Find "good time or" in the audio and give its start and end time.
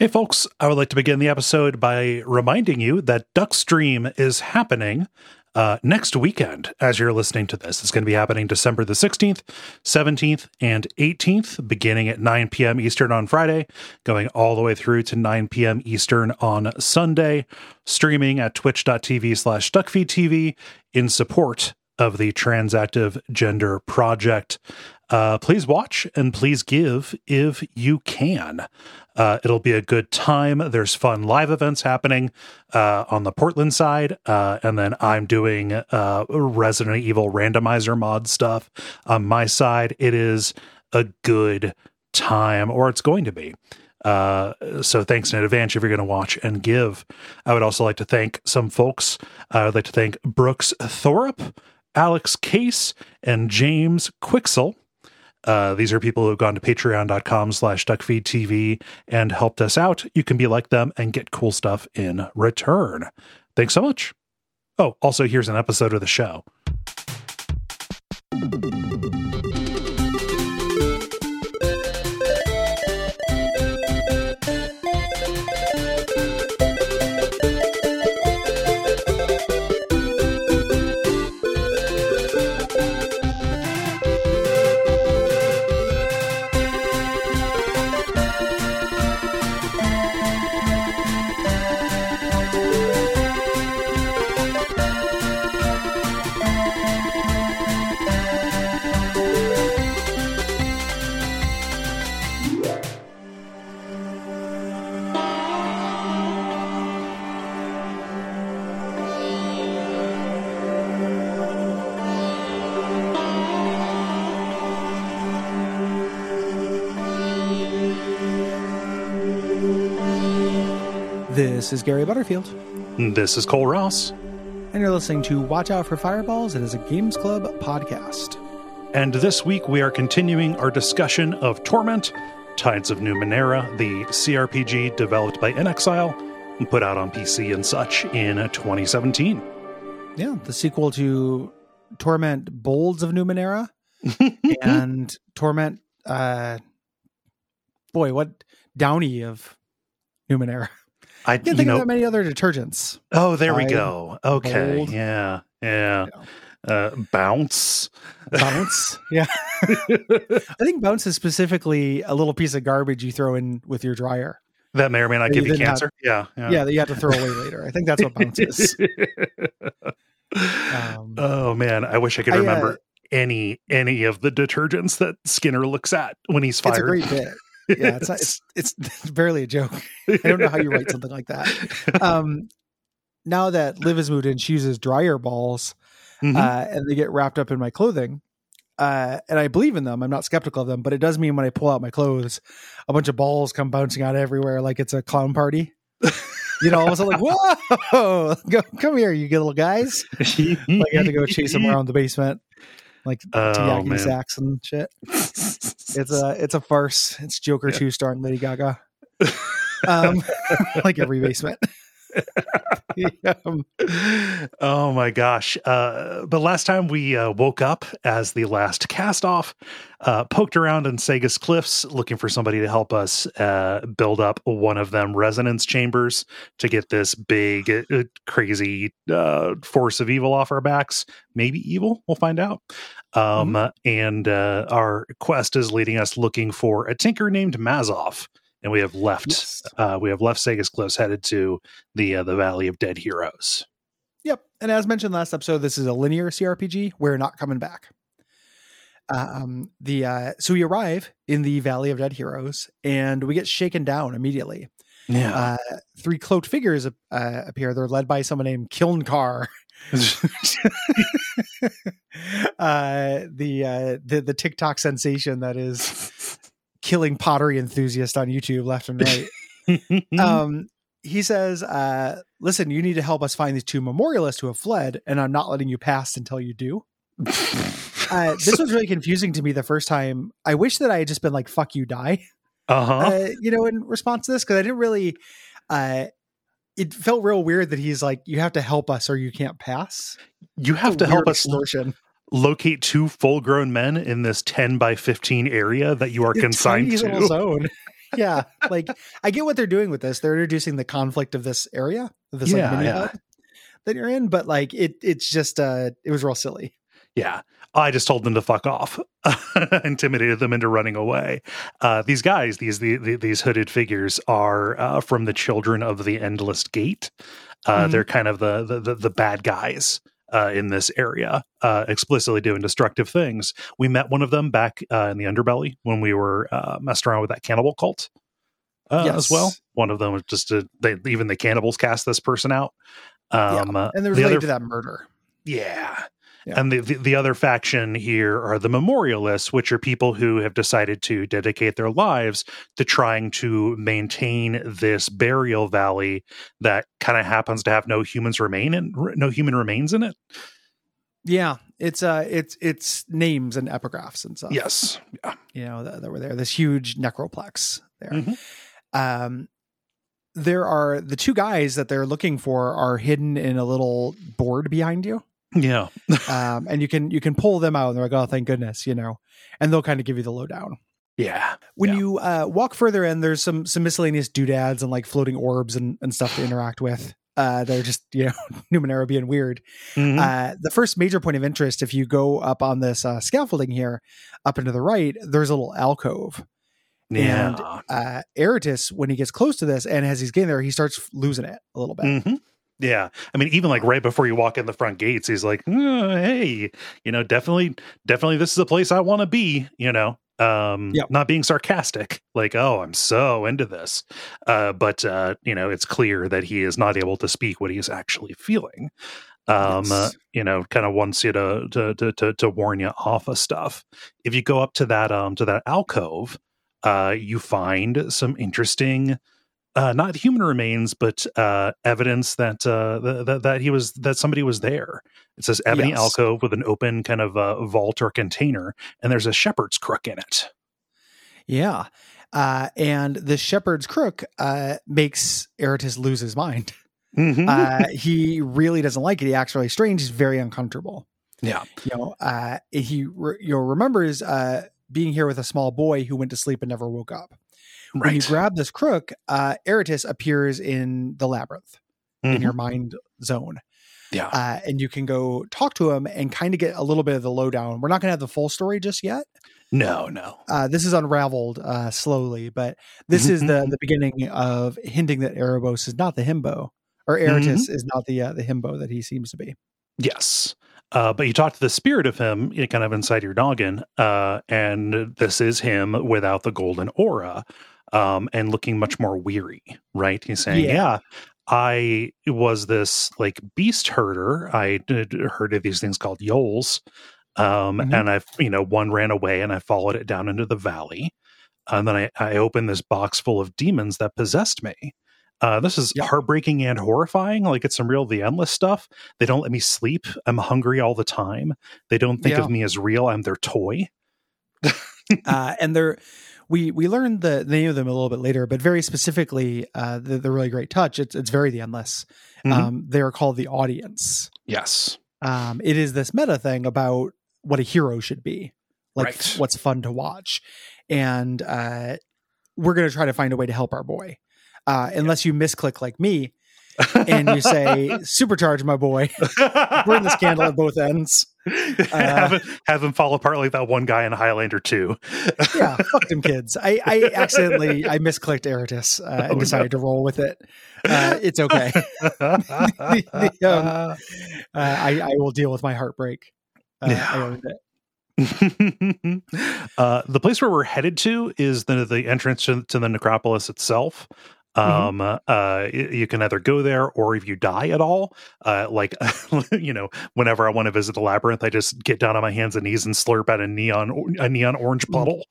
41.24-42.88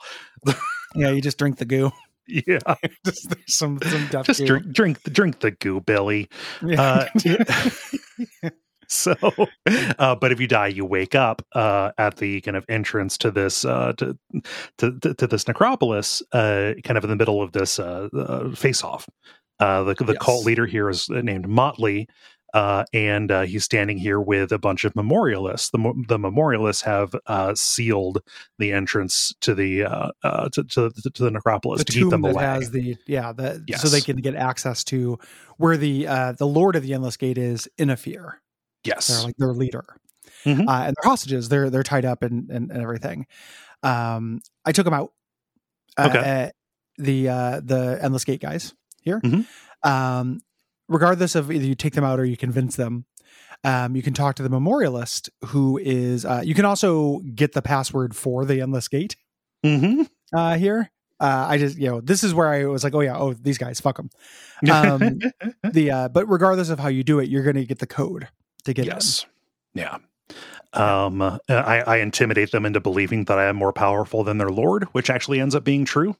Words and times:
Yeah, 0.95 1.09
you 1.11 1.21
just 1.21 1.37
drink 1.37 1.57
the 1.57 1.65
goo. 1.65 1.91
Yeah. 2.27 2.59
just 3.05 3.27
some 3.47 3.77
some 3.83 4.07
Just 4.23 4.39
goo. 4.39 4.45
drink, 4.47 4.71
drink, 4.71 5.03
drink 5.03 5.39
the 5.41 5.51
goo, 5.51 5.81
Billy. 5.81 6.29
Yeah. 6.65 7.07
Uh, 8.43 8.49
so, 8.89 9.15
uh, 9.99 10.15
but 10.15 10.31
if 10.31 10.39
you 10.39 10.47
die, 10.47 10.67
you 10.67 10.85
wake 10.85 11.15
up 11.15 11.41
uh, 11.53 11.91
at 11.97 12.17
the 12.17 12.41
kind 12.41 12.57
of 12.57 12.65
entrance 12.69 13.17
to 13.19 13.31
this 13.31 13.65
uh, 13.65 13.93
to, 13.97 14.17
to 14.77 14.99
to 14.99 15.27
this 15.27 15.47
necropolis, 15.47 16.21
uh, 16.31 16.73
kind 16.83 16.97
of 16.97 17.03
in 17.03 17.09
the 17.09 17.15
middle 17.15 17.41
of 17.41 17.51
this 17.51 17.79
uh, 17.79 18.07
uh, 18.17 18.55
face 18.55 18.83
off. 18.83 19.07
Uh, 19.59 19.83
the 19.83 19.95
the 19.95 20.13
Yes. 20.13 20.21
cult 20.21 20.45
leader 20.45 20.65
here 20.65 20.89
is 20.89 21.09
named 21.09 21.47
Motley. 21.47 22.07
uh, 22.53 22.85
and 22.93 23.31
uh, 23.31 23.41
he's 23.41 23.63
standing 23.65 23.97
here 23.97 24.19
with 24.21 24.51
a 24.53 24.57
bunch 24.57 24.85
of 24.85 24.95
memorialists. 24.95 25.69
The 25.71 26.05
the 26.07 26.17
memorialists 26.17 26.83
have 26.83 27.13
uh, 27.27 27.53
sealed 27.55 28.19
the 28.57 28.71
entrance 28.71 29.33
to 29.41 29.53
the 29.53 29.83
uh, 29.83 30.11
uh, 30.23 30.49
to, 30.53 30.63
to, 30.63 30.89
to 30.91 31.23
the 31.23 31.31
necropolis 31.31 31.79
the 31.79 31.85
to 31.85 31.91
keep 31.91 32.09
them 32.09 32.21
that 32.21 32.31
away. 32.31 32.43
has 32.43 32.71
the 32.71 32.97
yeah 33.05 33.33
the 33.33 33.63
so 33.77 33.89
they 33.89 34.01
can 34.01 34.15
get 34.17 34.35
access 34.35 34.83
to 34.85 35.19
where 35.57 35.75
the 35.77 36.07
uh 36.07 36.31
the 36.33 36.47
lord 36.47 36.75
of 36.75 36.83
the 36.83 36.93
endless 36.93 37.17
gate 37.17 37.37
is 37.37 37.67
in 37.77 37.89
They're 37.89 38.41
yes, 38.83 39.23
like 39.23 39.35
their 39.37 39.53
leader, 39.53 39.85
Mhm. 40.45 40.67
uh, 40.67 40.83
and 40.87 40.95
they're 40.95 41.09
hostages. 41.09 41.49
They're 41.49 41.69
they're 41.69 41.83
tied 41.83 42.05
up 42.05 42.23
and 42.23 42.49
and, 42.49 42.71
and 42.71 42.81
everything. 42.81 43.27
Um, 43.83 44.41
I 44.65 44.71
took 44.71 44.85
them 44.85 44.93
out. 44.93 45.13
Uh, 45.97 46.07
Okay. 46.09 46.19
uh, 46.19 46.49
the 46.97 47.29
uh, 47.29 47.61
the 47.63 47.99
endless 48.01 48.25
gate 48.25 48.41
guys 48.41 48.73
here. 49.01 49.19
Mhm. 49.21 49.45
Um, 49.83 50.41
regardless 50.89 51.35
of 51.35 51.51
either 51.51 51.65
you 51.65 51.75
take 51.75 51.93
them 51.93 52.03
out 52.03 52.19
or 52.19 52.25
you 52.25 52.37
convince 52.37 52.75
them, 52.75 53.05
um, 53.63 53.95
you 53.95 54.01
can 54.01 54.13
talk 54.13 54.35
to 54.35 54.43
the 54.43 54.49
memorialist 54.49 55.29
who 55.45 55.77
is. 55.77 56.25
Uh, 56.25 56.41
you 56.43 56.53
can 56.55 56.65
also 56.65 57.19
get 57.35 57.53
the 57.53 57.61
password 57.61 58.15
for 58.15 58.45
the 58.45 58.61
endless 58.61 58.87
gate 58.87 59.15
hmm 59.63 60.03
uh, 60.33 60.57
here. 60.57 60.91
Uh, 61.19 61.45
I 61.49 61.57
just, 61.57 61.77
you 61.77 61.87
know, 61.89 61.99
this 62.01 62.23
is 62.23 62.33
where 62.35 62.47
I 62.49 62.65
was 62.65 62.83
like, 62.83 62.93
oh 62.93 62.99
yeah, 63.01 63.17
oh 63.17 63.33
these 63.33 63.57
guys, 63.57 63.79
fuck 63.79 63.97
them. 63.97 64.09
Um, 64.71 65.19
the 65.71 65.91
uh, 65.91 66.09
but 66.09 66.27
regardless 66.29 66.69
of 66.69 66.79
how 66.79 66.89
you 66.89 67.03
do 67.03 67.19
it, 67.19 67.29
you're 67.29 67.43
going 67.43 67.55
to 67.55 67.65
get 67.65 67.79
the 67.79 67.87
code 67.87 68.27
to 68.67 68.73
get 68.73 68.85
yes, 68.85 69.25
yeah. 69.73 69.97
Um, 70.73 71.21
uh, 71.21 71.39
I, 71.49 71.81
I 71.81 71.97
intimidate 71.97 72.51
them 72.51 72.65
into 72.65 72.79
believing 72.79 73.23
that 73.25 73.39
I 73.39 73.45
am 73.45 73.55
more 73.55 73.73
powerful 73.73 74.23
than 74.23 74.37
their 74.37 74.49
lord, 74.49 74.83
which 74.91 75.09
actually 75.09 75.39
ends 75.39 75.55
up 75.55 75.63
being 75.63 75.85
true. 75.85 76.15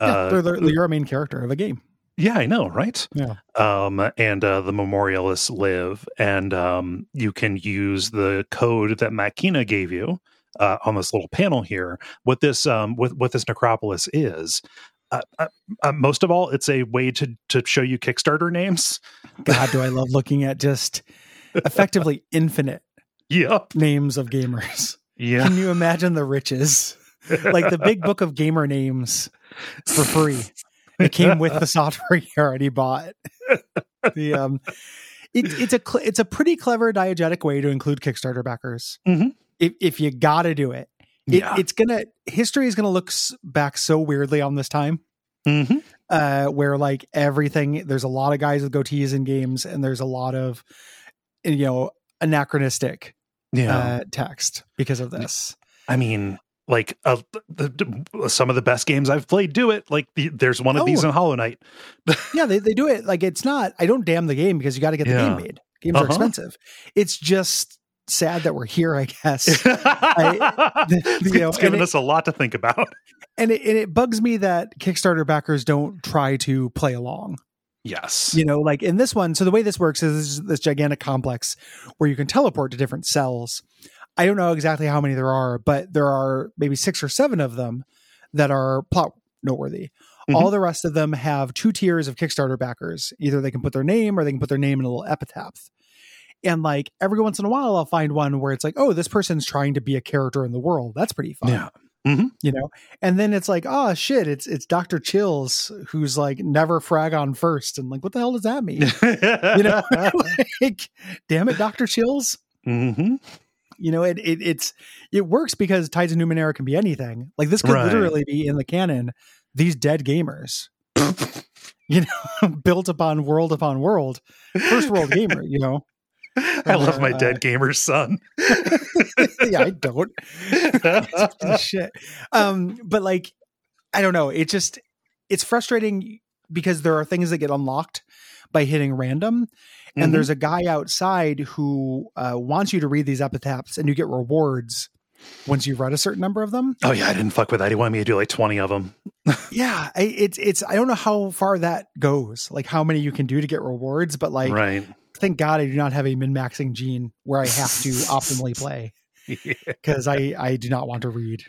Yeah, 0.00 0.06
Uh, 0.06 0.28
they're, 0.30 0.42
they're, 0.42 0.62
you're 0.64 0.84
a 0.84 0.88
main 0.88 1.04
character 1.04 1.44
of 1.44 1.50
a 1.50 1.56
game. 1.56 1.82
yeah, 2.16 2.34
I 2.34 2.46
know, 2.46 2.68
right? 2.68 3.06
Yeah. 3.14 3.34
um, 3.56 4.10
and 4.16 4.44
uh, 4.44 4.60
the 4.62 4.72
memorialists 4.72 5.50
live, 5.50 6.06
and 6.18 6.54
um, 6.54 7.06
you 7.12 7.32
can 7.32 7.56
use 7.56 8.10
the 8.10 8.46
code 8.50 8.98
that 9.00 9.10
Matkina 9.10 9.66
gave 9.66 9.90
you 9.92 10.20
uh, 10.60 10.78
on 10.84 10.94
this 10.94 11.12
little 11.12 11.28
panel 11.28 11.62
here. 11.62 11.98
What 12.24 12.40
this 12.40 12.66
um, 12.66 12.96
what 12.96 13.12
what 13.14 13.32
this 13.32 13.46
necropolis 13.48 14.08
is. 14.12 14.62
Uh, 15.10 15.20
uh, 15.38 15.48
uh, 15.82 15.92
most 15.92 16.22
of 16.22 16.30
all, 16.30 16.48
it's 16.50 16.68
a 16.68 16.84
way 16.84 17.10
to 17.10 17.36
to 17.50 17.62
show 17.66 17.82
you 17.82 17.98
Kickstarter 17.98 18.50
names. 18.50 18.98
God, 19.44 19.70
do 19.70 19.82
I 19.82 19.88
love 19.88 20.08
looking 20.10 20.42
at 20.44 20.58
just 20.58 21.02
effectively 21.54 22.24
infinite 22.32 22.82
Yep. 23.28 23.74
names 23.74 24.16
of 24.18 24.28
gamers. 24.30 24.96
Yeah. 25.16 25.44
Can 25.46 25.56
you 25.56 25.70
imagine 25.70 26.14
the 26.14 26.24
riches? 26.24 26.96
Like 27.44 27.70
the 27.70 27.78
big 27.78 28.00
book 28.02 28.20
of 28.20 28.34
gamer 28.34 28.66
names 28.66 29.30
for 29.86 30.02
free. 30.04 30.40
It 30.98 31.12
came 31.12 31.38
with 31.38 31.58
the 31.60 31.66
software 31.66 32.18
you 32.18 32.26
already 32.38 32.68
bought. 32.68 33.12
The 34.14 34.34
um, 34.34 34.60
it, 35.32 35.46
it's 35.60 35.72
a 35.72 35.80
cl- 35.86 36.04
it's 36.04 36.18
a 36.18 36.24
pretty 36.24 36.56
clever 36.56 36.92
diegetic 36.92 37.44
way 37.44 37.60
to 37.60 37.68
include 37.68 38.00
Kickstarter 38.00 38.42
backers. 38.42 38.98
Mhm. 39.06 39.34
If 39.60 39.72
if 39.80 40.00
you 40.00 40.10
got 40.10 40.42
to 40.42 40.54
do 40.54 40.72
it, 40.72 40.88
it 41.28 41.34
yeah. 41.40 41.54
it's 41.58 41.72
gonna 41.72 42.04
history 42.26 42.66
is 42.66 42.74
gonna 42.74 42.90
look 42.90 43.10
s- 43.10 43.32
back 43.44 43.78
so 43.78 44.00
weirdly 44.00 44.40
on 44.40 44.54
this 44.56 44.68
time. 44.68 45.00
hmm 45.46 45.62
uh, 46.10 46.46
where 46.46 46.76
like 46.76 47.04
everything 47.14 47.86
there's 47.86 48.04
a 48.04 48.08
lot 48.08 48.32
of 48.32 48.38
guys 48.40 48.62
with 48.62 48.72
goatees 48.72 49.14
in 49.14 49.24
games 49.24 49.64
and 49.64 49.82
there's 49.84 50.00
a 50.00 50.04
lot 50.04 50.34
of 50.34 50.62
you 51.44 51.64
know 51.66 51.90
anachronistic 52.20 53.14
Yeah. 53.52 53.76
uh, 53.76 54.00
text 54.10 54.64
because 54.76 55.00
of 55.00 55.10
this 55.10 55.56
I 55.88 55.96
mean, 55.96 56.38
like 56.68 56.96
uh, 57.04 57.16
the, 57.48 58.04
the, 58.12 58.28
some 58.28 58.48
of 58.48 58.54
the 58.56 58.62
best 58.62 58.86
games 58.86 59.10
I've 59.10 59.26
played 59.26 59.52
do 59.52 59.72
it. 59.72 59.90
Like 59.90 60.06
the, 60.14 60.28
there's 60.28 60.62
one 60.62 60.76
of 60.76 60.86
these 60.86 61.04
Oh. 61.04 61.08
in 61.08 61.12
Hollow 61.14 61.34
Knight. 61.34 61.58
yeah 62.34 62.46
they, 62.46 62.60
they 62.60 62.72
do 62.72 62.86
it 62.88 63.04
like 63.04 63.22
it's 63.22 63.44
not 63.44 63.72
i 63.78 63.86
don't 63.86 64.04
damn 64.06 64.26
the 64.26 64.34
game 64.34 64.58
because 64.58 64.76
you 64.76 64.80
got 64.80 64.92
to 64.92 64.96
get 64.96 65.06
the 65.06 65.12
Yeah. 65.12 65.28
game 65.28 65.36
made 65.36 65.60
games 65.80 65.96
are 65.96 66.00
Uh-huh. 66.04 66.06
expensive 66.06 66.56
it's 66.94 67.16
just 67.18 67.78
sad 68.08 68.42
that 68.42 68.54
we're 68.54 68.64
here 68.66 68.94
i 68.96 69.04
guess 69.04 69.46
it's, 69.64 69.64
you 71.32 71.40
know, 71.40 71.48
it's 71.48 71.58
given 71.58 71.74
and 71.74 71.74
it- 71.76 71.82
us 71.82 71.94
a 71.94 72.00
lot 72.00 72.24
to 72.26 72.32
think 72.32 72.54
about. 72.54 72.88
and 73.36 73.50
it, 73.50 73.60
and 73.62 73.76
it 73.78 73.92
bugs 73.92 74.20
me 74.20 74.36
that 74.38 74.78
kickstarter 74.78 75.26
backers 75.26 75.64
don't 75.64 76.02
try 76.02 76.36
to 76.38 76.70
play 76.70 76.92
along 76.94 77.38
Yes. 77.84 78.32
you 78.34 78.44
know 78.44 78.60
like 78.60 78.82
in 78.82 78.96
this 78.96 79.14
one 79.14 79.34
so 79.34 79.44
the 79.44 79.50
way 79.50 79.62
this 79.62 79.78
works 79.78 80.02
is 80.02 80.38
this, 80.38 80.46
this 80.48 80.60
gigantic 80.60 81.00
complex 81.00 81.56
where 81.98 82.08
you 82.08 82.14
can 82.16 82.26
teleport 82.28 82.70
to 82.70 82.76
different 82.76 83.06
cells 83.06 83.62
i 84.16 84.24
don't 84.24 84.36
know 84.36 84.52
exactly 84.52 84.86
how 84.86 85.00
many 85.00 85.14
there 85.14 85.30
are 85.30 85.58
but 85.58 85.92
there 85.92 86.06
are 86.08 86.50
maybe 86.56 86.76
six 86.76 87.02
or 87.02 87.08
seven 87.08 87.40
of 87.40 87.56
them 87.56 87.82
that 88.32 88.50
are 88.52 88.82
plot 88.92 89.12
noteworthy 89.42 89.90
Mhm. 90.30 90.36
all 90.36 90.52
the 90.52 90.60
rest 90.60 90.84
of 90.84 90.94
them 90.94 91.12
have 91.14 91.52
two 91.52 91.72
tiers 91.72 92.06
of 92.06 92.14
kickstarter 92.14 92.56
backers 92.56 93.12
either 93.18 93.40
they 93.40 93.50
can 93.50 93.60
put 93.62 93.72
their 93.72 93.82
name 93.82 94.16
or 94.16 94.22
they 94.22 94.30
can 94.30 94.38
put 94.38 94.48
their 94.48 94.56
name 94.58 94.78
in 94.78 94.84
a 94.84 94.88
little 94.88 95.04
epitaph 95.04 95.68
and 96.44 96.62
like 96.62 96.90
every 97.00 97.20
once 97.20 97.40
in 97.40 97.44
a 97.44 97.48
while 97.48 97.74
i'll 97.74 97.84
find 97.84 98.12
one 98.12 98.38
where 98.38 98.52
it's 98.52 98.62
like 98.62 98.74
oh 98.76 98.92
this 98.92 99.08
person's 99.08 99.44
trying 99.44 99.74
to 99.74 99.80
be 99.80 99.96
a 99.96 100.00
character 100.00 100.44
in 100.44 100.52
the 100.52 100.60
world 100.60 100.92
that's 100.94 101.12
pretty 101.12 101.34
fun 101.34 101.50
Yeah. 101.50 101.68
You 102.04 102.52
know? 102.52 102.68
And 103.00 103.18
then 103.18 103.32
it's 103.32 103.48
like 103.48 103.64
oh 103.68 103.94
shit 103.94 104.26
it's 104.26 104.46
it's 104.46 104.66
dr 104.66 104.98
chills 105.00 105.70
who's 105.88 106.18
like 106.18 106.38
never 106.40 106.80
frag 106.80 107.14
on 107.14 107.34
first. 107.34 107.78
And 107.78 107.88
like 107.90 108.02
what 108.02 108.12
the 108.12 108.18
hell 108.18 108.32
does 108.32 108.42
that 108.42 108.64
mean? 108.64 108.82
You 109.56 109.62
know? 109.62 109.82
Like 110.60 110.88
damn 111.28 111.48
it 111.48 111.58
dr 111.58 111.86
chills. 111.86 112.38
Hmm 112.64 113.16
you 113.78 113.90
know 113.90 114.02
it, 114.04 114.18
it 114.18 114.40
it's 114.42 114.74
it 115.12 115.26
works 115.26 115.54
because 115.54 115.88
tides 115.88 116.12
of 116.12 116.18
numenera 116.18 116.54
can 116.54 116.64
be 116.64 116.76
anything. 116.76 117.32
Like 117.38 117.48
this 117.48 117.62
could 117.62 117.72
Right. 117.72 117.84
literally 117.86 118.22
be 118.24 118.46
in 118.46 118.56
the 118.56 118.64
canon 118.64 119.12
these 119.54 119.74
dead 119.74 120.04
gamers. 120.04 120.68
You 121.88 122.02
know 122.02 122.48
built 122.64 122.88
upon 122.88 123.24
world 123.24 123.52
upon 123.52 123.80
world. 123.80 124.20
First 124.68 124.90
world 124.90 125.10
gamer 125.10 125.42
you 125.42 125.58
know 125.58 125.84
I 126.66 126.74
love 126.76 127.00
my 127.00 127.12
dead 127.12 127.40
gamer's 127.42 127.78
son. 127.78 128.18
yeah 128.38 129.60
i 129.64 129.70
don't 129.70 130.12
shit 131.58 131.90
um 132.32 132.78
but 132.84 133.02
like 133.02 133.32
i 133.92 134.00
don't 134.02 134.12
know 134.12 134.28
it 134.30 134.48
just 134.48 134.78
it's 135.28 135.44
frustrating 135.44 136.20
because 136.50 136.82
there 136.82 136.96
are 136.98 137.04
things 137.04 137.30
that 137.30 137.38
get 137.38 137.50
unlocked 137.50 138.02
by 138.52 138.64
hitting 138.64 138.94
random 138.94 139.46
and 139.96 140.08
Mhm. 140.10 140.12
there's 140.12 140.30
a 140.30 140.34
guy 140.34 140.64
outside 140.66 141.40
who 141.40 142.08
uh, 142.16 142.32
wants 142.34 142.72
you 142.72 142.80
to 142.80 142.88
read 142.88 143.04
these 143.06 143.20
epitaphs 143.20 143.76
and 143.78 143.88
you 143.88 143.94
get 143.94 144.06
rewards 144.08 144.88
once 145.46 145.66
you've 145.66 145.80
read 145.80 145.92
a 145.92 145.98
certain 145.98 146.20
number 146.20 146.42
of 146.42 146.50
them 146.50 146.74
oh 146.82 146.92
yeah, 146.92 147.08
I 147.08 147.12
didn't 147.12 147.30
fuck 147.30 147.50
with 147.52 147.60
that. 147.60 147.70
He 147.70 147.74
wanted 147.76 147.90
me 147.92 147.98
to 147.98 148.04
do 148.04 148.16
like 148.16 148.28
twenty 148.28 148.58
of 148.58 148.70
them. 148.70 148.94
yeah 149.52 149.90
I, 149.94 150.02
it's 150.02 150.36
it's 150.38 150.64
i 150.68 150.74
don't 150.74 150.88
know 150.88 150.94
how 150.94 151.30
far 151.30 151.58
that 151.58 151.86
goes 151.98 152.50
like 152.50 152.66
how 152.66 152.82
many 152.82 152.98
you 153.00 153.12
can 153.12 153.26
do 153.26 153.40
to 153.40 153.46
get 153.46 153.62
rewards 153.62 154.16
but 154.16 154.32
like 154.32 154.52
right. 154.52 154.84
Thank 155.22 155.38
god 155.38 155.60
i 155.60 155.66
do 155.66 155.72
not 155.72 155.92
have 155.94 156.06
a 156.06 156.14
min-maxing 156.14 156.72
gene 156.72 157.12
where 157.24 157.40
i 157.40 157.46
have 157.46 157.72
to 157.82 157.88
optimally 158.16 158.54
play 158.56 158.92
because 159.66 160.06
I 160.08 160.34
I 160.38 160.56
do 160.56 160.68
not 160.68 160.88
want 160.88 161.02
to 161.02 161.08
read 161.08 161.44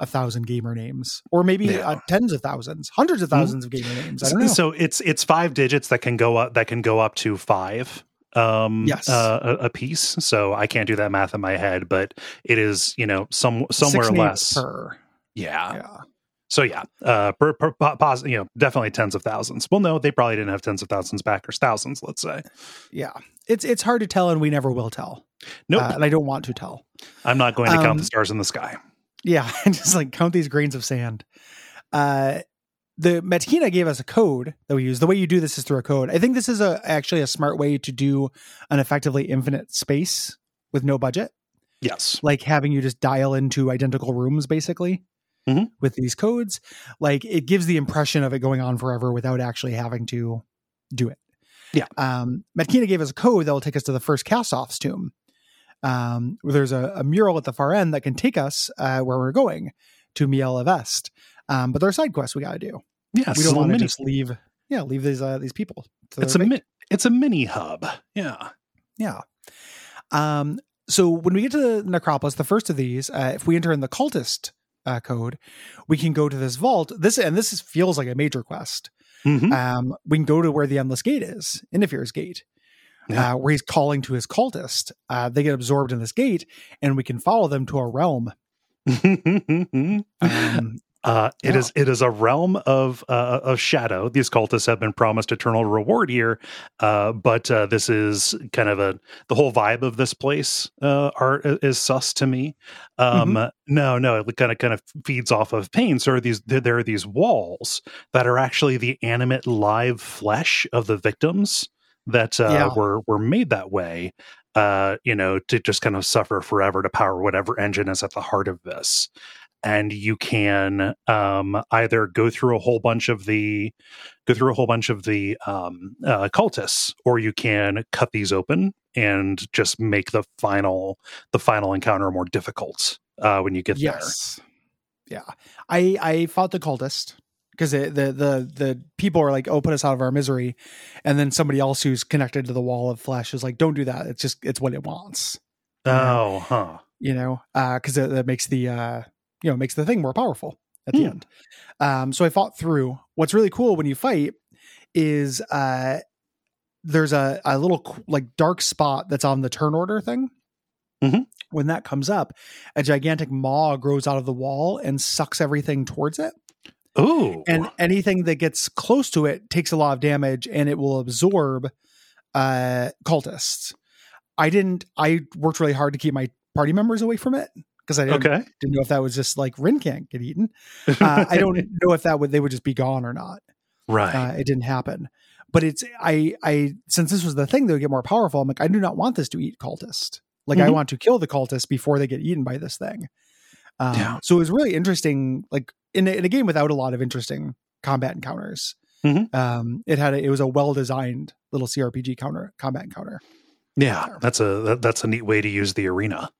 a 0.00 0.06
thousand 0.06 0.46
gamer 0.46 0.74
names 0.74 1.20
or 1.30 1.44
maybe 1.44 1.66
Yeah. 1.66 1.90
uh, 1.90 2.00
tens 2.08 2.32
of 2.32 2.40
thousands, 2.40 2.88
hundreds 2.96 3.20
of 3.20 3.28
Mhm. 3.28 3.42
1000s 3.42 3.64
of 3.66 3.70
gamer 3.70 3.94
names. 4.02 4.22
I 4.22 4.30
don't 4.30 4.40
know. 4.40 4.46
So 4.46 4.70
it's 4.72 5.02
it's 5.02 5.22
five 5.22 5.52
digits 5.52 5.88
that 5.88 6.00
can 6.00 6.16
go 6.16 6.38
up 6.38 6.54
that 6.54 6.66
can 6.66 6.80
go 6.80 6.98
up 6.98 7.14
to 7.16 7.36
five 7.36 8.02
um 8.34 8.86
Yes. 8.88 9.06
uh, 9.10 9.38
a, 9.60 9.66
a 9.66 9.70
piece 9.70 10.16
so 10.20 10.54
i 10.54 10.66
can't 10.66 10.86
do 10.86 10.94
that 10.96 11.10
math 11.10 11.34
in 11.34 11.40
my 11.40 11.56
head 11.56 11.88
but 11.88 12.14
it 12.44 12.58
is 12.58 12.94
you 12.96 13.04
know 13.06 13.26
some 13.30 13.66
somewhere 13.72 14.08
less 14.10 14.54
per. 14.54 14.96
yeah 15.34 15.74
Yeah. 15.74 15.96
So 16.50 16.62
yeah 16.62 16.82
uh 17.04 17.32
per, 17.32 17.52
per, 17.54 17.72
po- 17.72 17.96
pos- 17.96 18.24
you 18.24 18.36
know 18.36 18.46
definitely 18.58 18.90
tens 18.90 19.14
of 19.14 19.22
thousands 19.22 19.68
well 19.70 19.80
no 19.80 19.98
they 19.98 20.10
probably 20.10 20.36
didn't 20.36 20.50
have 20.50 20.62
tens 20.62 20.82
of 20.82 20.88
thousands 20.88 21.22
backers 21.22 21.58
thousands 21.58 22.02
let's 22.02 22.22
say 22.22 22.42
Yeah. 22.92 23.12
It's 23.48 23.64
it's 23.64 23.82
hard 23.82 24.00
to 24.00 24.06
tell 24.06 24.30
and 24.30 24.40
we 24.40 24.50
never 24.50 24.70
will 24.70 24.90
tell. 24.90 25.26
nope 25.68 25.82
Uh, 25.82 25.92
and 25.94 26.04
I 26.04 26.08
don't 26.08 26.26
want 26.26 26.44
to 26.46 26.52
tell. 26.52 26.84
i'm 27.24 27.38
not 27.38 27.54
going 27.54 27.70
to 27.70 27.76
count 27.76 27.88
um, 27.88 27.98
the 27.98 28.04
stars 28.04 28.30
in 28.30 28.38
the 28.38 28.44
sky 28.44 28.76
Yeah, 29.24 29.50
and 29.64 29.74
just 29.74 29.94
like 29.94 30.12
count 30.12 30.32
these 30.32 30.48
grains 30.48 30.74
of 30.74 30.84
sand. 30.84 31.24
Uh 31.92 32.40
the 32.98 33.22
Matkina 33.22 33.72
gave 33.72 33.86
us 33.86 33.98
a 33.98 34.04
code 34.04 34.52
that 34.68 34.74
we 34.76 34.82
use. 34.84 35.00
The 35.00 35.06
way 35.06 35.14
you 35.16 35.26
do 35.26 35.40
this 35.40 35.56
is 35.56 35.64
through 35.64 35.78
a 35.78 35.82
code. 35.82 36.10
I 36.10 36.18
think 36.18 36.34
this 36.34 36.50
is 36.50 36.60
a 36.60 36.80
actually 36.84 37.22
a 37.22 37.26
smart 37.26 37.56
way 37.58 37.78
to 37.78 37.92
do 37.92 38.28
an 38.68 38.78
effectively 38.78 39.24
infinite 39.24 39.72
space 39.74 40.36
with 40.72 40.84
no 40.84 40.98
budget. 40.98 41.30
yes 41.80 42.20
like 42.22 42.42
having 42.42 42.72
you 42.72 42.80
just 42.82 43.00
dial 43.00 43.32
into 43.34 43.70
identical 43.70 44.12
rooms 44.12 44.46
basically 44.46 45.02
Mhm. 45.48 45.70
with 45.80 45.94
these 45.94 46.14
codes 46.14 46.60
like 47.00 47.24
it 47.24 47.46
gives 47.46 47.66
the 47.66 47.76
impression 47.78 48.22
of 48.22 48.32
it 48.34 48.40
going 48.40 48.60
on 48.60 48.76
forever 48.76 49.10
without 49.12 49.40
actually 49.40 49.72
having 49.72 50.04
to 50.06 50.42
do 50.94 51.08
it. 51.08 51.18
Yeah. 51.72 51.86
um 51.96 52.44
Matkina 52.58 52.86
gave 52.86 53.00
us 53.00 53.10
a 53.10 53.14
code 53.14 53.46
that 53.46 53.52
will 53.52 53.60
take 53.60 53.76
us 53.76 53.84
to 53.84 53.92
the 53.92 54.00
first 54.00 54.24
cast 54.24 54.52
off's 54.52 54.78
tomb. 54.78 55.12
Um 55.82 56.38
where 56.42 56.52
there's 56.52 56.72
a, 56.72 56.92
a 56.96 57.04
mural 57.04 57.38
at 57.38 57.44
the 57.44 57.52
far 57.54 57.72
end 57.72 57.94
that 57.94 58.02
can 58.02 58.14
take 58.14 58.36
us 58.36 58.70
uh 58.78 59.00
where 59.00 59.18
we're 59.18 59.32
going 59.32 59.72
to 60.16 60.28
Miel 60.28 60.56
Avest 60.62 61.10
um 61.48 61.72
but 61.72 61.80
there 61.80 61.88
are 61.88 61.92
side 61.92 62.12
quests 62.12 62.36
we 62.36 62.42
got 62.42 62.52
to 62.52 62.58
do. 62.58 62.80
Yeah, 63.14 63.32
we 63.36 63.42
don't 63.44 63.56
want 63.56 63.72
to 63.72 63.78
just 63.78 63.98
leave 64.00 64.30
yeah 64.68 64.82
leave 64.82 65.02
these 65.02 65.22
uh 65.22 65.38
these 65.38 65.52
people 65.54 65.86
it's 66.18 66.34
a 66.34 66.38
mi- 66.40 66.62
it's 66.90 67.04
a 67.06 67.10
mini 67.10 67.44
hub. 67.44 67.86
Yeah. 68.14 68.50
Yeah. 68.98 69.20
Um, 70.10 70.58
so 70.88 71.08
when 71.08 71.34
we 71.34 71.42
get 71.42 71.52
to 71.52 71.58
the 71.82 71.88
necropolis, 71.88 72.34
the 72.34 72.42
first 72.44 72.68
of 72.68 72.74
these, 72.76 73.08
uh, 73.10 73.32
if 73.36 73.46
we 73.46 73.54
enter 73.54 73.70
in 73.70 73.78
the 73.80 73.88
cultist 73.88 74.50
uh, 74.86 75.00
code, 75.00 75.38
we 75.88 75.96
can 75.96 76.12
go 76.12 76.28
to 76.28 76.36
this 76.36 76.56
vault. 76.56 76.92
This 76.98 77.18
and 77.18 77.36
this 77.36 77.52
is, 77.52 77.60
feels 77.60 77.98
like 77.98 78.08
a 78.08 78.14
major 78.14 78.42
quest. 78.42 78.90
Mhm. 79.24 79.52
Um, 79.52 79.94
we 80.06 80.16
can 80.18 80.24
go 80.24 80.40
to 80.42 80.50
where 80.50 80.66
the 80.66 80.78
endless 80.78 81.02
gate 81.02 81.22
is, 81.22 81.62
Indifir's 81.74 82.12
gate. 82.12 82.44
Yeah. 83.08 83.32
uh, 83.32 83.36
where 83.38 83.50
he's 83.50 83.62
calling 83.62 84.02
to 84.02 84.12
his 84.12 84.26
cultist. 84.26 84.92
Uh, 85.08 85.28
they 85.28 85.42
get 85.42 85.54
absorbed 85.54 85.90
in 85.90 85.98
this 85.98 86.12
gate, 86.12 86.46
and 86.80 86.96
we 86.96 87.02
can 87.02 87.18
follow 87.18 87.48
them 87.48 87.66
to 87.66 87.78
a 87.78 87.86
realm. 87.88 88.32
Um, 90.22 90.78
Uh, 91.02 91.30
it 91.42 91.54
Yeah. 91.54 91.56
is 91.56 91.72
it 91.74 91.88
is 91.88 92.02
a 92.02 92.10
realm 92.10 92.56
of 92.66 93.02
uh, 93.08 93.40
of 93.42 93.58
shadow. 93.58 94.10
These 94.10 94.28
cultists 94.28 94.66
have 94.66 94.78
been 94.78 94.92
promised 94.92 95.32
eternal 95.32 95.64
reward 95.64 96.10
here, 96.10 96.38
uh, 96.80 97.12
but 97.12 97.50
uh, 97.50 97.64
this 97.66 97.88
is 97.88 98.34
kind 98.52 98.68
of 98.68 98.78
a 98.78 99.00
the 99.28 99.34
whole 99.34 99.50
vibe 99.50 99.80
of 99.82 99.96
this 99.96 100.12
place. 100.12 100.70
Uh, 100.82 101.10
are 101.18 101.40
is 101.62 101.78
sus 101.78 102.12
to 102.14 102.26
me. 102.26 102.54
Um, 102.98 103.50
No, 103.66 103.98
no, 103.98 104.16
it 104.18 104.36
kind 104.36 104.52
of 104.52 104.58
kind 104.58 104.74
of 104.74 104.82
feeds 105.06 105.30
off 105.32 105.52
of 105.52 105.70
pain. 105.72 105.98
So 105.98 106.12
are 106.12 106.20
these 106.20 106.40
there, 106.42 106.60
there 106.60 106.78
are 106.78 106.82
these 106.82 107.06
walls 107.06 107.80
that 108.12 108.26
are 108.26 108.36
actually 108.38 108.76
the 108.76 108.98
animate 109.02 109.46
live 109.46 110.00
flesh 110.00 110.66
of 110.72 110.86
the 110.86 110.96
victims 110.98 111.68
that 112.06 112.38
uh, 112.40 112.68
Yeah. 112.68 112.74
were 112.74 113.00
were 113.06 113.18
made 113.18 113.50
that 113.50 113.70
way. 113.70 114.12
Uh, 114.56 114.96
you 115.04 115.14
know, 115.14 115.38
to 115.46 115.60
just 115.60 115.80
kind 115.80 115.94
of 115.94 116.04
suffer 116.04 116.40
forever 116.40 116.82
to 116.82 116.88
power 116.90 117.22
whatever 117.22 117.58
engine 117.60 117.88
is 117.88 118.02
at 118.02 118.10
the 118.12 118.20
heart 118.20 118.48
of 118.48 118.60
this 118.64 119.08
and 119.62 119.92
you 119.92 120.16
can 120.16 120.94
um, 121.06 121.62
either 121.70 122.06
go 122.06 122.30
through 122.30 122.56
a 122.56 122.60
whole 122.60 122.80
bunch 122.80 123.08
of 123.08 123.26
the 123.26 123.72
go 124.26 124.34
through 124.34 124.50
a 124.50 124.54
whole 124.54 124.66
bunch 124.66 124.90
of 124.90 125.04
the 125.04 125.36
um, 125.46 125.96
uh, 126.04 126.28
cultists, 126.28 126.94
or 127.04 127.18
you 127.18 127.32
can 127.32 127.84
cut 127.92 128.12
these 128.12 128.32
open 128.32 128.72
and 128.96 129.50
just 129.52 129.80
make 129.80 130.10
the 130.10 130.24
final 130.38 130.98
the 131.32 131.38
final 131.38 131.72
encounter 131.72 132.10
more 132.10 132.24
difficult 132.24 132.98
uh, 133.20 133.40
when 133.40 133.54
you 133.54 133.62
get 133.62 133.76
there. 133.76 133.94
yes, 133.94 134.40
yeah. 135.08 135.22
I 135.68 135.96
I 136.00 136.26
fought 136.26 136.50
the 136.50 136.60
cultist 136.60 137.14
because 137.52 137.72
the 137.72 137.90
the 137.90 138.50
the 138.54 138.80
people 138.98 139.20
are 139.20 139.30
like, 139.30 139.48
"Oh, 139.48 139.60
put 139.60 139.74
us 139.74 139.84
out 139.84 139.94
of 139.94 140.00
our 140.00 140.12
misery," 140.12 140.56
and 141.04 141.18
then 141.18 141.30
somebody 141.30 141.60
else 141.60 141.82
who's 141.82 142.04
connected 142.04 142.46
to 142.46 142.52
the 142.52 142.60
wall 142.60 142.90
of 142.90 143.00
flesh 143.00 143.34
is 143.34 143.42
like, 143.42 143.58
"Don't 143.58 143.74
do 143.74 143.84
that. 143.84 144.06
It's 144.06 144.22
just 144.22 144.38
it's 144.42 144.60
what 144.60 144.74
it 144.74 144.84
wants." 144.84 145.38
there. 145.84 145.94
Yeah. 145.94 146.12
Oh, 146.12 146.38
huh. 146.40 146.78
you 146.98 147.14
know, 147.14 147.42
because 147.54 147.94
that, 147.94 148.10
that 148.10 148.26
makes 148.26 148.46
the 148.46 148.68
uh, 148.68 149.02
you 149.42 149.50
know 149.50 149.56
makes 149.56 149.74
the 149.74 149.84
thing 149.86 150.00
more 150.02 150.12
powerful 150.14 150.58
at 150.86 150.94
the 150.94 151.00
Hmm. 151.00 151.06
end. 151.06 151.26
Um, 151.80 152.12
so 152.12 152.24
I 152.24 152.28
fought 152.30 152.58
through. 152.58 152.98
What's 153.14 153.34
really 153.34 153.50
cool 153.50 153.76
when 153.76 153.86
you 153.86 153.94
fight 153.94 154.34
is 154.94 155.40
uh, 155.50 156.00
there's 156.84 157.12
a 157.12 157.40
a 157.44 157.58
little 157.58 157.96
like 158.08 158.36
dark 158.36 158.60
spot 158.62 159.08
that's 159.08 159.24
on 159.24 159.40
the 159.42 159.50
turn 159.50 159.74
order 159.74 160.00
thing. 160.00 160.30
Mhm. 161.02 161.26
When 161.50 161.66
that 161.68 161.84
comes 161.84 162.08
up, 162.10 162.32
a 162.76 162.82
gigantic 162.82 163.30
maw 163.30 163.76
grows 163.76 164.06
out 164.06 164.18
of 164.18 164.26
the 164.26 164.32
wall 164.32 164.78
and 164.78 165.00
sucks 165.00 165.40
everything 165.40 165.84
towards 165.84 166.18
it. 166.18 166.32
Ooh, 166.98 167.42
And 167.46 167.70
anything 167.78 168.24
that 168.24 168.34
gets 168.36 168.68
close 168.68 169.10
to 169.10 169.24
it 169.24 169.48
takes 169.48 169.70
a 169.72 169.76
lot 169.76 169.92
of 169.94 170.00
damage 170.00 170.46
and 170.48 170.68
it 170.68 170.76
will 170.78 170.98
absorb 171.00 171.70
uh 172.34 172.90
cultists. 173.04 173.74
I 174.38 174.50
didn't 174.50 174.84
I 174.96 175.20
worked 175.36 175.60
really 175.60 175.72
hard 175.72 175.92
to 175.94 175.98
keep 175.98 176.14
my 176.14 176.30
party 176.54 176.72
members 176.72 177.00
away 177.02 177.16
from 177.16 177.34
it 177.34 177.48
because 177.90 177.98
I 177.98 178.04
didn't, 178.04 178.24
okay. 178.24 178.44
didn't 178.60 178.74
know 178.76 178.82
if 178.82 178.88
that 178.88 179.02
was 179.02 179.16
just 179.16 179.36
like 179.36 179.54
Rhin 179.58 179.80
can't 179.80 180.08
get 180.08 180.22
eaten. 180.22 180.50
Uh, 181.00 181.24
I 181.28 181.38
don't 181.38 181.56
know 181.82 181.92
if 181.92 182.04
that 182.04 182.20
would 182.20 182.30
they 182.30 182.38
would 182.38 182.52
just 182.52 182.62
be 182.62 182.72
gone 182.74 183.04
or 183.04 183.12
not. 183.12 183.40
right. 183.88 184.14
Uh, 184.14 184.32
it 184.34 184.46
didn't 184.46 184.62
happen. 184.62 185.08
But 185.52 185.64
it's 185.64 185.82
I 186.00 186.34
I 186.44 186.74
since 186.88 187.10
this 187.10 187.24
was 187.24 187.34
the 187.34 187.46
thing 187.48 187.66
that 187.66 187.72
would 187.72 187.80
get 187.80 187.90
more 187.90 188.04
powerful, 188.04 188.40
I'm 188.40 188.46
like, 188.46 188.60
I 188.60 188.68
do 188.68 188.78
not 188.78 188.96
want 188.96 189.16
this 189.16 189.28
to 189.30 189.40
eat 189.40 189.58
cultist. 189.58 190.20
Like 190.46 190.58
I 190.60 190.68
Mhm. 190.68 190.72
want 190.74 190.88
to 190.90 190.96
kill 190.96 191.18
the 191.18 191.26
cultist 191.26 191.68
before 191.68 191.98
they 191.98 192.06
get 192.06 192.20
eaten 192.20 192.44
by 192.44 192.56
this 192.58 192.76
thing. 192.76 193.08
Um, 193.80 193.94
Yeah. 193.96 194.18
So 194.22 194.36
it 194.36 194.38
was 194.38 194.50
really 194.52 194.74
interesting, 194.74 195.44
like 195.50 195.72
in 195.94 196.06
a, 196.06 196.12
in 196.12 196.24
a 196.24 196.28
game 196.28 196.46
without 196.46 196.70
a 196.70 196.74
lot 196.74 196.94
of 196.94 197.02
interesting 197.02 197.56
combat 197.82 198.14
encounters. 198.14 198.76
Mhm. 199.04 199.34
Um, 199.34 199.82
it 199.86 199.98
had 199.98 200.14
a, 200.14 200.22
it 200.22 200.28
was 200.30 200.40
a 200.40 200.46
well 200.46 200.72
designed 200.74 201.32
little 201.50 201.66
CRPG 201.66 202.16
counter 202.16 202.52
combat 202.58 202.84
encounter. 202.84 203.18
yeah, 203.76 204.18
that's 204.20 204.38
a 204.40 204.60
that, 204.66 204.82
that's 204.82 205.02
a 205.02 205.08
neat 205.08 205.22
way 205.22 205.40
to 205.40 205.48
use 205.48 205.74
the 205.74 205.86
arena. 205.88 206.30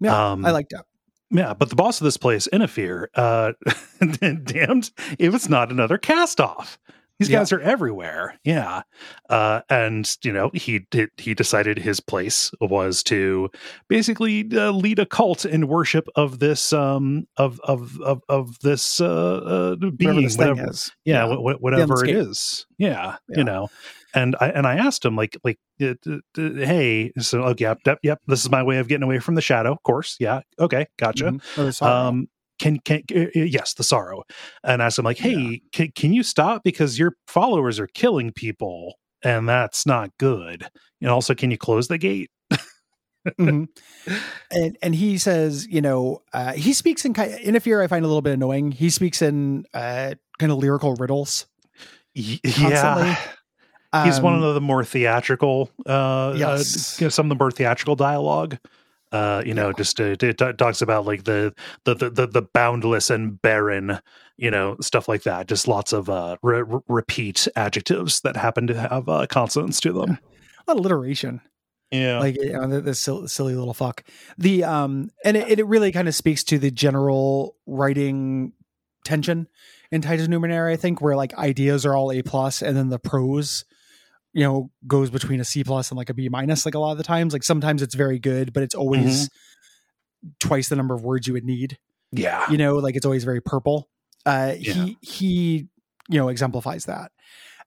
Yeah, 0.00 0.32
Um, 0.32 0.44
I 0.44 0.50
liked 0.50 0.70
that. 0.70 0.84
Yeah, 1.30 1.54
but 1.54 1.70
the 1.70 1.76
boss 1.76 2.00
of 2.00 2.04
this 2.04 2.16
place, 2.16 2.46
Inafir, 2.52 3.06
uh, 3.14 3.52
damned 4.44 4.90
if 5.18 5.34
it's 5.34 5.48
not 5.48 5.70
another 5.72 5.98
cast 5.98 6.40
off. 6.40 6.78
These 7.18 7.30
Yeah. 7.30 7.38
guys 7.38 7.52
are 7.52 7.60
everywhere. 7.60 8.38
Yeah. 8.44 8.82
Uh, 9.30 9.62
and, 9.70 10.14
you 10.22 10.32
know, 10.32 10.50
he 10.52 10.80
did, 10.90 11.10
he 11.16 11.32
decided 11.34 11.78
his 11.78 11.98
place 12.00 12.50
was 12.60 13.02
to 13.04 13.48
basically 13.88 14.46
uh, 14.52 14.70
lead 14.72 14.98
a 14.98 15.06
cult 15.06 15.44
in 15.46 15.66
worship 15.66 16.08
of 16.14 16.40
this, 16.40 16.72
um, 16.74 17.26
of, 17.38 17.58
of, 17.64 17.98
of, 18.02 18.22
of 18.28 18.58
this, 18.60 19.00
uh, 19.00 19.06
uh 19.06 19.76
Whatever 19.76 19.90
being, 19.96 20.22
this 20.22 20.36
thing 20.36 20.48
whatever, 20.48 20.70
is. 20.70 20.92
yeah, 21.04 21.26
wh- 21.26 21.38
wh- 21.56 21.62
whatever 21.62 22.04
it 22.04 22.10
is. 22.14 22.66
Yeah, 22.78 23.16
Yeah. 23.28 23.38
you 23.38 23.44
know. 23.44 23.68
And 24.14 24.34
I 24.40 24.48
and 24.48 24.66
I 24.66 24.76
asked 24.76 25.04
him 25.04 25.14
like 25.14 25.36
like 25.44 25.58
uh, 25.82 25.92
hey, 26.38 27.12
so 27.18 27.42
oh, 27.44 27.54
yep, 27.58 27.78
yep, 27.84 27.98
yep, 28.02 28.18
this 28.26 28.42
is 28.42 28.50
my 28.50 28.62
way 28.62 28.78
of 28.78 28.88
getting 28.88 29.02
away 29.02 29.18
from 29.18 29.34
the 29.34 29.42
shadow. 29.42 29.72
Of 29.72 29.82
course, 29.82 30.16
yeah, 30.18 30.40
okay, 30.58 30.86
gotcha. 30.98 31.32
Mhm. 31.32 31.82
Or. 31.82 31.86
Um, 31.86 32.28
can 32.58 32.78
can 32.80 33.02
uh, 33.14 33.20
uh, 33.20 33.28
yes, 33.34 33.74
the 33.74 33.84
sorrow. 33.84 34.22
And 34.64 34.82
I 34.82 34.88
him 34.88 35.04
like, 35.04 35.18
hey, 35.18 35.62
can 35.72 35.90
can 35.94 36.12
you 36.12 36.22
stop 36.22 36.62
because 36.64 36.98
your 36.98 37.16
followers 37.26 37.78
are 37.80 37.86
killing 37.88 38.32
people 38.32 38.94
and 39.22 39.48
that's 39.48 39.86
not 39.86 40.10
good. 40.18 40.66
And 41.00 41.10
also, 41.10 41.34
can 41.34 41.50
you 41.50 41.58
close 41.58 41.88
the 41.88 41.98
gate? 41.98 42.30
Mhm. 43.38 43.66
and 44.52 44.78
and 44.82 44.94
he 44.94 45.18
says, 45.18 45.66
you 45.66 45.80
know, 45.80 46.22
uh, 46.32 46.52
he 46.52 46.72
speaks 46.72 47.04
in 47.04 47.12
kind 47.12 47.32
in 47.40 47.56
a 47.56 47.60
fear. 47.60 47.82
I 47.82 47.86
find 47.88 48.04
a 48.04 48.08
little 48.08 48.22
bit 48.22 48.34
annoying. 48.34 48.70
He 48.72 48.88
speaks 48.90 49.20
in 49.20 49.64
uh, 49.74 50.14
kind 50.38 50.52
of 50.52 50.58
lyrical 50.58 50.94
riddles. 50.94 51.46
Y- 52.14 52.38
yeah, 52.44 53.16
he's 54.04 54.20
one 54.20 54.34
Um, 54.36 54.42
of 54.42 54.54
the 54.54 54.60
more 54.60 54.84
theatrical. 54.84 55.70
Uh, 55.84 56.34
Yes. 56.36 57.02
uh, 57.02 57.10
some 57.10 57.26
of 57.26 57.30
the 57.30 57.34
more 57.42 57.50
theatrical 57.50 57.96
dialogue. 57.96 58.58
Uh, 59.16 59.42
you 59.46 59.54
know, 59.54 59.68
Yeah. 59.68 59.72
just 59.76 60.00
uh, 60.00 60.04
it 60.04 60.18
t- 60.20 60.52
talks 60.58 60.82
about 60.82 61.06
like 61.06 61.24
the, 61.24 61.54
the 61.84 61.94
the 61.94 62.26
the 62.26 62.42
boundless 62.42 63.08
and 63.10 63.40
barren, 63.40 63.98
you 64.36 64.50
know, 64.50 64.76
stuff 64.80 65.08
like 65.08 65.22
that. 65.22 65.48
Just 65.48 65.66
lots 65.68 65.92
of 65.92 66.08
uh 66.10 66.36
re- 66.42 66.62
re- 66.62 66.80
repeat 66.88 67.48
adjectives 67.56 68.20
that 68.20 68.36
happen 68.36 68.66
to 68.66 68.74
have 68.74 69.08
uh, 69.08 69.26
consonants 69.28 69.80
to 69.80 69.92
them. 69.92 70.10
a 70.68 70.72
lot 70.72 70.76
of 70.76 70.78
alliteration. 70.78 71.40
Yeah, 71.92 72.18
like 72.18 72.34
you 72.36 72.52
know, 72.52 72.80
this 72.80 72.98
silly, 72.98 73.28
silly 73.28 73.54
little 73.54 73.72
fuck. 73.74 74.02
The 74.38 74.64
um, 74.64 75.10
and 75.24 75.36
it, 75.36 75.60
it 75.60 75.66
really 75.66 75.92
kind 75.92 76.08
of 76.08 76.14
speaks 76.16 76.42
to 76.44 76.58
the 76.58 76.70
general 76.72 77.56
writing 77.64 78.52
tension 79.04 79.46
in 79.92 80.02
Tides 80.02 80.22
of 80.22 80.28
Numenera. 80.28 80.72
I 80.72 80.76
think 80.76 81.00
where 81.00 81.14
like 81.14 81.32
ideas 81.38 81.86
are 81.86 81.94
all 81.94 82.10
A 82.10 82.22
plus, 82.22 82.60
and 82.60 82.76
then 82.76 82.88
the 82.88 82.98
prose, 82.98 83.64
you 84.36 84.42
know, 84.44 84.70
goes 84.86 85.08
between 85.08 85.40
a 85.40 85.44
C 85.44 85.64
plus 85.64 85.90
and 85.90 85.96
like 85.96 86.10
a 86.10 86.14
B 86.14 86.28
minus. 86.28 86.66
Like 86.66 86.74
a 86.74 86.78
lot 86.78 86.92
of 86.92 86.98
the 86.98 87.04
times, 87.04 87.32
like 87.32 87.42
sometimes 87.42 87.80
it's 87.80 87.94
very 87.94 88.18
good, 88.18 88.52
but 88.52 88.62
it's 88.62 88.74
always 88.74 89.30
twice 90.40 90.68
the 90.68 90.76
number 90.76 90.94
of 90.94 91.02
words 91.02 91.26
you 91.26 91.32
would 91.32 91.44
need. 91.44 91.78
yeah, 92.12 92.50
You 92.50 92.58
know, 92.58 92.76
like 92.76 92.96
it's 92.96 93.06
always 93.06 93.24
very 93.24 93.40
purple. 93.40 93.88
Uh, 94.26 94.54
Yeah. 94.58 94.72
He 94.74 94.98
he, 95.00 95.68
you 96.08 96.18
know, 96.18 96.28
exemplifies 96.28 96.84
that. 96.84 97.12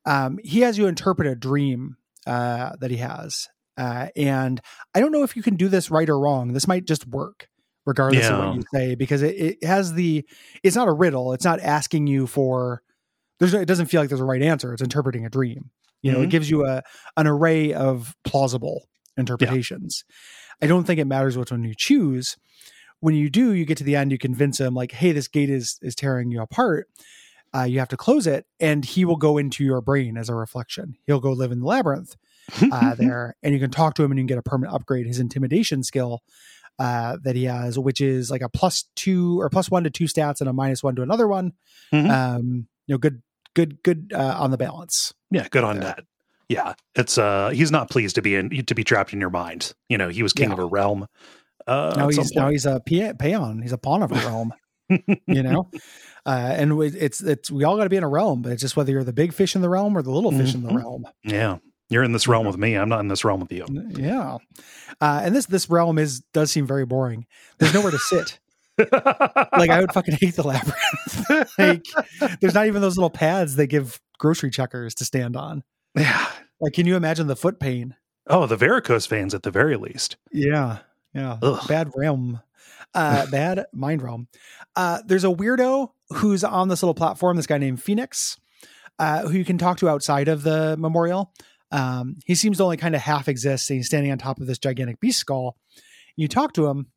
Um, 0.06 0.38
he 0.44 0.62
has 0.62 0.78
you 0.78 0.88
interpret 0.88 1.28
a 1.28 1.36
dream 1.36 1.98
uh, 2.28 2.76
that 2.80 2.92
he 2.92 2.98
has, 2.98 3.48
uh, 3.78 4.08
and 4.16 4.62
I 4.94 5.00
don't 5.00 5.12
know 5.12 5.24
if 5.24 5.36
you 5.36 5.42
can 5.44 5.56
do 5.56 5.68
this 5.70 5.90
right 5.90 6.10
or 6.10 6.20
wrong. 6.20 6.54
This 6.54 6.68
might 6.68 6.86
just 6.86 7.08
work, 7.08 7.48
regardless 7.86 8.28
of 8.30 8.40
what 8.48 8.56
you 8.58 8.64
say, 8.74 8.96
because 8.96 9.22
it, 9.24 9.36
it 9.36 9.64
has 9.64 9.94
the. 9.94 10.26
It's 10.64 10.76
not 10.76 10.88
a 10.88 10.94
riddle. 10.94 11.34
It's 11.34 11.46
not 11.46 11.60
asking 11.60 12.08
you 12.08 12.28
for. 12.28 12.82
There's. 13.40 13.54
no- 13.54 13.60
It 13.62 13.66
doesn't 13.68 13.88
feel 13.88 14.02
like 14.02 14.10
there's 14.10 14.22
a 14.22 14.26
right 14.26 14.42
answer. 14.42 14.72
It's 14.74 14.82
interpreting 14.82 15.26
a 15.26 15.30
dream. 15.30 15.72
You 16.02 16.12
know, 16.12 16.20
Mhm. 16.20 16.24
it 16.26 16.30
gives 16.30 16.50
you 16.50 16.66
a 16.66 16.82
an 17.18 17.28
array 17.28 17.74
of 17.74 18.16
plausible 18.24 18.88
interpretations. 19.18 20.04
I 20.62 20.68
don't 20.68 20.86
think 20.86 21.00
it 21.00 21.06
matters 21.06 21.38
which 21.38 21.52
one 21.52 21.64
you 21.64 21.74
choose. 21.78 22.38
When 23.02 23.16
you 23.16 23.30
do, 23.30 23.54
you 23.54 23.66
get 23.66 23.78
to 23.78 23.84
the 23.84 23.96
end, 23.96 24.12
you 24.12 24.18
convince 24.18 24.60
him 24.60 24.74
like, 24.74 24.92
"Hey, 24.92 25.12
this 25.12 25.28
gate 25.28 25.50
is 25.50 25.78
is 25.82 25.96
tearing 25.96 26.32
you 26.32 26.42
apart. 26.42 26.88
Uh, 27.56 27.64
you 27.64 27.80
have 27.80 27.88
to 27.90 27.98
close 27.98 28.28
it," 28.28 28.46
and 28.60 28.84
he 28.86 29.06
will 29.06 29.16
go 29.16 29.38
into 29.38 29.64
your 29.64 29.82
brain 29.82 30.18
as 30.18 30.30
a 30.30 30.36
reflection. 30.36 30.96
He'll 31.08 31.20
go 31.20 31.32
live 31.32 31.52
in 31.52 31.60
the 31.60 31.66
labyrinth 31.66 32.16
uh, 32.72 32.94
there, 32.96 33.36
and 33.42 33.54
you 33.54 33.60
can 33.60 33.72
talk 33.72 33.94
to 33.96 34.04
him, 34.04 34.12
and 34.12 34.20
you 34.20 34.24
can 34.24 34.28
get 34.28 34.38
a 34.38 34.44
permanent 34.44 34.76
upgrade. 34.76 35.06
His 35.08 35.20
intimidation 35.20 35.84
skill 35.84 36.22
uh, 36.78 37.18
that 37.24 37.36
he 37.36 37.46
has, 37.46 37.78
which 37.80 38.00
is 38.02 38.30
like 38.32 38.42
a 38.42 38.50
plus 38.50 38.86
two 38.96 39.40
or 39.42 39.50
plus 39.50 39.70
one 39.72 39.84
to 39.84 39.90
two 39.90 40.06
stats 40.06 40.40
and 40.42 40.50
a 40.50 40.54
minus 40.54 40.82
one 40.84 40.96
to 40.96 41.02
another 41.02 41.28
one. 41.28 41.54
Mhm. 41.94 42.10
Um, 42.10 42.68
you 42.88 42.94
know, 42.94 42.98
good, 42.98 43.22
good, 43.56 43.82
good 43.84 44.12
uh, 44.16 44.36
on 44.40 44.52
the 44.52 44.58
balance. 44.58 45.14
yeah, 45.32 45.48
good 45.50 45.64
on 45.64 45.78
Yeah. 45.78 45.82
that. 45.84 46.00
Yeah, 46.50 46.74
it's 46.96 47.18
uh, 47.20 47.50
he's 47.50 47.72
not 47.72 47.92
pleased 47.92 48.16
to 48.16 48.22
be 48.24 48.34
in 48.36 48.50
to 48.66 48.74
be 48.76 48.84
trapped 48.84 49.14
in 49.14 49.20
your 49.20 49.30
mind. 49.30 49.74
You 49.88 49.98
know, 50.00 50.10
he 50.10 50.24
was 50.24 50.34
king 50.34 50.50
Yeah. 50.50 50.54
of 50.54 50.60
a 50.60 50.66
realm. 50.66 51.06
Uh, 51.68 51.94
now 51.96 52.08
he's 52.10 52.32
now 52.34 52.50
he's 52.50 52.66
a 52.66 52.80
peon. 52.80 53.62
He's 53.62 53.72
a 53.72 53.78
pawn 53.78 54.02
of 54.02 54.12
a 54.12 54.16
realm. 54.28 54.54
you 54.90 55.44
know, 55.44 55.70
uh, 56.26 56.30
and 56.58 56.76
we- 56.76 56.88
it's 56.88 57.22
it's 57.22 57.52
we 57.52 57.64
all 57.66 57.78
got 57.78 57.84
to 57.84 57.90
be 57.90 57.98
in 57.98 58.04
a 58.04 58.08
realm, 58.10 58.42
but 58.42 58.52
it's 58.52 58.62
just 58.64 58.76
whether 58.76 58.92
you're 58.92 59.04
the 59.04 59.14
big 59.14 59.32
fish 59.34 59.56
in 59.56 59.62
the 59.62 59.70
realm 59.70 59.96
or 59.96 60.02
the 60.02 60.10
little 60.10 60.32
fish 60.32 60.56
in 60.56 60.64
the 60.64 60.70
Mhm. 60.70 60.78
realm. 60.78 61.06
yeah, 61.24 61.58
you're 61.90 62.02
in 62.04 62.14
this 62.14 62.28
realm 62.28 62.48
with 62.48 62.58
me. 62.58 62.74
I'm 62.76 62.90
not 62.90 63.02
in 63.02 63.08
this 63.10 63.24
realm 63.24 63.42
with 63.42 63.52
you. 63.52 63.68
Yeah, 63.96 64.38
uh, 65.00 65.22
and 65.24 65.36
this 65.36 65.46
this 65.46 65.70
realm 65.70 66.00
is 66.00 66.22
does 66.34 66.50
seem 66.50 66.66
very 66.66 66.86
boring. 66.88 67.28
There's 67.60 67.76
nowhere 67.76 67.92
to 67.92 68.00
sit. 68.00 68.40
Like 68.80 69.70
I 69.70 69.82
would 69.82 69.94
fucking 69.94 70.18
hate 70.20 70.36
the 70.36 70.44
labyrinth. 70.44 71.58
like 71.58 71.86
there's 72.40 72.54
not 72.54 72.68
even 72.68 72.82
those 72.82 72.98
little 72.98 73.10
pads 73.10 73.56
they 73.56 73.68
give 73.68 74.00
grocery 74.18 74.50
checkers 74.50 74.96
to 74.96 75.06
stand 75.06 75.36
on. 75.36 75.64
yeah. 75.96 76.28
Like, 76.62 76.74
can 76.74 76.86
you 76.86 76.96
imagine 76.96 77.28
the 77.28 77.36
foot 77.36 77.60
pain? 77.60 77.96
Oh, 78.28 78.46
the 78.46 78.58
varicose 78.58 79.08
veins 79.08 79.34
at 79.34 79.44
the 79.44 79.52
very 79.52 79.78
least. 79.78 80.18
Yeah, 80.32 80.80
yeah. 81.14 81.38
Ugh. 81.42 81.68
Bad 81.68 81.92
realm. 81.96 82.42
Uh, 82.94 83.26
bad 83.32 83.66
mind 83.74 84.02
realm. 84.02 84.28
Uh, 84.76 85.00
there's 85.06 85.24
a 85.24 85.28
weirdo 85.30 85.92
who's 86.10 86.44
on 86.44 86.68
this 86.68 86.84
little 86.84 86.94
platform. 86.94 87.38
This 87.38 87.48
guy 87.48 87.58
named 87.58 87.82
Phoenix, 87.82 88.38
uh, 89.00 89.28
who 89.28 89.38
you 89.38 89.46
can 89.46 89.58
talk 89.58 89.78
to 89.80 89.90
outside 89.90 90.28
of 90.28 90.44
the 90.44 90.76
memorial. 90.78 91.34
Um, 91.72 92.18
he 92.26 92.36
seems 92.36 92.58
to 92.58 92.64
only 92.64 92.78
kind 92.78 92.96
of 92.96 93.02
half 93.02 93.28
exist. 93.28 93.70
And 93.70 93.78
he's 93.78 93.88
standing 93.88 94.12
on 94.12 94.18
top 94.18 94.40
of 94.40 94.48
this 94.48 94.58
gigantic 94.58 95.00
beast 95.00 95.20
skull. 95.20 95.56
You 96.16 96.28
talk 96.28 96.54
to 96.54 96.68
him, 96.68 96.88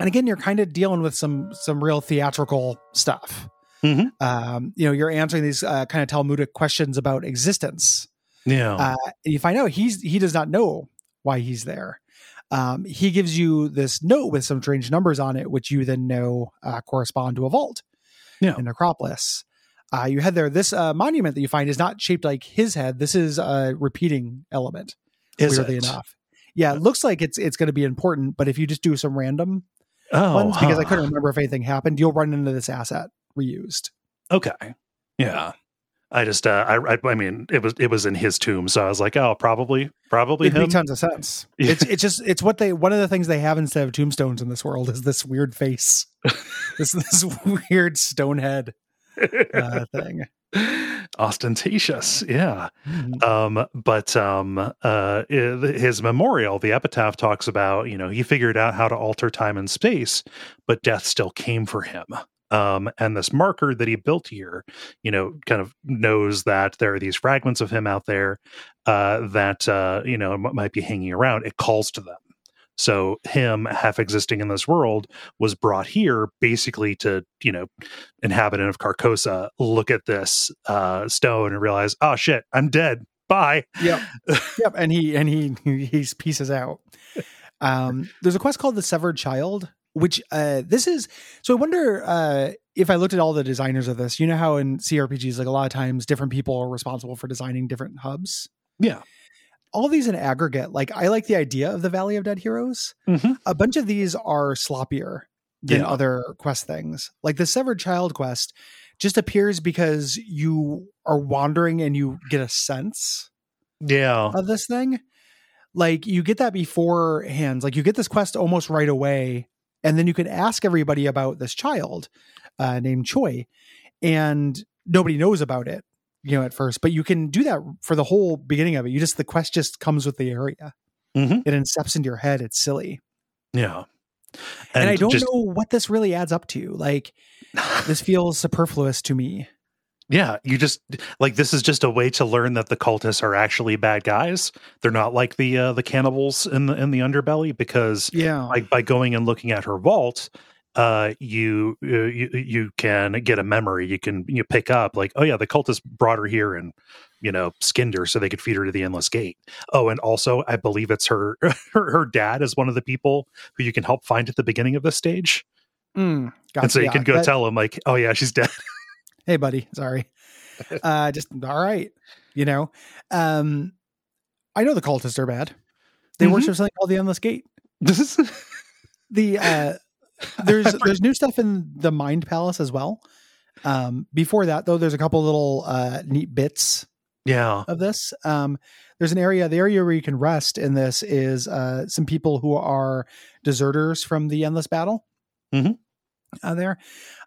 and 0.00 0.08
again, 0.08 0.26
you're 0.26 0.36
kind 0.36 0.58
of 0.60 0.72
dealing 0.72 1.02
with 1.02 1.14
some 1.14 1.50
some 1.52 1.82
real 1.82 2.00
theatrical 2.00 2.78
stuff. 2.92 3.48
Mhm. 3.84 4.10
Um, 4.20 4.72
you 4.76 4.86
know, 4.86 4.92
you're 4.92 5.10
answering 5.10 5.42
these 5.42 5.62
uh, 5.62 5.86
kind 5.86 6.02
of 6.02 6.08
Talmudic 6.08 6.52
questions 6.52 6.98
about 6.98 7.24
existence 7.24 8.08
Yeah. 8.44 8.74
uh, 8.74 8.96
and 9.24 9.32
you 9.32 9.38
find 9.38 9.56
out 9.56 9.70
he's 9.70 10.02
he 10.02 10.18
does 10.18 10.34
not 10.34 10.50
know 10.50 10.88
why 11.22 11.38
he's 11.38 11.64
there. 11.64 12.00
Um, 12.50 12.84
he 12.84 13.10
gives 13.10 13.38
you 13.38 13.68
this 13.68 14.02
note 14.02 14.26
with 14.32 14.44
some 14.44 14.60
strange 14.60 14.90
numbers 14.90 15.20
on 15.20 15.36
it, 15.36 15.50
which 15.50 15.70
you 15.70 15.84
then 15.84 16.06
know 16.08 16.52
uh, 16.62 16.80
correspond 16.80 17.36
to 17.36 17.46
a 17.46 17.50
vault 17.50 17.82
Yeah. 18.40 18.56
in 18.58 18.64
Necropolis. 18.64 19.44
Uh, 19.92 20.04
you 20.06 20.20
head 20.20 20.34
there. 20.34 20.50
This 20.50 20.72
uh, 20.72 20.92
monument 20.94 21.34
that 21.36 21.40
you 21.40 21.48
find 21.48 21.68
is 21.70 21.78
not 21.78 22.00
shaped 22.00 22.24
like 22.24 22.44
his 22.44 22.74
head. 22.74 22.98
This 22.98 23.14
is 23.14 23.38
a 23.38 23.74
repeating 23.78 24.44
element. 24.52 24.94
Is 25.38 25.56
weirdly 25.56 25.76
it? 25.76 25.84
enough, 25.84 26.14
yeah, 26.54 26.74
it 26.74 26.82
looks 26.82 27.02
like 27.02 27.22
it's 27.22 27.38
it's 27.38 27.56
going 27.56 27.68
to 27.68 27.72
be 27.72 27.84
important. 27.84 28.36
But 28.36 28.46
if 28.48 28.58
you 28.58 28.66
just 28.66 28.82
do 28.82 28.96
some 28.96 29.16
random 29.16 29.62
Oh, 30.12 30.34
ones, 30.34 30.56
because 30.58 30.78
I 30.78 30.84
couldn't 30.84 31.04
remember 31.06 31.28
if 31.28 31.38
anything 31.38 31.62
happened, 31.62 32.00
you'll 32.00 32.12
run 32.12 32.32
into 32.32 32.52
this 32.52 32.68
asset 32.68 33.10
reused. 33.38 33.90
Okay. 34.30 34.74
Yeah. 35.18 35.52
I 36.12 36.24
just 36.24 36.44
uh 36.44 36.64
I, 36.66 36.94
I 36.94 36.98
I 37.04 37.14
mean 37.14 37.46
it 37.52 37.62
was 37.62 37.72
it 37.78 37.86
was 37.88 38.04
in 38.04 38.16
his 38.16 38.36
tomb, 38.36 38.66
so 38.66 38.84
I 38.84 38.88
was 38.88 38.98
like, 39.00 39.16
oh, 39.16 39.36
probably 39.38 39.90
probably 40.08 40.48
It 40.48 40.54
him. 40.54 40.62
makes 40.62 40.74
tons 40.74 40.90
of 40.90 40.98
sense. 40.98 41.46
It's 41.58 41.82
it's 41.84 42.02
just 42.02 42.20
it's 42.26 42.42
what 42.42 42.58
they 42.58 42.72
one 42.72 42.92
of 42.92 42.98
the 42.98 43.06
things 43.06 43.28
they 43.28 43.38
have 43.38 43.58
instead 43.58 43.86
of 43.86 43.92
tombstones 43.92 44.42
in 44.42 44.48
this 44.48 44.64
world 44.64 44.88
is 44.88 45.02
this 45.02 45.24
weird 45.24 45.54
face, 45.54 46.06
this 46.78 46.90
this 46.90 47.24
weird 47.70 47.96
stone 47.96 48.38
head 48.38 48.74
uh, 49.54 49.84
thing. 49.94 50.24
Ostentatious, 51.20 52.24
yeah. 52.28 52.70
Mhm. 52.88 53.22
Um, 53.22 53.66
but 53.74 54.16
um, 54.16 54.72
uh, 54.82 55.24
his 55.28 56.02
memorial, 56.02 56.58
the 56.58 56.72
epitaph 56.72 57.16
talks 57.16 57.46
about, 57.46 57.90
you 57.90 57.98
know, 57.98 58.08
he 58.08 58.22
figured 58.22 58.56
out 58.56 58.74
how 58.74 58.88
to 58.88 58.96
alter 58.96 59.28
time 59.30 59.58
and 59.58 59.70
space, 59.70 60.24
but 60.66 60.82
death 60.82 61.04
still 61.04 61.30
came 61.30 61.66
for 61.66 61.82
him. 61.82 62.06
Um, 62.50 62.90
and 62.98 63.16
this 63.16 63.32
marker 63.34 63.74
that 63.74 63.86
he 63.86 63.96
built 63.96 64.28
here, 64.28 64.64
you 65.02 65.10
know, 65.10 65.34
kind 65.46 65.60
of 65.60 65.74
knows 65.84 66.44
that 66.44 66.76
there 66.78 66.94
are 66.94 66.98
these 66.98 67.16
fragments 67.16 67.60
of 67.60 67.70
him 67.70 67.86
out 67.86 68.06
there 68.06 68.40
uh, 68.86 69.26
that, 69.28 69.68
uh, 69.68 70.02
you 70.06 70.18
know, 70.18 70.38
might 70.38 70.72
be 70.72 70.80
hanging 70.80 71.12
around. 71.12 71.46
It 71.46 71.58
calls 71.58 71.90
to 71.92 72.00
them. 72.00 72.16
So 72.80 73.20
him 73.28 73.66
half 73.66 73.98
existing 73.98 74.40
in 74.40 74.48
this 74.48 74.66
world 74.66 75.06
was 75.38 75.54
brought 75.54 75.86
here 75.86 76.28
basically 76.40 76.96
to, 76.96 77.24
you 77.44 77.52
know, 77.52 77.66
inhabitant 78.22 78.70
of 78.70 78.78
Carcosa 78.78 79.50
look 79.58 79.90
at 79.90 80.06
this 80.06 80.50
uh, 80.64 81.06
stone 81.06 81.52
and 81.52 81.60
realize, 81.60 81.94
oh 82.00 82.16
shit, 82.16 82.44
I'm 82.54 82.70
dead. 82.70 83.04
Bye. 83.28 83.64
Yep, 83.82 84.00
yep. 84.58 84.74
And 84.76 84.90
he 84.90 85.14
and 85.14 85.28
he 85.28 85.54
he 85.64 86.06
pieces 86.18 86.50
out. 86.50 86.80
Um, 87.60 88.08
there's 88.22 88.34
a 88.34 88.40
quest 88.40 88.58
called 88.58 88.76
the 88.76 88.82
Severed 88.82 89.18
Child, 89.18 89.70
which 89.92 90.22
uh, 90.32 90.62
this 90.64 90.86
is. 90.86 91.06
So 91.42 91.54
I 91.54 91.60
wonder 91.60 92.02
uh, 92.04 92.52
if 92.74 92.88
I 92.88 92.94
looked 92.94 93.12
at 93.12 93.20
all 93.20 93.34
the 93.34 93.44
designers 93.44 93.88
of 93.88 93.98
this. 93.98 94.18
You 94.18 94.26
know 94.26 94.38
how 94.38 94.56
in 94.56 94.78
CRPGs, 94.78 95.38
like 95.38 95.46
a 95.46 95.50
lot 95.50 95.66
of 95.66 95.70
times, 95.70 96.06
different 96.06 96.32
people 96.32 96.56
are 96.56 96.68
responsible 96.68 97.14
for 97.14 97.28
designing 97.28 97.68
different 97.68 98.00
hubs. 98.00 98.48
Yeah. 98.78 99.02
All 99.72 99.88
these 99.88 100.08
in 100.08 100.14
aggregate, 100.14 100.72
like 100.72 100.90
I 100.92 101.08
like 101.08 101.26
the 101.26 101.36
idea 101.36 101.72
of 101.72 101.82
the 101.82 101.90
Valley 101.90 102.16
of 102.16 102.24
Dead 102.24 102.38
Heroes. 102.40 102.94
Mhm. 103.08 103.36
A 103.46 103.54
bunch 103.54 103.76
of 103.76 103.86
these 103.86 104.14
are 104.14 104.54
sloppier 104.54 105.20
than 105.62 105.80
Yeah. 105.80 105.86
other 105.86 106.24
quest 106.38 106.66
things. 106.66 107.10
Like 107.22 107.36
the 107.36 107.46
Severed 107.46 107.78
Child 107.78 108.14
quest 108.14 108.52
just 108.98 109.16
appears 109.18 109.60
because 109.60 110.16
you 110.16 110.88
are 111.06 111.18
wandering 111.18 111.80
and 111.82 111.96
you 111.96 112.18
get 112.30 112.40
a 112.40 112.48
sense 112.48 113.30
Yeah. 113.80 114.30
of 114.34 114.46
this 114.46 114.66
thing. 114.66 115.00
Like 115.74 116.06
you 116.06 116.22
get 116.22 116.38
that 116.38 116.52
beforehand. 116.52 117.62
Like 117.62 117.76
you 117.76 117.82
get 117.82 117.94
this 117.96 118.08
quest 118.08 118.34
almost 118.36 118.68
right 118.70 118.88
away, 118.88 119.48
and 119.84 119.96
then 119.98 120.06
you 120.06 120.14
can 120.14 120.26
ask 120.26 120.64
everybody 120.64 121.06
about 121.06 121.38
this 121.38 121.54
child 121.54 122.08
uh, 122.58 122.80
named 122.80 123.06
Choi, 123.06 123.46
and 124.02 124.62
nobody 124.84 125.16
knows 125.16 125.40
about 125.40 125.68
it, 125.68 125.84
you 126.22 126.36
know, 126.38 126.44
at 126.44 126.54
first. 126.54 126.80
But 126.80 126.92
you 126.92 127.02
can 127.04 127.28
do 127.28 127.42
that 127.44 127.60
for 127.82 127.94
the 127.96 128.04
whole 128.04 128.36
beginning 128.36 128.76
of 128.76 128.86
it. 128.86 128.90
You 128.90 129.00
just 129.00 129.16
the 129.16 129.24
quest 129.24 129.54
just 129.54 129.80
comes 129.80 130.06
with 130.06 130.16
the 130.16 130.30
area. 130.30 130.74
Mhm. 131.16 131.42
It 131.46 131.50
incepts 131.52 131.96
into 131.96 132.06
your 132.06 132.16
head. 132.18 132.40
It's 132.40 132.60
silly, 132.60 133.00
Yeah. 133.52 133.84
and, 134.74 134.88
I 134.88 134.96
don't 134.96 135.10
just- 135.10 135.24
know 135.24 135.40
what 135.40 135.70
this 135.70 135.90
really 135.90 136.14
adds 136.14 136.30
up 136.32 136.46
to. 136.48 136.70
Like 136.72 137.12
this 137.86 138.00
feels 138.00 138.38
superfluous 138.38 139.02
to 139.02 139.14
me. 139.14 139.48
Yeah, 140.08 140.38
you 140.42 140.58
just 140.58 140.80
like 141.20 141.36
this 141.36 141.54
is 141.54 141.62
just 141.62 141.84
a 141.84 141.90
way 141.90 142.10
to 142.10 142.24
learn 142.24 142.54
that 142.54 142.68
the 142.68 142.76
cultists 142.76 143.22
are 143.22 143.34
actually 143.36 143.76
bad 143.76 144.02
guys. 144.02 144.50
They're 144.82 144.90
not 144.90 145.14
like 145.14 145.36
the 145.36 145.56
uh, 145.56 145.72
the 145.72 145.84
cannibals 145.84 146.46
in 146.48 146.66
the 146.66 146.74
in 146.74 146.90
the 146.90 146.98
underbelly 146.98 147.56
because 147.56 148.10
Yeah, 148.12 148.42
like 148.44 148.68
by 148.68 148.82
going 148.82 149.14
and 149.14 149.24
looking 149.24 149.52
at 149.52 149.64
her 149.64 149.78
vault, 149.78 150.28
uh, 150.76 151.14
you 151.18 151.76
uh, 151.82 152.04
you 152.04 152.28
you 152.32 152.70
can 152.76 153.12
get 153.24 153.38
a 153.38 153.42
memory. 153.44 153.86
You 153.86 153.98
can 153.98 154.24
you 154.28 154.44
pick 154.44 154.70
up 154.70 154.96
like 154.96 155.12
oh 155.16 155.22
yeah, 155.24 155.36
the 155.36 155.46
cultist 155.46 155.82
brought 155.84 156.18
her 156.18 156.26
here 156.26 156.54
and 156.54 156.72
you 157.20 157.32
know 157.32 157.52
skinned 157.60 157.94
her 157.94 158.06
so 158.06 158.18
they 158.18 158.28
could 158.28 158.40
feed 158.40 158.56
her 158.56 158.64
to 158.64 158.72
the 158.72 158.82
endless 158.82 159.08
gate. 159.08 159.36
Oh, 159.72 159.88
and 159.88 159.98
also 160.00 160.44
I 160.46 160.56
believe 160.56 160.90
it's 160.90 161.06
her 161.08 161.36
her, 161.72 161.90
her 161.90 162.06
dad 162.06 162.42
is 162.42 162.56
one 162.56 162.68
of 162.68 162.74
the 162.74 162.82
people 162.82 163.26
who 163.54 163.64
you 163.64 163.72
can 163.72 163.84
help 163.84 164.04
find 164.04 164.28
at 164.28 164.36
the 164.36 164.44
beginning 164.44 164.76
of 164.76 164.82
this 164.82 164.96
stage, 164.96 165.44
Mm, 165.96 166.32
gotcha. 166.54 166.62
and 166.64 166.72
so 166.72 166.78
you 166.78 166.86
Yeah, 166.86 166.92
can 166.92 167.02
go 167.04 167.14
that- 167.14 167.24
tell 167.24 167.44
him 167.46 167.54
like 167.54 167.78
oh 167.86 167.96
yeah, 167.96 168.12
she's 168.12 168.32
dead. 168.32 168.48
hey 169.26 169.36
buddy 169.36 169.68
sorry 169.74 170.06
uh 170.82 171.12
just 171.12 171.28
all 171.44 171.62
right 171.62 171.92
you 172.34 172.44
know 172.44 172.70
um 173.10 173.72
i 174.56 174.64
know 174.64 174.72
the 174.72 174.80
cultists 174.80 175.18
are 175.18 175.26
bad 175.26 175.54
they 176.18 176.26
Mhm. 176.26 176.32
worship 176.32 176.54
something 176.56 176.70
called 176.78 176.90
the 176.90 176.96
endless 176.96 177.18
gate 177.18 177.44
This 177.82 177.98
is 178.00 178.30
the 179.10 179.38
uh 179.38 179.74
there's 180.44 180.72
there's 180.84 181.00
new 181.00 181.14
stuff 181.14 181.38
in 181.38 181.72
the 181.76 181.92
mind 181.92 182.26
palace 182.26 182.60
as 182.60 182.72
well. 182.72 183.02
Um 183.64 184.06
before 184.12 184.46
that 184.46 184.66
though 184.66 184.78
there's 184.78 184.94
a 184.94 184.98
couple 184.98 185.22
little 185.22 185.64
uh 185.66 186.02
neat 186.06 186.34
bits 186.34 186.86
yeah. 187.24 187.64
of 187.68 187.78
this. 187.78 188.12
Um 188.24 188.58
there's 188.98 189.12
an 189.12 189.18
area 189.18 189.48
the 189.48 189.58
area 189.58 189.82
where 189.82 189.92
you 189.92 190.02
can 190.02 190.18
rest 190.18 190.58
in 190.58 190.74
this 190.74 191.02
is 191.02 191.48
uh 191.48 191.86
some 191.86 192.06
people 192.06 192.38
who 192.38 192.54
are 192.54 193.06
deserters 193.44 194.02
from 194.04 194.28
the 194.28 194.44
endless 194.44 194.66
battle. 194.66 195.06
Mhm. 195.54 195.78
uh, 196.42 196.54
there. 196.54 196.78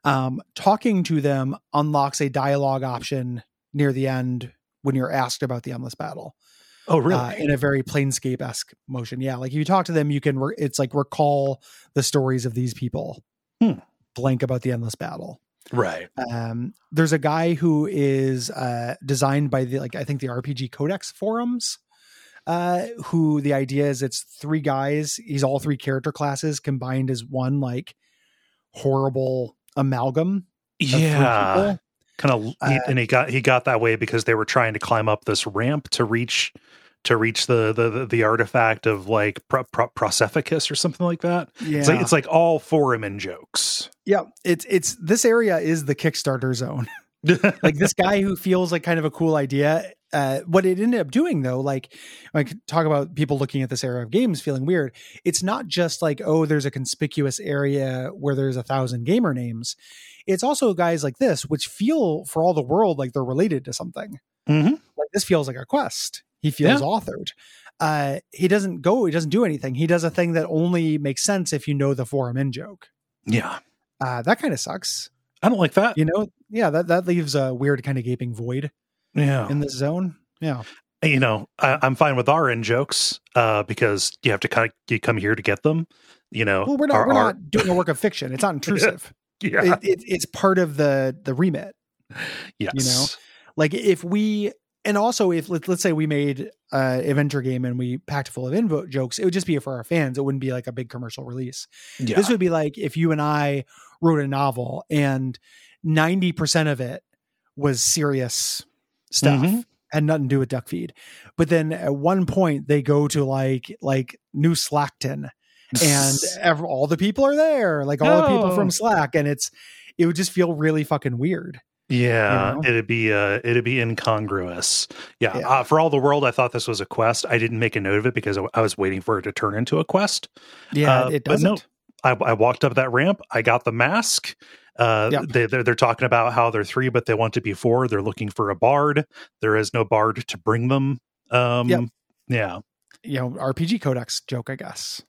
Um 0.03 0.41
talking 0.55 1.03
to 1.03 1.21
them 1.21 1.55
unlocks 1.73 2.21
a 2.21 2.29
dialogue 2.29 2.83
option 2.83 3.43
near 3.73 3.91
the 3.91 4.07
end 4.07 4.51
when 4.81 4.95
you're 4.95 5.11
asked 5.11 5.43
about 5.43 5.63
the 5.63 5.71
endless 5.71 5.95
battle 5.95 6.35
Oh 6.87 6.97
really? 6.97 7.19
uh, 7.19 7.33
in 7.33 7.51
a 7.51 7.57
very 7.57 7.83
planescape 7.83 8.41
esque 8.41 8.73
motion. 8.87 9.21
Yeah, 9.21 9.37
like 9.37 9.51
if 9.51 9.57
you 9.57 9.65
talk 9.65 9.85
to 9.85 9.91
them, 9.91 10.11
you 10.11 10.19
can. 10.19 10.37
Re- 10.39 10.55
it's 10.57 10.79
like 10.79 10.93
recall 10.93 11.61
the 11.93 12.03
stories 12.03 12.45
of 12.45 12.53
these 12.53 12.73
people. 12.73 13.23
Hmm. 13.61 13.79
Blank 14.15 14.43
about 14.43 14.61
the 14.61 14.71
endless 14.71 14.95
battle. 14.95 15.39
right. 15.71 16.09
Um, 16.31 16.73
there's 16.91 17.13
a 17.13 17.19
guy 17.19 17.53
who 17.53 17.87
is 17.87 18.49
uh, 18.51 18.95
designed 19.05 19.49
by 19.49 19.63
the 19.63 19.79
like 19.79 19.95
I 19.95 20.03
think 20.03 20.21
the 20.21 20.27
RPG 20.27 20.71
Codex 20.71 21.11
forums. 21.11 21.79
Uh, 22.45 22.87
who 23.05 23.39
the 23.39 23.53
idea 23.53 23.87
is 23.87 24.03
it's 24.03 24.21
three 24.21 24.59
guys. 24.59 25.15
He's 25.15 25.45
all 25.45 25.59
three 25.59 25.77
character 25.77 26.11
classes 26.11 26.59
combined 26.59 27.09
as 27.09 27.23
one 27.23 27.61
like 27.61 27.95
horrible 28.73 29.55
amalgam. 29.77 30.47
Yeah. 30.79 31.77
Kind 32.17 32.33
of 32.33 32.53
Uh, 32.61 32.79
and 32.87 32.99
he 32.99 33.07
got 33.07 33.29
he 33.29 33.41
got 33.41 33.65
that 33.65 33.81
way 33.81 33.95
because 33.95 34.23
they 34.25 34.35
were 34.35 34.45
trying 34.45 34.73
to 34.73 34.79
climb 34.79 35.09
up 35.09 35.25
this 35.25 35.45
ramp 35.47 35.89
to 35.89 36.03
reach 36.03 36.53
to 37.03 37.17
reach 37.17 37.47
the 37.47 37.73
the 37.73 37.89
the, 37.89 38.05
the 38.05 38.23
artifact 38.23 38.85
of 38.85 39.07
like 39.07 39.45
pro, 39.47 39.63
pro, 39.65 39.87
Prosephicus 39.87 40.71
or 40.71 40.75
something 40.75 41.05
like 41.05 41.21
that. 41.21 41.49
Yeah, 41.61 41.79
It's 41.79 41.87
like 41.87 42.01
it's 42.01 42.11
like 42.11 42.27
all 42.27 42.59
forum 42.59 43.03
and 43.03 43.19
jokes. 43.19 43.89
yeah. 44.05 44.23
It's 44.43 44.65
it's 44.69 44.95
this 44.95 45.25
area 45.25 45.57
is 45.59 45.85
the 45.85 45.95
Kickstarter 45.95 46.53
zone. 46.53 46.87
like 47.63 47.75
this 47.75 47.93
guy 47.93 48.21
who 48.21 48.35
feels 48.35 48.71
like 48.73 48.83
kind 48.83 48.99
of 48.99 49.05
a 49.05 49.11
cool 49.11 49.35
idea. 49.35 49.93
Uh, 50.11 50.41
what 50.41 50.65
it 50.65 50.77
ended 50.79 50.99
up 50.99 51.09
doing 51.09 51.41
though, 51.41 51.61
like 51.61 51.93
like 52.33 52.53
talk 52.67 52.85
about 52.85 53.15
people 53.15 53.37
looking 53.37 53.61
at 53.61 53.69
this 53.69 53.83
era 53.83 54.03
of 54.03 54.11
games 54.11 54.41
feeling 54.41 54.65
weird. 54.65 54.93
It's 55.23 55.41
not 55.41 55.65
just 55.67 56.01
like 56.01 56.21
oh, 56.23 56.45
there's 56.45 56.65
a 56.65 56.71
conspicuous 56.71 57.39
area 57.39 58.09
where 58.13 58.35
there's 58.35 58.57
a 58.57 58.63
thousand 58.63 59.05
gamer 59.05 59.33
names. 59.33 59.75
It's 60.27 60.43
also 60.43 60.73
guys 60.73 61.03
like 61.03 61.17
this 61.17 61.43
which 61.45 61.67
feel 61.67 62.25
for 62.25 62.43
all 62.43 62.53
the 62.53 62.61
world 62.63 62.97
like 62.97 63.13
they're 63.13 63.23
related 63.23 63.65
to 63.65 63.73
something. 63.73 64.19
Mhm. 64.47 64.71
Like 64.97 65.09
this 65.13 65.23
feels 65.23 65.47
like 65.47 65.57
a 65.57 65.65
quest. 65.65 66.23
He 66.41 66.51
feels 66.51 66.81
Yeah. 66.81 66.85
authored. 66.87 67.27
Uh, 67.79 68.19
he 68.31 68.47
doesn't 68.47 68.81
go. 68.81 69.05
He 69.05 69.11
doesn't 69.11 69.29
do 69.31 69.45
anything. 69.45 69.75
He 69.75 69.87
does 69.87 70.03
a 70.03 70.09
thing 70.09 70.33
that 70.33 70.45
only 70.47 70.97
makes 70.97 71.23
sense 71.23 71.51
if 71.53 71.67
you 71.67 71.73
know 71.73 71.93
the 71.93 72.05
forum 72.05 72.37
in 72.37 72.51
joke. 72.51 72.87
Yeah, 73.25 73.59
Uh, 73.99 74.21
that 74.21 74.39
kind 74.39 74.53
of 74.53 74.59
sucks. 74.59 75.09
I 75.41 75.49
don't 75.49 75.57
like 75.57 75.73
that. 75.73 75.97
You 75.97 76.05
know, 76.05 76.27
yeah, 76.49 76.69
that 76.69 76.87
that 76.87 77.05
leaves 77.05 77.35
a 77.35 77.53
weird 77.53 77.83
kind 77.83 77.97
of 77.97 78.03
gaping 78.03 78.33
void 78.33 78.71
Yeah, 79.15 79.49
in 79.49 79.59
this 79.59 79.73
zone. 79.73 80.15
Yeah. 80.41 80.63
you 81.03 81.19
know, 81.19 81.47
I, 81.59 81.79
I'm 81.81 81.95
fine 81.95 82.15
with 82.15 82.29
our 82.29 82.49
in 82.49 82.63
jokes 82.63 83.19
uh, 83.35 83.63
because 83.63 84.11
you 84.23 84.31
have 84.31 84.39
to 84.41 84.47
kind 84.47 84.69
of 84.69 84.73
you 84.89 84.99
come 84.99 85.17
here 85.17 85.35
to 85.35 85.41
get 85.41 85.63
them. 85.63 85.87
You 86.31 86.45
know, 86.45 86.63
Well, 86.65 86.77
we're 86.77 86.87
not 86.87 86.95
our- 86.95 87.07
we're 87.07 87.13
our- 87.13 87.23
not 87.33 87.49
doing 87.51 87.69
a 87.69 87.73
work 87.73 87.89
of 87.89 87.97
fiction. 87.99 88.33
It's 88.33 88.41
not 88.43 88.53
intrusive. 88.55 89.13
Yeah. 89.43 89.75
it, 89.75 89.79
it, 89.83 90.03
it's 90.07 90.25
part 90.25 90.57
of 90.57 90.77
the 90.77 91.15
the 91.23 91.33
remit. 91.33 91.75
yes. 92.59 92.73
You 92.73 92.83
know, 92.85 93.05
like 93.55 93.73
if 93.73 94.03
we 94.03 94.51
and 94.85 94.97
also 94.97 95.31
if 95.31 95.49
let, 95.49 95.67
let's 95.67 95.81
say 95.81 95.93
we 95.93 96.07
made 96.07 96.49
uh 96.71 97.01
adventure 97.03 97.41
game 97.41 97.65
and 97.65 97.77
we 97.77 97.97
packed 97.99 98.29
full 98.29 98.47
of 98.47 98.53
invo 98.53 98.87
jokes, 98.89 99.19
it 99.19 99.25
would 99.25 99.33
just 99.33 99.47
be 99.47 99.57
for 99.59 99.75
our 99.75 99.83
fans. 99.83 100.17
It 100.17 100.23
wouldn't 100.23 100.41
be 100.41 100.51
like 100.51 100.67
a 100.67 100.71
big 100.71 100.89
commercial 100.89 101.23
release. 101.23 101.67
Yeah. 101.99 102.15
This 102.15 102.29
would 102.29 102.39
be 102.39 102.49
like 102.49 102.77
if 102.77 102.97
you 102.97 103.11
and 103.11 103.21
I 103.21 103.65
wrote 104.01 104.19
a 104.19 104.27
novel 104.27 104.85
and 104.89 105.37
90% 105.85 106.71
of 106.71 106.81
it 106.81 107.03
was 107.55 107.81
serious 107.83 108.63
stuff. 109.11 109.41
Mhm. 109.41 109.65
Had 109.91 110.05
nothing 110.05 110.23
to 110.23 110.29
do 110.35 110.39
with 110.39 110.49
duck 110.49 110.67
feed. 110.67 110.93
But 111.37 111.49
then 111.49 111.71
at 111.71 111.95
one 111.95 112.25
point 112.25 112.67
they 112.67 112.81
go 112.81 113.07
to 113.09 113.23
like 113.23 113.75
like 113.81 114.19
New 114.33 114.53
Slackton 114.55 115.29
and 115.81 116.61
all 116.65 116.87
the 116.87 116.97
people 116.97 117.25
are 117.25 117.35
there, 117.35 117.85
like 117.85 118.01
all 118.01 118.21
the 118.21 118.27
people 118.27 118.51
from 118.55 118.69
Slack, 118.69 119.15
and 119.15 119.27
it's 119.27 119.49
it 119.97 120.05
would 120.05 120.15
just 120.15 120.31
feel 120.31 120.53
really 120.53 120.83
fucking 120.83 121.17
weird. 121.17 121.59
Yeah, 121.89 122.55
you 122.55 122.61
know? 122.61 122.67
it'd 122.69 122.87
be 122.87 123.11
uh 123.13 123.39
it'd 123.43 123.63
be 123.65 123.79
incongruous. 123.79 124.87
Yeah, 125.19 125.37
Yeah. 125.37 125.47
Uh, 125.47 125.63
for 125.63 125.79
all 125.79 125.89
the 125.89 125.97
world, 125.97 126.25
I 126.25 126.31
thought 126.31 126.51
this 126.51 126.67
was 126.67 126.81
a 126.81 126.85
quest. 126.85 127.25
I 127.29 127.37
didn't 127.37 127.59
make 127.59 127.75
a 127.75 127.81
note 127.81 127.97
of 127.99 128.05
it 128.05 128.13
because 128.13 128.37
I, 128.53 128.61
was 128.61 128.77
waiting 128.77 129.01
for 129.01 129.19
it 129.19 129.23
to 129.23 129.31
turn 129.31 129.55
into 129.55 129.79
a 129.79 129.85
quest. 129.85 130.27
Yeah, 130.71 131.03
Uh, 131.03 131.09
it 131.09 131.23
but 131.25 131.39
no, 131.41 131.51
doesn't. 131.55 131.67
I, 132.03 132.11
I 132.11 132.33
walked 132.33 132.63
up 132.63 132.75
that 132.75 132.91
ramp. 132.91 133.21
I 133.31 133.41
got 133.41 133.63
the 133.65 133.71
mask. 133.71 134.35
Uh, 134.79 135.09
Yep. 135.11 135.23
they, 135.29 135.45
they're 135.45 135.63
they're 135.63 135.75
talking 135.75 136.05
about 136.05 136.33
how 136.33 136.49
they're 136.49 136.63
three, 136.63 136.89
but 136.89 137.05
they 137.05 137.13
want 137.13 137.33
to 137.35 137.41
be 137.41 137.53
four. 137.53 137.87
They're 137.87 138.01
looking 138.01 138.29
for 138.29 138.49
a 138.49 138.55
bard. 138.55 139.05
There 139.41 139.55
is 139.55 139.73
no 139.73 139.83
bard 139.85 140.25
to 140.27 140.37
bring 140.37 140.69
them. 140.69 140.99
Um, 141.31 141.69
Yep. 141.69 141.83
yeah, 142.29 142.59
You 143.03 143.19
know, 143.19 143.29
RPG 143.31 143.81
codex 143.81 144.21
joke, 144.21 144.49
I 144.49 144.55
guess. 144.55 145.03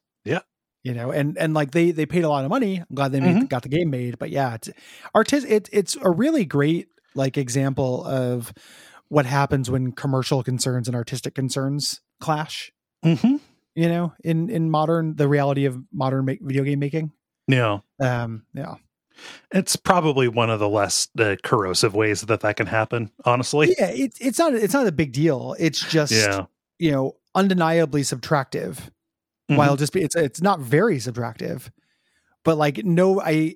You 0.85 0.93
know, 0.93 1.09
and 1.11 1.35
and 1.39 1.55
like 1.55 1.71
they 1.71 1.89
they 1.89 2.05
paid 2.05 2.23
a 2.25 2.29
lot 2.29 2.43
of 2.45 2.49
money. 2.51 2.77
I'm 2.77 2.95
glad 2.95 3.11
they 3.11 3.19
made, 3.19 3.35
Mhm. 3.37 3.49
got 3.49 3.63
the 3.63 3.69
game 3.69 3.89
made. 3.89 4.19
But 4.19 4.29
yeah, 4.29 4.53
it's 4.53 4.69
artist. 5.15 5.47
It, 5.49 5.67
it's 5.73 5.97
a 5.99 6.11
really 6.11 6.45
great 6.45 6.89
like 7.15 7.37
example 7.39 8.05
of 8.05 8.53
what 9.07 9.25
happens 9.25 9.69
when 9.71 9.93
commercial 9.93 10.43
concerns 10.43 10.87
and 10.87 10.95
artistic 10.95 11.33
concerns 11.33 12.01
clash. 12.19 12.71
hmm 13.03 13.37
You 13.73 13.89
know, 13.89 14.13
in 14.23 14.49
in 14.51 14.69
modern 14.69 15.15
the 15.15 15.27
reality 15.27 15.65
of 15.65 15.75
modern 15.91 16.25
make, 16.25 16.39
video 16.43 16.63
game 16.63 16.77
making. 16.79 17.11
yeah. 17.47 17.79
Um, 17.99 18.45
yeah, 18.53 18.75
It's 19.51 19.75
probably 19.75 20.27
one 20.27 20.51
of 20.51 20.59
the 20.59 20.69
less 20.69 21.07
uh, 21.17 21.35
corrosive 21.43 21.95
ways 21.95 22.21
that 22.21 22.41
that 22.41 22.57
can 22.57 22.67
happen. 22.67 23.09
Honestly, 23.25 23.73
yeah. 23.79 23.87
It, 23.89 24.13
it's 24.21 24.37
not 24.37 24.53
it's 24.53 24.73
not 24.75 24.85
a 24.85 24.91
big 24.91 25.13
deal. 25.13 25.55
It's 25.57 25.81
just 25.81 26.11
yeah. 26.11 26.45
you 26.77 26.91
know 26.91 27.15
undeniably 27.33 28.01
subtractive. 28.03 28.77
Mhm. 29.49 29.57
while 29.57 29.75
just 29.75 29.93
be 29.93 30.01
it's 30.01 30.15
it's 30.15 30.41
not 30.41 30.59
very 30.59 30.97
subtractive 30.97 31.69
but 32.43 32.57
like 32.57 32.83
no 32.83 33.21
i 33.21 33.53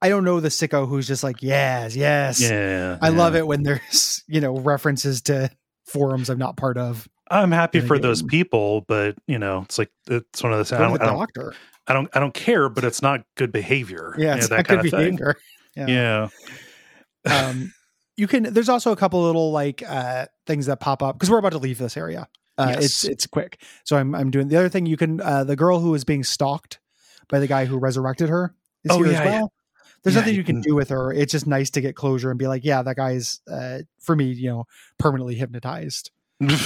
i 0.00 0.08
don't 0.08 0.24
know 0.24 0.40
the 0.40 0.48
sicko 0.48 0.88
who's 0.88 1.06
just 1.06 1.22
like 1.22 1.42
yes 1.42 1.94
yes 1.94 2.40
yeah, 2.40 2.96
i 3.02 3.10
love 3.10 3.36
it 3.36 3.46
when 3.46 3.62
there's 3.62 4.24
you 4.28 4.40
know 4.40 4.56
references 4.58 5.20
to 5.22 5.50
forums 5.84 6.30
i'm 6.30 6.38
not 6.38 6.56
part 6.56 6.78
of 6.78 7.06
I'm 7.32 7.52
happy 7.52 7.78
for 7.78 7.96
those 7.96 8.24
people, 8.24 8.80
but 8.88 9.14
you 9.28 9.38
know, 9.38 9.62
it's 9.62 9.78
like 9.78 9.90
it's 10.08 10.42
one 10.42 10.50
of 10.52 10.58
those. 10.58 10.72
I 10.72 10.78
don't, 10.78 10.94
the 10.94 11.04
I 11.04 11.06
don't, 11.06 11.16
doctor 11.16 11.54
I 11.86 11.92
don't, 11.92 12.08
I 12.12 12.18
don't 12.18 12.34
care, 12.34 12.68
but 12.68 12.82
it's 12.82 13.02
not 13.02 13.20
good 13.36 13.52
behavior. 13.52 14.16
yeah 14.18 14.34
You 14.34 14.40
know, 14.40 14.46
that 14.48 14.66
kind 14.66 14.80
of 14.80 14.90
thing. 14.90 15.14
behavior 15.16 15.36
yeah. 15.76 16.28
Yeah. 17.24 17.40
um 17.46 17.72
you 18.16 18.26
can 18.26 18.52
there's 18.52 18.68
also 18.68 18.90
a 18.90 18.96
couple 18.96 19.22
little 19.22 19.52
like 19.52 19.80
uh 19.86 20.26
things 20.46 20.66
that 20.66 20.80
pop 20.80 21.04
up 21.04 21.14
because 21.16 21.30
we're 21.30 21.38
about 21.38 21.52
to 21.52 21.58
leave 21.58 21.78
this 21.78 21.96
area 21.96 22.26
uh 22.60 22.74
it's 22.76 23.04
Yes. 23.04 23.04
it's 23.04 23.26
quick 23.26 23.62
so 23.84 23.96
i'm 23.96 24.14
i'm 24.14 24.30
doing 24.30 24.48
the 24.48 24.56
other 24.56 24.68
thing 24.68 24.86
you 24.86 24.96
can 24.96 25.20
uh 25.20 25.44
the 25.44 25.56
girl 25.56 25.80
who 25.80 25.94
is 25.94 26.04
being 26.04 26.22
stalked 26.24 26.78
by 27.28 27.38
the 27.38 27.46
guy 27.46 27.64
who 27.64 27.78
resurrected 27.78 28.28
her 28.28 28.54
is 28.84 28.92
Oh, 28.92 28.96
here 28.98 29.06
yeah, 29.06 29.12
as 29.12 29.18
yeah. 29.18 29.30
well 29.38 29.52
there's 30.02 30.14
Yeah, 30.14 30.20
nothing 30.20 30.34
you 30.36 30.44
can 30.44 30.60
do 30.60 30.74
with 30.74 30.88
her 30.90 31.12
it's 31.12 31.32
just 31.32 31.46
nice 31.46 31.70
to 31.70 31.80
get 31.80 31.94
closure 31.96 32.30
and 32.30 32.38
be 32.38 32.46
like 32.46 32.64
yeah 32.64 32.82
that 32.82 32.96
guy's 32.96 33.40
uh 33.50 33.78
for 34.00 34.14
me 34.16 34.26
you 34.26 34.48
know 34.50 34.64
permanently 34.98 35.34
hypnotized 35.34 36.10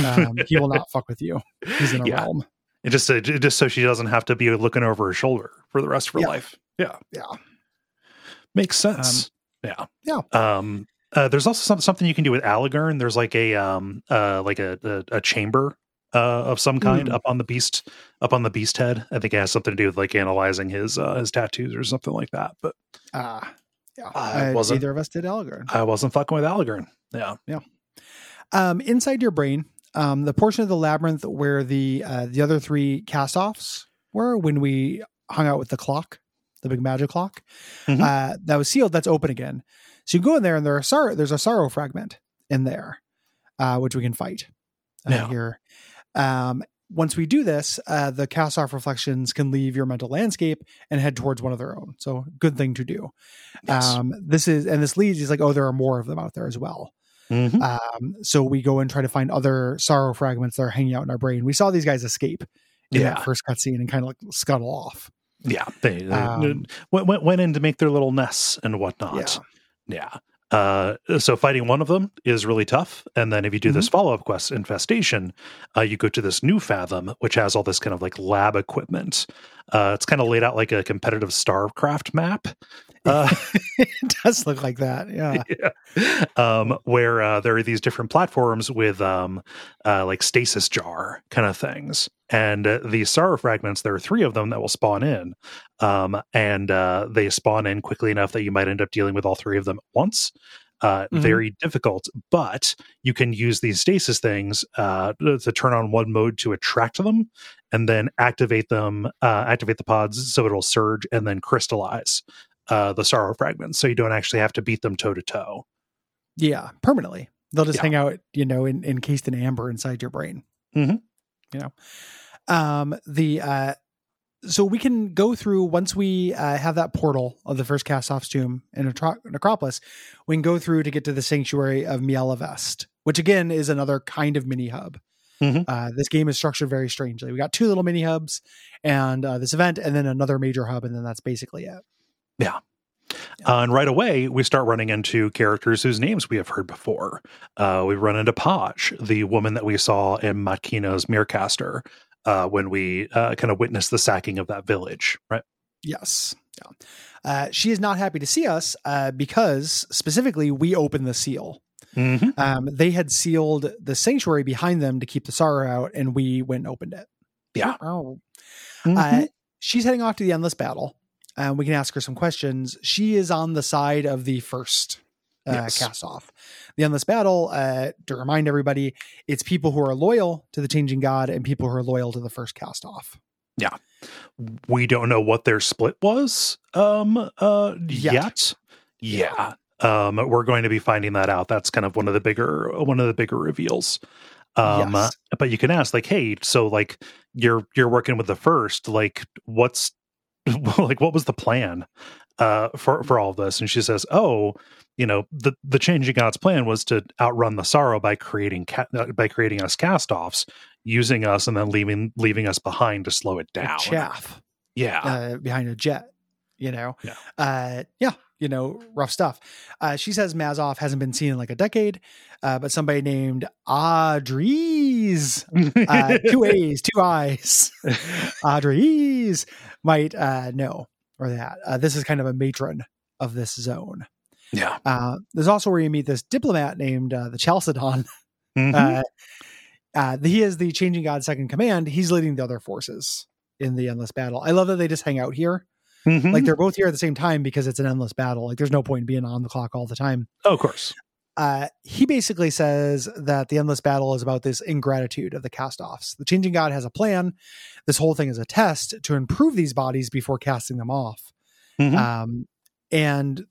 um 0.04 0.36
he 0.46 0.56
will 0.56 0.68
not 0.68 0.90
fuck 0.92 1.08
with 1.08 1.20
you 1.22 1.40
he's 1.78 1.92
in 1.92 2.00
a 2.00 2.04
Yeah. 2.06 2.20
realm 2.20 2.44
It 2.84 2.90
just 2.90 3.10
uh, 3.10 3.20
just 3.20 3.56
so 3.58 3.68
she 3.68 3.82
doesn't 3.82 4.06
have 4.08 4.24
to 4.26 4.36
be 4.36 4.50
looking 4.50 4.82
over 4.82 5.06
her 5.06 5.12
shoulder 5.12 5.50
for 5.70 5.80
the 5.80 5.88
rest 5.88 6.08
of 6.08 6.14
her 6.14 6.20
Yeah. 6.20 6.26
life. 6.26 6.54
Yeah, 6.78 6.96
yeah 7.12 7.22
makes 8.54 8.76
sense. 8.76 9.30
yeah, 9.62 9.86
yeah. 10.04 10.20
Um, 10.32 10.86
uh, 11.12 11.28
there's 11.28 11.46
also 11.46 11.60
some, 11.62 11.80
something 11.80 12.06
you 12.06 12.14
can 12.14 12.24
do 12.24 12.30
with 12.32 12.42
Aligern. 12.42 12.98
There's 12.98 13.16
like 13.16 13.34
a 13.34 13.54
um 13.54 14.02
uh 14.10 14.42
like 14.42 14.58
a 14.58 14.78
a, 14.82 15.16
a 15.16 15.20
chamber 15.20 15.76
uh 16.14 16.44
of 16.44 16.60
some 16.60 16.78
kind 16.80 17.08
Mm. 17.08 17.14
up 17.14 17.22
on 17.24 17.38
the 17.38 17.44
beast 17.44 17.88
up 18.20 18.32
on 18.32 18.42
the 18.42 18.50
beast 18.50 18.76
head. 18.76 19.06
I 19.10 19.18
think 19.18 19.34
it 19.34 19.38
has 19.38 19.50
something 19.50 19.72
to 19.72 19.76
do 19.76 19.86
with 19.86 19.96
like 19.96 20.14
analyzing 20.14 20.68
his 20.68 20.98
uh 20.98 21.14
his 21.16 21.30
tattoos 21.30 21.74
or 21.74 21.84
something 21.84 22.12
like 22.12 22.30
that. 22.30 22.56
But 22.62 22.74
uh 23.12 23.40
yeah 23.98 24.10
I 24.14 24.52
wasn't- 24.52 24.78
either 24.78 24.90
of 24.90 24.98
us 24.98 25.08
did 25.08 25.24
Aligern. 25.24 25.64
I 25.72 25.82
wasn't 25.82 26.12
fucking 26.12 26.34
with 26.34 26.44
Aligern. 26.44 26.86
Yeah. 27.12 27.36
Yeah. 27.46 27.60
Um, 28.52 28.80
inside 28.80 29.22
your 29.22 29.30
brain, 29.30 29.64
um, 29.94 30.24
the 30.24 30.34
portion 30.34 30.62
of 30.62 30.68
the 30.68 30.76
labyrinth 30.76 31.24
where 31.24 31.64
the 31.64 32.04
uh, 32.06 32.26
the 32.28 32.42
other 32.42 32.60
three 32.60 33.02
cast-offs 33.02 33.86
were 34.12 34.36
when 34.36 34.60
we 34.60 35.02
hung 35.30 35.46
out 35.46 35.58
with 35.58 35.68
the 35.70 35.76
clock, 35.76 36.18
the 36.62 36.68
big 36.68 36.80
magic 36.82 37.10
clock, 37.10 37.42
Mhm. 37.86 38.00
uh, 38.00 38.36
that 38.44 38.56
was 38.56 38.68
sealed. 38.68 38.92
That's 38.92 39.06
open 39.06 39.30
again. 39.30 39.62
So 40.04 40.18
you 40.18 40.22
go 40.24 40.36
in 40.36 40.42
there, 40.42 40.56
and 40.56 40.66
there 40.66 40.76
are 40.76 40.82
sorrow, 40.82 41.14
there's 41.14 41.32
a 41.32 41.38
sorrow 41.38 41.68
fragment 41.68 42.18
in 42.50 42.64
there, 42.64 43.00
uh, 43.58 43.78
which 43.78 43.94
we 43.96 44.02
can 44.02 44.12
fight 44.12 44.48
uh, 45.06 45.10
Yeah. 45.10 45.28
here. 45.28 45.60
Um, 46.14 46.62
once 46.90 47.16
we 47.16 47.26
do 47.26 47.42
this, 47.44 47.80
uh, 47.86 48.10
the 48.10 48.26
cast 48.26 48.58
off 48.58 48.72
reflections 48.72 49.32
can 49.32 49.50
leave 49.50 49.74
your 49.74 49.86
mental 49.86 50.08
landscape 50.08 50.62
and 50.90 51.00
head 51.00 51.16
towards 51.16 51.42
one 51.42 51.52
of 51.52 51.58
their 51.58 51.76
own. 51.76 51.94
So 51.98 52.24
good 52.38 52.56
thing 52.56 52.74
to 52.74 52.84
do. 52.84 53.08
Yes. 53.66 53.84
Um, 53.86 54.12
this 54.24 54.46
is 54.46 54.66
and 54.66 54.82
this 54.82 54.96
leads. 54.96 55.18
He's 55.18 55.30
like, 55.30 55.40
oh, 55.40 55.52
there 55.52 55.66
are 55.66 55.72
more 55.72 55.98
of 55.98 56.06
them 56.06 56.18
out 56.18 56.34
there 56.34 56.46
as 56.46 56.58
well. 56.58 56.92
Mhm. 57.30 57.60
Um, 57.62 58.14
so 58.22 58.42
we 58.44 58.60
go 58.60 58.80
and 58.80 58.90
try 58.90 59.00
to 59.02 59.08
find 59.08 59.30
other 59.30 59.76
sorrow 59.80 60.12
fragments 60.12 60.56
that 60.56 60.64
are 60.64 60.70
hanging 60.70 60.94
out 60.94 61.02
in 61.04 61.10
our 61.10 61.18
brain. 61.18 61.44
We 61.44 61.54
saw 61.54 61.70
these 61.70 61.86
guys 61.86 62.04
escape 62.04 62.44
in 62.92 63.00
Yeah. 63.00 63.14
that 63.14 63.24
first 63.24 63.42
cutscene 63.48 63.76
and 63.76 63.88
kind 63.88 64.04
of 64.04 64.08
like 64.08 64.18
scuttle 64.30 64.68
off. 64.68 65.10
Yeah. 65.40 65.64
They, 65.80 66.02
they 66.02 66.12
Um, 66.14 66.64
went, 66.92 67.06
went 67.08 67.22
went 67.24 67.40
in 67.40 67.54
to 67.54 67.60
make 67.60 67.78
their 67.78 67.90
little 67.90 68.12
nests 68.12 68.58
and 68.62 68.78
whatnot. 68.78 69.40
Yeah. 69.88 70.18
Uh, 70.50 70.96
so 71.18 71.36
fighting 71.36 71.66
one 71.66 71.80
of 71.80 71.88
them 71.88 72.10
is 72.24 72.46
really 72.46 72.64
tough, 72.64 73.06
and 73.16 73.32
then 73.32 73.44
if 73.44 73.52
you 73.52 73.60
do 73.60 73.72
this 73.72 73.86
Mm-hmm. 73.86 73.92
follow 73.92 74.14
up 74.14 74.24
quest, 74.24 74.52
infestation, 74.52 75.32
uh, 75.76 75.80
you 75.80 75.96
go 75.96 76.08
to 76.08 76.20
this 76.20 76.42
new 76.42 76.60
Fathom, 76.60 77.14
which 77.18 77.34
has 77.34 77.56
all 77.56 77.62
this 77.62 77.78
kind 77.80 77.94
of 77.94 78.02
like 78.02 78.18
lab 78.18 78.54
equipment. 78.54 79.26
Uh, 79.72 79.92
it's 79.94 80.06
kind 80.06 80.20
of 80.20 80.28
laid 80.28 80.42
out 80.42 80.54
like 80.54 80.70
a 80.70 80.84
competitive 80.84 81.30
StarCraft 81.30 82.14
map. 82.14 82.46
Uh, 83.06 83.28
it 83.78 84.14
does 84.24 84.46
look 84.46 84.62
like 84.62 84.78
that. 84.78 85.10
Yeah. 85.10 85.42
yeah. 85.96 86.24
um, 86.36 86.78
where 86.84 87.20
uh, 87.20 87.40
there 87.40 87.54
are 87.56 87.62
these 87.62 87.80
different 87.82 88.10
platforms 88.10 88.70
with 88.70 89.00
um, 89.02 89.42
uh, 89.84 90.06
like 90.06 90.22
stasis 90.22 90.70
jar 90.70 91.22
kind 91.30 91.46
of 91.46 91.54
things. 91.54 92.08
And 92.30 92.66
uh, 92.66 92.78
these 92.82 93.10
sorrow 93.10 93.36
fragments, 93.36 93.82
there 93.82 93.94
are 93.94 94.00
three 94.00 94.22
of 94.22 94.32
them 94.32 94.48
that 94.50 94.60
will 94.60 94.68
spawn 94.68 95.02
in. 95.02 95.34
Um, 95.80 96.22
and 96.32 96.70
uh, 96.70 97.08
they 97.10 97.28
spawn 97.28 97.66
in 97.66 97.82
quickly 97.82 98.10
enough 98.10 98.32
that 98.32 98.42
you 98.42 98.50
might 98.50 98.68
end 98.68 98.80
up 98.80 98.90
dealing 98.90 99.14
with 99.14 99.26
all 99.26 99.34
three 99.34 99.58
of 99.58 99.66
them 99.66 99.76
at 99.78 99.84
once. 99.94 100.32
Uh, 100.80 101.06
Mhm. 101.12 101.20
Very 101.20 101.54
difficult, 101.60 102.08
but 102.30 102.74
you 103.02 103.14
can 103.14 103.32
use 103.32 103.60
these 103.60 103.80
stasis 103.80 104.18
things 104.18 104.64
uh, 104.76 105.12
to 105.20 105.38
to 105.38 105.52
turn 105.52 105.72
on 105.72 105.90
one 105.92 106.12
mode 106.12 106.36
to 106.38 106.52
attract 106.52 106.98
them, 106.98 107.30
and 107.72 107.88
then 107.88 108.10
activate 108.18 108.68
them, 108.68 109.06
uh, 109.22 109.44
activate 109.46 109.78
the 109.78 109.84
pods 109.84 110.32
so 110.34 110.44
it'll 110.46 110.62
surge 110.62 111.06
and 111.12 111.26
then 111.26 111.40
crystallize 111.40 112.22
uh, 112.68 112.92
the 112.92 113.04
sorrow 113.04 113.34
fragments. 113.34 113.78
So 113.78 113.86
you 113.86 113.94
don't 113.94 114.12
actually 114.12 114.40
have 114.40 114.52
to 114.54 114.62
beat 114.62 114.82
them 114.82 114.96
toe 114.96 115.14
to 115.14 115.22
toe. 115.22 115.66
Yeah. 116.36 116.70
Permanently. 116.82 117.28
They'll 117.52 117.64
just 117.64 117.76
Yeah. 117.76 117.82
hang 117.82 117.94
out, 117.94 118.18
you 118.32 118.44
know, 118.44 118.64
in, 118.66 118.84
encased 118.84 119.28
in 119.28 119.34
amber 119.34 119.70
inside 119.70 120.02
your 120.02 120.10
brain. 120.10 120.42
Mhm. 120.74 121.02
You 121.52 121.60
know, 121.60 121.72
um, 122.48 122.96
the, 123.06 123.40
uh, 123.40 123.74
so 124.46 124.64
we 124.64 124.78
can 124.78 125.14
go 125.14 125.34
through 125.34 125.64
once 125.64 125.94
we 125.96 126.34
uh, 126.34 126.56
have 126.58 126.74
that 126.74 126.92
portal 126.92 127.38
of 127.46 127.56
the 127.56 127.64
first 127.64 127.84
cast 127.84 128.10
off's 128.10 128.28
tomb 128.28 128.62
in 128.74 128.92
Atro- 128.92 129.18
Necropolis, 129.24 129.80
we 130.26 130.34
can 130.34 130.42
go 130.42 130.58
through 130.58 130.82
to 130.82 130.90
get 130.90 131.04
to 131.04 131.12
the 131.12 131.22
sanctuary 131.22 131.86
of 131.86 132.02
Miel 132.02 132.34
Avest, 132.36 132.86
which 133.04 133.18
again 133.18 133.50
is 133.50 133.68
another 133.68 134.00
kind 134.00 134.36
of 134.36 134.46
mini 134.46 134.68
hub. 134.68 134.98
Mhm. 135.40 135.64
Uh, 135.66 135.90
this 135.96 136.08
game 136.08 136.28
is 136.28 136.36
structured 136.36 136.68
very 136.70 136.90
strangely. 136.90 137.30
We 137.32 137.38
got 137.38 137.52
two 137.52 137.66
little 137.68 137.82
mini 137.84 138.02
hubs 138.02 138.42
and 138.82 139.24
uh, 139.24 139.38
this 139.38 139.52
event, 139.54 139.78
and 139.78 139.94
then 139.94 140.06
another 140.06 140.38
major 140.38 140.66
hub, 140.66 140.84
and 140.84 140.94
then 140.94 141.04
that's 141.04 141.20
basically 141.20 141.64
it. 141.64 141.82
Uh, 143.46 143.60
and 143.62 143.72
right 143.72 143.88
away, 143.88 144.28
we 144.28 144.42
start 144.42 144.66
running 144.66 144.88
into 144.88 145.30
characters 145.30 145.82
whose 145.82 146.00
names 146.00 146.28
we 146.30 146.36
have 146.36 146.48
heard 146.48 146.66
before. 146.66 147.22
Uh, 147.56 147.84
we 147.86 147.94
run 147.94 148.16
into 148.16 148.32
Podge, 148.32 148.92
the 149.00 149.24
woman 149.24 149.54
that 149.54 149.64
we 149.64 149.76
saw 149.76 150.16
in 150.16 150.36
Matkina's 150.44 151.06
Merecaster 151.06 151.82
uh, 152.24 152.48
when 152.48 152.70
we 152.70 153.08
uh, 153.10 153.34
kind 153.34 153.50
of 153.50 153.58
witnessed 153.60 153.90
the 153.90 153.98
sacking 153.98 154.38
of 154.38 154.46
that 154.46 154.66
village, 154.66 155.18
right? 155.30 155.42
Yes. 155.82 156.34
Yeah. 156.58 156.70
Uh, 157.24 157.48
she 157.52 157.70
is 157.70 157.80
not 157.80 157.98
happy 157.98 158.18
to 158.18 158.26
see 158.26 158.46
us 158.46 158.76
uh, 158.84 159.10
because 159.10 159.86
specifically 159.90 160.50
we 160.50 160.74
open 160.74 161.04
the 161.04 161.14
seal. 161.14 161.60
Mhm. 161.94 162.36
Um, 162.38 162.68
they 162.72 162.90
had 162.90 163.12
sealed 163.12 163.70
the 163.80 163.94
sanctuary 163.94 164.42
behind 164.42 164.82
them 164.82 164.98
to 165.00 165.06
keep 165.06 165.26
the 165.26 165.32
sorrow 165.32 165.68
out, 165.68 165.90
and 165.94 166.14
we 166.14 166.42
went 166.42 166.60
and 166.62 166.68
opened 166.68 166.94
it. 166.94 167.06
Yeah. 167.54 167.76
Oh. 167.80 168.18
Mhm. 168.84 168.96
Uh, 169.24 169.26
she's 169.60 169.84
heading 169.84 170.02
off 170.02 170.16
to 170.16 170.24
the 170.24 170.32
endless 170.32 170.54
battle. 170.54 170.96
And 171.36 171.58
we 171.58 171.64
can 171.64 171.74
ask 171.74 171.94
her 171.94 172.00
some 172.00 172.14
questions. 172.14 172.76
She 172.82 173.16
is 173.16 173.30
on 173.30 173.52
the 173.54 173.62
side 173.62 174.06
of 174.06 174.24
the 174.24 174.40
first 174.40 175.00
uh, 175.46 175.52
Yes. 175.52 175.78
cast 175.78 176.02
off. 176.02 176.32
The 176.76 176.84
endless 176.84 177.04
battle. 177.04 177.50
Uh, 177.52 177.92
to 178.06 178.16
remind 178.16 178.48
everybody, 178.48 178.94
it's 179.28 179.42
people 179.42 179.72
who 179.72 179.80
are 179.80 179.94
loyal 179.94 180.46
to 180.52 180.60
the 180.60 180.68
changing 180.68 181.00
god 181.00 181.28
and 181.30 181.44
people 181.44 181.68
who 181.68 181.76
are 181.76 181.82
loyal 181.82 182.12
to 182.12 182.20
the 182.20 182.30
first 182.30 182.54
cast 182.54 182.84
off. 182.84 183.18
Yeah, 183.56 183.76
we 184.68 184.86
don't 184.86 185.08
know 185.08 185.20
what 185.20 185.44
their 185.44 185.60
split 185.60 185.96
was 186.02 186.58
um 186.74 187.30
uh 187.38 187.74
Yet. 187.88 188.12
yet, 188.14 188.54
yeah 188.98 189.54
um 189.80 190.16
we're 190.16 190.42
going 190.42 190.64
to 190.64 190.68
be 190.68 190.78
finding 190.80 191.12
that 191.12 191.28
out 191.28 191.46
that's 191.48 191.70
kind 191.70 191.84
of 191.84 191.94
one 191.96 192.08
of 192.08 192.14
the 192.14 192.20
bigger 192.20 192.70
one 192.82 192.98
of 193.00 193.06
the 193.06 193.14
bigger 193.14 193.38
reveals 193.38 194.00
um 194.56 194.92
Yes. 194.92 195.16
but 195.38 195.50
you 195.50 195.58
can 195.58 195.70
ask 195.70 195.94
like 195.94 196.06
hey 196.06 196.34
so 196.42 196.66
like 196.66 196.98
you're 197.34 197.64
you're 197.76 197.88
working 197.88 198.16
with 198.16 198.26
the 198.26 198.34
first 198.36 198.88
like 198.88 199.24
what's 199.44 199.92
like 200.78 201.00
what 201.00 201.14
was 201.14 201.24
the 201.24 201.32
plan 201.32 201.86
uh 202.38 202.68
for 202.76 203.02
for 203.02 203.18
all 203.18 203.30
of 203.30 203.36
this 203.36 203.60
and 203.60 203.70
she 203.70 203.80
says 203.80 204.04
oh 204.10 204.54
you 204.96 205.06
know 205.06 205.26
the 205.32 205.52
the 205.64 205.78
changing 205.78 206.14
god's 206.14 206.36
plan 206.36 206.66
was 206.66 206.84
to 206.84 207.02
outrun 207.20 207.56
the 207.56 207.62
sorrow 207.62 207.98
by 208.00 208.14
creating 208.14 208.66
ca- 208.66 208.86
uh, 208.94 209.06
by 209.06 209.28
creating 209.28 209.62
us 209.62 209.76
cast-offs 209.76 210.44
using 210.84 211.24
us 211.26 211.46
and 211.46 211.56
then 211.56 211.70
leaving 211.70 212.12
leaving 212.16 212.46
us 212.46 212.58
behind 212.58 213.04
to 213.04 213.10
slow 213.10 213.38
it 213.38 213.50
down 213.52 213.78
chaff 213.78 214.42
yeah 214.74 215.00
uh, 215.00 215.36
behind 215.36 215.68
a 215.68 215.74
jet. 215.74 216.06
You 216.56 216.70
know. 216.70 216.96
Yeah. 217.02 217.14
Uh, 217.36 217.82
yeah. 217.98 218.12
You 218.40 218.48
know, 218.48 218.82
rough 218.94 219.10
stuff. 219.10 219.40
Uh, 219.80 219.96
she 219.96 220.12
says 220.12 220.34
Mazov 220.34 220.78
hasn't 220.78 221.00
been 221.00 221.12
seen 221.12 221.32
in 221.32 221.38
like 221.38 221.50
a 221.50 221.54
decade, 221.54 222.00
uh, 222.42 222.58
but 222.58 222.72
somebody 222.72 223.00
named 223.00 223.46
Audrey's 223.66 225.44
uh, 225.88 226.18
two 226.30 226.44
A's, 226.44 226.82
two 226.82 227.00
I's. 227.00 227.72
Audrey's 228.44 229.46
might 229.82 230.14
uh, 230.14 230.50
know 230.52 230.86
or 231.18 231.30
that. 231.30 231.58
Uh, 231.64 231.78
this 231.78 231.96
is 231.96 232.04
kind 232.04 232.20
of 232.20 232.26
a 232.26 232.32
matron 232.32 232.84
of 233.20 233.34
this 233.34 233.54
zone. 233.54 234.06
yeah 234.52 234.78
Uh, 234.84 235.18
there's 235.32 235.48
also 235.48 235.70
where 235.70 235.80
you 235.80 235.90
meet 235.90 236.06
this 236.06 236.22
diplomat 236.22 236.76
named 236.76 237.14
uh, 237.14 237.28
the 237.28 237.38
Chalcedon. 237.38 238.04
Uh, 239.94 240.16
he 240.18 240.42
is 240.42 240.56
the 240.56 240.72
changing 240.72 241.04
god 241.04 241.24
second 241.24 241.48
command. 241.48 241.86
He's 241.88 242.10
leading 242.10 242.34
the 242.34 242.44
other 242.44 242.58
forces 242.58 243.26
in 243.60 243.76
the 243.76 243.88
endless 243.88 244.10
battle. 244.10 244.40
I 244.40 244.50
love 244.50 244.66
that 244.66 244.76
they 244.76 244.88
just 244.88 245.04
hang 245.04 245.18
out 245.18 245.34
here. 245.34 245.66
Mhm. 246.06 246.32
Like 246.32 246.44
they're 246.44 246.56
both 246.56 246.76
here 246.76 246.86
at 246.86 246.92
the 246.92 246.98
same 246.98 247.14
time 247.14 247.42
because 247.42 247.66
it's 247.66 247.78
an 247.78 247.86
endless 247.86 248.12
battle. 248.12 248.46
Like 248.46 248.58
there's 248.58 248.70
no 248.72 248.82
point 248.82 249.02
in 249.02 249.06
being 249.06 249.24
on 249.24 249.42
the 249.42 249.48
clock 249.48 249.74
all 249.74 249.86
the 249.86 249.96
time. 249.96 250.28
oh, 250.44 250.52
of 250.54 250.60
course 250.60 250.92
Uh, 251.36 251.66
he 251.82 252.06
basically 252.06 252.50
says 252.50 253.08
that 253.16 253.48
the 253.48 253.58
endless 253.58 253.80
battle 253.80 254.14
is 254.14 254.22
about 254.22 254.42
this 254.42 254.60
ingratitude 254.60 255.34
of 255.34 255.42
the 255.42 255.50
cast-offs. 255.50 256.14
The 256.14 256.24
changing 256.24 256.52
god 256.52 256.70
has 256.72 256.84
a 256.84 256.90
plan. 256.90 257.32
This 257.86 257.98
whole 257.98 258.14
thing 258.14 258.28
is 258.28 258.38
a 258.38 258.44
test 258.44 258.94
to 259.02 259.14
improve 259.14 259.56
these 259.56 259.72
bodies 259.72 260.10
before 260.10 260.38
casting 260.38 260.76
them 260.76 260.90
off. 260.90 261.32
Mhm. 261.80 261.96
Um, 261.96 262.46
and 262.92 263.44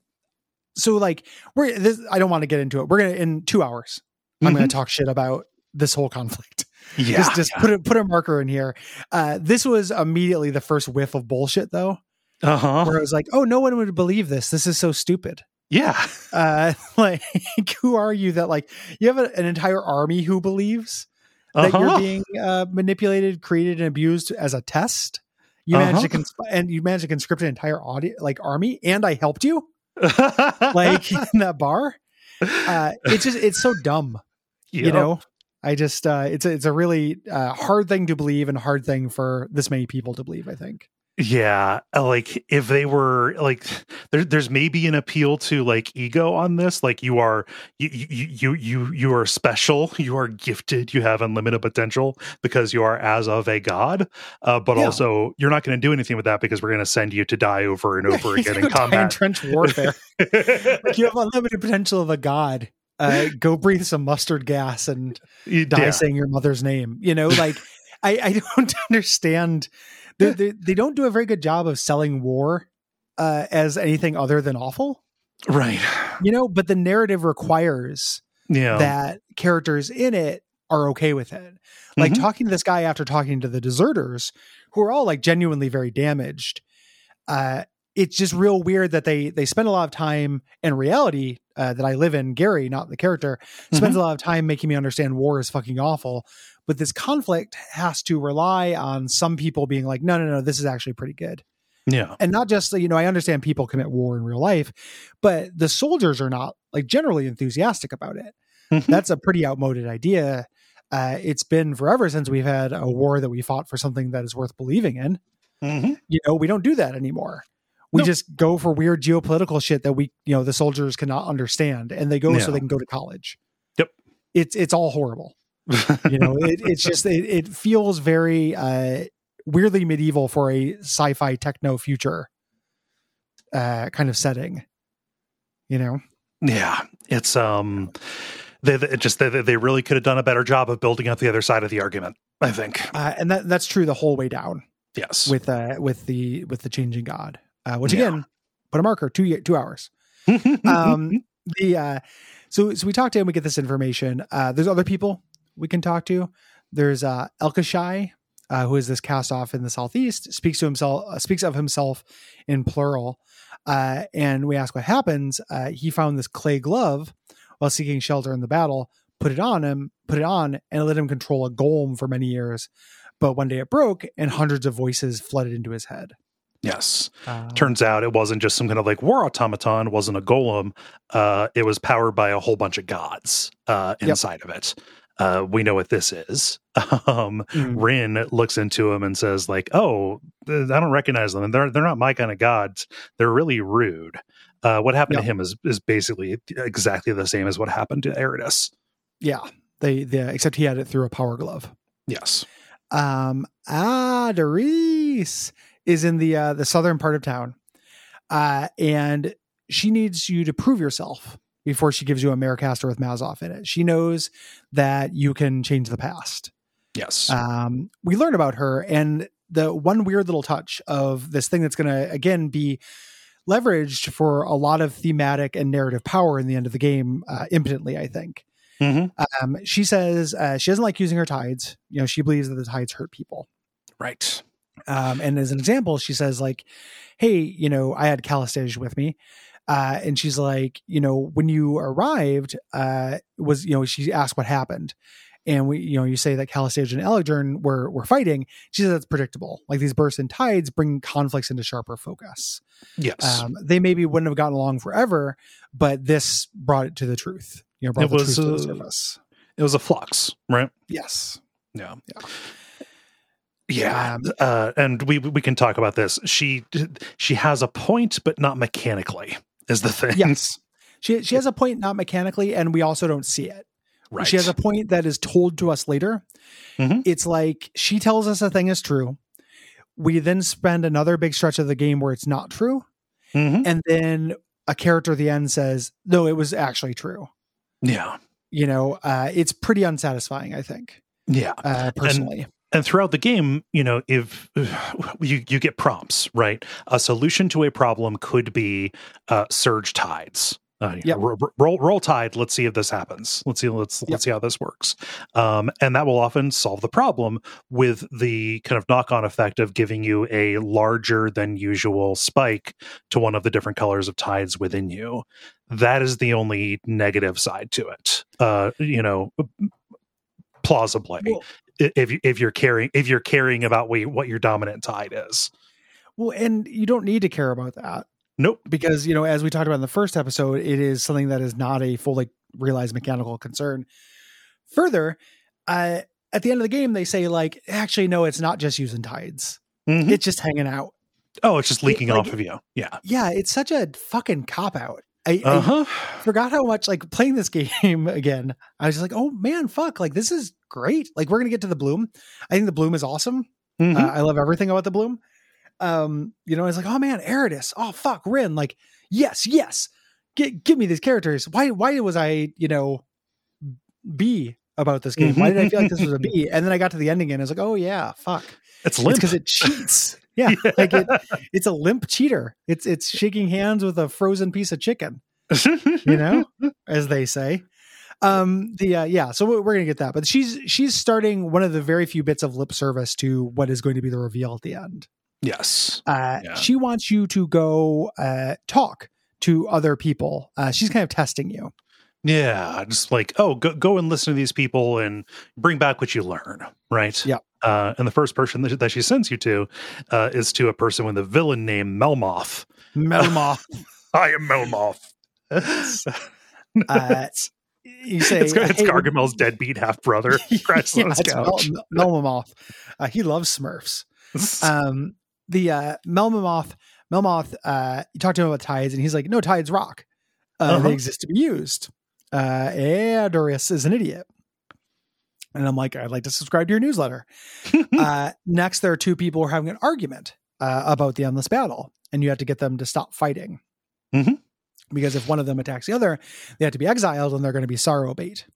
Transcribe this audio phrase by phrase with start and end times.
[0.76, 2.88] so like we're this, I don't want to get into it.
[2.88, 4.00] We're gonna in two hours.
[4.42, 4.56] I'm Mhm.
[4.56, 6.64] gonna talk shit about this whole conflict.
[6.96, 7.60] yeah just just yeah.
[7.60, 8.74] put a put a marker in here.
[9.12, 11.98] Uh, this was immediately the first whiff of bullshit though,
[12.44, 14.50] uh-huh where I was like, oh, no one would believe this.
[14.50, 15.42] This is so stupid.
[15.70, 15.96] yeah
[16.32, 17.22] Uh, like,
[17.80, 18.68] who are you that like
[19.00, 21.06] you have a, an entire army who believes
[21.54, 21.78] that Uh-huh.
[21.78, 25.20] you're being uh, manipulated, created, and abused as a test?
[25.66, 26.18] You managed to Uh-huh.
[26.18, 29.68] consp- and you managed to conscript an entire audience, like army, and I helped you,
[30.74, 31.94] like in that bar.
[32.40, 34.18] Uh, it's just it's so dumb,
[34.72, 35.20] you know.
[35.62, 38.84] I just uh, it's a, it's a really uh, hard thing to believe and hard
[38.84, 40.48] thing for this many people to believe.
[40.48, 40.90] I think.
[41.16, 43.64] Yeah like if they were like
[44.10, 47.46] there, there's maybe an appeal to like ego on this like you are
[47.78, 52.72] you you you you you are special you are gifted you have unlimited potential because
[52.72, 54.08] you are as of a god
[54.42, 54.86] uh, but Yeah.
[54.86, 57.24] also you're not going to do anything with that because we're going to send you
[57.26, 59.94] to die over and over again in combat trench warfare.
[60.18, 62.70] like you have unlimited potential of a god.
[62.98, 65.90] Uh, go breathe some mustard gas and die yeah.
[65.90, 66.96] saying your mother's name.
[67.00, 67.56] You know, like
[68.04, 69.68] I, I don't understand.
[70.18, 72.68] They, they, they don't do a very good job of selling war
[73.18, 75.02] uh, as anything other than awful.
[75.48, 75.80] right
[76.22, 81.54] You know, but the narrative requires yeah that characters in it are okay with it.
[81.96, 82.20] Like Mhm.
[82.20, 84.32] talking to this guy after talking to the deserters,
[84.72, 86.60] who are all like genuinely very damaged.
[87.28, 91.38] Uh, it's just real weird that they they spend a lot of time in reality
[91.56, 92.34] uh, that I live in.
[92.34, 93.38] Gary, not the character,
[93.72, 96.24] spends a lot of time making me understand war is fucking awful.
[96.66, 100.58] But this conflict has to rely on some people being like, no, no, no, this
[100.58, 101.42] is actually pretty good.
[101.86, 102.16] Yeah.
[102.18, 104.72] And not just you know i understand people commit war in real life
[105.20, 108.34] but the soldiers are not like generally enthusiastic about it.
[108.72, 108.86] Mhm.
[108.86, 110.46] that's a pretty outmoded idea.
[110.90, 114.24] Uh, it's been forever since we've had a war that we fought for something that
[114.24, 115.18] is worth believing in.
[115.62, 115.98] Mhm.
[116.08, 117.42] you know we don't do that anymore.
[117.92, 121.92] We just go for weird geopolitical shit that we you know the soldiers cannot understand
[121.92, 122.38] and they go Yeah.
[122.46, 123.38] so they can go to college.
[123.78, 123.90] Yep.
[124.32, 125.34] it's it's all horrible
[126.10, 129.04] you know it, it's just it, it feels very uh
[129.46, 132.28] weirdly medieval for a sci-fi techno future
[133.52, 134.64] uh kind of setting
[135.68, 136.00] you know
[136.42, 137.92] Yeah, it's um,
[138.62, 141.18] they, they just they they really could have done a better job of building up
[141.18, 142.16] the other side of the argument.
[142.40, 142.82] I think.
[142.94, 144.62] uh, and that that's true the whole way down
[144.96, 145.28] Yes.
[145.28, 148.08] with uh with the with the changing god uh which Yeah.
[148.08, 148.24] again
[148.70, 149.90] put a marker two two hours
[150.66, 151.24] um
[151.58, 152.00] the uh
[152.50, 155.22] so so we talk to him we get this information uh there's other people
[155.56, 156.28] we can talk to
[156.72, 158.10] there's uh elkashai
[158.50, 161.54] uh who is this cast off in the southeast speaks to himself uh, speaks of
[161.54, 162.04] himself
[162.48, 163.18] in plural
[163.66, 167.14] uh and we ask what happens uh he found this clay glove
[167.58, 168.90] while seeking shelter in the battle
[169.20, 172.08] put it on him put it on and it let him control a golem for
[172.08, 172.68] many years
[173.20, 176.12] but one day it broke and hundreds of voices flooded into his head
[176.62, 177.10] yes.
[177.26, 179.90] uh, Turns out it wasn't just some kind of like war automaton.
[179.90, 180.72] Wasn't a golem.
[181.10, 184.08] Uh, it was powered by a whole bunch of gods uh, Yep.
[184.08, 184.74] inside of it.
[185.18, 186.58] Uh, we know what this is.
[187.06, 187.74] Um, Mm.
[187.76, 191.50] Rhin looks into him and says, like, oh, I don't recognize them.
[191.50, 192.86] They're they're not my kind of gods.
[193.16, 194.18] They're really rude.
[194.62, 198.10] Uh, what happened to him is is basically exactly the same as what happened to
[198.10, 198.72] Erritis.
[199.20, 199.40] Yeah,
[199.80, 201.72] they, they except he had it through a power glove.
[202.08, 202.44] Yes.
[202.90, 205.52] Um, Adarice
[205.86, 207.54] is in the uh, the southern part of town,
[208.30, 209.34] uh, and
[209.70, 213.50] she needs you to prove yourself before she gives you a Merecaster with Mazov in
[213.52, 213.66] it.
[213.66, 214.30] She knows
[214.72, 216.50] that you can change the past.
[216.96, 217.30] Yes.
[217.30, 221.76] Um, we learn about her, and the one weird little touch of this thing that's
[221.76, 222.78] going to again be
[223.48, 227.24] leveraged for a lot of thematic and narrative power in the end of the game,
[227.28, 227.98] uh, impotently.
[227.98, 228.44] I think.
[228.80, 229.10] Mhm.
[229.40, 231.76] Um, she says uh, she doesn't like using her tides.
[231.90, 233.48] You know, she believes that the tides hurt people.
[234.00, 234.42] Right.
[234.88, 236.64] Um, and as an example, she says like,
[237.16, 239.16] "Hey, you know, I had Callistege with me."
[239.66, 244.36] Uh, and she's like, you know, when you arrived, uh, was, you know, she asked
[244.36, 244.94] what happened.
[245.46, 248.46] And we, you know, you say that Callistege and Aligern were, were fighting.
[248.70, 249.60] She says that's predictable.
[249.68, 252.62] Like these bursts and tides bring conflicts into sharper focus.
[252.96, 253.40] Yes.
[253.42, 255.36] Um, they maybe wouldn't have gotten along forever,
[255.74, 257.62] but this brought it to the truth.
[257.80, 259.18] You know, brought It the was, truth to the surface.
[259.58, 260.70] it was a flux, right?
[260.88, 261.40] Yes.
[261.74, 261.94] Yeah.
[262.14, 262.26] Yeah.
[263.68, 264.14] Yeah.
[264.14, 266.18] Um, uh, and we we can talk about this.
[266.24, 266.64] She
[267.16, 269.36] she has a point, but not mechanically.
[269.68, 270.14] Is the thing?
[270.16, 270.58] Yes.
[271.00, 273.66] She, she has a point, not mechanically, and we also don't see it.
[274.10, 274.26] Right.
[274.26, 276.24] She has a point that is told to us later.
[276.78, 277.02] Mhm.
[277.04, 279.18] It's like she tells us a thing is true.
[279.98, 282.86] We then spend another big stretch of the game where it's not true.
[283.34, 283.64] Mhm.
[283.66, 284.34] And then
[284.66, 287.28] a character at the end says, no, it was actually true.
[287.82, 288.16] Yeah.
[288.50, 291.52] You know, uh, it's pretty unsatisfying, I think, Yeah.
[291.58, 292.40] uh, personally.
[292.44, 292.52] and
[292.82, 294.48] throughout the game you know if
[295.20, 296.64] you you get prompts right?
[296.88, 298.92] A solution to a problem could be
[299.28, 300.58] uh surge tides.
[300.80, 303.42] Uh, ro- ro- roll roll tide let's see if this happens.
[303.46, 304.10] Let's see let's Yep.
[304.10, 304.96] let's see how this works.
[305.34, 307.38] Um and that will often solve the problem
[307.70, 312.74] with the kind of knock-on effect of giving you a larger than usual spike
[313.10, 315.22] to one of the different colors of tides within you.
[315.70, 318.24] That is the only negative side to it.
[318.40, 319.30] Uh you know
[320.62, 321.20] plausibly.
[321.24, 321.42] Well-
[321.78, 325.50] if you, if you're caring if you're caring about what, what your dominant tide is.
[326.16, 328.06] Well, and you don't need to care about that
[328.38, 328.60] Nope.
[328.68, 331.40] because, you know, as we talked about in the first episode, it is something that
[331.40, 333.84] is not a fully realized mechanical concern.
[334.72, 335.18] Further,
[335.66, 336.00] uh,
[336.32, 339.02] at the end of the game, they say, like, actually, no, it's not just using
[339.02, 340.10] tides, Mhm.
[340.10, 340.94] it's just hanging out.
[341.42, 342.58] oh, it's just leaking like- off of you.
[342.76, 342.98] Yeah.
[343.02, 345.02] Yeah, it's such a fucking cop out.
[345.26, 345.84] I, Uh huh.
[345.88, 347.48] I forgot how much like playing this
[347.82, 348.54] game again.
[348.78, 349.98] I was just like, oh man, fuck!
[349.98, 351.08] Like this is great.
[351.14, 352.08] Like we're gonna get to the bloom.
[352.50, 353.44] I think the bloom is awesome.
[353.80, 353.96] Mm-hmm.
[353.96, 355.20] Uh, I love everything about the bloom.
[355.78, 357.72] Um, you know, it's like, oh man, Erritis.
[357.76, 358.56] Oh fuck, Rhin.
[358.56, 358.76] Like,
[359.08, 359.88] yes, yes.
[360.36, 361.48] Get, give me these characters.
[361.48, 363.04] Why why was I, you know,
[364.16, 365.36] B about this game?
[365.36, 366.48] Why did I feel like this was a B?
[366.50, 368.42] And then I got to the ending and I was like, oh yeah, fuck.
[368.84, 369.16] it's It's limp.
[369.16, 370.16] because it cheats.
[370.36, 371.06] Yeah, like it,
[371.52, 372.56] it's a limp cheater.
[372.66, 375.20] It's it's shaking hands with a frozen piece of chicken
[375.64, 376.44] you know,
[376.88, 377.62] as they say.
[378.22, 381.72] Um, the uh, yeah, so we're gonna get that, but she's she's starting one of
[381.72, 384.54] the very few bits of lip service to what is going to be the reveal
[384.54, 385.08] at the end.
[385.42, 386.02] yes.
[386.06, 386.54] Uh, Yeah.
[386.54, 389.10] She wants you to go uh, talk
[389.40, 390.50] to other people.
[390.56, 391.72] Uh, she's kind of testing you.
[392.22, 392.82] Yeah.
[392.88, 395.26] Just like, oh, go, go and listen to these people and
[395.58, 396.66] bring back what you learn.
[396.90, 397.24] Right.
[397.26, 399.68] yeah Uh, and the first person that, that she sends you to
[400.10, 402.64] uh, is to a person with a villain named Melmoth.
[402.96, 403.66] Melmoth.
[404.14, 405.12] I am Melmoth.
[406.88, 407.26] uh,
[407.84, 410.38] you say it's, it's "Hey, Gargamel's deadbeat half brother.
[410.50, 410.62] Yeah,
[411.34, 411.84] Mel-
[412.22, 412.52] Melmoth.
[412.98, 414.04] Uh, he loves Smurfs.
[414.64, 415.14] um
[415.48, 416.74] the uh Melmoth
[417.12, 420.04] Melmoth uh you talk to him about tides and he's like no tides rock
[420.58, 420.88] uh Uh-huh.
[420.88, 421.90] they exist to be used
[422.32, 424.26] uh Adorus is an idiot
[425.54, 427.26] and I'm like I'd like to subscribe to your newsletter
[427.98, 431.46] uh next there are two people who are having an argument uh about the endless
[431.48, 433.60] battle and you have to get them to stop fighting
[434.14, 434.38] Mhm.
[434.92, 436.18] Because if one of them attacks the other
[436.58, 438.46] they have to be exiled and they're going to be sorrow bait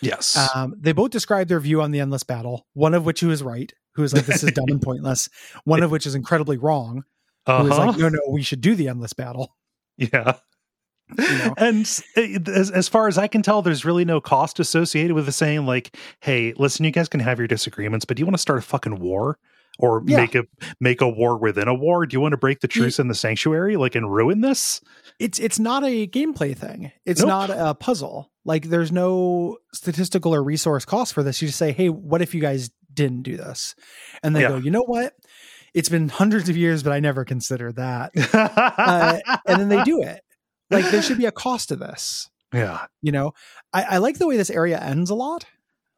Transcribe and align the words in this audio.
yes. 0.00 0.36
um, 0.54 0.74
they 0.78 0.92
both 0.92 1.10
describe 1.10 1.48
their 1.48 1.60
view 1.60 1.82
on 1.82 1.90
the 1.90 2.00
endless 2.00 2.22
battle. 2.22 2.66
One 2.74 2.94
of 2.94 3.04
which 3.04 3.20
who 3.20 3.30
is 3.30 3.42
right, 3.42 3.72
who 3.94 4.02
is 4.02 4.12
like 4.14 4.26
this 4.26 4.42
is 4.42 4.52
dumb 4.52 4.68
and 4.68 4.82
pointless. 4.90 5.28
One 5.64 5.82
of 5.82 5.90
which 5.90 6.06
is 6.06 6.14
incredibly 6.14 6.56
wrong, 6.56 7.04
who 7.46 7.52
is 7.66 7.70
Uh-huh. 7.72 7.86
like 7.86 7.98
no, 7.98 8.08
no, 8.08 8.20
we 8.30 8.42
should 8.42 8.60
do 8.60 8.74
the 8.74 8.88
endless 8.88 9.12
battle. 9.12 9.56
Yeah. 9.96 10.36
You 11.18 11.38
know? 11.38 11.54
And 11.58 11.80
as, 12.16 12.70
as 12.70 12.88
far 12.88 13.08
as 13.08 13.18
I 13.18 13.26
can 13.26 13.42
tell, 13.42 13.62
there's 13.62 13.84
really 13.84 14.04
no 14.04 14.20
cost 14.20 14.60
associated 14.60 15.14
with 15.14 15.26
the 15.26 15.32
saying, 15.32 15.66
like, 15.66 15.96
hey, 16.20 16.54
listen, 16.56 16.84
you 16.84 16.92
guys 16.92 17.08
can 17.08 17.20
have 17.20 17.38
your 17.38 17.48
disagreements, 17.48 18.04
but 18.04 18.16
do 18.16 18.20
you 18.20 18.26
want 18.26 18.34
to 18.34 18.40
start 18.40 18.60
a 18.60 18.62
fucking 18.62 19.00
war? 19.00 19.38
Or 19.78 20.02
Yeah. 20.06 20.18
make 20.18 20.34
a 20.34 20.44
make 20.80 21.00
a 21.00 21.08
war 21.08 21.38
within 21.38 21.66
a 21.68 21.74
war? 21.74 22.04
Do 22.04 22.14
you 22.14 22.20
want 22.20 22.32
to 22.32 22.36
break 22.38 22.60
the 22.60 22.68
truce 22.68 22.98
in 22.98 23.08
the 23.08 23.14
sanctuary, 23.14 23.76
like 23.76 23.94
and 23.94 24.12
ruin 24.12 24.40
this? 24.42 24.80
It's 25.18 25.38
it's 25.38 25.58
not 25.58 25.84
a 25.84 26.06
gameplay 26.06 26.56
thing. 26.56 26.92
It's 27.06 27.20
Nope. 27.20 27.28
not 27.28 27.50
a 27.50 27.74
puzzle. 27.74 28.30
Like 28.44 28.64
there's 28.64 28.92
no 28.92 29.56
statistical 29.72 30.34
or 30.34 30.42
resource 30.42 30.84
cost 30.84 31.14
for 31.14 31.22
this. 31.22 31.40
You 31.40 31.48
just 31.48 31.58
say, 31.58 31.72
hey, 31.72 31.88
what 31.88 32.20
if 32.20 32.34
you 32.34 32.40
guys 32.42 32.70
didn't 32.92 33.22
do 33.22 33.36
this? 33.36 33.74
And 34.22 34.34
they 34.36 34.42
Yeah. 34.42 34.48
go, 34.48 34.56
you 34.56 34.70
know 34.70 34.82
what? 34.84 35.14
It's 35.72 35.88
been 35.88 36.08
hundreds 36.08 36.48
of 36.48 36.56
years, 36.56 36.82
but 36.82 36.92
I 36.92 37.00
never 37.00 37.24
considered 37.24 37.76
that. 37.76 38.12
Uh, 38.34 39.18
and 39.46 39.60
then 39.60 39.68
they 39.68 39.82
do 39.84 40.02
it. 40.02 40.20
Like 40.70 40.90
there 40.90 41.00
should 41.02 41.18
be 41.18 41.26
a 41.26 41.32
cost 41.32 41.68
to 41.68 41.76
this. 41.76 42.28
yeah. 42.52 42.86
You 43.02 43.12
know, 43.12 43.32
I, 43.72 43.82
I 43.82 43.98
like 43.98 44.18
the 44.18 44.26
way 44.26 44.36
this 44.36 44.50
area 44.50 44.78
ends 44.78 45.08
a 45.10 45.14
lot. 45.14 45.46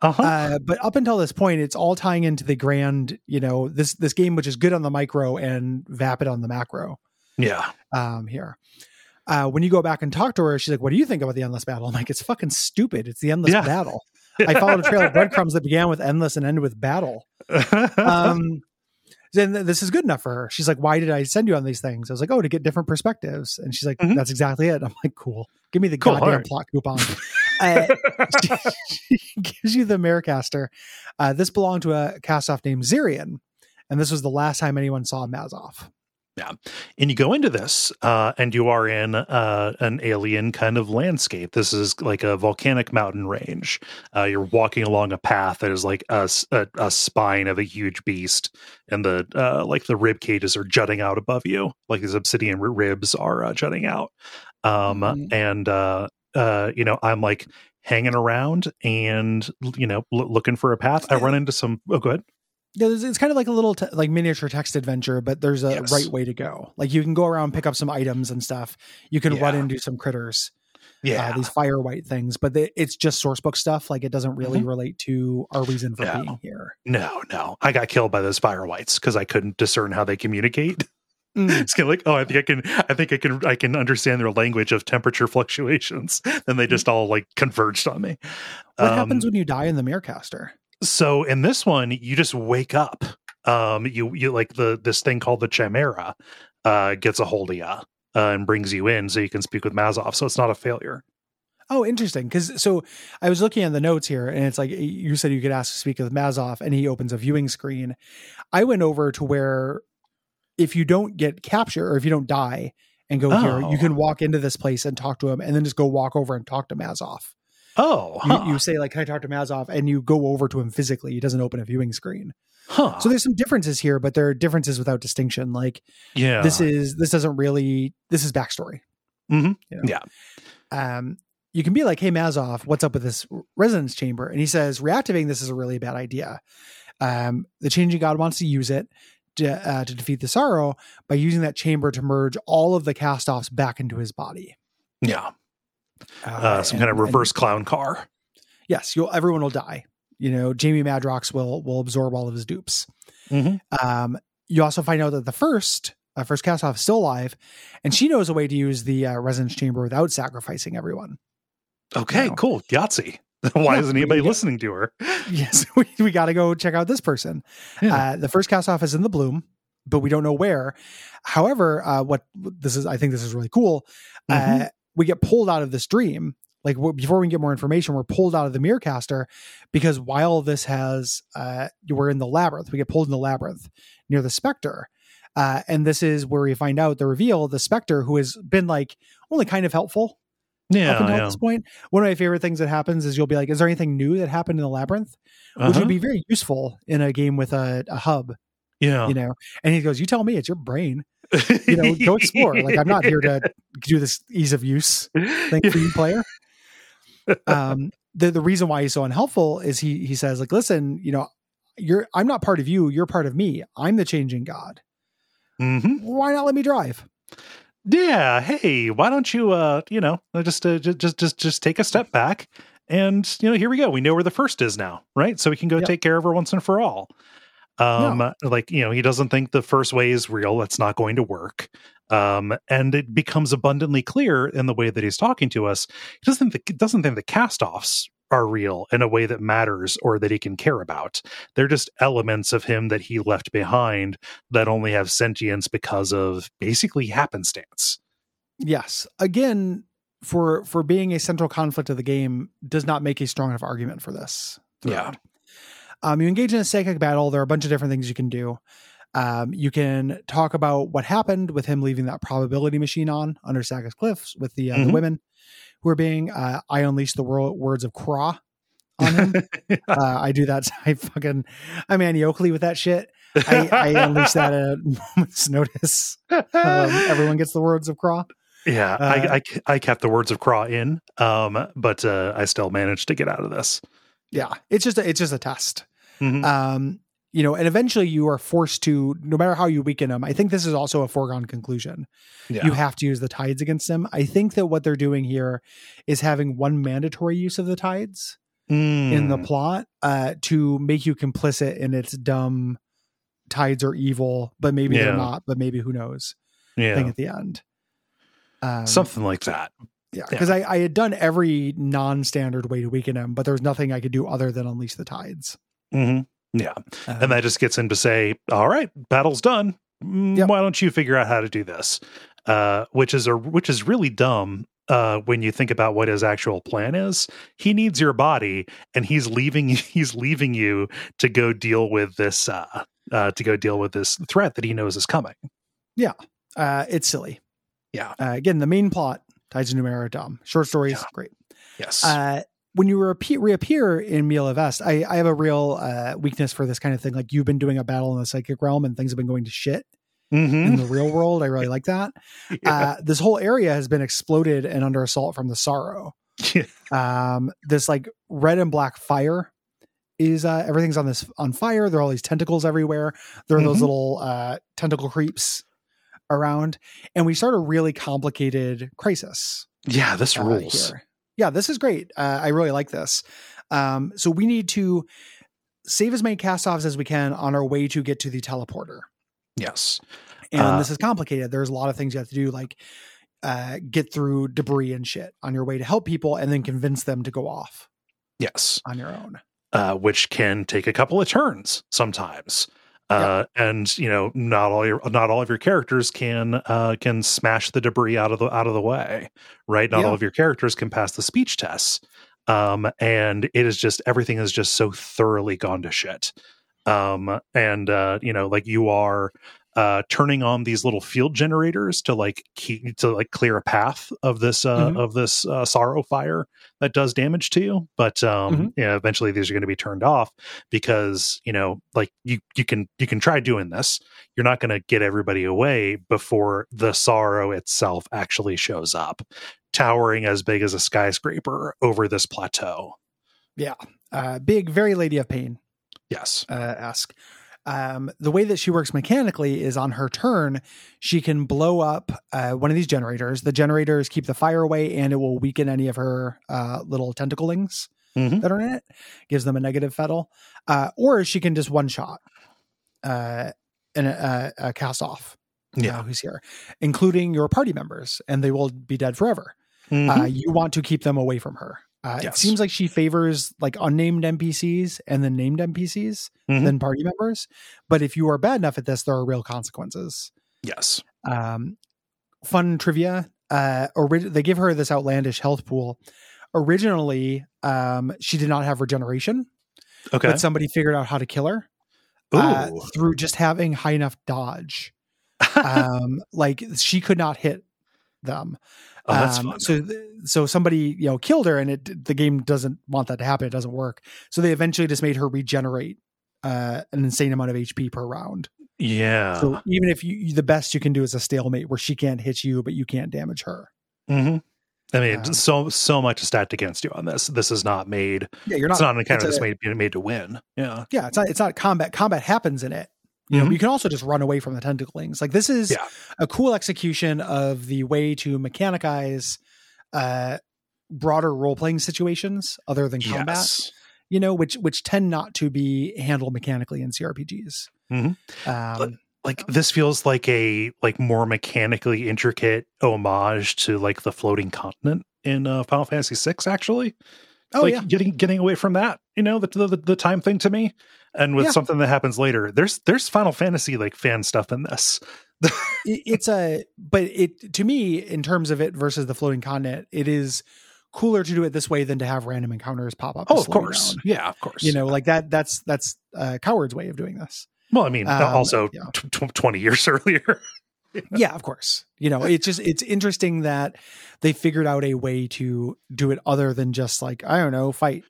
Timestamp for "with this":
132.95-133.27, 331.89-332.49, 333.79-334.19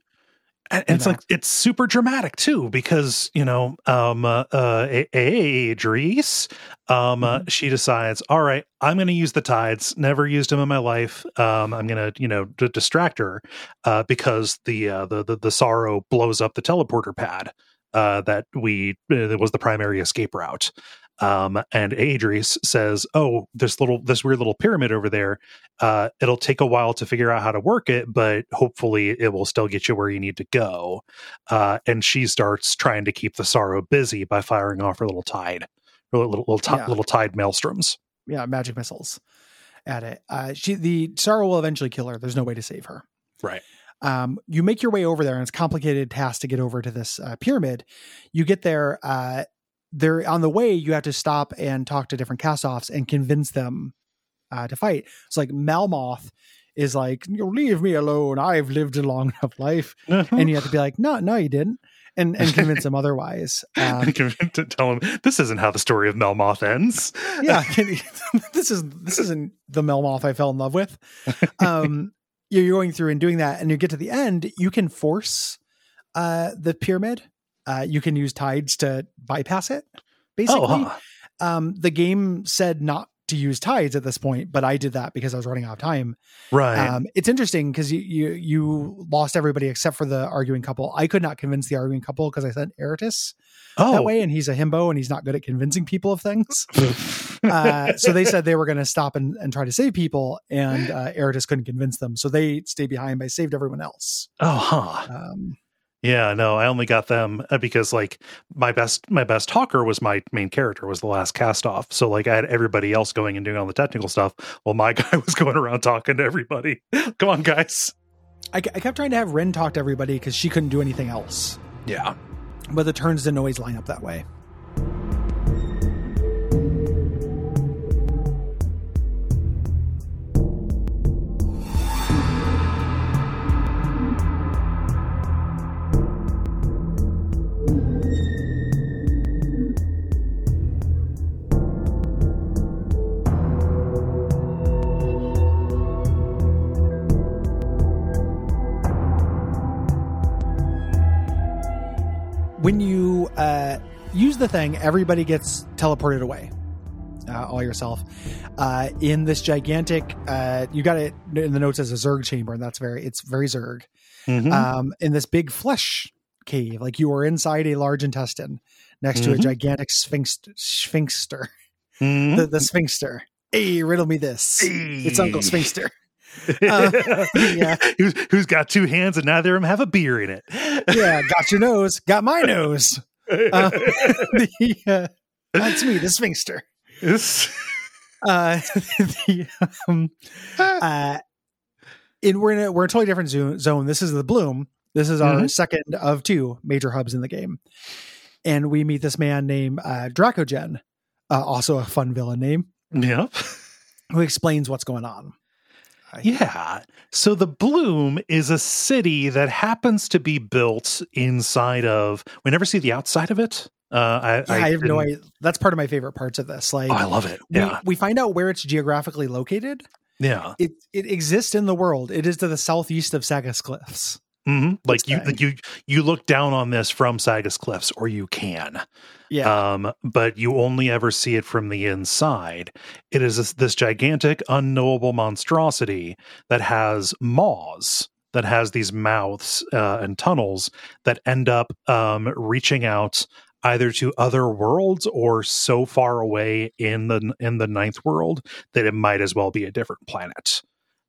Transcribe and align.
And, 0.72 0.84
it's 0.88 1.06
like 1.06 1.20
it's 1.28 1.48
super 1.48 1.86
dramatic 1.86 2.36
too 2.36 2.68
because 2.70 3.30
you 3.34 3.44
know 3.44 3.76
um 3.86 4.24
uh, 4.24 4.44
uh 4.52 4.86
A- 4.90 5.08
A- 5.12 5.70
Idris 5.70 6.48
um 6.88 7.22
uh, 7.22 7.40
she 7.48 7.68
decides 7.68 8.22
all 8.28 8.42
right 8.42 8.64
i'm 8.80 8.96
going 8.96 9.06
to 9.06 9.12
use 9.12 9.32
the 9.32 9.40
tides. 9.42 9.94
Never 9.96 10.26
used 10.26 10.50
them 10.50 10.60
in 10.60 10.68
my 10.68 10.78
life. 10.78 11.24
Um 11.38 11.74
i'm 11.74 11.86
going 11.86 12.12
to 12.12 12.20
you 12.20 12.28
know 12.28 12.46
d- 12.46 12.68
distract 12.68 13.18
her 13.18 13.42
uh 13.84 14.02
because 14.04 14.58
the 14.64 14.88
uh 14.88 15.06
the, 15.06 15.24
the 15.24 15.36
the 15.36 15.50
sorrow 15.50 16.04
blows 16.10 16.40
up 16.40 16.54
the 16.54 16.62
teleporter 16.62 17.14
pad 17.16 17.52
uh 17.94 18.22
that 18.22 18.46
we 18.54 18.96
uh, 19.12 19.26
that 19.26 19.38
was 19.40 19.50
the 19.50 19.58
primary 19.58 20.00
escape 20.00 20.34
route 20.34 20.70
Um, 21.20 21.62
and 21.72 21.92
Aadris 21.92 22.58
says, 22.64 23.06
"Oh, 23.14 23.46
this 23.54 23.78
little 23.80 24.00
this 24.02 24.24
weird 24.24 24.38
little 24.38 24.54
pyramid 24.54 24.90
over 24.92 25.08
there. 25.10 25.38
Uh, 25.80 26.08
it'll 26.20 26.36
take 26.36 26.60
a 26.60 26.66
while 26.66 26.94
to 26.94 27.06
figure 27.06 27.30
out 27.30 27.42
how 27.42 27.52
to 27.52 27.60
work 27.60 27.88
it, 27.90 28.06
but 28.12 28.44
hopefully 28.52 29.10
it 29.10 29.32
will 29.32 29.44
still 29.44 29.68
get 29.68 29.86
you 29.88 29.94
where 29.94 30.08
you 30.10 30.18
need 30.18 30.36
to 30.38 30.44
go." 30.52 31.02
Uh, 31.50 31.78
and 31.86 32.04
she 32.04 32.26
starts 32.26 32.74
trying 32.74 33.04
to 33.04 33.12
keep 33.12 33.36
the 33.36 33.44
sorrow 33.44 33.82
busy 33.82 34.24
by 34.24 34.40
firing 34.40 34.80
off 34.82 34.98
her 34.98 35.06
little 35.06 35.22
tide, 35.22 35.66
her 36.12 36.18
little 36.18 36.30
little, 36.40 36.58
ti- 36.58 36.72
Yeah. 36.76 36.86
little 36.86 37.04
tide 37.04 37.32
maelstroms. 37.34 37.98
Yeah, 38.26 38.46
magic 38.46 38.76
missiles 38.76 39.20
at 39.86 40.02
it. 40.02 40.22
Uh, 40.28 40.54
she 40.54 40.74
the 40.74 41.12
sorrow 41.16 41.46
will 41.48 41.58
eventually 41.58 41.90
kill 41.90 42.08
her. 42.08 42.18
There's 42.18 42.36
no 42.36 42.44
way 42.44 42.54
to 42.54 42.62
save 42.62 42.86
her. 42.86 43.04
Right. 43.42 43.62
um, 44.02 44.38
you 44.48 44.62
make 44.62 44.82
your 44.82 44.90
way 44.92 45.04
over 45.04 45.22
there 45.24 45.34
and 45.34 45.42
it's 45.42 45.50
a 45.50 45.52
complicated 45.52 46.10
task 46.10 46.40
to 46.40 46.46
get 46.48 46.58
over 46.60 46.80
to 46.82 46.90
this 46.90 47.18
uh, 47.20 47.36
pyramid 47.40 47.84
you 48.32 48.44
get 48.44 48.62
there 48.62 48.98
there 49.92 50.26
on 50.28 50.40
the 50.40 50.50
way 50.50 50.72
you 50.72 50.92
have 50.94 51.02
to 51.04 51.12
stop 51.12 51.52
and 51.58 51.86
talk 51.86 52.08
to 52.08 52.16
different 52.16 52.40
cast-offs 52.40 52.88
and 52.88 53.06
convince 53.06 53.50
them 53.50 53.94
uh, 54.50 54.66
to 54.68 54.76
fight. 54.76 55.04
It's 55.26 55.36
like 55.36 55.50
Melmoth 55.50 56.30
is 56.74 56.94
like 56.94 57.26
leave 57.28 57.82
me 57.82 57.94
alone. 57.94 58.38
I've 58.38 58.70
lived 58.70 58.96
a 58.96 59.02
long 59.02 59.32
enough 59.42 59.58
life. 59.58 59.94
And 60.08 60.48
you 60.48 60.54
have 60.54 60.64
to 60.64 60.70
be 60.70 60.78
like 60.78 60.98
no 60.98 61.18
no 61.18 61.36
you 61.36 61.48
didn't. 61.48 61.80
And 62.16 62.36
and 62.36 62.52
convince 62.54 62.82
them 62.82 62.94
otherwise. 62.94 63.64
Um, 63.76 64.12
to 64.12 64.64
tell 64.64 64.92
him 64.92 65.00
this 65.22 65.40
isn't 65.40 65.58
how 65.58 65.70
the 65.70 65.78
story 65.78 66.08
of 66.08 66.14
Melmoth 66.14 66.62
ends. 66.62 67.12
yeah 67.42 67.62
this 68.52 68.70
is 68.70 68.82
this 68.84 69.18
isn't 69.18 69.52
the 69.68 69.82
melmoth 69.82 70.24
i 70.24 70.32
fell 70.32 70.50
in 70.50 70.58
love 70.58 70.74
with. 70.74 70.98
Um 71.58 72.12
you're 72.50 72.70
going 72.70 72.92
through 72.92 73.10
and 73.10 73.20
doing 73.20 73.38
that 73.38 73.60
and 73.60 73.70
you 73.70 73.76
get 73.76 73.90
to 73.90 73.96
the 73.96 74.10
end 74.10 74.52
you 74.58 74.70
can 74.70 74.88
force 74.88 75.58
uh 76.14 76.50
the 76.58 76.74
pyramid 76.74 77.22
uh 77.66 77.84
you 77.88 78.00
can 78.00 78.16
use 78.16 78.32
tides 78.32 78.76
to 78.76 79.06
bypass 79.18 79.70
it 79.70 79.84
basically 80.36 80.62
Oh, 80.62 80.84
huh. 80.84 80.98
um 81.40 81.74
the 81.78 81.90
game 81.90 82.44
said 82.46 82.80
not 82.82 83.08
to 83.28 83.36
use 83.36 83.60
tides 83.60 83.96
at 83.96 84.02
this 84.02 84.18
point 84.18 84.52
but 84.52 84.62
i 84.64 84.76
did 84.76 84.92
that 84.92 85.14
because 85.14 85.32
i 85.32 85.36
was 85.36 85.46
running 85.46 85.64
out 85.64 85.74
of 85.74 85.78
time 85.78 86.16
right. 86.50 86.76
um 86.76 87.06
it's 87.14 87.28
interesting 87.28 87.72
because 87.72 87.90
you, 87.90 88.00
you 88.00 88.28
you 88.32 89.06
lost 89.10 89.36
everybody 89.36 89.68
except 89.68 89.96
for 89.96 90.04
the 90.04 90.26
arguing 90.26 90.60
couple 90.60 90.92
i 90.96 91.06
could 91.06 91.22
not 91.22 91.38
convince 91.38 91.68
the 91.68 91.76
arguing 91.76 92.00
couple 92.02 92.30
because 92.30 92.44
i 92.44 92.50
sent 92.50 92.72
Erritis 92.78 93.34
oh, 93.78 93.92
that 93.92 94.04
way 94.04 94.20
and 94.20 94.30
he's 94.30 94.48
a 94.48 94.54
himbo 94.54 94.90
and 94.90 94.98
he's 94.98 95.08
not 95.08 95.24
good 95.24 95.34
at 95.34 95.42
convincing 95.42 95.86
people 95.86 96.12
of 96.12 96.20
things 96.20 96.66
uh, 97.44 97.96
so 97.96 98.12
they 98.12 98.24
said 98.24 98.44
they 98.44 98.54
were 98.54 98.66
going 98.66 98.78
to 98.78 98.84
stop 98.84 99.16
and, 99.16 99.34
and 99.40 99.52
try 99.52 99.64
to 99.64 99.72
save 99.72 99.94
people, 99.94 100.38
and 100.48 100.90
uh, 100.90 101.12
Erritis 101.12 101.46
couldn't 101.46 101.64
convince 101.64 101.98
them, 101.98 102.16
so 102.16 102.28
they 102.28 102.62
stayed 102.66 102.88
behind. 102.88 103.18
But 103.18 103.30
saved 103.32 103.54
everyone 103.54 103.80
else. 103.80 104.28
oh, 104.40 104.56
huh. 104.56 105.12
Um, 105.12 105.56
Yeah, 106.02 106.34
no, 106.34 106.56
I 106.56 106.66
only 106.66 106.84
got 106.84 107.06
them 107.06 107.44
uh, 107.50 107.58
because 107.58 107.92
like 107.92 108.18
my 108.54 108.72
best 108.72 109.08
my 109.08 109.22
best 109.22 109.48
talker 109.48 109.84
was 109.84 110.02
my 110.02 110.22
main 110.32 110.50
character 110.50 110.86
was 110.86 110.98
the 111.00 111.06
last 111.06 111.32
cast 111.32 111.64
off. 111.64 111.92
So 111.92 112.10
like 112.10 112.26
I 112.26 112.34
had 112.34 112.44
everybody 112.46 112.92
else 112.92 113.12
going 113.12 113.36
and 113.36 113.44
doing 113.44 113.56
all 113.56 113.66
the 113.66 113.72
technical 113.72 114.08
stuff 114.08 114.34
while 114.64 114.74
my 114.74 114.92
guy 114.94 115.16
was 115.24 115.34
going 115.36 115.56
around 115.56 115.80
talking 115.82 116.16
to 116.16 116.22
everybody. 116.24 116.82
Come 117.18 117.28
on, 117.28 117.42
guys. 117.42 117.92
I, 118.52 118.56
I 118.58 118.60
kept 118.80 118.96
trying 118.96 119.10
to 119.10 119.16
have 119.16 119.30
Rhin 119.32 119.52
talk 119.52 119.74
to 119.74 119.80
everybody 119.80 120.14
because 120.14 120.34
she 120.34 120.48
couldn't 120.48 120.70
do 120.70 120.80
anything 120.80 121.08
else, 121.08 121.58
Yeah. 121.86 122.14
but 122.72 122.82
the 122.84 122.92
turns 122.92 123.22
didn't 123.22 123.38
always 123.38 123.58
line 123.60 123.76
up 123.76 123.86
that 123.86 124.02
way. 124.02 124.24
The 154.42 154.48
thing, 154.48 154.76
everybody 154.78 155.24
gets 155.24 155.64
teleported 155.76 156.20
away. 156.20 156.50
Uh, 157.28 157.46
all 157.46 157.62
yourself 157.62 158.02
uh, 158.58 158.88
in 159.00 159.24
this 159.24 159.40
gigantic. 159.40 160.16
Uh, 160.26 160.66
you 160.72 160.82
got 160.82 160.96
it 160.96 161.14
in 161.36 161.52
the 161.52 161.60
notes 161.60 161.78
as 161.78 161.92
a 161.92 161.94
Zerg 161.94 162.24
chamber, 162.24 162.52
and 162.52 162.60
that's 162.62 162.80
very. 162.80 163.04
It's 163.04 163.20
very 163.22 163.46
Zerg. 163.46 163.82
Mhm. 164.26 164.52
um, 164.52 164.92
in 165.00 165.12
this 165.12 165.26
big 165.26 165.50
flesh 165.50 166.12
cave. 166.46 166.80
Like 166.80 166.98
you 167.00 167.12
are 167.12 167.24
inside 167.24 167.66
a 167.68 167.74
large 167.76 168.02
intestine 168.04 168.60
next 169.00 169.22
to 169.24 169.32
a 169.32 169.36
Mhm. 169.36 169.40
gigantic 169.40 169.90
sphinx 169.90 170.38
sphinxter. 170.56 171.48
Mhm. 172.00 172.36
The, 172.36 172.46
the 172.48 172.60
sphinxter. 172.60 173.22
Hey, 173.52 173.82
riddle 173.84 174.06
me 174.06 174.16
this. 174.18 174.60
It's 174.62 175.18
Uncle 175.20 175.42
Sphinxter. 175.42 175.88
Uh, 176.62 176.90
yeah. 177.34 177.76
who's, 177.98 178.14
who's 178.30 178.46
got 178.46 178.66
two 178.66 178.86
hands 178.86 179.18
and 179.18 179.26
neither 179.26 179.54
of 179.54 179.60
them 179.60 179.68
have 179.68 179.80
a 179.80 179.86
beer 179.86 180.18
in 180.18 180.30
it. 180.30 180.42
Yeah, 180.50 181.20
got 181.28 181.50
your 181.50 181.60
nose, 181.60 182.00
got 182.00 182.24
my 182.24 182.40
nose. 182.40 182.98
Uh, 183.30 183.70
the, 183.70 184.76
uh, 184.86 185.08
that's 185.52 185.84
me, 185.84 185.98
the 185.98 186.08
sphinxter. 186.08 186.62
Uh, 188.24 188.60
the, 189.26 189.48
um, 189.88 190.08
uh, 190.56 191.18
in 192.22 192.38
we're 192.38 192.52
in 192.52 192.58
a 192.60 192.70
we're 192.70 192.84
in 192.84 192.86
a 192.86 192.88
totally 192.88 193.04
different 193.06 193.28
zo- 193.28 193.58
zone. 193.58 193.84
This 193.84 194.00
is 194.00 194.12
the 194.12 194.22
Bloom. 194.22 194.68
This 194.94 195.08
is 195.10 195.20
our 195.20 195.40
Mhm. 195.40 195.50
second 195.50 195.82
of 196.00 196.22
two 196.22 196.56
major 196.62 196.92
hubs 196.92 197.14
in 197.14 197.20
the 197.20 197.26
game, 197.26 197.58
and 198.44 198.70
we 198.70 198.84
meet 198.84 199.02
this 199.02 199.18
man 199.18 199.48
named 199.48 199.80
uh, 199.84 200.08
Dracogen, 200.12 200.78
uh, 201.30 201.42
also 201.42 201.78
a 201.78 201.84
fun 201.84 202.14
villain 202.14 202.38
name, 202.38 202.66
yep. 202.92 203.32
who 204.12 204.20
explains 204.20 204.70
what's 204.70 204.84
going 204.84 205.04
on. 205.04 205.32
Yeah. 206.22 206.82
So 207.10 207.34
the 207.34 207.46
Bloom 207.46 208.18
is 208.28 208.50
a 208.50 208.58
city 208.58 209.28
that 209.28 209.48
happens 209.48 210.08
to 210.10 210.20
be 210.20 210.38
built 210.38 211.02
inside 211.12 211.84
of. 211.84 212.24
We 212.44 212.50
never 212.50 212.64
see 212.64 212.78
the 212.78 212.92
outside 212.92 213.30
of 213.30 213.38
it. 213.38 213.68
Uh, 213.90 213.96
I, 214.22 214.36
Yeah, 214.38 214.64
I, 214.66 214.70
have 214.70 214.82
no 214.82 215.00
idea. 215.00 215.18
That's 215.40 215.58
part 215.58 215.74
of 215.74 215.76
my 215.76 215.86
favorite 215.86 216.12
parts 216.12 216.38
of 216.38 216.46
this. 216.46 216.72
Like, 216.72 216.90
Oh, 216.90 216.94
I 216.94 217.04
love 217.04 217.26
it. 217.26 217.40
we, 217.50 217.58
Yeah. 217.60 217.80
we 217.84 217.94
find 217.94 218.18
out 218.18 218.34
where 218.34 218.48
it's 218.50 218.62
geographically 218.62 219.26
located. 219.26 219.82
Yeah. 220.18 220.54
It 220.58 220.72
it 220.92 221.10
exists 221.10 221.54
in 221.54 221.66
the 221.66 221.74
world. 221.74 222.10
It 222.10 222.26
is 222.26 222.36
to 222.38 222.48
the 222.48 222.56
southeast 222.56 223.12
of 223.12 223.22
Sagus 223.22 223.60
Cliffs. 223.62 224.20
Hmm 224.46 224.74
Like 224.86 225.06
you, 225.06 225.20
like 225.24 225.40
you, 225.40 225.54
you 225.86 226.02
look 226.02 226.26
down 226.26 226.52
on 226.52 226.70
this 226.70 226.90
from 226.90 227.18
Sagus 227.18 227.58
Cliffs, 227.58 227.92
or 227.96 228.08
you 228.08 228.26
can. 228.26 228.80
Yeah, 229.30 229.72
Um, 229.72 229.92
but 230.02 230.36
you 230.36 230.56
only 230.56 230.90
ever 230.90 231.10
see 231.10 231.36
it 231.36 231.44
from 231.44 231.68
the 231.68 231.86
inside. 231.86 232.70
It 233.10 233.22
is 233.22 233.36
this, 233.36 233.52
this 233.54 233.74
gigantic, 233.74 234.42
unknowable 234.48 235.12
monstrosity 235.12 236.16
that 236.50 236.60
has 236.60 237.14
maws, 237.20 238.08
that 238.32 238.44
has 238.44 238.72
these 238.72 238.92
mouths 238.92 239.64
uh, 239.72 239.98
and 240.02 240.18
tunnels 240.18 240.70
that 241.04 241.20
end 241.24 241.48
up 241.48 241.72
um, 241.86 242.32
reaching 242.36 242.84
out 242.84 243.26
either 243.62 243.92
to 243.92 244.12
other 244.18 244.48
worlds 244.48 245.06
or 245.06 245.42
so 245.42 245.86
far 245.86 246.20
away 246.20 246.72
in 246.78 247.08
the 247.08 247.32
in 247.38 247.58
the 247.58 247.68
ninth 247.68 248.04
world 248.04 248.44
that 248.74 248.86
it 248.86 248.94
might 248.94 249.20
as 249.20 249.34
well 249.34 249.50
be 249.50 249.64
a 249.64 249.70
different 249.70 250.06
planet. 250.06 250.62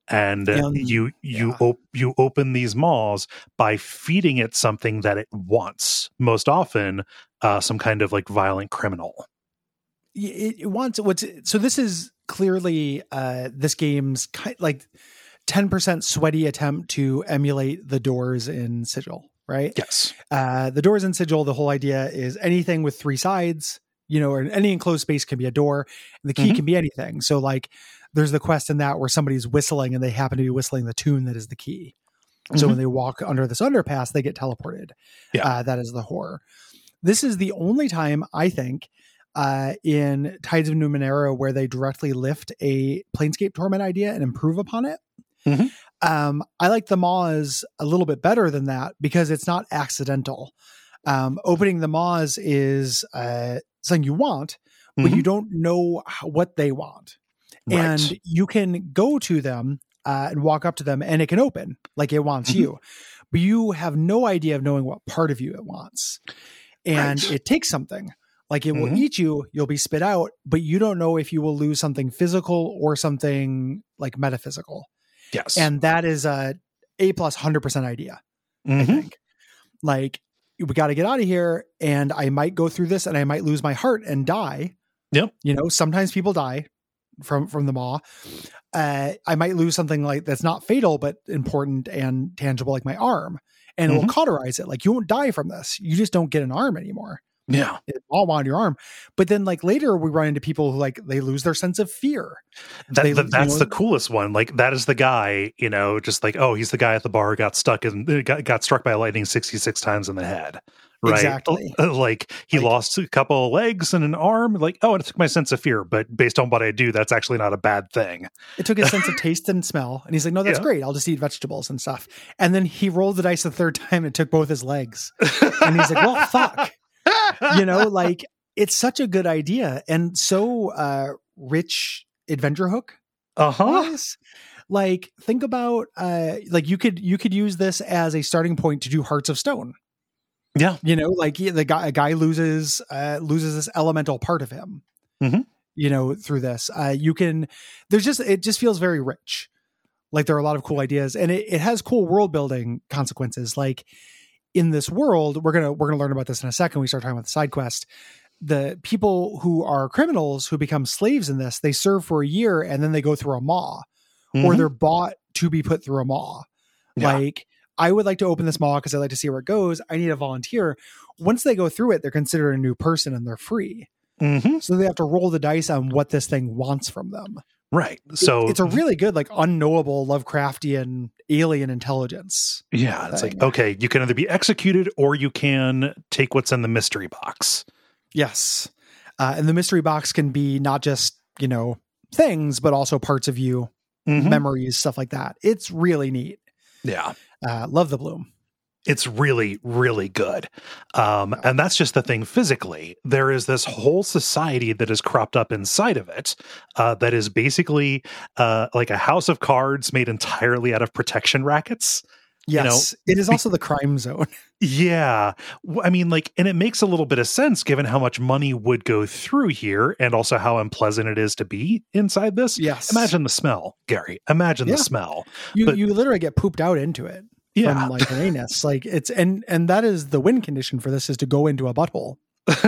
And 0.10 0.49
uh, 0.49 0.72
you 0.74 1.12
you 1.22 1.49
yeah. 1.49 1.58
op- 1.60 1.80
you 1.93 2.14
open 2.18 2.54
these 2.54 2.76
maws 2.76 3.28
by 3.58 3.78
feeding 3.78 4.38
it 4.38 4.54
something 4.56 5.01
that 5.01 5.18
it 5.18 5.28
wants. 5.32 6.10
Most 6.20 6.49
often, 6.49 7.04
uh, 7.41 7.62
some 7.62 7.80
kind 7.80 8.01
of 8.01 8.12
like 8.12 8.28
violent 8.28 8.70
criminal. 8.70 9.26
it, 10.16 10.56
it 10.60 10.68
wants 10.68 10.99
what's 10.99 11.24
so 11.43 11.58
this 11.58 11.80
is 11.80 12.12
clearly 12.28 13.01
uh 13.12 13.49
this 13.54 13.76
game's 13.76 14.28
kind 14.28 14.56
like 14.60 14.86
10% 15.47 16.04
sweaty 16.04 16.47
attempt 16.47 16.89
to 16.91 17.24
emulate 17.28 17.88
the 17.88 17.99
doors 17.99 18.47
in 18.47 18.86
sigil 18.86 19.26
right 19.47 19.74
Yes. 19.78 20.14
uh 20.32 20.70
the 20.70 20.82
doors 20.82 21.04
in 21.04 21.14
sigil 21.14 21.43
the 21.43 21.54
whole 21.54 21.70
idea 21.70 22.10
is 22.10 22.38
anything 22.41 22.82
with 22.84 22.97
three 22.97 23.18
sides 23.18 23.80
you 24.08 24.20
know 24.22 24.32
or 24.32 24.41
any 24.43 24.72
enclosed 24.72 25.01
space 25.01 25.26
can 25.26 25.38
be 25.38 25.45
a 25.45 25.51
door 25.51 25.86
and 26.24 26.30
the 26.30 26.34
key 26.34 26.51
Mhm. 26.51 26.56
can 26.56 26.66
be 26.66 26.76
anything 26.78 27.20
so 27.22 27.39
like 27.39 27.70
there's 28.14 28.32
the 28.32 28.39
quest 28.39 28.70
in 28.70 28.78
that 28.78 28.99
where 28.99 29.09
somebody's 29.09 29.47
whistling 29.47 29.93
and 29.95 30.03
they 30.03 30.09
happen 30.11 30.38
to 30.38 30.43
be 30.43 30.49
whistling 30.49 30.86
the 30.86 30.93
tune 30.93 31.26
that 31.26 31.36
is 31.36 31.47
the 31.47 31.55
key 31.55 31.95
so 32.55 32.68
when 32.68 32.78
they 32.78 32.86
walk 32.86 33.22
under 33.26 33.47
this 33.47 33.61
underpass 33.61 34.11
they 34.11 34.22
get 34.22 34.36
teleported 34.36 34.91
Yeah. 35.34 35.47
uh, 35.47 35.64
that 35.64 35.80
is 35.80 35.91
the 35.93 36.01
horror 36.03 36.41
this 37.01 37.24
is 37.24 37.38
the 37.38 37.51
only 37.53 37.88
time 37.88 38.24
i 38.34 38.49
think 38.49 38.89
uh, 39.36 39.74
in 39.84 40.38
Tides 40.43 40.70
of 40.70 40.76
Numenera 40.76 41.36
where 41.36 41.51
they 41.51 41.66
directly 41.66 42.14
lift 42.14 42.51
a 42.61 43.01
Planescape 43.18 43.55
Torment 43.55 43.82
idea 43.82 44.14
and 44.14 44.22
improve 44.22 44.59
upon 44.59 44.86
it. 44.86 44.99
Mhm. 45.43 45.72
Um, 46.03 46.43
I 46.59 46.68
like 46.68 46.86
the 46.86 46.97
Maws 46.97 47.66
a 47.80 47.84
little 47.86 48.05
bit 48.05 48.22
better 48.22 48.51
than 48.51 48.66
that 48.66 48.93
because 49.01 49.32
it's 49.32 49.47
not 49.47 49.66
accidental. 49.72 50.51
Um, 51.07 51.39
opening 51.45 51.80
the 51.80 51.88
Maws 51.88 52.38
is 52.38 53.03
uh, 53.16 53.57
something 53.82 54.03
you 54.03 54.14
want, 54.14 54.59
but 54.95 55.05
Mhm. 55.07 55.16
you 55.16 55.24
don't 55.24 55.47
know 55.51 56.03
what 56.22 56.55
they 56.55 56.72
want. 56.72 57.18
And 57.72 58.20
you 58.24 58.45
can 58.47 58.91
go 58.93 59.20
to 59.20 59.41
them 59.41 59.80
uh, 60.05 60.30
and 60.32 60.43
walk 60.43 60.66
up 60.66 60.76
to 60.78 60.84
them 60.84 61.01
and 61.01 61.22
it 61.22 61.28
can 61.28 61.39
open 61.39 61.78
like 61.95 62.11
it 62.11 62.20
wants 62.20 62.51
Mhm. 62.51 62.55
you, 62.55 62.80
but 63.32 63.39
you 63.41 63.72
have 63.72 63.95
no 63.95 64.26
idea 64.28 64.55
of 64.55 64.64
knowing 64.64 64.84
what 64.84 65.05
part 65.05 65.32
of 65.32 65.39
you 65.39 65.53
it 65.53 65.64
wants. 65.66 66.20
And 66.86 67.22
Right. 67.24 67.34
it 67.36 67.45
takes 67.45 67.70
something 67.70 68.09
Like 68.49 68.66
it 68.68 68.74
will 68.74 68.89
Mhm. 68.89 68.97
eat 68.97 69.18
you, 69.18 69.45
you'll 69.53 69.66
be 69.66 69.78
spit 69.78 70.03
out, 70.03 70.30
but 70.45 70.61
you 70.61 70.78
don't 70.78 70.99
know 70.99 71.18
if 71.18 71.34
you 71.34 71.41
will 71.41 71.57
lose 71.57 71.80
something 71.80 72.11
physical 72.11 72.78
or 72.80 72.95
something 72.95 73.82
like 73.97 74.16
metaphysical. 74.18 74.86
Yes. 75.32 75.57
And 75.57 75.82
that 75.82 76.05
is 76.05 76.26
a 76.26 76.55
A 76.99 77.14
plus 77.14 77.36
100% 77.36 77.86
idea, 77.86 78.22
I 78.68 78.70
Mhm. 78.70 78.86
think. 78.86 79.18
Like, 79.82 80.22
we 80.59 80.68
got 80.68 80.88
to 80.88 80.95
get 80.95 81.05
out 81.07 81.20
of 81.20 81.26
here, 81.26 81.66
and 81.82 82.11
I 82.14 82.30
might 82.30 82.53
go 82.53 82.70
through 82.70 82.88
this 82.88 83.07
and 83.07 83.18
I 83.18 83.24
might 83.24 83.43
lose 83.43 83.64
my 83.64 83.74
heart 83.74 84.03
and 84.05 84.26
die. 84.26 84.76
Yep. 85.14 85.34
You 85.43 85.55
know, 85.55 85.70
sometimes 85.70 86.11
people 86.11 86.34
die 86.34 86.68
from 87.22 87.47
from 87.47 87.66
the 87.66 87.74
maw. 87.74 87.99
Uh, 88.74 89.14
I 89.28 89.36
might 89.36 89.55
lose 89.55 89.76
something 89.76 90.03
like 90.03 90.26
that's 90.26 90.43
not 90.43 90.64
fatal 90.66 90.97
but 90.97 91.18
important 91.28 91.88
and 91.88 92.36
tangible, 92.38 92.74
like 92.74 92.86
my 92.86 92.95
arm, 92.95 93.39
and 93.78 93.91
it 93.91 93.95
will 93.97 94.07
cauterize 94.07 94.59
it. 94.59 94.68
Like 94.68 94.84
you 94.86 94.91
won't 94.91 95.07
die 95.07 95.32
from 95.32 95.49
this. 95.49 95.80
You 95.80 95.95
just 95.95 96.14
don't 96.14 96.30
get 96.32 96.41
an 96.43 96.51
arm 96.51 96.78
anymore. 96.78 97.20
yeah. 97.47 97.78
It's 97.88 97.99
all 98.09 98.32
on 98.32 98.45
your 98.45 98.55
arm. 98.57 98.78
But 99.18 99.28
then, 99.28 99.43
like 99.43 99.64
later, 99.66 99.97
we 99.97 100.09
run 100.09 100.28
into 100.28 100.39
people 100.41 100.72
who 100.72 100.78
like 100.78 100.97
they 101.05 101.20
lose 101.20 101.43
their 101.43 101.53
sense 101.53 101.78
of 101.78 101.91
fear. 101.91 102.38
That, 102.89 103.03
They- 103.03 103.09
you 103.09 103.16
that's 103.16 103.53
know- 103.53 103.57
the 103.59 103.66
coolest 103.68 104.09
one. 104.09 104.32
Like 104.34 104.55
that 104.57 104.72
is 104.74 104.86
the 104.86 104.95
guy, 104.95 105.51
you 105.57 105.70
know, 105.70 105.99
just 105.99 106.24
like 106.24 106.36
oh, 106.38 106.53
he's 106.55 106.72
the 106.72 106.78
guy 106.78 106.95
at 106.95 107.03
the 107.03 107.09
bar 107.09 107.36
got 107.36 107.55
stuck 107.55 107.84
and 107.86 108.26
got, 108.26 108.43
got 108.45 108.64
struck 108.64 108.84
by 108.84 108.93
lightning 108.93 109.26
sixty 109.26 109.57
six 109.57 109.82
times 109.82 110.07
in 110.09 110.16
the 110.16 110.26
head. 110.26 110.59
Right. 111.04 111.14
Exactly. 111.16 111.74
Like 111.80 112.32
he 112.47 112.58
Like- 112.60 112.64
lost 112.66 112.97
a 112.97 113.08
couple 113.08 113.47
of 113.47 113.51
legs 113.51 113.93
and 113.93 114.04
an 114.04 114.16
arm. 114.16 114.54
Like 114.54 114.78
oh, 114.82 114.95
it 114.95 115.06
took 115.06 115.18
my 115.18 115.28
sense 115.28 115.51
of 115.51 115.60
fear, 115.60 115.84
but 115.84 116.16
based 116.16 116.39
on 116.39 116.49
what 116.49 116.64
I 116.64 116.72
do, 116.72 116.91
that's 116.93 117.12
actually 117.12 117.38
not 117.39 117.51
a 117.54 117.58
bad 117.58 117.91
thing. 117.91 118.28
It 118.58 118.66
took 118.66 118.78
his 118.78 118.89
sense 118.89 119.08
of 119.08 119.16
taste 119.18 119.49
and 119.49 119.66
smell, 119.66 120.04
and 120.06 120.16
he's 120.16 120.24
like, 120.26 120.34
"No, 120.34 120.43
that's 120.43 120.60
Yeah. 120.60 120.64
great. 120.64 120.82
I'll 120.84 120.93
just 120.93 121.08
eat 121.10 121.20
vegetables 121.20 121.70
and 121.70 121.80
stuff." 121.82 122.08
And 122.39 122.56
then 122.56 122.66
he 122.66 122.88
rolled 122.89 123.18
the 123.18 123.24
dice 123.24 123.43
the 123.43 123.51
third 123.51 123.76
time 123.76 124.06
and 124.06 124.16
took 124.16 124.32
both 124.32 124.47
his 124.49 124.64
legs, 124.64 125.12
and 125.62 125.80
he's 125.80 125.91
like, 125.91 126.06
"Well, 126.06 126.26
fuck." 126.28 126.72
you 127.58 127.66
know 127.66 127.88
like 127.89 128.24
it's 128.56 128.76
such 128.76 128.99
a 129.01 129.08
good 129.08 129.28
idea 129.28 129.84
and 129.89 130.18
so 130.18 130.70
uh 130.72 131.10
rich 131.36 132.06
adventure 132.30 132.70
hook 132.70 132.93
Uh 133.36 133.51
huh. 133.51 133.97
like 134.70 135.12
think 135.22 135.43
about 135.43 135.88
uh 135.97 136.36
like 136.49 136.68
you 136.70 136.78
could 136.78 136.99
you 136.99 137.18
could 137.18 137.34
use 137.34 137.58
this 137.58 137.82
as 137.82 138.16
a 138.16 138.22
starting 138.22 138.56
point 138.56 138.82
to 138.84 138.89
do 138.89 139.04
hearts 139.04 139.28
of 139.30 139.38
stone 139.38 139.74
Yeah. 140.56 140.78
you 140.84 140.95
know 140.95 141.10
like 141.10 141.38
the 141.38 141.66
guy 141.66 141.88
a 141.88 141.91
guy 141.91 142.14
loses 142.14 142.82
uh 142.91 143.20
loses 143.22 143.56
this 143.56 143.70
elemental 143.76 144.20
part 144.20 144.41
of 144.41 144.51
him 144.51 144.84
Mhm. 145.22 145.45
you 145.76 145.89
know 145.89 146.14
through 146.14 146.41
this 146.41 146.70
uh 146.78 146.93
you 146.97 147.14
can 147.14 147.47
there's 147.89 148.06
just 148.06 148.20
it 148.20 148.43
just 148.43 148.60
feels 148.60 148.78
very 148.78 149.01
rich 149.01 149.49
like 150.12 150.28
there 150.28 150.36
are 150.36 150.39
a 150.39 150.43
lot 150.43 150.56
of 150.56 150.62
cool 150.64 150.80
ideas 150.80 151.16
and 151.16 151.32
it, 151.32 151.45
it 151.51 151.60
has 151.62 151.82
cool 151.82 152.06
world 152.06 152.32
building 152.32 152.82
consequences 152.89 153.58
like 153.58 153.84
in 154.54 154.70
this 154.70 154.89
world 154.91 155.43
we're 155.43 155.54
gonna 155.54 155.72
we're 155.74 155.88
gonna 155.89 155.99
learn 155.99 156.12
about 156.12 156.28
this 156.28 156.43
in 156.43 156.49
a 156.49 156.51
second 156.51 156.82
we 156.82 156.88
start 156.88 157.01
talking 157.01 157.14
about 157.18 157.26
the 157.26 157.32
side 157.32 157.49
quest 157.49 157.88
the 158.39 158.78
people 158.84 159.39
who 159.39 159.64
are 159.64 159.89
criminals 159.89 160.47
who 160.47 160.58
become 160.60 160.86
slaves 160.86 161.30
in 161.30 161.38
this 161.39 161.60
they 161.62 161.72
serve 161.72 162.06
for 162.06 162.22
a 162.22 162.28
year 162.28 162.62
and 162.62 162.84
then 162.84 162.91
they 162.91 163.01
go 163.01 163.16
through 163.16 163.38
a 163.38 163.41
maw 163.41 163.82
or 164.36 164.54
Mhm. 164.54 164.58
they're 164.58 164.70
bought 164.70 165.14
to 165.36 165.49
be 165.49 165.64
put 165.64 165.84
through 165.84 166.01
a 166.01 166.06
maw 166.06 166.43
Yeah. 166.95 167.14
like 167.14 167.47
i 167.78 167.91
would 167.91 168.05
like 168.05 168.17
to 168.19 168.26
open 168.26 168.45
this 168.45 168.59
maw 168.59 168.76
because 168.80 168.93
i'd 168.93 168.99
like 168.99 169.09
to 169.09 169.15
see 169.15 169.30
where 169.30 169.39
it 169.39 169.45
goes 169.45 169.82
i 169.89 169.97
need 169.97 170.09
a 170.09 170.15
volunteer 170.15 170.78
once 171.19 171.43
they 171.43 171.55
go 171.55 171.69
through 171.69 171.91
it 171.91 172.01
they're 172.01 172.11
considered 172.11 172.53
a 172.53 172.57
new 172.57 172.76
person 172.76 173.13
and 173.13 173.26
they're 173.28 173.38
free 173.38 173.89
Mhm. 174.21 174.61
so 174.61 174.76
they 174.78 174.86
have 174.86 174.95
to 174.95 175.03
roll 175.03 175.30
the 175.32 175.39
dice 175.39 175.69
on 175.71 175.89
what 175.89 176.09
this 176.09 176.28
thing 176.28 176.55
wants 176.55 176.88
from 176.89 177.09
them 177.11 177.38
right. 177.71 177.99
It- 178.11 178.17
So 178.19 178.47
it's 178.47 178.59
a 178.59 178.65
really 178.65 178.95
good 178.95 179.15
like 179.15 179.28
unknowable 179.36 180.05
lovecraftian 180.05 181.09
alien 181.30 181.69
intelligence 181.71 182.63
yeah. 182.71 183.09
It's 183.11 183.24
like 183.24 183.41
okay, 183.41 183.76
you 183.80 183.89
can 183.89 184.01
either 184.03 184.13
be 184.13 184.30
executed 184.30 184.89
or 184.97 185.15
you 185.15 185.32
can 185.32 185.95
take 186.11 186.36
what's 186.36 186.51
in 186.51 186.61
the 186.61 186.67
mystery 186.67 187.07
box. 187.07 187.65
yes 188.13 188.69
uh, 189.19 189.34
and 189.38 189.47
the 189.47 189.53
mystery 189.53 189.82
box 189.82 190.11
can 190.13 190.30
be 190.30 190.59
not 190.59 190.82
just 190.84 191.17
you 191.39 191.47
know 191.47 191.78
things 192.13 192.59
but 192.59 192.74
also 192.74 192.99
parts 192.99 193.28
of 193.28 193.38
you 193.39 193.69
Mhm. 194.07 194.30
memories 194.30 194.78
stuff 194.78 194.97
like 194.97 195.09
that 195.09 195.38
it's 195.41 195.71
really 195.71 196.11
neat 196.11 196.39
Yeah. 196.84 197.13
Uh, 197.47 197.67
love 197.69 197.89
the 197.89 197.97
bloom. 197.97 198.31
It's 198.85 199.07
really 199.07 199.59
really 199.63 200.09
good. 200.09 200.49
Um, 200.93 201.33
and 201.43 201.57
that's 201.57 201.77
just 201.77 201.93
the 201.93 202.01
thing 202.01 202.25
physically 202.25 202.97
there 203.05 203.31
is 203.31 203.45
this 203.45 203.63
whole 203.63 204.03
society 204.03 204.73
that 204.73 204.89
is 204.89 204.99
cropped 204.99 205.37
up 205.37 205.51
inside 205.53 205.95
of 205.97 206.09
it 206.09 206.35
uh, 206.75 206.95
that 206.95 207.13
is 207.13 207.29
basically 207.29 208.03
uh, 208.37 208.67
like 208.73 208.89
a 208.89 208.97
house 208.97 209.29
of 209.29 209.39
cards 209.39 209.93
made 209.93 210.09
entirely 210.09 210.73
out 210.73 210.81
of 210.81 210.93
protection 210.93 211.45
rackets 211.45 212.03
You 212.45 212.57
know, 212.57 212.63
yes. 212.65 212.93
It 213.07 213.17
is 213.17 213.29
also 213.29 213.47
the 213.49 213.57
crime 213.59 213.97
zone. 213.97 214.25
Yeah. 214.65 215.33
I 215.83 215.89
mean 215.89 216.09
like 216.09 216.31
and 216.37 216.47
it 216.47 216.53
makes 216.55 216.81
a 216.81 216.85
little 216.85 217.05
bit 217.05 217.19
of 217.19 217.27
sense 217.27 217.65
given 217.65 217.85
how 217.85 217.99
much 217.99 218.17
money 218.17 218.53
would 218.53 218.85
go 218.85 219.05
through 219.05 219.49
here 219.49 219.93
and 219.99 220.13
also 220.13 220.37
how 220.37 220.57
unpleasant 220.57 221.09
it 221.09 221.17
is 221.17 221.35
to 221.35 221.43
be 221.45 221.83
inside 221.93 222.37
this. 222.37 222.57
Yes. 222.57 222.89
Imagine 222.89 223.23
the 223.23 223.29
smell 223.29 223.75
gary. 223.87 224.19
Imagine 224.29 224.69
Yeah. 224.69 224.75
the 224.75 224.83
smell. 224.83 225.25
You 225.53 225.65
but- 225.65 225.77
you 225.77 225.87
literally 225.93 226.19
get 226.19 226.37
pooped 226.37 226.61
out 226.61 226.77
into 226.77 227.05
it 227.05 227.25
yeah 227.56 227.74
from 227.80 227.89
like 227.89 228.10
an 228.12 228.20
anus. 228.22 228.64
Like 228.64 228.86
it's 228.86 229.10
and 229.10 229.43
and 229.47 229.68
that 229.70 229.84
is 229.84 230.10
the 230.10 230.20
win 230.20 230.41
condition 230.41 230.80
for 230.80 230.91
this 230.91 231.10
is 231.10 231.18
to 231.18 231.26
go 231.26 231.47
into 231.47 231.68
a 231.68 231.74
butthole 231.74 232.18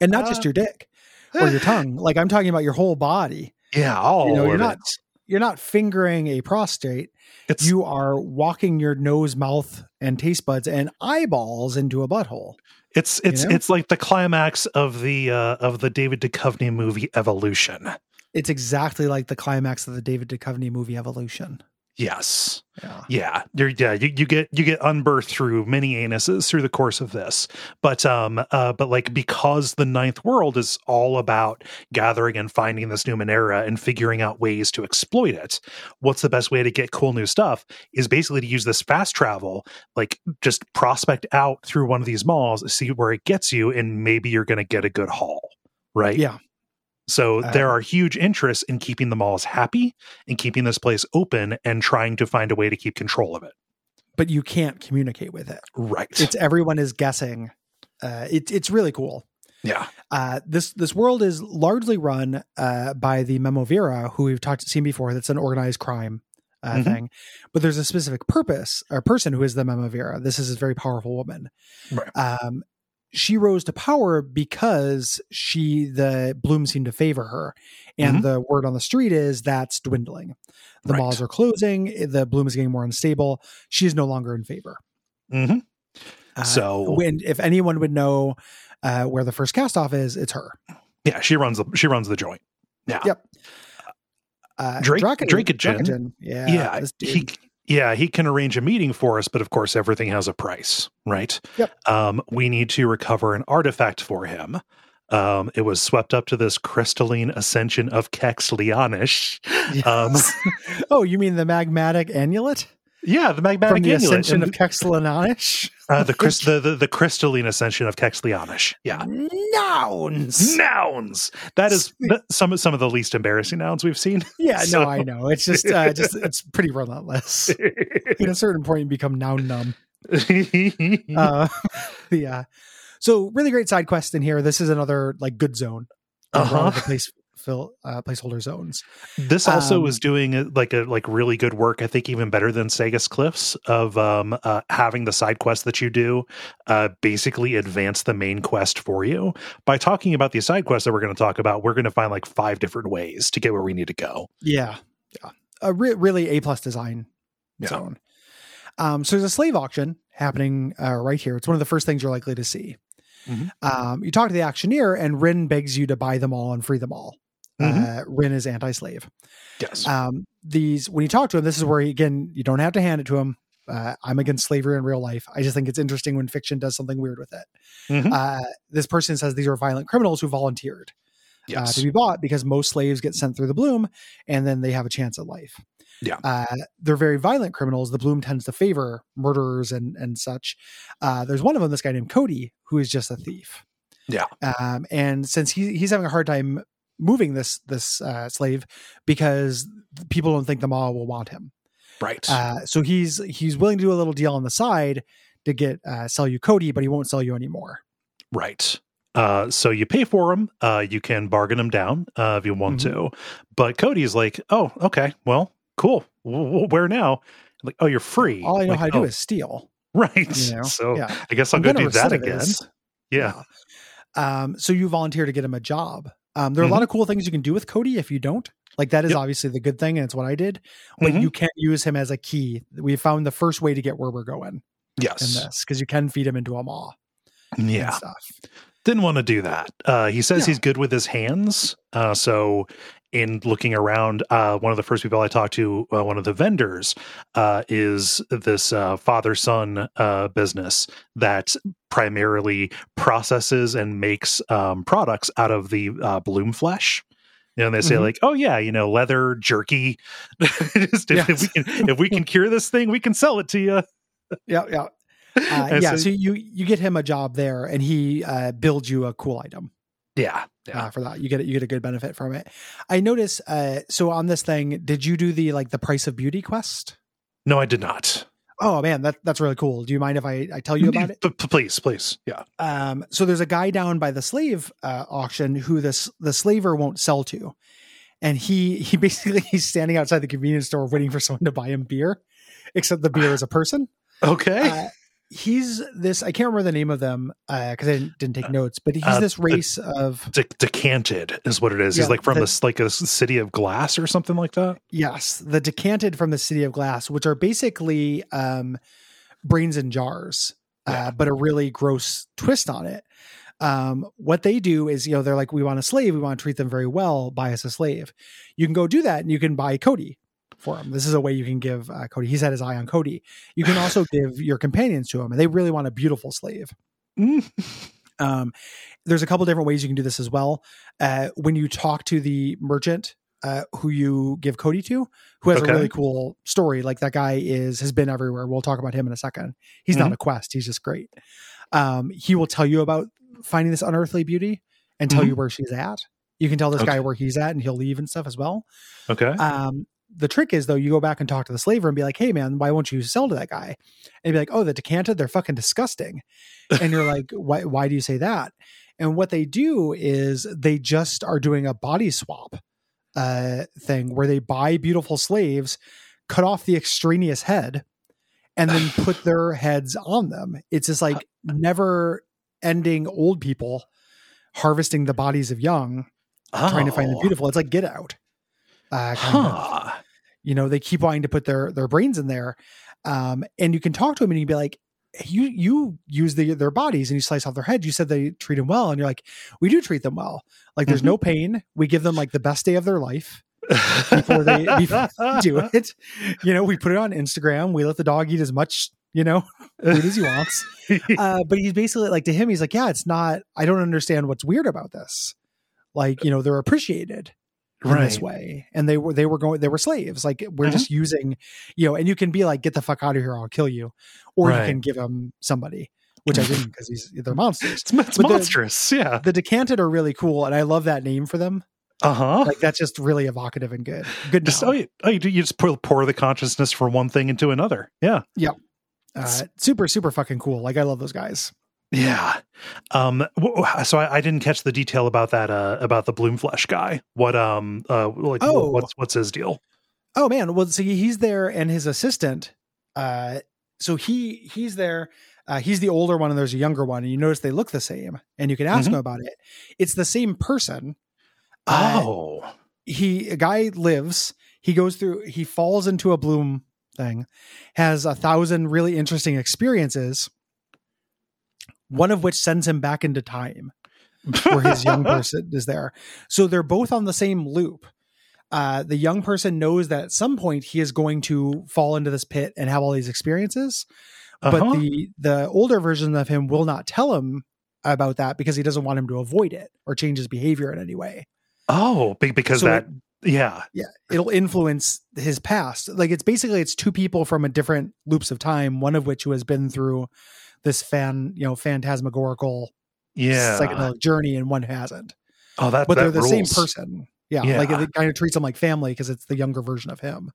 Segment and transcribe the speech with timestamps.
[0.00, 0.88] and not just your dick
[1.34, 1.96] or your tongue.
[1.96, 3.54] Like I'm talking about your whole body.
[3.74, 4.98] yeah all You know, you're not- it.
[5.28, 7.10] You're not fingering a prostate.
[7.48, 12.54] it's You are walking your nose, mouth, and taste buds and eyeballs into a butthole.
[12.94, 13.50] It's it's know?
[13.54, 17.90] it's like the climax of the uh, of the David Duchovny movie Evolution.
[18.34, 21.60] It's exactly like the climax of the David Duchovny movie Evolution.
[21.98, 23.04] Yes, Yeah.
[23.08, 23.94] yeah, you're, yeah.
[23.94, 27.48] You, you get you get unbirthed through many anuses through the course of this,
[27.80, 32.90] but um, uh, but like because the ninth world is all about gathering and finding
[32.90, 35.58] this Numenera and figuring out ways to exploit it.
[36.00, 37.64] What's the best way to get cool new stuff?
[37.94, 42.26] Is basically to use this fast travel, like just prospect out through one of these
[42.26, 45.48] maws, see where it gets you, and maybe you're going to get a good haul,
[45.94, 46.18] right?
[46.18, 46.36] Yeah.
[47.08, 49.94] So Uh, there are huge interests in keeping the maws happy
[50.26, 53.42] and keeping this place open and trying to find a way to keep control of
[53.42, 53.52] it.
[54.16, 55.60] But you can't communicate with it.
[55.76, 56.08] Right.
[56.20, 57.50] It's everyone is guessing.
[58.02, 59.26] Uh, it, it's really cool.
[59.62, 59.86] yeah.
[60.10, 64.84] Uh, this this world is largely run uh, by the Memovira, who we've talked seen
[64.84, 65.12] before.
[65.14, 66.22] That's an organized crime
[66.62, 66.84] uh, Mhm.
[66.84, 67.10] thing,
[67.52, 70.22] but there's a specific purpose or person who is the Memovira.
[70.22, 71.48] This is a very powerful woman.
[71.92, 72.10] Right.
[72.16, 72.62] Um,
[73.16, 77.54] she rose to power because she the bloom seemed to favor her,
[77.98, 78.22] and Mhm.
[78.22, 80.36] the word on the street is that's dwindling.
[80.84, 80.98] The Right.
[80.98, 81.86] maws are closing.
[82.10, 83.42] The bloom is getting more unstable.
[83.68, 84.76] She is no longer in favor.
[85.30, 85.58] hmm
[86.36, 88.36] Uh, So- when if anyone would know
[88.82, 90.52] uh, where the first cast off is, it's her.
[91.04, 91.20] Yeah.
[91.20, 92.42] She runs the she runs the joint.
[92.86, 93.00] Yeah.
[93.04, 93.26] Yep.
[94.58, 96.46] Uh, Drake- Draken- Yeah.
[96.46, 96.80] yeah.
[96.98, 97.26] He
[97.66, 100.88] yeah he can arrange a meeting for us, but of course everything has a price,
[101.04, 101.40] right?
[101.56, 101.88] Yep.
[101.88, 104.60] Um, we need to recover an artifact for him.
[105.08, 109.40] Um, it was swept up to this crystalline ascension of Kex Leonish.
[109.84, 110.14] Um,
[110.90, 112.68] oh, you mean the magmatic amulet
[113.06, 115.70] yeah, the magmatic from the ascension of Kexlianish.
[115.88, 116.12] uh, the,
[116.44, 118.74] the the the crystalline ascension of Kexlianish.
[118.84, 119.04] Yeah.
[119.06, 120.56] Nouns.
[120.56, 121.30] nouns.
[121.56, 121.94] That is
[122.30, 124.24] some some of the least embarrassing nouns we've seen.
[124.38, 125.28] Yeah, So- no, I know.
[125.28, 127.50] It's just, uh, just it's pretty relentless.
[127.50, 129.74] At a certain point, you become noun numb.
[131.16, 131.48] Uh,
[132.10, 132.44] yeah.
[133.00, 134.42] So really great side quest in here.
[134.42, 135.86] This is another like good zone.
[136.32, 136.70] Uh, Uh-huh.
[136.82, 137.10] Place
[137.46, 138.82] fill uh, placeholder zones.
[139.16, 141.80] This also Um, is doing like a like really good work.
[141.80, 145.80] I think even better than Sagus Cliffs of um, uh, having the side quests that
[145.80, 146.24] you do
[146.66, 149.32] uh, basically advance the main quest for you.
[149.64, 151.90] By talking about these side quests that we're going to talk about, we're going to
[151.90, 154.26] find like five different ways to get where we need to go.
[154.42, 154.76] Yeah,
[155.22, 155.30] yeah.
[155.62, 157.06] A re- really a plus design
[157.58, 157.68] Yeah.
[157.68, 157.98] zone.
[158.78, 161.36] Um, so there's a slave auction happening uh, right here.
[161.36, 162.76] It's one of the first things you're likely to see.
[163.26, 163.50] Mhm.
[163.62, 166.64] Um, you talk to the auctioneer, and Rhin begs you to buy them all and
[166.64, 167.16] free them all.
[167.60, 169.08] Uh, Rhin is anti-slave.
[169.60, 169.86] Yes.
[169.86, 172.74] Um, these when you talk to him, this is where he, again you don't have
[172.74, 173.36] to hand it to him.
[173.68, 175.24] Uh, I'm against slavery in real life.
[175.34, 177.44] I just think it's interesting when fiction does something weird with it.
[177.90, 178.12] Mhm.
[178.12, 180.92] Uh, this person says these are violent criminals who volunteered
[181.48, 181.74] uh, yes.
[181.74, 183.88] to be bought because most slaves get sent through the bloom
[184.28, 185.54] and then they have a chance at life.
[186.02, 186.18] Yeah.
[186.22, 186.44] Uh,
[186.78, 187.90] they're very violent criminals.
[187.90, 190.56] The bloom tends to favor murderers and and such.
[191.00, 193.64] Uh, there's one of them, this guy named Cody, who is just a thief.
[194.08, 194.26] Yeah.
[194.60, 196.62] Um, and since he, he's having a hard time
[196.98, 198.66] moving this this uh, slave
[199.06, 199.68] because
[200.10, 201.52] people don't think the Maw will want him.
[202.00, 202.28] right.
[202.30, 205.02] Uh, so he's he's willing to do a little deal on the side
[205.44, 207.80] to get uh, sell you Cody, but he won't sell you anymore.
[208.32, 208.78] Right.
[209.14, 210.50] Uh, so you pay for them.
[210.60, 212.92] Uh, you can bargain them down uh, if you want Mhm.
[212.92, 213.10] to.
[213.56, 216.04] But Cody's like, oh, okay, well, cool.
[216.24, 217.20] W- where now?
[217.62, 218.42] Like, oh, you're free.
[218.42, 219.70] All I know Like, how to do oh, is steal.
[219.94, 220.36] right.
[220.50, 220.62] You know?
[220.64, 221.14] So yeah.
[221.30, 222.40] I guess I'll I'm go do that again.
[223.10, 223.42] Yeah.
[224.16, 224.42] Yeah.
[224.42, 226.10] Um, so you volunteer to get him a job.
[226.36, 228.18] Um, there are a lot of cool things you can do with Cody if you
[228.18, 228.48] don't.
[228.78, 229.18] Like that is Yep.
[229.18, 230.60] obviously the good thing, and it's what I did.
[231.00, 231.22] But Mhm.
[231.22, 232.62] you can't use him as a key.
[232.76, 234.62] We found the first way to get where we're going
[235.00, 236.92] Yes, in this because you can feed him into a maw
[237.56, 237.90] and Yeah.
[237.90, 238.12] stuff.
[238.84, 239.70] Didn't want to do that.
[239.86, 240.46] Uh, he says No.
[240.46, 241.74] he's good with his hands.
[241.92, 242.66] Uh, so,
[243.12, 246.24] in looking around, uh, one of the first people I talked to, uh, one of
[246.24, 246.94] the vendors,
[247.34, 251.56] uh, is this uh, father son uh, business that
[251.90, 257.04] primarily processes and makes um, products out of the uh, bloom flesh.
[257.56, 258.00] You know, and they say Mhm.
[258.00, 259.98] like, "Oh yeah, you know, leather jerky.
[260.42, 263.48] Just if, if we can, if we can cure this thing, we can sell it
[263.48, 263.82] to you."
[264.46, 264.82] Yeah, yeah,
[265.36, 265.90] uh, yeah.
[265.92, 269.14] so- So you you get him a job there, and he uh, builds you a
[269.14, 269.70] cool item.
[270.16, 270.86] yeah, yeah.
[270.86, 271.20] uh, for that.
[271.20, 272.46] You get you get a good benefit from it.
[272.90, 273.40] I notice.
[273.46, 276.98] Uh, so on this thing, did you do the like the price of beauty quest?
[277.46, 278.26] no, I did not.
[278.60, 279.84] Oh man, that that's really cool.
[279.84, 281.20] Do you mind if I, I tell you about it?
[281.20, 282.44] Please, please, yeah.
[282.58, 286.74] Um, so there's a guy down by the slave uh, auction who this the slaver
[286.74, 287.54] won't sell to,
[288.22, 291.68] and he he basically he's standing outside the convenience store waiting for someone to buy
[291.68, 292.20] him beer,
[292.74, 293.88] except the beer is a person.
[294.22, 294.68] Okay.
[294.70, 294.88] Uh,
[295.28, 298.78] he's this I can't remember the name of them because I didn't, didn't take notes,
[298.78, 301.96] but he's uh, this race of De- decanted is what it is.
[301.96, 304.78] He's like from the- this like a city of glass or something like that.
[304.90, 308.78] Yes, the decanted from the city of glass, which are basically um,
[309.44, 310.54] brains in jars,
[310.88, 311.08] Yeah.
[311.08, 313.02] uh, but a really gross twist on it.
[313.58, 316.38] Um, what they do is, you know, they're like, we want a slave, we want
[316.38, 318.12] to treat them very well, buy us a slave.
[318.54, 320.18] You can go do that, and you can buy Cody
[320.58, 320.90] for him.
[320.90, 322.26] This is a way you can give uh, Cody.
[322.28, 323.22] He's had his eye on Cody.
[323.54, 326.70] You can also give your companions to him, and they really want a beautiful slave.
[328.18, 328.52] Um,
[329.04, 330.64] there's a couple different ways you can do this as well.
[331.00, 335.06] Uh, when you talk to the merchant uh, who you give Cody to,
[335.42, 335.70] who has Okay.
[335.70, 338.46] a really cool story, like that guy is has been everywhere.
[338.46, 339.54] We'll talk about him in a second.
[339.84, 340.14] He's not Mhm.
[340.14, 341.10] a quest; he's just great.
[341.72, 343.08] Um, he will tell you about
[343.44, 344.62] finding this unearthly beauty
[344.98, 345.26] and tell Mhm.
[345.28, 345.98] you where she's at.
[346.38, 346.92] You can tell this Okay.
[346.92, 348.64] guy where he's at, and he'll leave and stuff as well.
[349.10, 349.26] Okay.
[349.26, 352.02] Um, the trick is though, you go back and talk to the slaver and be
[352.04, 353.76] like, "Hey, man, why won't you sell to that guy?"
[354.24, 356.22] And be like, "Oh, the decanted, they're fucking disgusting."
[356.80, 357.64] And you're like, "Why?
[357.64, 358.52] Why do you say that?"
[358.98, 362.56] And what they do is they just are doing a body swap
[363.14, 365.76] uh, thing where they buy beautiful slaves,
[366.28, 367.84] cut off the extraneous head,
[368.56, 370.56] and then put their heads on them.
[370.70, 372.22] It's just like never
[372.62, 373.84] ending old people
[374.54, 376.06] harvesting the bodies of young,
[376.54, 377.20] trying to find the Oh.
[377.20, 377.48] beautiful.
[377.48, 378.16] It's like Get Out.
[378.90, 379.92] Uh, Huh.
[380.46, 382.56] You know they keep wanting to put their their brains in there
[383.04, 384.78] um and you can talk to them and you'd be like
[385.24, 388.30] you you use the, their bodies and you slice off their heads you said they
[388.32, 388.90] treat them well.
[388.90, 389.22] And you're like
[389.60, 390.42] we do treat them well.
[390.76, 391.06] Like there's Mm-hmm.
[391.06, 391.62] no pain.
[391.74, 393.42] We give them like the best day of their life
[394.10, 395.94] before they before they do it.
[396.44, 397.72] You know we put it on instagram.
[397.72, 399.42] We let the dog eat as much you know
[399.82, 400.64] food as he wants.
[401.18, 404.28] Uh, but he's basically like to him he's like yeah it's not i don't understand
[404.28, 405.34] what's weird about this.
[405.94, 407.32] Like you know they're appreciated
[407.94, 410.72] in this way and they were they were going they were slaves like we're Mhm.
[410.72, 411.36] just using
[411.76, 413.68] you know and you can be like get the fuck out of here i'll kill
[413.68, 413.92] you
[414.36, 414.62] or Right.
[414.66, 415.90] you can give them somebody
[416.24, 418.90] which i didn't because he's they're monsters It's, it's But the- monstrous.
[418.92, 419.18] yeah.
[419.18, 421.62] the decanted are really cool and i love that name for them
[422.02, 422.44] Uh huh.
[422.46, 425.42] like that's just really evocative and good good Just oh, you, oh, you, do- you
[425.42, 427.90] just pour, pour the consciousness from one thing into another.
[428.02, 428.22] Yeah.
[429.14, 431.52] uh, super super fucking cool like i love those guys
[431.92, 432.40] Yeah.
[432.90, 433.26] Um.
[433.84, 435.50] So I, I didn't catch the detail about that.
[435.50, 435.78] Uh.
[435.80, 437.00] About the Bloomflesh guy.
[437.14, 437.36] What?
[437.36, 437.84] Um.
[437.88, 438.08] Uh.
[438.10, 438.42] Like.
[438.42, 438.70] Oh.
[438.70, 439.60] What's What's his deal?
[440.16, 442.54] Oh man, well, so he's there, and his assistant.
[442.96, 443.40] Uh,
[443.78, 445.10] so he he's there.
[445.46, 447.70] Uh, he's the older one, and there's a younger one, and you notice they look
[447.70, 448.94] the same, and you can ask Mhm.
[448.94, 449.34] him about it.
[449.78, 450.96] It's the same person.
[451.66, 452.44] Uh, Oh.
[452.86, 454.32] he a guy lives.
[454.62, 455.26] He goes through.
[455.26, 456.64] He falls into a bloom
[456.96, 457.26] thing,
[457.74, 460.30] has a thousand really interesting experiences.
[461.88, 463.72] One of which sends him back into time
[464.44, 465.92] where his young person is there.
[466.28, 467.86] So they're both on the same loop.
[468.50, 472.10] Uh, the young person knows that at some point he is going to fall into
[472.10, 473.86] this pit and have all these experiences,
[474.42, 474.58] Uh-huh.
[474.58, 477.42] but the the older version of him will not tell him
[477.84, 480.78] about that because he doesn't want him to avoid it or change his behavior in
[480.80, 481.26] any way.
[481.68, 482.86] oh, because So that.
[483.24, 483.62] yeah.
[483.72, 485.88] Yeah, it'll influence his past.
[485.88, 489.24] Like it's basically it's two people from a different loops of time, one of which
[489.24, 490.06] who has been through
[490.66, 492.70] this fan, you know, phantasmagorical
[493.14, 493.58] Yeah.
[493.58, 495.14] psychedelic journey, and one hasn't.
[495.58, 495.86] oh, that.
[495.88, 497.06] But that they're the same person.
[497.30, 497.56] Yeah, Yeah.
[497.58, 500.30] like it kind of treats him like family because it's the younger version of him.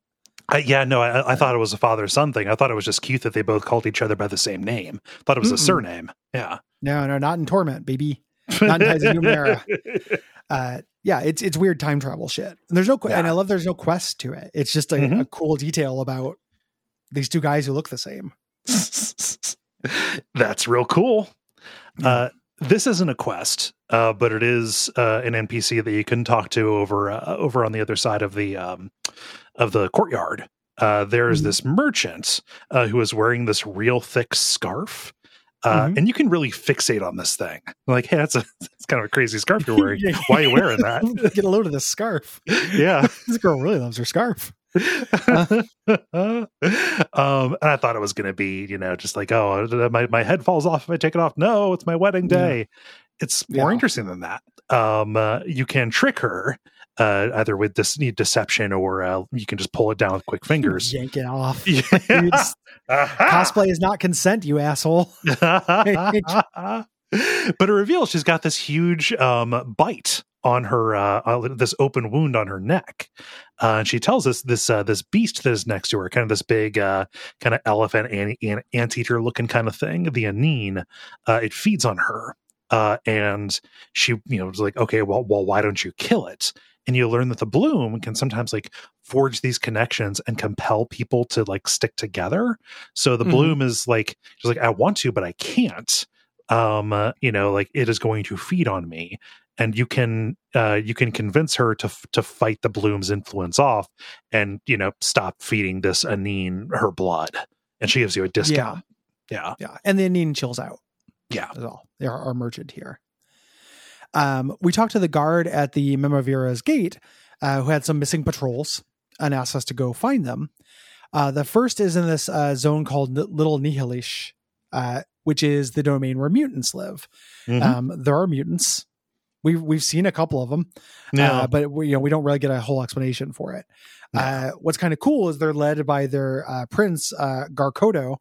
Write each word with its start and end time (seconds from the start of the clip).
I, 0.50 0.58
yeah, 0.58 0.84
no, 0.84 1.02
I, 1.02 1.34
I 1.34 1.36
thought 1.36 1.54
it 1.56 1.60
was 1.60 1.72
a 1.74 1.78
father 1.78 2.08
son 2.08 2.34
thing. 2.34 2.48
I 2.50 2.56
thought 2.56 2.72
it 2.72 2.74
was 2.74 2.84
just 2.86 3.02
cute 3.04 3.22
that 3.22 3.34
they 3.34 3.42
both 3.44 3.64
called 3.64 3.86
each 3.86 4.02
other 4.02 4.16
by 4.16 4.28
the 4.28 4.36
same 4.38 4.64
name. 4.64 5.00
Thought 5.26 5.38
it 5.38 5.42
was 5.42 5.52
a 5.52 5.56
Mm-mm. 5.56 5.60
surname. 5.60 6.12
Yeah, 6.34 6.58
No, 6.82 7.06
no, 7.08 7.18
not 7.20 7.38
in 7.40 7.46
torment, 7.46 7.86
baby. 7.86 8.24
Not 8.62 8.82
in 8.82 8.88
Tides 8.88 9.04
of 9.04 9.16
Numenera. 9.16 9.62
Uh, 10.50 10.82
yeah, 11.04 11.22
it's 11.22 11.42
it's 11.42 11.56
weird 11.56 11.80
time 11.80 12.02
travel 12.02 12.28
shit. 12.28 12.58
And 12.68 12.76
there's 12.76 12.90
no, 12.90 12.98
que- 12.98 13.10
and 13.10 13.26
I 13.26 13.32
love 13.32 13.48
there's 13.48 13.66
no 13.66 13.74
quest 13.74 14.20
to 14.20 14.34
it. 14.34 14.52
It's 14.54 14.74
just 14.74 14.92
a, 14.92 14.96
Mhm. 14.96 15.22
a 15.22 15.26
cool 15.26 15.56
detail 15.56 16.02
about 16.02 16.36
these 17.10 17.30
two 17.30 17.40
guys 17.40 17.66
who 17.66 17.72
look 17.72 17.88
the 17.88 17.98
same. 17.98 18.34
That's 20.36 20.68
real 20.68 20.86
cool. 20.86 21.30
Uh, 22.04 22.30
this 22.60 22.86
isn't 22.88 23.10
a 23.10 23.16
quest, 23.16 23.74
uh, 23.90 24.14
but 24.14 24.32
it 24.32 24.44
is 24.44 24.90
uh, 24.96 25.22
an 25.24 25.34
NPC 25.34 25.84
that 25.84 25.92
you 25.92 26.04
can 26.04 26.24
talk 26.24 26.50
to 26.52 26.70
over 26.76 27.10
uh, 27.12 27.36
over 27.38 27.66
on 27.66 27.72
the 27.72 27.82
other 27.82 27.96
side 27.96 28.22
of 28.22 28.34
the 28.36 28.56
um, 28.58 28.92
of 29.56 29.72
the 29.72 29.90
courtyard. 29.90 30.48
Uh, 30.78 31.04
there 31.06 31.30
is 31.30 31.42
Mhm. 31.42 31.46
this 31.46 31.66
merchant 31.66 32.40
uh, 32.72 32.88
who 32.88 33.00
is 33.02 33.14
wearing 33.14 33.46
this 33.46 33.66
real 33.68 34.00
thick 34.00 34.34
scarf. 34.36 35.14
Uh, 35.64 35.88
Mhm. 35.88 35.98
And 35.98 36.08
you 36.08 36.14
can 36.14 36.30
really 36.30 36.50
fixate 36.50 37.04
on 37.06 37.18
this 37.18 37.36
thing. 37.36 37.62
Like, 37.86 38.08
hey, 38.08 38.18
that's 38.18 38.36
a 38.36 38.44
that's 38.62 38.86
kind 38.88 39.00
of 39.00 39.06
a 39.06 39.10
crazy 39.10 39.38
scarf 39.38 39.68
you're 39.68 39.78
wearing. 39.78 40.02
Why 40.28 40.38
are 40.38 40.42
you 40.44 40.52
wearing 40.52 40.80
that? 40.82 41.04
Get 41.36 41.44
a 41.46 41.50
load 41.50 41.66
of 41.68 41.72
this 41.72 41.86
scarf. 41.86 42.40
yeah. 42.74 43.06
This 43.28 43.38
girl 43.38 43.60
really 43.60 43.80
loves 43.80 43.98
her 43.98 44.06
scarf. 44.06 44.54
Um, 44.76 46.48
and 47.62 47.70
I 47.70 47.76
thought 47.78 47.96
it 47.96 48.00
was 48.02 48.14
going 48.14 48.28
to 48.28 48.34
be, 48.34 48.66
you 48.66 48.78
know, 48.78 48.96
just 48.96 49.16
like, 49.16 49.32
oh, 49.32 49.90
my, 49.92 50.08
my 50.08 50.24
head 50.24 50.44
falls 50.44 50.66
off 50.66 50.84
if 50.84 50.90
I 50.90 50.98
take 50.98 51.16
it 51.16 51.22
off. 51.22 51.34
No, 51.38 51.74
it's 51.74 51.86
my 51.86 51.96
wedding 51.96 52.24
Yeah. 52.30 52.38
day. 52.38 52.68
It's 53.20 53.48
more 53.50 53.70
Yeah. 53.70 53.74
interesting 53.74 54.06
than 54.06 54.22
that. 54.22 54.42
Um, 54.70 55.16
uh, 55.18 55.42
you 55.46 55.66
can 55.66 55.90
trick 55.90 56.20
her 56.20 56.58
uh, 56.98 57.30
either 57.36 57.56
with 57.58 57.76
this 57.76 57.96
deception 57.96 58.72
or 58.74 59.04
uh, 59.04 59.24
you 59.32 59.46
can 59.46 59.58
just 59.58 59.74
pull 59.74 59.92
it 59.92 59.98
down 59.98 60.14
with 60.14 60.26
quick 60.26 60.46
fingers. 60.46 60.94
Yank 60.94 61.18
it 61.18 61.26
off. 61.26 61.68
Yeah. 61.68 61.82
Dude, 62.08 62.34
cosplay 62.90 63.70
is 63.70 63.80
not 63.80 64.00
consent, 64.00 64.46
you 64.46 64.60
asshole. 64.60 65.12
but 65.24 66.88
it 67.12 67.72
reveals 67.72 68.10
she's 68.10 68.24
got 68.24 68.42
this 68.42 68.56
huge 68.58 69.14
um, 69.14 69.76
bite 69.78 70.24
on 70.44 70.64
her 70.64 70.96
uh, 70.96 71.22
uh, 71.26 71.48
this 71.56 71.74
open 71.80 72.12
wound 72.12 72.36
on 72.36 72.48
her 72.48 72.60
neck 72.60 73.10
uh, 73.62 73.78
and 73.80 73.88
she 73.88 74.00
tells 74.00 74.26
us 74.26 74.42
this 74.42 74.70
uh, 74.70 74.84
this 74.84 75.02
beast 75.02 75.44
that 75.44 75.52
is 75.52 75.68
next 75.68 75.90
to 75.90 76.00
her 76.00 76.10
kind 76.10 76.24
of 76.24 76.30
this 76.30 76.42
big 76.42 76.78
uh, 76.80 77.06
kind 77.40 77.54
of 77.56 77.62
elephant 77.66 78.12
an- 78.12 78.36
an- 78.42 78.64
anteater 78.74 79.22
looking 79.22 79.48
kind 79.48 79.68
of 79.68 79.76
thing 79.76 80.04
the 80.04 80.24
anine 80.26 80.84
uh, 81.28 81.40
it 81.44 81.54
feeds 81.54 81.86
on 81.86 81.98
her 81.98 82.36
uh, 82.72 82.98
and 83.06 83.60
she 83.94 84.14
you 84.28 84.38
know 84.40 84.48
was 84.48 84.60
like 84.60 84.78
okay 84.78 85.02
well, 85.02 85.24
well 85.24 85.46
why 85.46 85.62
don't 85.62 85.84
you 85.84 85.92
kill 85.98 86.26
it? 86.28 86.54
And 86.88 86.96
you 86.96 87.08
learn 87.08 87.30
that 87.30 87.38
the 87.38 87.46
bloom 87.46 88.00
can 88.00 88.16
sometimes 88.16 88.52
like 88.54 88.74
forge 89.04 89.42
these 89.42 89.60
connections 89.60 90.20
and 90.26 90.38
compel 90.38 90.86
people 90.88 91.26
to 91.26 91.44
like 91.44 91.68
stick 91.68 91.96
together. 91.96 92.58
So 92.96 93.18
the 93.18 93.26
Mhm. 93.26 93.30
bloom 93.30 93.62
is 93.62 93.88
like 93.88 94.18
she's 94.38 94.50
like 94.50 94.58
i 94.58 94.70
want 94.70 94.98
to 94.98 95.12
but 95.12 95.24
i 95.24 95.34
can't. 95.34 96.08
Um 96.50 96.92
uh, 96.92 97.12
you 97.22 97.32
know 97.32 97.52
like 97.52 97.70
it 97.74 97.88
is 97.90 98.00
going 98.00 98.24
to 98.26 98.38
feed 98.38 98.68
on 98.68 98.90
me 98.90 99.20
and 99.58 99.78
you 99.78 99.86
can 99.86 100.38
uh 100.56 100.80
you 100.84 100.94
can 100.94 101.12
convince 101.12 101.56
her 101.56 101.76
to 101.76 101.90
to 102.14 102.22
fight 102.24 102.60
the 102.62 102.70
bloom's 102.70 103.12
influence 103.12 103.60
off 103.60 103.88
and 104.32 104.60
you 104.66 104.78
know 104.78 104.92
stop 105.02 105.36
feeding 105.42 105.82
this 105.82 106.04
anine 106.04 106.68
her 106.72 106.92
blood 106.92 107.32
and 107.80 107.90
she 107.92 108.00
gives 108.00 108.16
you 108.16 108.24
a 108.24 108.30
discount 108.30 108.84
yeah 109.30 109.54
Yeah. 109.60 109.78
And 109.86 109.98
then 110.00 110.14
Neen 110.14 110.34
chills 110.34 110.60
out. 110.60 110.80
yeah 111.30 111.50
Is 111.56 111.64
all. 111.64 111.84
They're 112.00 112.12
our 112.12 112.34
merchant 112.34 112.72
here. 112.72 113.00
Um, 114.14 114.56
we 114.62 114.72
talked 114.72 114.92
to 114.92 115.00
the 115.00 115.08
guard 115.08 115.48
at 115.48 115.72
the 115.74 115.96
Memovira's 115.98 116.62
gate, 116.62 116.98
uh, 117.42 117.62
who 117.62 117.70
had 117.70 117.86
some 117.86 117.98
missing 118.00 118.24
patrols 118.24 118.84
and 119.20 119.34
asked 119.34 119.56
us 119.56 119.64
to 119.66 119.74
go 119.74 119.94
find 119.94 120.26
them. 120.26 120.50
Uh, 121.14 121.32
the 121.32 121.44
first 121.46 121.80
is 121.80 121.96
in 121.96 122.08
this 122.08 122.28
uh, 122.28 122.56
zone 122.56 122.84
called 122.86 123.18
N- 123.18 123.26
Little 123.30 123.60
Nihilish, 123.60 124.34
uh, 124.74 125.04
which 125.24 125.44
is 125.44 125.72
the 125.72 125.84
domain 125.84 126.20
where 126.20 126.30
mutants 126.30 126.74
live. 126.76 127.08
Mhm. 127.48 127.62
Um, 127.62 127.92
there 128.04 128.18
are 128.20 128.28
mutants. 128.28 128.86
We've 129.44 129.62
we've 129.62 129.84
seen 129.84 130.06
a 130.06 130.12
couple 130.12 130.42
of 130.44 130.50
them, 130.50 130.68
yeah 131.14 131.32
uh, 131.42 131.48
but 131.48 131.72
we, 131.72 131.88
you 131.88 131.94
know 131.94 132.00
we 132.00 132.10
don't 132.10 132.24
really 132.24 132.40
get 132.40 132.52
a 132.52 132.60
whole 132.62 132.84
explanation 132.84 133.32
for 133.34 133.54
it. 133.54 133.66
No. 134.14 134.22
Uh, 134.22 134.52
what's 134.60 134.78
kind 134.78 134.94
of 134.94 135.00
cool 135.00 135.30
is 135.30 135.38
they're 135.40 135.54
led 135.54 135.86
by 135.86 136.06
their 136.08 136.46
uh, 136.50 136.66
prince 136.70 137.12
uh, 137.14 137.46
Garkodo, 137.54 138.18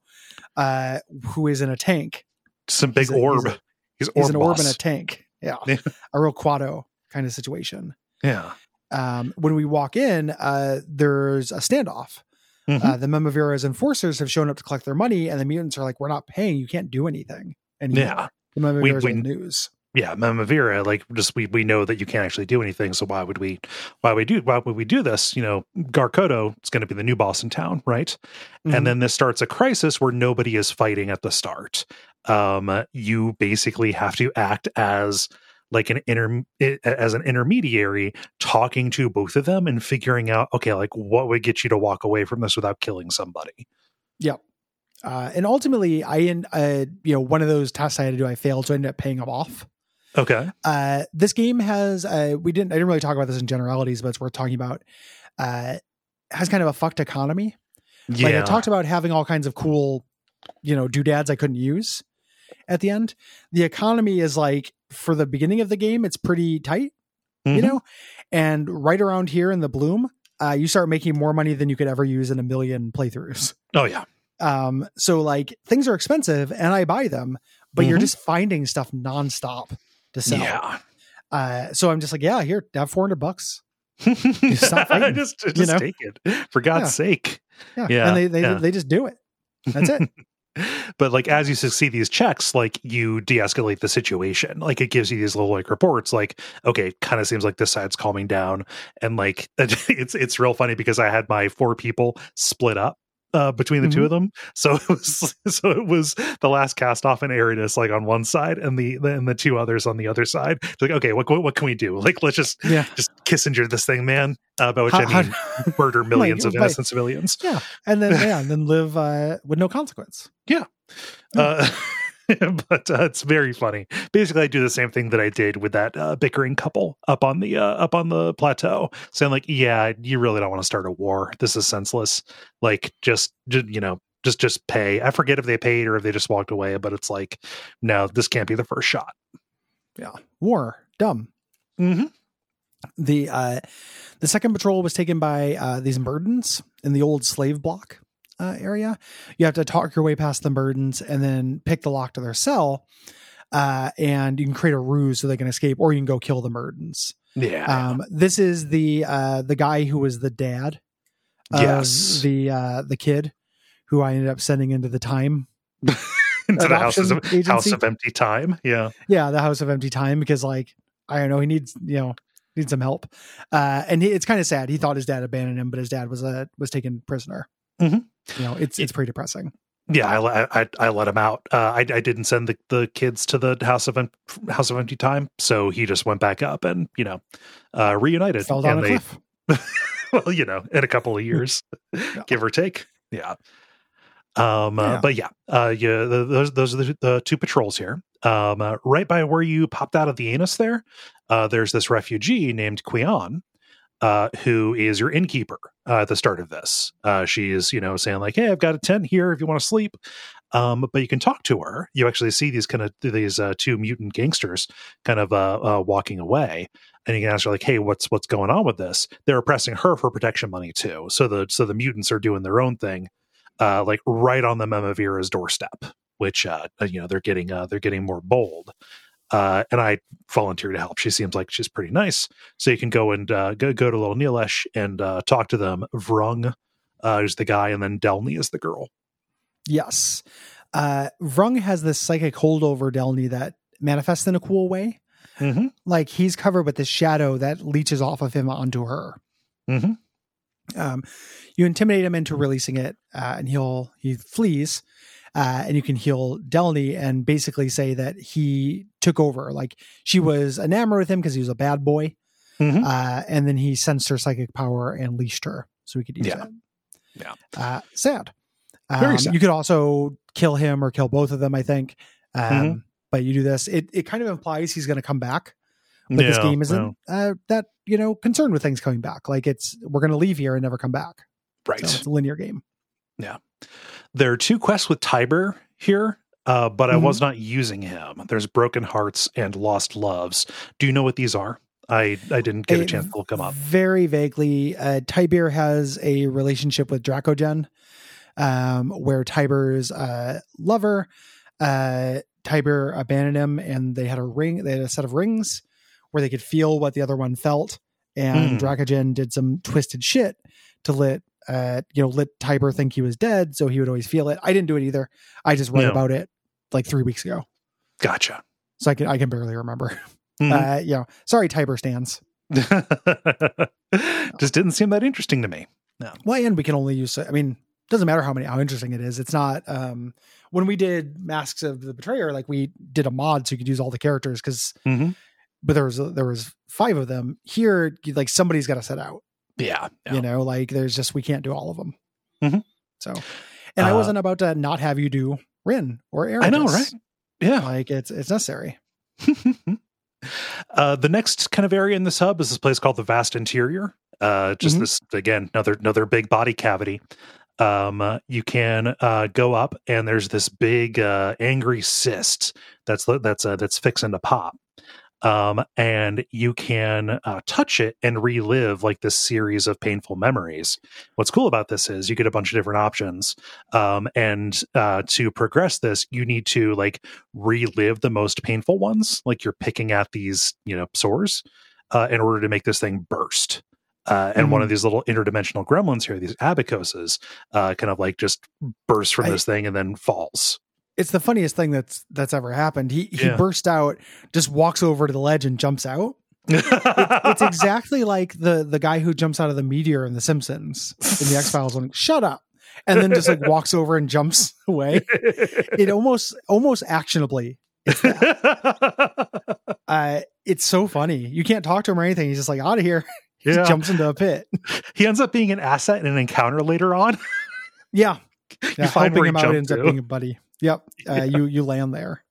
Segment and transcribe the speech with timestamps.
[0.56, 1.00] uh,
[1.34, 2.24] who is in a tank.
[2.68, 3.50] some big he's a- he's orb a-
[3.98, 5.24] he's, He's orb an orb in a tank.
[5.42, 5.76] Yeah, Yeah.
[6.14, 7.94] a real Kuato kind of situation.
[8.22, 8.52] yeah
[8.92, 12.22] Um, when we walk in, uh, there's a standoff.
[12.68, 12.84] Mhm.
[12.84, 15.82] Uh, the Memovira's enforcers have shown up to collect their money, and the mutants are
[15.82, 16.56] like, "We're not paying.
[16.56, 18.28] You can't do anything." anymore." Yeah.
[18.54, 19.70] the Memovira's we- old news.
[19.94, 23.22] Yeah Memovira, like just we we know that you can't actually do anything so why
[23.22, 23.58] would we
[24.02, 25.34] why we do why would we do this?
[25.34, 28.16] You know garkodo is going to be the new boss in town right?
[28.66, 28.76] Mhm.
[28.76, 31.86] and then this starts a crisis where nobody is fighting at the start.
[32.26, 35.28] Um you basically have to act as
[35.72, 36.44] like an inter
[36.84, 41.42] as an intermediary talking to both of them and figuring out okay like what would
[41.42, 43.66] get you to walk away from this without killing somebody.
[45.02, 48.16] Uh, and ultimately, I en- uh, you know one of those tests I had to
[48.18, 49.66] do, I failed, so I ended up paying them off.
[50.16, 53.46] Okay Uh, this game has uh, we didn't I didn't really talk about this in
[53.46, 54.82] generalities, but it's worth talking about.
[55.38, 55.76] Uh,
[56.30, 57.56] has kind of a fucked economy.
[58.08, 60.04] yeah Like I talked about having all kinds of cool,
[60.62, 62.02] you know, doodads I couldn't use
[62.68, 63.14] at the end.
[63.52, 66.92] The economy is like for the beginning of the game, it's pretty tight,
[67.44, 67.62] you Mhm.
[67.62, 67.80] know,
[68.32, 70.08] and right around here in the bloom,
[70.40, 73.54] uh, you start making more money than you could ever use in a million playthroughs.
[73.74, 74.04] oh yeah
[74.40, 77.38] Um, so like things are expensive and I buy them,
[77.74, 78.02] but you're Mhm.
[78.02, 79.76] just finding stuff nonstop
[80.14, 80.38] to sell.
[80.40, 80.78] yeah
[81.32, 83.62] Uh, so I'm just like, yeah, here, have 400 bucks.
[84.54, 85.78] stop fighting, just just you know?
[85.78, 86.18] take it
[86.50, 86.88] for god's Yeah.
[86.88, 87.40] sake
[87.76, 87.86] Yeah.
[87.90, 88.54] Yeah, And they, they, yeah.
[88.54, 89.16] they just do it.
[89.66, 90.08] That's it.
[90.98, 95.08] but like as you see these checks like you de-escalate the situation like it gives
[95.08, 98.64] you these little like reports like okay kind of seems like this side's calming down
[99.00, 102.98] and like it's it's real funny because i had my four people split up
[103.32, 103.98] uh, between the mm-hmm.
[103.98, 104.30] two of them.
[104.54, 108.24] So it was so it was the last cast off in Erritis like on one
[108.24, 110.58] side and the and the two others on the other side.
[110.62, 112.00] It's like okay, what, what, what can we do?
[112.10, 112.86] Like let's just yeah.
[112.96, 114.36] just Kissinger this thing, man.
[114.58, 117.36] Uh, by which how, I mean how, murder millions like, of innocent like, civilians.
[117.42, 120.30] Yeah, and then yeah, and then live uh, with no consequence.
[120.46, 120.64] Yeah.
[121.36, 121.68] Uh,
[122.68, 123.86] but uh, it's very funny.
[124.12, 127.24] Basically, I do the same thing that I did with that uh, bickering couple up
[127.24, 130.66] on the uh, up on the plateau, saying like, "Yeah, you really don't want to
[130.66, 131.32] start a war.
[131.38, 132.22] This is senseless.
[132.62, 135.00] Like, just, just you know, just just pay.
[135.00, 137.38] I forget if they paid or if they just walked away, but it's like,
[137.82, 139.14] no, this can't be the first shot.
[139.98, 141.28] Yeah, war, dumb.
[141.80, 142.06] Mm-hmm.
[142.96, 143.60] The uh,
[144.20, 148.00] the second patrol was taken by uh, these burdens in the old slave block
[148.40, 148.98] uh, area.
[149.38, 152.20] You have to talk your way past the burdens and then pick the lock to
[152.20, 152.86] their cell.
[153.52, 156.18] Uh, and you can create a ruse so they can escape, or you can go
[156.18, 157.14] kill the burdens.
[157.34, 157.64] Yeah.
[157.64, 160.80] Um, this is the uh, the guy who was the dad.
[161.52, 162.20] yes.
[162.22, 163.32] The uh, the kid
[163.86, 165.48] who I ended up sending into the time.
[166.48, 167.10] into the house of,
[167.46, 168.58] house of empty time.
[168.62, 168.90] Yeah.
[169.08, 170.74] Yeah, the house of empty time because like
[171.08, 172.14] I don't know, he needs you know
[172.56, 173.06] needs some help.
[173.50, 174.68] Uh, and he, it's kind of sad.
[174.68, 177.48] He thought his dad abandoned him, but his dad was uh, was taken prisoner.
[177.80, 177.98] Mm-hmm.
[178.38, 179.52] You know, it's it's pretty depressing.
[179.92, 181.42] Yeah, I, I, I let him out.
[181.50, 183.98] Uh, I I didn't send the, the kids to the house of
[184.48, 187.20] house of empty time, so he just went back up and you know
[187.76, 188.46] uh, reunited.
[188.46, 190.00] Fell down and a they, cliff.
[190.12, 192.22] well, you know, in a couple of years, yeah.
[192.26, 192.86] give or take.
[193.10, 193.34] Yeah.
[194.36, 195.00] Um, uh, yeah.
[195.00, 198.02] but yeah, uh, yeah, the, those those are the, the two patrols here.
[198.22, 200.84] Um, uh, right by where you popped out of the anus, there,
[201.28, 203.42] uh, there's this refugee named Quion,
[204.00, 205.58] uh, who is your innkeeper
[205.88, 206.92] uh, at the start of this.
[207.04, 209.60] Uh, she's, you know, saying like, "Hey, I've got a tent here if you want
[209.60, 209.96] to sleep."
[210.52, 211.88] Um, but you can talk to her.
[211.94, 214.66] You actually see these kind of these uh, two mutant gangsters
[215.04, 216.68] kind of uh, uh, walking away,
[217.06, 219.76] and you can ask her like, "Hey, what's what's going on with this?" They're oppressing
[219.76, 221.06] her for protection money too.
[221.10, 223.08] So the so the mutants are doing their own thing,
[223.60, 225.84] like right on the Memovira's doorstep,
[226.18, 228.70] which you know they're getting they're getting more bold.
[229.30, 229.98] Uh, and I
[230.28, 230.98] volunteer to help.
[230.98, 232.28] She seems like she's pretty nice,
[232.58, 235.56] so you can go and uh, go go to little Nilesh and uh, talk to
[235.56, 235.84] them.
[235.94, 236.52] Vrung
[237.04, 238.88] uh, is the guy, and then Delny is the girl.
[239.68, 240.22] Yes,
[240.74, 245.00] uh, Vrung has this psychic hold over Delny that manifests in a cool way.
[245.38, 245.68] Mm-hmm.
[245.86, 249.14] Like he's covered with this shadow that leeches off of him onto her.
[249.68, 250.80] Mm-hmm.
[250.80, 251.02] Um,
[251.56, 254.82] you intimidate him into releasing it, uh, and he'll he flees
[255.34, 259.52] uh, and you can heal Delny and basically say that he took over.
[259.52, 262.16] Like she was enamored with him because he was a bad boy,
[262.58, 262.84] mm-hmm.
[262.84, 266.26] uh, and then he sensed her psychic power and leashed her, so we could use
[266.26, 266.36] yeah.
[266.36, 266.50] that.
[267.14, 268.32] Yeah, uh, sad.
[268.90, 269.34] Very um, sad.
[269.34, 271.54] You could also kill him or kill both of them.
[271.54, 271.96] I think,
[272.34, 272.78] um, mm-hmm.
[273.12, 273.68] but you do this.
[273.68, 275.54] It it kind of implies he's going to come back.
[276.08, 279.28] But this game isn't uh, that you know concerned with things coming back.
[279.28, 281.22] Like it's we're going to leave here and never come back.
[281.68, 281.78] Right.
[281.78, 282.64] So it's a linear game.
[283.22, 283.38] Yeah.
[284.14, 286.96] There are two quests with Tybir here, uh, but mm-hmm.
[286.96, 288.22] I was not using him.
[288.28, 290.46] There's Broken Hearts and Lost Loves.
[290.78, 291.60] Do you know what these are?
[291.88, 293.52] I, I didn't get a, a chance to look them up.
[293.54, 297.66] Very vaguely, uh, Tybir has a relationship with Dracogen,
[298.36, 301.08] um, where Tybir's uh, lover,
[301.58, 304.62] uh, Tybir abandoned him, and they had a ring.
[304.62, 305.62] They had a set of rings
[306.12, 307.78] where they could feel what the other one felt,
[308.16, 308.60] and mm.
[308.60, 310.36] Dracogen did some twisted shit
[310.84, 314.06] to let uh, you know, let Tybir think he was dead, so he would always
[314.06, 314.38] feel it.
[314.42, 315.10] I didn't do it either.
[315.44, 315.90] I just read no.
[315.90, 316.30] about it
[316.70, 317.42] like three weeks ago.
[318.00, 318.44] Gotcha.
[318.78, 320.00] So I can I can barely remember.
[320.40, 320.52] Mm-hmm.
[320.52, 322.22] Uh, you know, sorry, Tybir stands.
[324.38, 325.66] just didn't seem that interesting to me.
[326.00, 326.14] No.
[326.24, 327.18] Well, and we can only use.
[327.18, 327.58] I mean,
[327.90, 329.18] doesn't matter how many how interesting it is.
[329.18, 329.64] It's not.
[329.66, 330.14] Um,
[330.50, 333.68] when we did Masks of the Betrayer, like we did a mod so you could
[333.68, 334.72] use all the characters because.
[334.86, 335.10] Mm-hmm.
[335.62, 337.36] But there was there was five of them.
[337.42, 339.22] Here, like somebody's got to set out.
[339.60, 341.94] Yeah, yeah, You know, like there's just, we can't do all of them.
[342.42, 342.58] Mm-hmm.
[343.00, 343.14] So,
[343.76, 346.44] and uh, I wasn't about to not have you do Rhin or Aaron.
[346.44, 346.92] I know, right?
[347.40, 347.60] Yeah.
[347.60, 348.78] Like it's, it's necessary.
[350.70, 353.36] uh, the next kind of area in this hub is this place called the Vast
[353.36, 353.94] Interior.
[354.20, 354.82] Uh, just mm-hmm.
[354.82, 357.00] this, again, another, another big body cavity.
[357.58, 362.56] Um, uh, you can uh, go up and there's this big uh, angry cyst
[362.86, 364.56] that's that's uh, that's fixing to pop
[365.22, 370.78] um, and you can uh, touch it and relive like this series of painful memories.
[371.16, 373.36] What's cool about this is you get a bunch of different options,
[373.72, 379.22] um, and uh, to progress this, you need to like relive the most painful ones.
[379.24, 381.42] Like you're picking at these, you know, sores
[381.90, 383.62] uh, in order to make this thing burst.
[384.06, 384.64] Uh, and one Mhm.
[384.64, 387.18] of these little interdimensional gremlins here, these abacoses,
[387.52, 388.44] uh, kind of like just
[388.88, 390.58] bursts from I- this thing and then falls.
[390.96, 392.90] It's the funniest thing that's that's ever happened.
[392.90, 393.36] He he Yeah.
[393.36, 393.96] burst out,
[394.32, 396.16] just walks over to the ledge and jumps out.
[396.48, 400.94] It's exactly like the the guy who jumps out of the meteor in The Simpsons
[401.20, 401.90] in the X Files one.
[401.92, 402.42] Shut up,
[402.86, 405.00] and then just like walks over and jumps away.
[405.08, 407.58] It almost almost actionably.
[409.88, 411.16] Uh, it's so funny.
[411.16, 412.28] You can't talk to him or anything.
[412.28, 413.04] He's just like out of here.
[413.38, 413.64] He yeah.
[413.64, 414.46] jumps into a pit.
[414.94, 417.18] He ends up being an asset in an encounter later on.
[417.92, 418.18] Yeah,
[418.78, 420.38] yeah find helping where he him out ends up being a buddy.
[420.60, 420.82] Yep.
[421.08, 422.24] Uh, You you land there.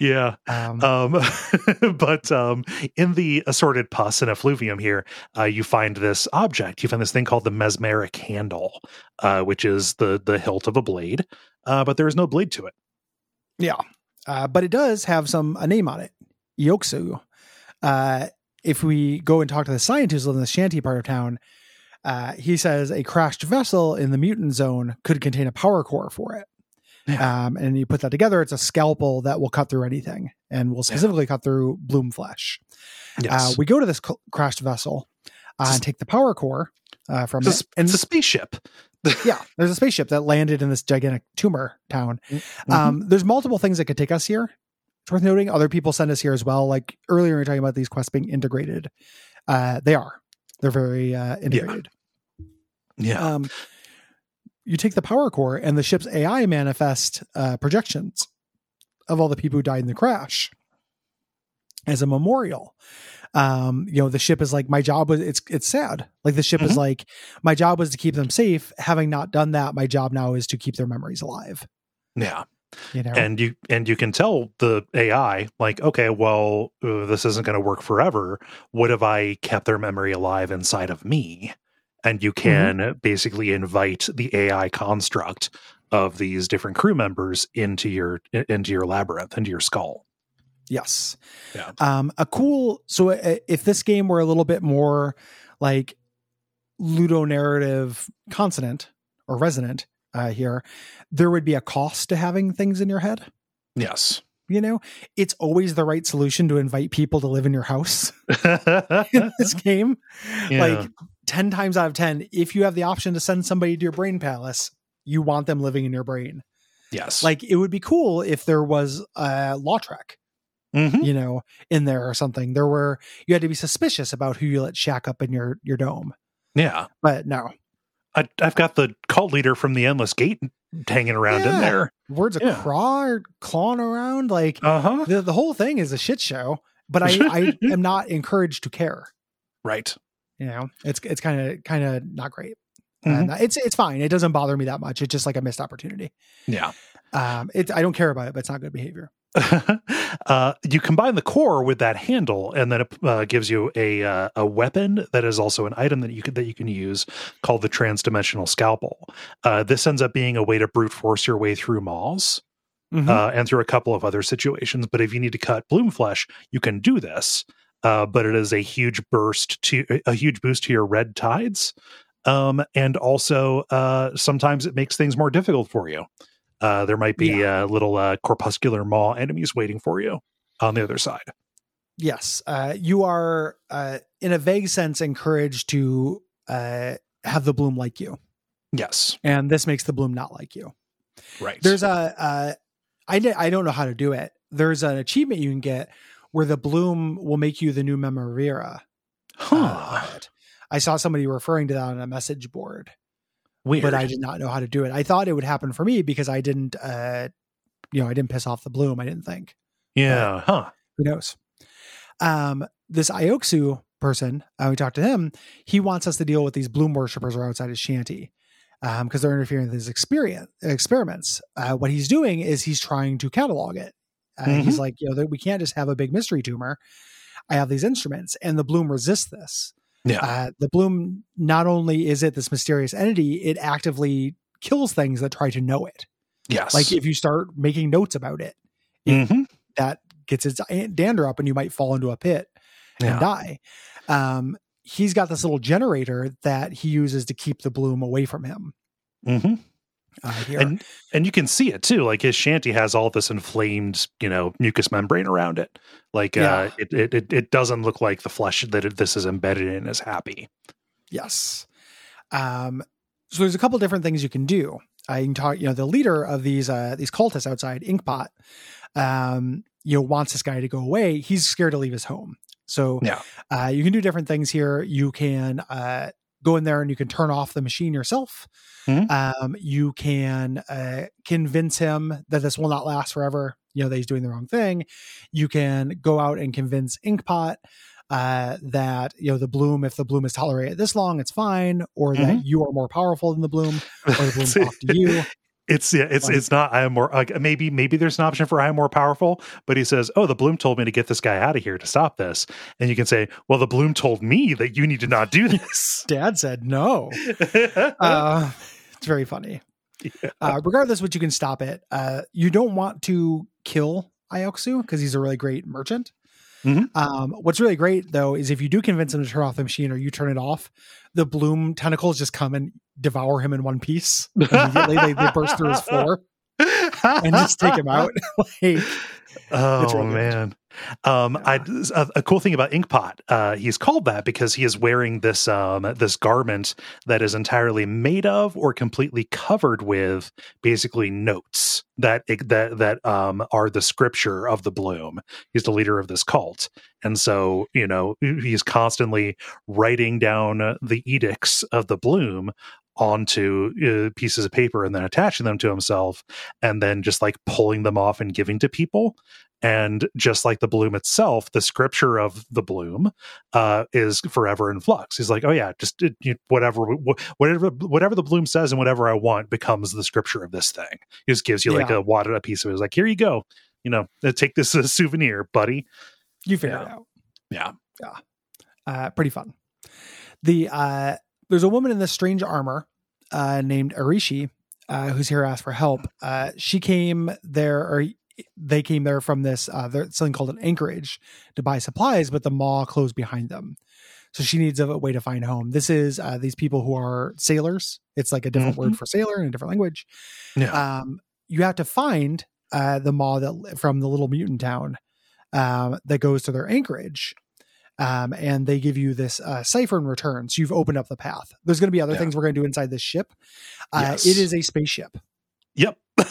[0.00, 0.36] yeah.
[0.48, 1.22] Um, Um,
[1.98, 2.64] but um,
[2.96, 5.04] in the assorted pus and effluvium here,
[5.36, 6.82] uh, you find this object.
[6.82, 8.80] You find this thing called the mesmeric handle,
[9.20, 11.24] uh, which is the the hilt of a blade,
[11.66, 12.74] uh, but there is no blade to it.
[13.58, 13.76] Yeah.
[14.26, 16.12] Uh, but it does have some a name on it.
[16.58, 17.20] Yoksu.
[17.82, 18.28] Uh,
[18.62, 21.38] if we go and talk to the scientist in the shanty part of town,
[22.04, 26.08] uh, he says a crashed vessel in the mutant zone could contain a power core
[26.08, 26.46] for it.
[27.06, 27.46] Yeah.
[27.46, 30.74] Um, and you put that together, it's a scalpel that will cut through anything and
[30.74, 32.60] will specifically cut through bloom flesh.
[33.28, 35.08] Uh, we go to this c- crashed vessel
[35.58, 36.70] uh, and take the power core
[37.08, 37.66] uh, from it's, it.
[37.66, 38.56] a, And it's a spaceship.
[39.24, 42.20] yeah, there's a spaceship that landed in this gigantic tumor town.
[42.30, 42.72] Mm-hmm.
[42.72, 44.50] Um, there's multiple things that could take us here.
[45.02, 45.50] It's worth noting.
[45.50, 46.66] Other people send us here as well.
[46.66, 48.90] Like earlier, we were talking about these quests being integrated.
[49.46, 50.22] Uh, they are.
[50.60, 51.90] They're very uh, integrated.
[52.96, 53.50] yeah, Um,
[54.64, 58.26] you take the power core, and the ship's AI manifest uh, projections
[59.08, 60.50] of all the people who died in the crash
[61.86, 62.74] as a memorial.
[63.34, 65.20] Um, you know, the ship is like my job was.
[65.20, 66.06] It's it's sad.
[66.22, 66.76] Like the ship is Mhm.
[66.76, 67.06] like
[67.42, 68.72] my job was to keep them safe.
[68.78, 71.66] Having not done that, my job now is to keep their memories alive.
[72.16, 72.44] yeah.
[72.92, 77.24] You know, and you and you can tell the AI like, okay, well, uh, this
[77.24, 78.40] isn't going to work forever.
[78.72, 81.54] What if I kept their memory alive inside of me?
[82.04, 85.50] And you can basically invite the AI construct
[85.90, 90.04] of these different crew members into your into your labyrinth, into your skull.
[90.68, 91.16] Yes.
[91.54, 91.72] Yeah.
[91.78, 92.82] Um, a cool.
[92.86, 95.14] So uh, if this game were a little bit more
[95.60, 95.96] like
[96.80, 98.90] ludonarrative consonant
[99.28, 100.62] or resonant uh, here,
[101.12, 103.26] there would be a cost to having things in your head.
[103.76, 104.22] Yes.
[104.48, 104.80] You know,
[105.16, 108.12] it's always the right solution to invite people to live in your house
[108.44, 109.96] in this game.
[110.50, 110.66] Yeah.
[110.66, 110.90] Like
[111.26, 113.92] 10 times out of 10, if you have the option to send somebody to your
[113.92, 114.70] brain palace,
[115.04, 116.42] you want them living in your brain.
[116.90, 117.22] yes.
[117.24, 120.16] Like it would be cool if there was a law track
[120.74, 121.04] Mhm.
[121.04, 122.52] you know, in there or something.
[122.54, 125.58] There were you had to be suspicious about who you let shack up in your
[125.62, 126.14] your dome.
[126.54, 126.86] yeah.
[127.02, 127.50] But no,
[128.16, 130.40] I, I've got the cult leader from the Endless Gate
[130.88, 131.92] hanging around in there.
[132.08, 132.60] words of Yeah.
[132.60, 135.04] craw or clawing around like Uh huh.
[135.06, 136.58] the the whole thing is a shit show.
[136.88, 139.08] But I I am not encouraged to care.
[139.64, 139.94] Right.
[140.38, 142.54] You know, it's it's kind of kind of not great.
[143.06, 143.30] Mhm.
[143.30, 144.00] And it's it's fine.
[144.00, 145.02] It doesn't bother me that much.
[145.02, 146.12] It's just like a missed opportunity.
[146.46, 146.72] Yeah.
[147.12, 149.10] Um, it I don't care about it, but it's not good behavior.
[150.26, 154.02] uh, you combine the core with that handle, and then it uh, gives you a
[154.02, 157.06] uh, a weapon that is also an item that you can that you can use
[157.42, 159.08] called the transdimensional scalpel.
[159.42, 162.42] Uh, this ends up being a way to brute force your way through maws
[162.92, 163.08] Mhm.
[163.08, 164.86] uh, and through a couple of other situations.
[164.86, 167.44] But if you need to cut bloom flesh, you can do this.
[167.84, 171.74] Uh, but it is a huge burst to a huge boost to your red tides,
[172.24, 176.04] um, and also uh, sometimes it makes things more difficult for you.
[176.60, 180.18] Uh, there might be uh, little uh, corpuscular maw enemies waiting for you
[180.60, 181.20] on the other side.
[181.98, 187.76] Yes, uh, you are, uh, in a vague sense, encouraged to uh, have the bloom
[187.76, 188.18] like you,
[188.72, 190.74] Yes, and this makes the bloom not like you.
[191.40, 191.58] right.
[191.62, 192.52] There's a, uh,
[193.06, 194.32] I I don't know how to do it.
[194.50, 195.90] There's an achievement you can get
[196.34, 198.80] where the bloom will make you the new Memovira.
[199.38, 200.06] uh, huh.
[200.16, 200.30] it.
[200.68, 202.90] I saw somebody referring to that on a message board,
[203.64, 203.82] Weird.
[203.82, 204.90] but I did not know how to do it.
[204.90, 207.28] I thought it would happen for me because I didn't, uh,
[207.92, 208.98] you know, I didn't piss off the bloom.
[208.98, 209.54] I didn't think.
[209.94, 210.70] yeah, huh?
[210.98, 211.36] who knows
[212.20, 215.32] um this ioksu person uh, we talked to him
[215.64, 218.30] he wants us to deal with these bloom worshippers who are outside his shanty
[218.82, 223.18] um because they're interfering with his experience experiments uh, what he's doing is he's trying
[223.18, 223.92] to catalog it
[224.38, 226.78] uh, he's like you know that we can't just have a big mystery tumor
[227.50, 229.72] i have these instruments and the bloom resists this
[230.04, 235.20] Yeah, uh, the bloom not only is it this mysterious entity it actively kills things
[235.20, 236.06] that try to know it
[236.48, 236.74] yes.
[236.74, 238.54] like if you start making notes about it
[239.06, 239.46] Mhm.
[239.76, 240.58] that gets its
[240.94, 242.48] dander up and you might fall into a pit
[243.00, 243.10] Yeah.
[243.12, 243.58] and die.
[244.08, 248.44] Um, he's got this little generator that he uses to keep the bloom away from
[248.44, 248.72] him.
[249.26, 249.58] Mhm.
[250.22, 250.60] Uh, here.
[250.60, 250.82] and
[251.12, 252.02] and you can see it too.
[252.02, 255.78] Like his shanty has all this inflamed, you know, mucus membrane around it.
[256.12, 259.26] Like uh, it, it it it doesn't look like the flesh that it, this is
[259.26, 260.48] embedded in is happy.
[261.10, 261.66] Yes.
[262.32, 262.82] Um,
[263.30, 264.78] so there's a couple different things you can do.
[265.10, 268.28] Uh, you can talk, you know, the leader of these uh, these cultists outside Inkpot,
[268.96, 271.18] um, you know, wants this guy to go away.
[271.20, 272.36] He's scared to leave his home.
[272.66, 273.20] So Yeah.
[273.50, 274.82] uh, you can do different things here.
[274.82, 276.10] You can uh,
[276.44, 278.46] go in there and you can turn off the machine yourself.
[278.86, 279.10] Mhm.
[279.10, 283.56] Um, you can uh, convince him that this will not last forever.
[283.72, 284.84] You know that he's doing the wrong thing.
[285.32, 287.56] You can go out and convince Inkpot
[288.10, 289.84] uh, that you know the bloom.
[289.84, 293.32] If the bloom is tolerated this long, it's fine, or that you are more powerful
[293.32, 295.22] than the bloom, or the bloom's off to you.
[295.66, 296.74] It's yeah, it's it's not.
[296.74, 299.78] I am more like maybe maybe there's an option for I am more powerful, but
[299.78, 301.86] he says, "Oh, the bloom told me to get this guy out of here to
[301.86, 302.46] stop this,"
[302.78, 305.48] and you can say, "Well, the bloom told me that you need to not do
[305.48, 307.10] this." Dad said no.
[308.00, 308.50] uh,
[308.96, 309.62] it's very funny.
[310.40, 311.82] Uh, regardless, what you can stop it.
[311.90, 316.12] Uh, you don't want to kill Ioxu because he's a really great merchant.
[316.64, 316.88] Mhm.
[316.94, 319.62] Um, what's really great though is if you do convince him to turn off the
[319.62, 320.70] machine or you turn it off,
[321.14, 324.28] the bloom tentacles just come and devour him in one piece.
[324.36, 326.22] Immediately, they, they burst through his floor
[326.58, 328.10] and just take him out.
[328.62, 328.82] like,
[329.50, 330.54] Oh man.
[331.04, 331.56] Um, I
[331.94, 335.48] a, a cool thing about Inkpot, uh, he's called that because he is wearing this
[335.48, 336.74] um this garment
[337.06, 340.32] that is entirely made of or completely covered with
[340.62, 345.20] basically notes that that that um are the scripture of the bloom.
[345.52, 346.68] He's the leader of this cult,
[347.02, 349.36] and so you know he's constantly
[349.66, 352.52] writing down the edicts of the bloom
[352.96, 356.22] onto uh, pieces of paper and then attaching them to himself
[356.62, 359.16] and then just like pulling them off and giving to people
[359.64, 363.10] and just like the bloom itself the scripture of the bloom
[363.54, 367.68] uh is forever in flux he's like oh yeah just uh, you, whatever wh- whatever
[367.68, 371.32] whatever the bloom says and whatever i want becomes the scripture of this thing he
[371.32, 371.96] just gives you like Yeah.
[371.96, 373.44] a wadded up piece of it He's like here you go
[373.82, 375.86] you know uh, take this as a souvenir buddy
[376.44, 376.82] you figure Yeah.
[376.82, 377.06] it out.
[377.50, 377.72] yeah
[378.86, 379.54] uh, pretty fun.
[380.42, 381.16] The uh,
[381.48, 382.86] there's a woman in this strange armor
[383.32, 384.50] uh, named Arishi
[384.90, 386.02] uh, who's here to ask for help.
[386.20, 388.04] Uh, she came there, or
[388.56, 391.20] they came there from this uh, there's something called an anchorage
[391.56, 393.76] to buy supplies, but the maw closed behind them.
[394.32, 395.70] So she needs a way to find home.
[395.70, 398.00] This is uh, these people who are sailors.
[398.16, 400.06] It's like a different word for sailor in a different language.
[400.56, 404.96] yeah Um, you have to find uh, the maw that from the little mutant town
[405.52, 407.36] um, that goes to their anchorage.
[407.96, 410.48] Um, and they give you this uh, cipher in return.
[410.48, 411.52] So you've opened up the path.
[411.64, 412.18] There's going to be other Yeah.
[412.18, 413.32] things we're going to do inside this ship.
[413.92, 414.26] Uh, Yes.
[414.26, 415.16] It is a spaceship.
[415.76, 415.96] Yep.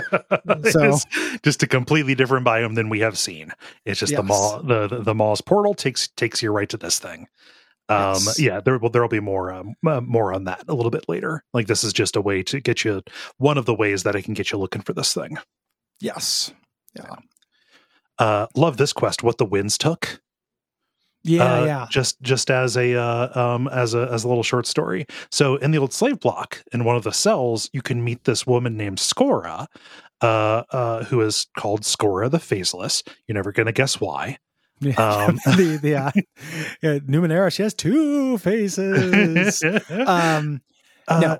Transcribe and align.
So- 0.70 0.98
just 1.42 1.62
a 1.62 1.66
completely 1.66 2.14
different 2.14 2.46
biome 2.46 2.74
than 2.74 2.88
we 2.88 3.00
have 3.00 3.18
seen. 3.18 3.52
It's 3.84 4.00
just 4.00 4.14
the 4.14 4.22
maw, 4.22 4.58
the, 4.62 4.88
the 4.88 4.98
the 5.02 5.14
maw's 5.14 5.40
portal 5.40 5.74
takes 5.74 6.08
takes 6.08 6.42
you 6.42 6.50
right 6.52 6.68
to 6.68 6.76
this 6.76 6.98
thing. 6.98 7.28
Um, 7.88 8.14
Yes. 8.14 8.40
yeah, 8.40 8.60
there 8.60 8.78
will 8.78 8.90
there'll 8.90 9.08
be 9.08 9.20
more 9.20 9.52
um, 9.52 9.74
uh, 9.86 10.00
more 10.00 10.32
on 10.32 10.44
that 10.44 10.64
a 10.66 10.74
little 10.74 10.90
bit 10.90 11.08
later. 11.08 11.44
Like 11.54 11.66
this 11.68 11.84
is 11.84 11.92
just 11.92 12.16
a 12.16 12.20
way 12.20 12.42
to 12.44 12.60
get 12.60 12.84
you 12.84 13.02
one 13.38 13.58
of 13.58 13.64
the 13.66 13.74
ways 13.74 14.02
that 14.02 14.16
I 14.16 14.22
can 14.22 14.34
get 14.34 14.50
you 14.50 14.58
looking 14.58 14.82
for 14.82 14.92
this 14.92 15.14
thing. 15.14 15.38
Yes. 16.00 16.52
Yeah. 16.94 17.14
Uh, 18.18 18.46
love 18.56 18.76
this 18.76 18.92
quest. 18.92 19.22
What 19.22 19.38
the 19.38 19.44
winds 19.44 19.78
took. 19.78 20.20
Yeah. 21.26 21.44
uh, 21.60 21.64
yeah. 21.64 21.86
Just 21.90 22.20
just 22.22 22.50
as 22.50 22.76
a 22.76 22.94
uh, 22.94 23.38
um 23.40 23.68
as 23.68 23.94
a 23.94 24.08
as 24.12 24.24
a 24.24 24.28
little 24.28 24.42
short 24.42 24.66
story. 24.66 25.06
So 25.30 25.56
in 25.56 25.70
the 25.72 25.78
old 25.78 25.92
slave 25.92 26.20
block, 26.20 26.62
in 26.72 26.84
one 26.84 26.96
of 26.96 27.02
the 27.02 27.12
cells, 27.12 27.68
you 27.72 27.82
can 27.82 28.02
meet 28.04 28.24
this 28.24 28.46
woman 28.46 28.76
named 28.76 28.98
Scora, 28.98 29.66
uh, 30.22 30.62
uh, 30.70 31.04
who 31.04 31.20
is 31.20 31.46
called 31.58 31.82
Scora 31.82 32.30
the 32.30 32.38
Faceless. 32.38 33.02
You're 33.26 33.34
never 33.34 33.52
gonna 33.52 33.72
guess 33.72 34.00
why. 34.00 34.38
Yeah. 34.80 34.94
Um, 34.94 35.36
the 35.56 35.78
the 35.82 35.94
uh, 35.96 36.10
yeah, 36.82 36.98
Numenera. 37.00 37.52
She 37.52 37.62
has 37.62 37.74
two 37.74 38.38
faces. 38.38 39.62
um, 40.06 40.60
Uh, 41.08 41.20
no, 41.20 41.38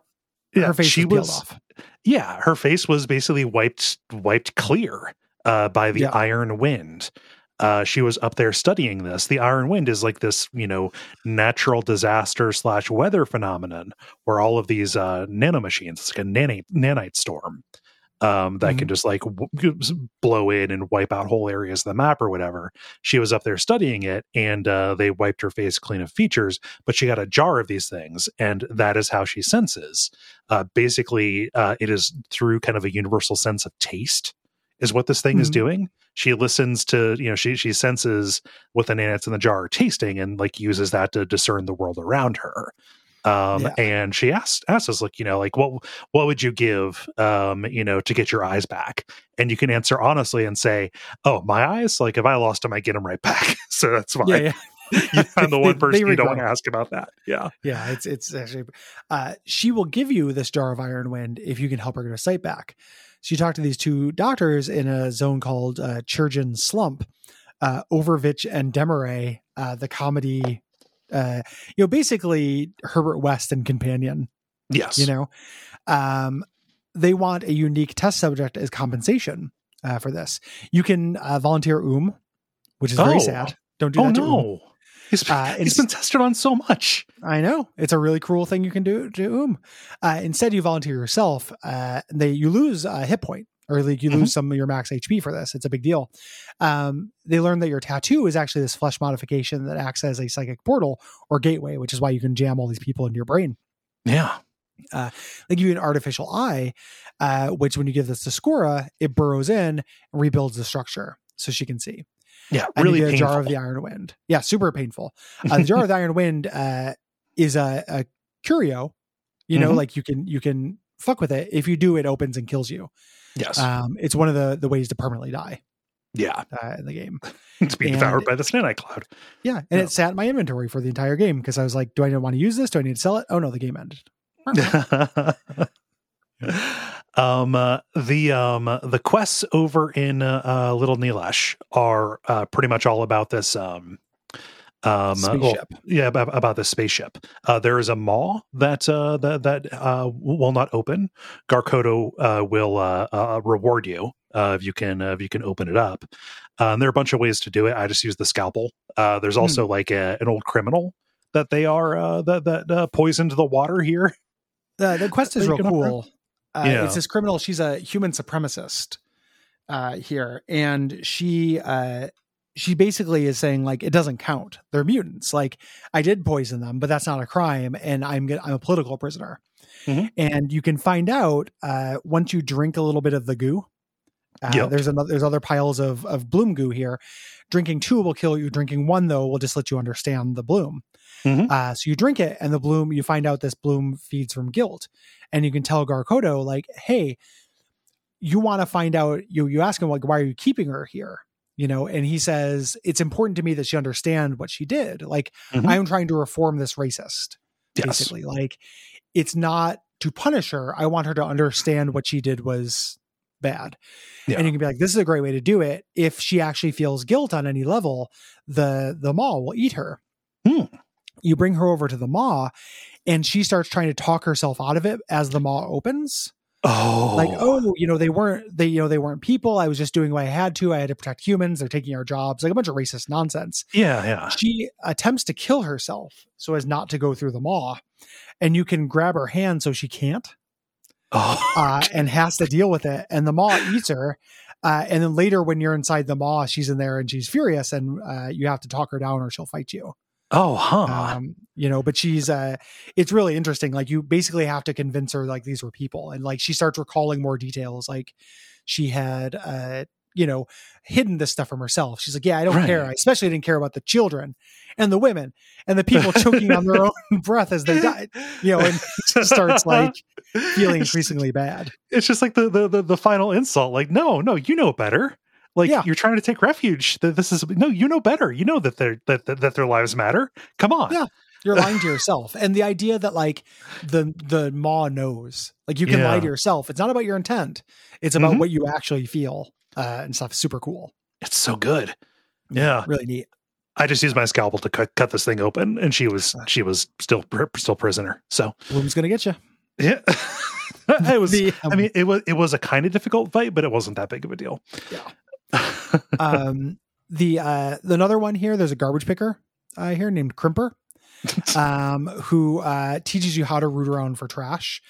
yeah, 0.55 0.67
her 0.69 0.75
face 0.75 0.87
she 0.87 1.05
was 1.05 1.21
was 1.29 1.31
off. 1.41 1.61
yeah, 2.05 2.41
her 2.43 2.55
face 2.57 2.87
was 2.89 3.07
basically 3.07 3.45
wiped 3.45 3.99
wiped 4.13 4.55
clear 4.55 5.13
uh, 5.45 5.69
by 5.69 5.91
the 5.93 6.01
Yeah. 6.01 6.11
iron 6.11 6.59
wind. 6.59 7.11
Uh, 7.59 7.85
she 7.85 8.03
was 8.03 8.19
up 8.23 8.35
there 8.35 8.53
studying 8.53 9.05
this. 9.05 9.27
The 9.27 9.39
iron 9.39 9.69
wind 9.69 9.89
is 9.89 10.05
like 10.05 10.21
this, 10.21 10.49
you 10.53 10.67
know, 10.67 10.93
natural 11.25 11.83
disaster 11.83 12.53
slash 12.53 12.91
weather 12.91 13.25
phenomenon 13.25 13.93
where 14.25 14.41
all 14.41 14.59
of 14.59 14.67
these 14.67 14.97
uh, 14.97 15.27
nanomachines, 15.27 15.93
it's 15.93 16.17
like 16.17 16.27
a 16.27 16.29
nanite 16.29 16.65
nanite 16.75 17.17
storm 17.17 17.63
um, 18.21 18.59
that 18.59 18.79
can 18.79 18.89
just 18.89 19.05
like 19.05 19.23
w- 19.23 19.79
blow 20.23 20.51
in 20.51 20.71
and 20.71 20.91
wipe 20.91 21.13
out 21.13 21.27
whole 21.27 21.49
areas 21.49 21.81
of 21.81 21.91
the 21.91 21.95
map 21.95 22.23
or 22.23 22.31
whatever. 22.31 22.73
She 23.03 23.19
was 23.19 23.33
up 23.33 23.43
there 23.43 23.59
studying 23.59 24.03
it, 24.05 24.25
and 24.35 24.67
uh, 24.67 24.95
they 24.95 25.11
wiped 25.11 25.43
her 25.43 25.51
face 25.51 25.79
clean 25.79 26.01
of 26.01 26.11
features. 26.11 26.59
But 26.87 26.95
she 26.95 27.07
got 27.07 27.19
a 27.19 27.27
jar 27.27 27.61
of 27.61 27.69
these 27.69 27.89
things, 27.89 28.29
and 28.39 28.65
that 28.71 28.97
is 28.97 29.11
how 29.11 29.25
she 29.25 29.43
senses. 29.43 30.11
Uh, 30.49 30.65
basically, 30.75 31.51
uh, 31.55 31.77
it 31.81 31.91
is 31.91 32.15
through 32.31 32.61
kind 32.61 32.79
of 32.79 32.85
a 32.85 32.93
universal 32.93 33.37
sense 33.37 33.67
of 33.67 33.73
taste, 33.81 34.35
is 34.81 34.93
what 34.93 35.07
this 35.07 35.21
thing 35.23 35.39
is 35.39 35.49
Mhm. 35.51 35.55
doing. 35.55 35.89
She 36.15 36.35
listens 36.35 36.85
to, 36.87 37.15
you 37.19 37.29
know, 37.29 37.35
she 37.37 37.57
she 37.57 37.73
senses 37.73 38.41
what 38.73 38.87
the 38.87 38.95
nanites 38.95 39.27
in 39.27 39.33
the 39.33 39.39
jar 39.39 39.65
are 39.65 39.69
tasting, 39.69 40.19
and 40.19 40.39
like 40.39 40.59
uses 40.61 40.91
that 40.93 41.13
to 41.13 41.25
discern 41.27 41.67
the 41.67 41.75
world 41.75 41.99
around 41.99 42.39
her. 42.39 42.73
Um, 43.25 43.63
Yeah. 43.63 43.75
and 43.77 44.15
she 44.15 44.31
asked 44.33 44.65
asked 44.69 44.89
us, 44.89 45.03
like, 45.03 45.19
you 45.19 45.25
know, 45.25 45.39
like 45.39 45.57
what 45.57 45.85
what 46.13 46.27
would 46.27 46.43
you 46.43 46.53
give, 46.53 47.09
um, 47.19 47.67
you 47.67 47.83
know, 47.85 48.01
to 48.01 48.15
get 48.15 48.31
your 48.31 48.45
eyes 48.45 48.67
back? 48.67 49.05
And 49.37 49.51
you 49.51 49.57
can 49.57 49.69
answer 49.71 50.01
honestly 50.01 50.45
and 50.45 50.57
say, 50.57 50.91
"Oh, 51.25 51.43
my 51.43 51.67
eyes. 51.67 51.99
Like, 52.01 52.17
if 52.19 52.25
I 52.25 52.37
lost 52.37 52.63
them, 52.63 52.73
I 52.73 52.81
get 52.81 52.93
them 52.95 53.05
right 53.05 53.21
back. 53.21 53.57
so 53.69 53.91
that's 53.91 54.15
fine. 54.15 54.29
Yeah. 54.29 54.53
Yeah. 55.13 55.25
I'm 55.37 55.51
the 55.51 55.59
one 55.59 55.73
they 55.73 55.79
person 55.81 56.07
you 56.07 56.15
don't 56.15 56.29
want 56.29 56.39
to 56.39 56.45
ask 56.45 56.69
about 56.69 56.91
that. 56.91 57.09
Yeah. 57.27 57.49
Yeah, 57.65 57.91
it's 57.91 58.07
it's 58.07 58.33
actually 58.33 58.67
uh 59.11 59.35
she 59.45 59.73
will 59.73 59.85
give 59.85 60.13
you 60.13 60.33
this 60.33 60.49
jar 60.49 60.71
of 60.71 60.79
iron 60.79 61.11
wind 61.11 61.41
if 61.45 61.59
you 61.59 61.69
can 61.69 61.81
help 61.81 61.97
her 61.97 62.05
get 62.05 62.11
her 62.11 62.17
sight 62.17 62.41
back. 62.41 62.77
She 63.21 63.37
talked 63.37 63.57
to 63.57 63.63
these 63.63 63.77
two 63.77 64.13
doctors 64.13 64.69
in 64.69 64.87
a 64.89 65.11
zone 65.13 65.41
called 65.41 65.81
uh 65.81 66.03
Churgeon 66.07 66.55
Slump, 66.57 67.05
uh 67.61 67.83
Overvich 67.93 68.47
and 68.51 68.73
Demaray, 68.73 69.41
uh 69.57 69.75
the 69.77 69.89
comedy 69.89 70.63
uh 71.13 71.43
you 71.77 71.83
know 71.83 71.89
basically 71.89 72.73
Herbert 72.83 73.19
West 73.19 73.53
and 73.53 73.65
companion, 73.65 74.29
Yes. 74.71 74.99
you 74.99 75.07
know. 75.07 75.29
Um 75.87 76.45
they 76.95 77.13
want 77.15 77.45
a 77.45 77.53
unique 77.53 77.95
test 77.95 78.19
subject 78.19 78.57
as 78.57 78.71
compensation 78.71 79.53
uh, 79.85 79.99
for 79.99 80.11
this. 80.11 80.41
You 80.73 80.83
can 80.83 81.17
uh, 81.17 81.39
volunteer 81.39 81.79
Oom, 81.79 82.15
which 82.79 82.91
is 82.93 82.97
very 82.97 83.17
Oh. 83.17 83.19
sad. 83.19 83.55
Don't 83.79 83.93
do 83.93 84.01
oh 84.01 84.05
that 84.11 84.19
Oom. 84.19 84.61
He's, 85.11 85.29
Uh, 85.29 85.47
he's 85.59 85.73
it's- 85.73 85.77
been 85.77 85.87
tested 85.87 86.21
on 86.21 86.35
so 86.35 86.57
much. 86.57 87.07
I 87.23 87.41
know 87.41 87.69
it's 87.77 87.93
a 87.93 87.99
really 87.99 88.21
cruel 88.21 88.47
thing 88.47 88.65
you 88.65 88.71
can 88.71 88.83
do 88.83 89.11
to 89.11 89.23
Oom. 89.25 89.59
Uh, 90.03 90.21
instead, 90.23 90.53
you 90.55 90.63
volunteer 90.63 90.95
yourself. 90.97 91.53
Uh, 91.63 92.03
they 92.13 92.31
you 92.31 92.51
lose 92.51 92.85
a 92.85 93.07
hit 93.07 93.21
point 93.23 93.47
or 93.69 93.83
like 93.83 94.03
you 94.03 94.11
Mhm. 94.11 94.15
lose 94.21 94.33
some 94.33 94.51
of 94.51 94.57
your 94.57 94.67
max 94.67 94.91
HP 94.93 95.21
for 95.21 95.33
this. 95.33 95.55
It's 95.55 95.65
a 95.65 95.71
big 95.71 95.83
deal. 95.83 96.11
Um, 96.61 97.13
they 97.25 97.41
learn 97.41 97.59
that 97.61 97.69
your 97.69 97.81
tattoo 97.81 98.27
is 98.27 98.37
actually 98.37 98.63
this 98.63 98.77
flesh 98.77 99.01
modification 99.01 99.65
that 99.67 99.77
acts 99.77 100.05
as 100.05 100.21
a 100.21 100.29
psychic 100.29 100.63
portal 100.65 101.01
or 101.31 101.39
gateway, 101.41 101.77
which 101.77 101.93
is 101.93 102.01
why 102.01 102.11
you 102.11 102.21
can 102.21 102.35
jam 102.37 102.61
all 102.61 102.69
these 102.69 102.79
people 102.79 103.07
into 103.07 103.17
your 103.17 103.25
brain. 103.25 103.57
Yeah. 104.05 104.39
They 104.93 105.57
give 105.57 105.67
you 105.67 105.73
an 105.73 105.79
artificial 105.79 106.31
eye, 106.33 106.75
uh, 107.19 107.49
which 107.49 107.77
when 107.77 107.87
you 107.87 107.93
give 107.93 108.07
this 108.07 108.23
to 108.25 108.31
Scora, 108.31 108.89
it 109.01 109.15
burrows 109.15 109.49
in 109.49 109.79
and 109.79 109.85
rebuilds 110.13 110.57
the 110.57 110.65
structure 110.65 111.19
so 111.37 111.51
she 111.51 111.67
can 111.67 111.79
see. 111.81 112.05
Yeah. 112.51 112.67
Really 112.77 113.01
you 113.01 113.05
get 113.07 113.09
a 113.09 113.11
painful. 113.13 113.27
jar 113.29 113.41
of 113.41 113.47
the 113.47 113.57
Iron 113.57 113.83
Wind. 113.83 114.15
Yeah, 114.29 114.41
super 114.41 114.71
painful. 114.73 115.15
Uh, 115.51 115.59
the 115.59 115.65
jar 115.65 115.83
of 115.83 115.89
the 115.89 115.95
Iron 115.95 116.15
Wind 116.15 116.47
uh, 116.47 116.95
is 117.37 117.57
a, 117.57 117.85
a 117.89 118.05
curio. 118.45 118.95
You 119.49 119.59
know, 119.59 119.73
Mhm. 119.73 119.77
like 119.77 119.97
you 119.97 120.03
can 120.03 120.27
you 120.27 120.41
can 120.41 120.79
fuck 120.99 121.21
with 121.21 121.33
it. 121.33 121.49
If 121.53 121.69
you 121.69 121.77
do, 121.77 121.97
it 121.97 122.07
opens 122.07 122.37
and 122.37 122.47
kills 122.49 122.69
you. 122.71 122.89
yes. 123.37 123.59
Um, 123.59 123.97
it's 124.01 124.15
one 124.15 124.29
of 124.29 124.35
the 124.35 124.57
the 124.61 124.69
ways 124.69 124.89
to 124.89 124.95
permanently 124.97 125.31
die 125.31 125.63
yeah. 126.15 126.45
uh, 126.63 126.75
in 126.79 126.87
the 126.87 126.93
game. 126.95 127.21
It's 127.61 127.75
being 127.75 127.95
and- 127.95 128.01
devoured 128.01 128.25
by 128.27 128.35
the 128.35 128.45
Snake 128.45 128.77
Cloud. 128.77 129.05
Yeah, 129.43 129.57
and 129.59 129.67
Yeah. 129.71 129.79
it 129.85 129.91
sat 129.91 130.11
in 130.11 130.17
my 130.17 130.29
inventory 130.29 130.69
for 130.69 130.81
the 130.83 130.89
entire 130.89 131.17
game 131.17 131.39
because 131.41 131.57
I 131.59 131.63
was 131.65 131.75
like, 131.75 131.95
do 131.95 132.05
I 132.05 132.15
want 132.19 132.35
to 132.35 132.39
use 132.39 132.57
this? 132.57 132.69
Do 132.69 132.79
I 132.81 132.83
need 132.83 132.97
to 132.97 133.01
sell 133.01 133.17
it? 133.17 133.27
Oh 133.31 133.39
no, 133.39 133.51
the 133.51 133.59
game 133.59 133.77
ended. 133.79 134.01
um 137.17 137.55
uh, 137.55 137.81
the 137.95 138.33
um 138.33 138.65
the 138.83 139.01
quests 139.03 139.45
over 139.53 139.91
in 139.91 140.23
uh, 140.23 140.43
uh 140.45 140.75
little 140.75 140.97
Nilash 140.97 141.57
are 141.73 142.21
uh 142.27 142.45
pretty 142.47 142.69
much 142.69 142.87
all 142.87 143.03
about 143.03 143.31
this 143.31 143.57
um 143.57 143.99
um 144.83 145.21
well, 145.23 145.55
Spaceship. 145.55 145.69
yeah 145.85 146.07
about, 146.07 146.37
about 146.37 146.57
the 146.57 146.65
spaceship. 146.65 147.19
Uh 147.47 147.59
there 147.59 147.79
is 147.79 147.89
a 147.89 147.97
maw 147.97 148.41
that 148.53 148.89
uh 148.89 149.17
that 149.19 149.43
that 149.43 149.73
uh 149.73 150.11
will 150.15 150.53
not 150.53 150.69
open. 150.73 151.09
Garkodo 151.49 152.13
uh 152.19 152.45
will 152.45 152.77
uh, 152.77 153.09
uh 153.13 153.41
reward 153.45 153.87
you 153.87 154.11
uh 154.35 154.57
if 154.59 154.65
you 154.65 154.73
can 154.73 155.01
uh, 155.01 155.13
if 155.13 155.23
you 155.23 155.29
can 155.29 155.43
open 155.43 155.69
it 155.69 155.77
up. 155.77 156.05
Uh, 156.59 156.73
and 156.73 156.81
there 156.81 156.89
are 156.89 156.91
a 156.91 156.95
bunch 156.95 157.13
of 157.13 157.21
ways 157.21 157.41
to 157.41 157.51
do 157.51 157.67
it. 157.67 157.77
I 157.77 157.87
just 157.87 158.05
use 158.05 158.17
the 158.17 158.25
scalpel. 158.27 158.71
Uh 158.97 159.19
there's 159.19 159.37
also 159.37 159.67
like 159.67 159.91
a, 159.91 160.19
an 160.21 160.29
old 160.29 160.45
criminal 160.45 160.93
that 161.33 161.51
they 161.51 161.65
are 161.65 161.97
uh 161.97 162.23
that 162.23 162.45
that 162.45 162.71
uh, 162.71 162.87
poisoned 162.89 163.33
the 163.33 163.45
water 163.45 163.81
here. 163.81 164.15
The 164.79 164.99
the 164.99 165.09
quest 165.09 165.37
is 165.37 165.49
real 165.49 165.59
cool. 165.59 166.07
Uh, 166.57 166.65
Yeah. 166.67 166.85
It's 166.85 166.95
this 166.95 167.07
criminal. 167.07 167.39
She's 167.39 167.61
a 167.61 167.79
human 167.79 168.13
supremacist 168.13 168.99
uh, 169.69 169.97
here, 169.97 170.43
and 170.49 171.01
she 171.03 171.61
uh, 171.61 172.09
she 172.55 172.75
basically 172.75 173.27
is 173.27 173.39
saying 173.39 173.65
like 173.65 173.83
it 173.83 173.93
doesn't 173.93 174.19
count. 174.19 174.59
They're 174.73 174.85
mutants. 174.85 175.35
Like 175.35 175.59
I 175.93 176.03
did 176.03 176.25
poison 176.25 176.61
them, 176.61 176.79
but 176.79 176.89
that's 176.89 177.07
not 177.07 177.21
a 177.23 177.27
crime, 177.27 177.77
and 177.81 178.05
I'm 178.05 178.29
I'm 178.45 178.55
a 178.55 178.59
political 178.59 178.97
prisoner. 178.99 179.41
Mhm. 179.87 180.11
And 180.17 180.53
you 180.53 180.63
can 180.63 180.77
find 180.79 181.09
out 181.09 181.51
uh, 181.63 181.99
once 182.05 182.33
you 182.33 182.43
drink 182.43 182.77
a 182.77 182.83
little 182.83 183.01
bit 183.03 183.13
of 183.15 183.27
the 183.27 183.37
goo. 183.37 183.67
Uh, 184.43 184.51
Yep. 184.55 184.71
There's 184.71 184.87
another. 184.89 185.09
There's 185.09 185.23
other 185.23 185.41
piles 185.41 185.79
of 185.81 186.05
of 186.07 186.29
bloom 186.31 186.55
goo 186.55 186.71
here. 186.71 186.99
Drinking 187.51 187.81
two 187.81 188.01
will 188.03 188.15
kill 188.15 188.37
you. 188.37 188.51
Drinking 188.51 188.87
one 188.87 189.07
though 189.09 189.27
will 189.27 189.39
just 189.39 189.57
let 189.57 189.71
you 189.71 189.79
understand 189.79 190.37
the 190.37 190.43
bloom. 190.43 190.83
Mhm. 191.25 191.51
Uh, 191.51 191.75
so 191.75 191.89
you 191.89 191.97
drink 191.97 192.21
it, 192.21 192.37
and 192.41 192.53
the 192.53 192.61
bloom. 192.61 192.93
You 192.93 193.03
find 193.03 193.27
out 193.27 193.41
this 193.41 193.55
bloom 193.55 193.97
feeds 193.97 194.35
from 194.35 194.51
guilt, 194.51 194.89
and 195.33 195.45
you 195.45 195.53
can 195.53 195.63
tell 195.63 195.87
Garkodo 195.87 196.45
like, 196.45 196.67
"Hey, 196.77 197.19
you 198.21 198.41
want 198.41 198.63
to 198.63 198.67
find 198.67 198.95
out." 198.97 199.21
You 199.29 199.47
you 199.47 199.61
ask 199.61 199.81
him 199.81 199.89
like, 199.89 200.07
"Why 200.07 200.19
are 200.21 200.25
you 200.25 200.35
keeping 200.35 200.69
her 200.69 200.85
here?" 200.87 201.21
You 201.57 201.69
know, 201.69 201.87
and 201.87 202.05
he 202.05 202.19
says, 202.19 202.77
"It's 202.85 203.01
important 203.01 203.37
to 203.37 203.43
me 203.43 203.55
that 203.55 203.67
she 203.67 203.77
understand 203.77 204.39
what 204.39 204.51
she 204.51 204.65
did. 204.67 205.03
Like, 205.03 205.33
Mhm. 205.53 205.67
I 205.67 205.77
am 205.77 205.87
trying 205.87 206.09
to 206.09 206.17
reform 206.17 206.59
this 206.59 206.75
racist. 206.75 207.37
yes 207.75 207.87
Basically, 207.87 208.23
like, 208.25 208.59
it's 209.15 209.35
not 209.37 209.79
to 210.01 210.11
punish 210.11 210.51
her. 210.51 210.75
I 210.79 210.87
want 210.87 211.07
her 211.07 211.15
to 211.15 211.25
understand 211.25 211.93
what 211.95 212.07
she 212.07 212.21
did 212.21 212.41
was 212.41 212.99
bad." 213.41 213.77
Yeah. 214.27 214.37
And 214.39 214.47
you 214.47 214.53
can 214.53 214.59
be 214.59 214.67
like, 214.67 214.79
"This 214.79 214.91
is 214.91 214.97
a 214.97 215.05
great 215.05 215.23
way 215.23 215.33
to 215.33 215.41
do 215.41 215.61
it." 215.61 215.85
If 215.95 216.21
she 216.21 216.41
actually 216.41 216.73
feels 216.73 217.05
guilt 217.05 217.33
on 217.35 217.47
any 217.47 217.65
level, 217.65 218.11
the 218.49 218.97
the 219.01 219.13
maw 219.15 219.39
will 219.39 219.55
eat 219.55 219.73
her. 219.73 220.01
Hmm. 220.47 220.65
You 221.23 221.37
bring 221.37 221.55
her 221.55 221.67
over 221.67 221.89
to 221.89 221.97
the 221.97 222.07
maw, 222.07 222.51
and 223.07 223.25
she 223.25 223.43
starts 223.43 223.69
trying 223.69 223.89
to 223.89 223.95
talk 223.95 224.25
herself 224.25 224.61
out 224.61 224.77
of 224.77 224.87
it 224.87 225.01
as 225.09 225.31
the 225.31 225.41
maw 225.41 225.67
opens. 225.67 226.33
oh 226.65 227.15
Like, 227.17 227.31
oh, 227.33 227.75
you 227.77 227.87
know, 227.87 227.99
they 227.99 228.09
weren't 228.09 228.57
they, 228.57 228.67
you 228.67 228.81
know, 228.81 228.89
they 228.89 228.99
weren't 228.99 229.23
people. 229.23 229.59
I 229.59 229.69
was 229.69 229.79
just 229.79 229.95
doing 229.95 230.13
what 230.13 230.25
I 230.25 230.29
had 230.29 230.57
to. 230.57 230.75
I 230.75 230.79
had 230.79 230.89
to 230.89 230.97
protect 230.97 231.27
humans. 231.27 231.61
They're 231.61 231.69
taking 231.69 231.95
our 231.95 232.05
jobs, 232.05 232.43
like 232.43 232.53
a 232.53 232.55
bunch 232.55 232.69
of 232.69 232.75
racist 232.75 233.09
nonsense. 233.09 233.65
yeah 233.73 234.05
yeah 234.05 234.29
She 234.31 234.69
attempts 234.85 235.25
to 235.25 235.35
kill 235.35 235.63
herself 235.63 236.27
so 236.37 236.55
as 236.55 236.67
not 236.67 236.89
to 236.91 236.99
go 236.99 237.15
through 237.15 237.33
the 237.33 237.41
maw, 237.41 237.77
and 238.41 238.57
you 238.57 238.65
can 238.65 238.89
grab 238.89 239.15
her 239.15 239.29
hand 239.29 239.63
so 239.63 239.73
she 239.73 239.89
can't 239.89 240.29
oh 241.13 241.53
uh, 241.57 241.83
and 241.93 242.09
has 242.09 242.37
to 242.39 242.47
deal 242.47 242.71
with 242.71 242.85
it. 242.85 243.07
And 243.11 243.27
the 243.27 243.33
maw 243.33 243.57
eats 243.73 243.89
her. 243.89 244.19
Uh, 244.63 244.85
and 244.89 245.03
then 245.03 245.15
later, 245.15 245.43
when 245.43 245.61
you're 245.61 245.75
inside 245.75 246.07
the 246.07 246.17
maw, 246.17 246.47
she's 246.47 246.69
in 246.71 246.79
there 246.79 246.99
and 246.99 247.09
she's 247.09 247.29
furious, 247.29 247.73
and 247.73 248.01
uh, 248.03 248.29
you 248.29 248.49
have 248.49 248.61
to 248.61 248.69
talk 248.69 248.91
her 248.91 248.99
down 248.99 249.21
or 249.21 249.31
she'll 249.31 249.47
fight 249.47 249.73
you. 249.73 249.93
Oh 250.31 250.55
huh 250.57 250.85
Um, 251.17 251.37
you 251.55 251.69
know, 251.69 251.83
but 251.83 251.97
she's 251.97 252.29
uh, 252.29 252.57
it's 252.97 253.13
really 253.13 253.37
interesting. 253.37 253.73
Like 253.73 253.89
you 253.91 254.03
basically 254.03 254.47
have 254.47 254.65
to 254.65 254.75
convince 254.75 255.13
her 255.13 255.25
like 255.27 255.45
these 255.45 255.63
were 255.63 255.71
people, 255.71 256.11
and 256.11 256.23
like 256.25 256.41
she 256.41 256.53
starts 256.53 256.79
recalling 256.79 257.23
more 257.23 257.39
details. 257.39 257.89
Like 257.89 258.13
she 258.65 258.89
had, 258.89 259.35
uh, 259.35 259.85
you 260.15 260.27
know, 260.27 260.47
hidden 260.83 261.19
this 261.19 261.31
stuff 261.31 261.49
from 261.49 261.61
herself. 261.61 262.01
She's 262.01 262.15
like, 262.15 262.25
yeah, 262.25 262.39
I 262.39 262.45
don't 262.45 262.57
Right. 262.57 262.67
care. 262.67 262.85
I 262.85 262.93
especially 262.93 263.29
didn't 263.31 263.45
care 263.45 263.57
about 263.57 263.75
the 263.75 263.81
children 263.83 264.35
and 264.79 264.91
the 264.93 264.99
women 264.99 265.33
and 265.67 265.79
the 265.79 265.85
people 265.85 266.13
choking 266.13 266.53
on 266.53 266.65
their 266.67 266.85
own 266.85 267.21
breath 267.23 267.53
as 267.53 267.65
they 267.65 267.79
died. 267.81 268.11
You 268.43 268.53
know, 268.53 268.61
and 268.61 268.75
she 269.15 269.23
starts 269.25 269.65
like 269.67 269.93
feeling 270.55 270.81
increasingly 270.83 271.31
bad. 271.33 271.71
it's 271.91 272.07
just 272.07 272.21
like 272.23 272.35
the, 272.35 272.49
the 272.51 272.69
the 272.69 272.83
the 272.83 272.97
final 272.97 273.33
insult 273.33 273.73
like 273.73 273.91
no 273.91 274.21
no 274.21 274.35
you 274.35 274.55
know 274.57 274.73
better 274.73 275.17
like 275.57 275.69
Yeah. 275.71 275.83
you're 275.85 275.95
trying 275.97 276.15
to 276.17 276.21
take 276.23 276.41
refuge 276.43 276.99
that 277.01 277.17
this 277.17 277.33
is 277.33 277.45
no 277.49 277.67
you 277.67 277.89
know 277.89 277.99
better 278.01 278.31
you 278.31 278.45
know 278.45 278.61
that 278.61 278.77
their 278.77 279.01
that, 279.07 279.27
that 279.27 279.41
that 279.41 279.55
their 279.57 279.67
lives 279.67 279.97
matter 279.97 280.31
come 280.59 280.73
on 280.73 280.93
Yeah. 280.93 281.07
You're 281.45 281.55
lying 281.57 281.79
to 281.79 281.87
yourself. 281.87 282.35
And 282.35 282.57
the 282.57 282.65
idea 282.65 282.99
that 282.99 283.15
like 283.15 283.45
the 283.85 284.13
the 284.25 284.51
maw 284.51 284.89
knows, 284.89 285.53
like 285.69 285.79
you 285.79 285.87
can 285.87 286.03
lie 286.03 286.19
to 286.19 286.27
yourself. 286.27 286.71
It's 286.71 286.79
not 286.81 286.91
about 286.91 287.05
your 287.05 287.15
intent. 287.17 287.63
It's 288.01 288.17
about 288.17 288.35
Mhm. 288.35 288.39
what 288.41 288.51
you 288.51 288.67
actually 288.67 289.07
feel 289.07 289.53
uh, 289.77 290.01
and 290.03 290.17
stuff. 290.17 290.35
Super 290.35 290.59
cool. 290.59 290.93
it's 291.21 291.37
so 291.37 291.55
good 291.55 291.95
yeah 292.51 292.85
Really 292.89 293.07
neat. 293.07 293.27
i 293.77 293.87
just 293.87 294.03
used 294.03 294.17
my 294.17 294.25
scalpel 294.25 294.59
to 294.61 294.69
cut 294.69 294.93
cut 294.97 295.11
this 295.11 295.25
thing 295.25 295.41
open 295.41 295.79
and 295.79 295.95
she 295.95 296.09
was 296.09 296.35
she 296.49 296.63
was 296.63 296.89
still 297.01 297.25
still 297.57 297.77
prisoner 297.77 298.23
so 298.31 298.53
Bloom's 298.71 298.95
gonna 298.95 299.09
get 299.09 299.25
you. 299.27 299.35
yeah 299.79 300.01
it 300.89 301.21
was 301.21 301.31
The, 301.33 301.53
i 301.65 301.75
mean 301.77 301.91
it 301.95 302.05
was 302.05 302.23
it 302.27 302.35
was 302.35 302.55
a 302.55 302.59
kind 302.59 302.87
of 302.87 302.93
difficult 302.93 303.33
fight 303.33 303.55
but 303.55 303.65
it 303.65 303.71
wasn't 303.71 303.97
that 303.97 304.09
big 304.09 304.25
of 304.25 304.33
a 304.33 304.37
deal 304.37 304.61
Yeah. 304.91 305.01
um, 306.19 306.79
the 307.11 307.39
uh, 307.39 307.77
another 307.85 308.19
one 308.19 308.35
here. 308.35 308.57
There's 308.57 308.73
a 308.73 308.77
garbage 308.77 309.07
picker 309.07 309.41
uh, 309.77 309.91
here 309.95 310.11
named 310.11 310.37
Crimper, 310.37 310.73
um, 311.57 312.07
who 312.07 312.61
uh, 312.61 313.01
teaches 313.05 313.37
you 313.37 313.45
how 313.45 313.61
to 313.61 313.69
root 313.69 313.89
around 313.89 314.19
for 314.19 314.27
trash. 314.29 314.83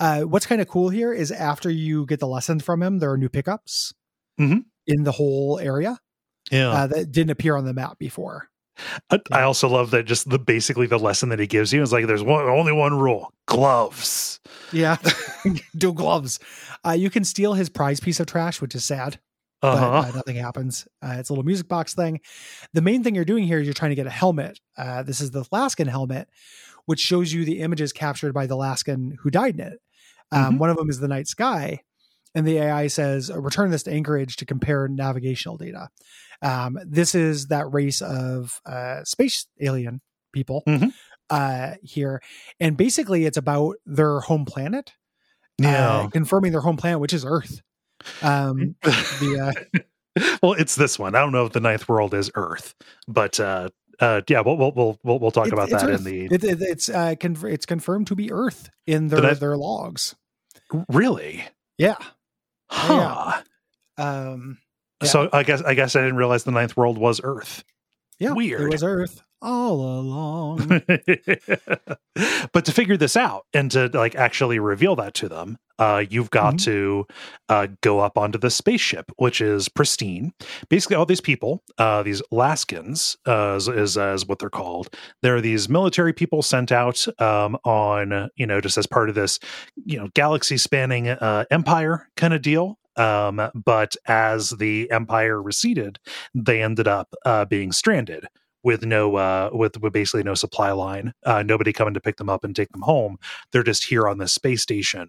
Uh, 0.00 0.22
what's 0.22 0.46
kind 0.46 0.60
of 0.60 0.68
cool 0.68 0.88
here 0.88 1.12
is 1.12 1.30
after 1.30 1.70
you 1.70 2.06
get 2.06 2.18
the 2.20 2.26
lessons 2.26 2.62
from 2.64 2.82
him, 2.82 2.98
there 2.98 3.10
are 3.12 3.18
new 3.18 3.28
pickups 3.28 3.92
Mhm. 4.40 4.64
in 4.86 5.04
the 5.04 5.12
whole 5.12 5.58
area 5.60 5.98
yeah 6.50 6.70
uh, 6.70 6.86
that 6.86 7.12
didn't 7.12 7.30
appear 7.30 7.54
on 7.54 7.66
the 7.66 7.74
map 7.74 7.98
before. 7.98 8.48
I, 9.10 9.20
I 9.30 9.42
also 9.42 9.68
love 9.68 9.90
that 9.90 10.04
just 10.04 10.28
the 10.30 10.38
basically 10.38 10.86
the 10.86 10.98
lesson 10.98 11.28
that 11.28 11.38
he 11.38 11.46
gives 11.46 11.72
you 11.72 11.82
is 11.82 11.92
like 11.92 12.06
there's 12.06 12.22
one 12.24 12.46
only 12.48 12.72
one 12.72 12.98
rule 12.98 13.32
gloves 13.46 14.40
Yeah, 14.72 14.96
do 15.76 15.92
gloves. 15.92 16.40
Uh, 16.84 16.92
you 16.92 17.10
can 17.10 17.24
steal 17.24 17.52
his 17.54 17.68
prize 17.68 18.00
piece 18.00 18.18
of 18.18 18.26
trash, 18.26 18.60
which 18.62 18.74
is 18.74 18.84
sad. 18.84 19.20
But 19.62 19.68
uh-huh 19.74 20.08
uh, 20.08 20.12
nothing 20.16 20.36
happens. 20.36 20.86
Uh, 21.00 21.14
it's 21.18 21.30
a 21.30 21.32
little 21.32 21.44
music 21.44 21.68
box 21.68 21.94
thing. 21.94 22.20
The 22.74 22.82
main 22.82 23.02
thing 23.02 23.14
you're 23.14 23.24
doing 23.24 23.44
here 23.44 23.58
is 23.60 23.66
you're 23.66 23.72
trying 23.74 23.90
to 23.92 23.94
get 23.96 24.06
a 24.06 24.10
helmet. 24.10 24.58
Uh, 24.76 25.02
this 25.02 25.20
is 25.20 25.30
the 25.30 25.44
Laskin 25.46 25.86
helmet, 25.88 26.28
which 26.86 27.00
shows 27.00 27.32
you 27.32 27.44
the 27.44 27.60
images 27.60 27.92
captured 27.92 28.32
by 28.34 28.46
the 28.46 28.56
Laskin 28.56 29.12
who 29.20 29.30
died 29.30 29.54
in 29.54 29.60
it. 29.60 29.78
Um, 30.32 30.54
Mhm. 30.54 30.58
One 30.58 30.70
of 30.70 30.76
them 30.76 30.90
is 30.90 30.98
the 30.98 31.08
night 31.08 31.28
sky, 31.28 31.80
and 32.34 32.46
the 32.46 32.58
AI 32.58 32.88
says, 32.88 33.30
"Return 33.34 33.70
this 33.70 33.82
to 33.84 33.92
Anchorage 33.92 34.36
to 34.36 34.44
compare 34.46 34.88
navigational 34.88 35.56
data." 35.56 35.88
Um, 36.42 36.78
this 36.84 37.14
is 37.14 37.46
that 37.46 37.70
race 37.72 38.00
of 38.02 38.60
uh, 38.66 39.04
space 39.04 39.46
alien 39.60 40.00
people 40.32 40.62
Mhm. 40.66 40.92
uh, 41.30 41.74
here, 41.82 42.20
and 42.58 42.76
basically 42.76 43.26
it's 43.26 43.36
about 43.36 43.76
their 43.86 44.20
home 44.20 44.44
planet. 44.44 44.92
yeah 45.58 45.98
uh, 45.98 46.08
confirming 46.08 46.50
their 46.50 46.62
home 46.62 46.76
planet, 46.78 46.98
which 46.98 47.12
is 47.12 47.24
Earth. 47.24 47.60
Um, 48.22 48.74
the 48.82 49.54
uh, 49.74 50.22
well 50.42 50.52
it's 50.52 50.74
this 50.76 50.98
one 50.98 51.14
i 51.14 51.20
don't 51.20 51.32
know 51.32 51.46
if 51.46 51.52
the 51.52 51.60
ninth 51.60 51.88
world 51.88 52.12
is 52.14 52.30
earth 52.34 52.74
but 53.08 53.40
uh 53.40 53.68
uh 54.00 54.20
yeah 54.28 54.40
we'll 54.40 54.56
we'll 54.56 54.72
we'll 54.72 54.98
we'll, 55.02 55.18
we'll 55.18 55.30
talk 55.30 55.46
It's- 55.46 55.52
about 55.52 55.70
that 55.70 55.88
Earth. 55.88 55.98
in 56.00 56.04
the 56.04 56.26
It, 56.34 56.44
it, 56.44 56.60
it's 56.60 56.88
uh, 56.88 57.14
conf- 57.18 57.44
it's 57.44 57.64
confirmed 57.66 58.08
to 58.08 58.14
be 58.14 58.30
Earth 58.30 58.68
in 58.86 59.08
their 59.08 59.24
I- 59.24 59.34
their 59.34 59.56
logs. 59.56 60.14
really 60.88 61.44
Yeah. 61.78 61.96
huh 62.68 63.40
Um, 63.98 64.58
yeah. 65.02 65.08
so 65.08 65.28
i 65.32 65.42
guess 65.42 65.62
i 65.62 65.74
guess 65.74 65.96
i 65.96 66.00
didn't 66.00 66.16
realize 66.16 66.44
the 66.44 66.50
ninth 66.52 66.76
world 66.76 66.98
was 66.98 67.20
earth 67.24 67.64
yeah. 68.18 68.32
Weird. 68.34 68.60
It 68.60 68.68
was 68.70 68.84
Earth. 68.84 69.20
All 69.42 70.00
along. 70.00 70.82
but 72.52 72.64
to 72.64 72.72
figure 72.72 72.96
this 72.96 73.16
out 73.16 73.46
and 73.52 73.70
to 73.72 73.88
like 73.92 74.14
actually 74.14 74.58
reveal 74.58 74.96
that 74.96 75.14
to 75.14 75.28
them, 75.28 75.58
uh, 75.78 76.04
you've 76.08 76.30
got 76.30 76.54
Mhm. 76.54 76.64
to 76.64 77.06
uh, 77.48 77.66
go 77.82 77.98
up 78.00 78.16
onto 78.16 78.38
the 78.38 78.50
spaceship, 78.50 79.10
which 79.16 79.40
is 79.40 79.68
pristine. 79.68 80.32
Basically, 80.68 80.96
all 80.96 81.06
these 81.06 81.20
people, 81.20 81.62
uh, 81.78 82.02
these 82.02 82.22
Laskins, 82.32 83.16
uh, 83.26 83.54
is, 83.56 83.68
is 83.68 83.96
is 83.96 84.26
what 84.26 84.38
they're 84.38 84.50
called. 84.50 84.94
There 85.22 85.34
are 85.36 85.40
these 85.40 85.68
military 85.68 86.12
people 86.12 86.42
sent 86.42 86.70
out 86.72 87.06
um, 87.20 87.56
on, 87.64 88.28
you 88.36 88.46
know, 88.46 88.60
just 88.60 88.78
as 88.78 88.86
part 88.86 89.08
of 89.08 89.14
this, 89.14 89.38
you 89.84 89.98
know, 89.98 90.08
galaxy 90.14 90.56
spanning 90.56 91.08
uh, 91.08 91.44
empire 91.50 92.08
kind 92.16 92.32
of 92.34 92.42
deal. 92.42 92.78
Um, 92.96 93.40
but 93.54 93.96
as 94.06 94.50
the 94.50 94.90
empire 94.90 95.40
receded, 95.42 95.98
they 96.34 96.62
ended 96.62 96.86
up 96.86 97.08
uh, 97.24 97.46
being 97.46 97.72
stranded 97.72 98.26
with 98.64 98.84
no 98.84 99.16
uh 99.16 99.50
with, 99.52 99.80
with 99.80 99.92
basically 99.92 100.22
no 100.22 100.34
supply 100.34 100.70
line 100.72 101.12
uh 101.24 101.42
nobody 101.42 101.72
coming 101.72 101.94
to 101.94 102.00
pick 102.00 102.16
them 102.16 102.28
up 102.30 102.44
and 102.44 102.54
take 102.56 102.70
them 102.72 102.82
home 102.82 103.16
they're 103.50 103.62
just 103.62 103.84
here 103.84 104.08
on 104.08 104.18
the 104.18 104.28
space 104.28 104.62
station 104.62 105.08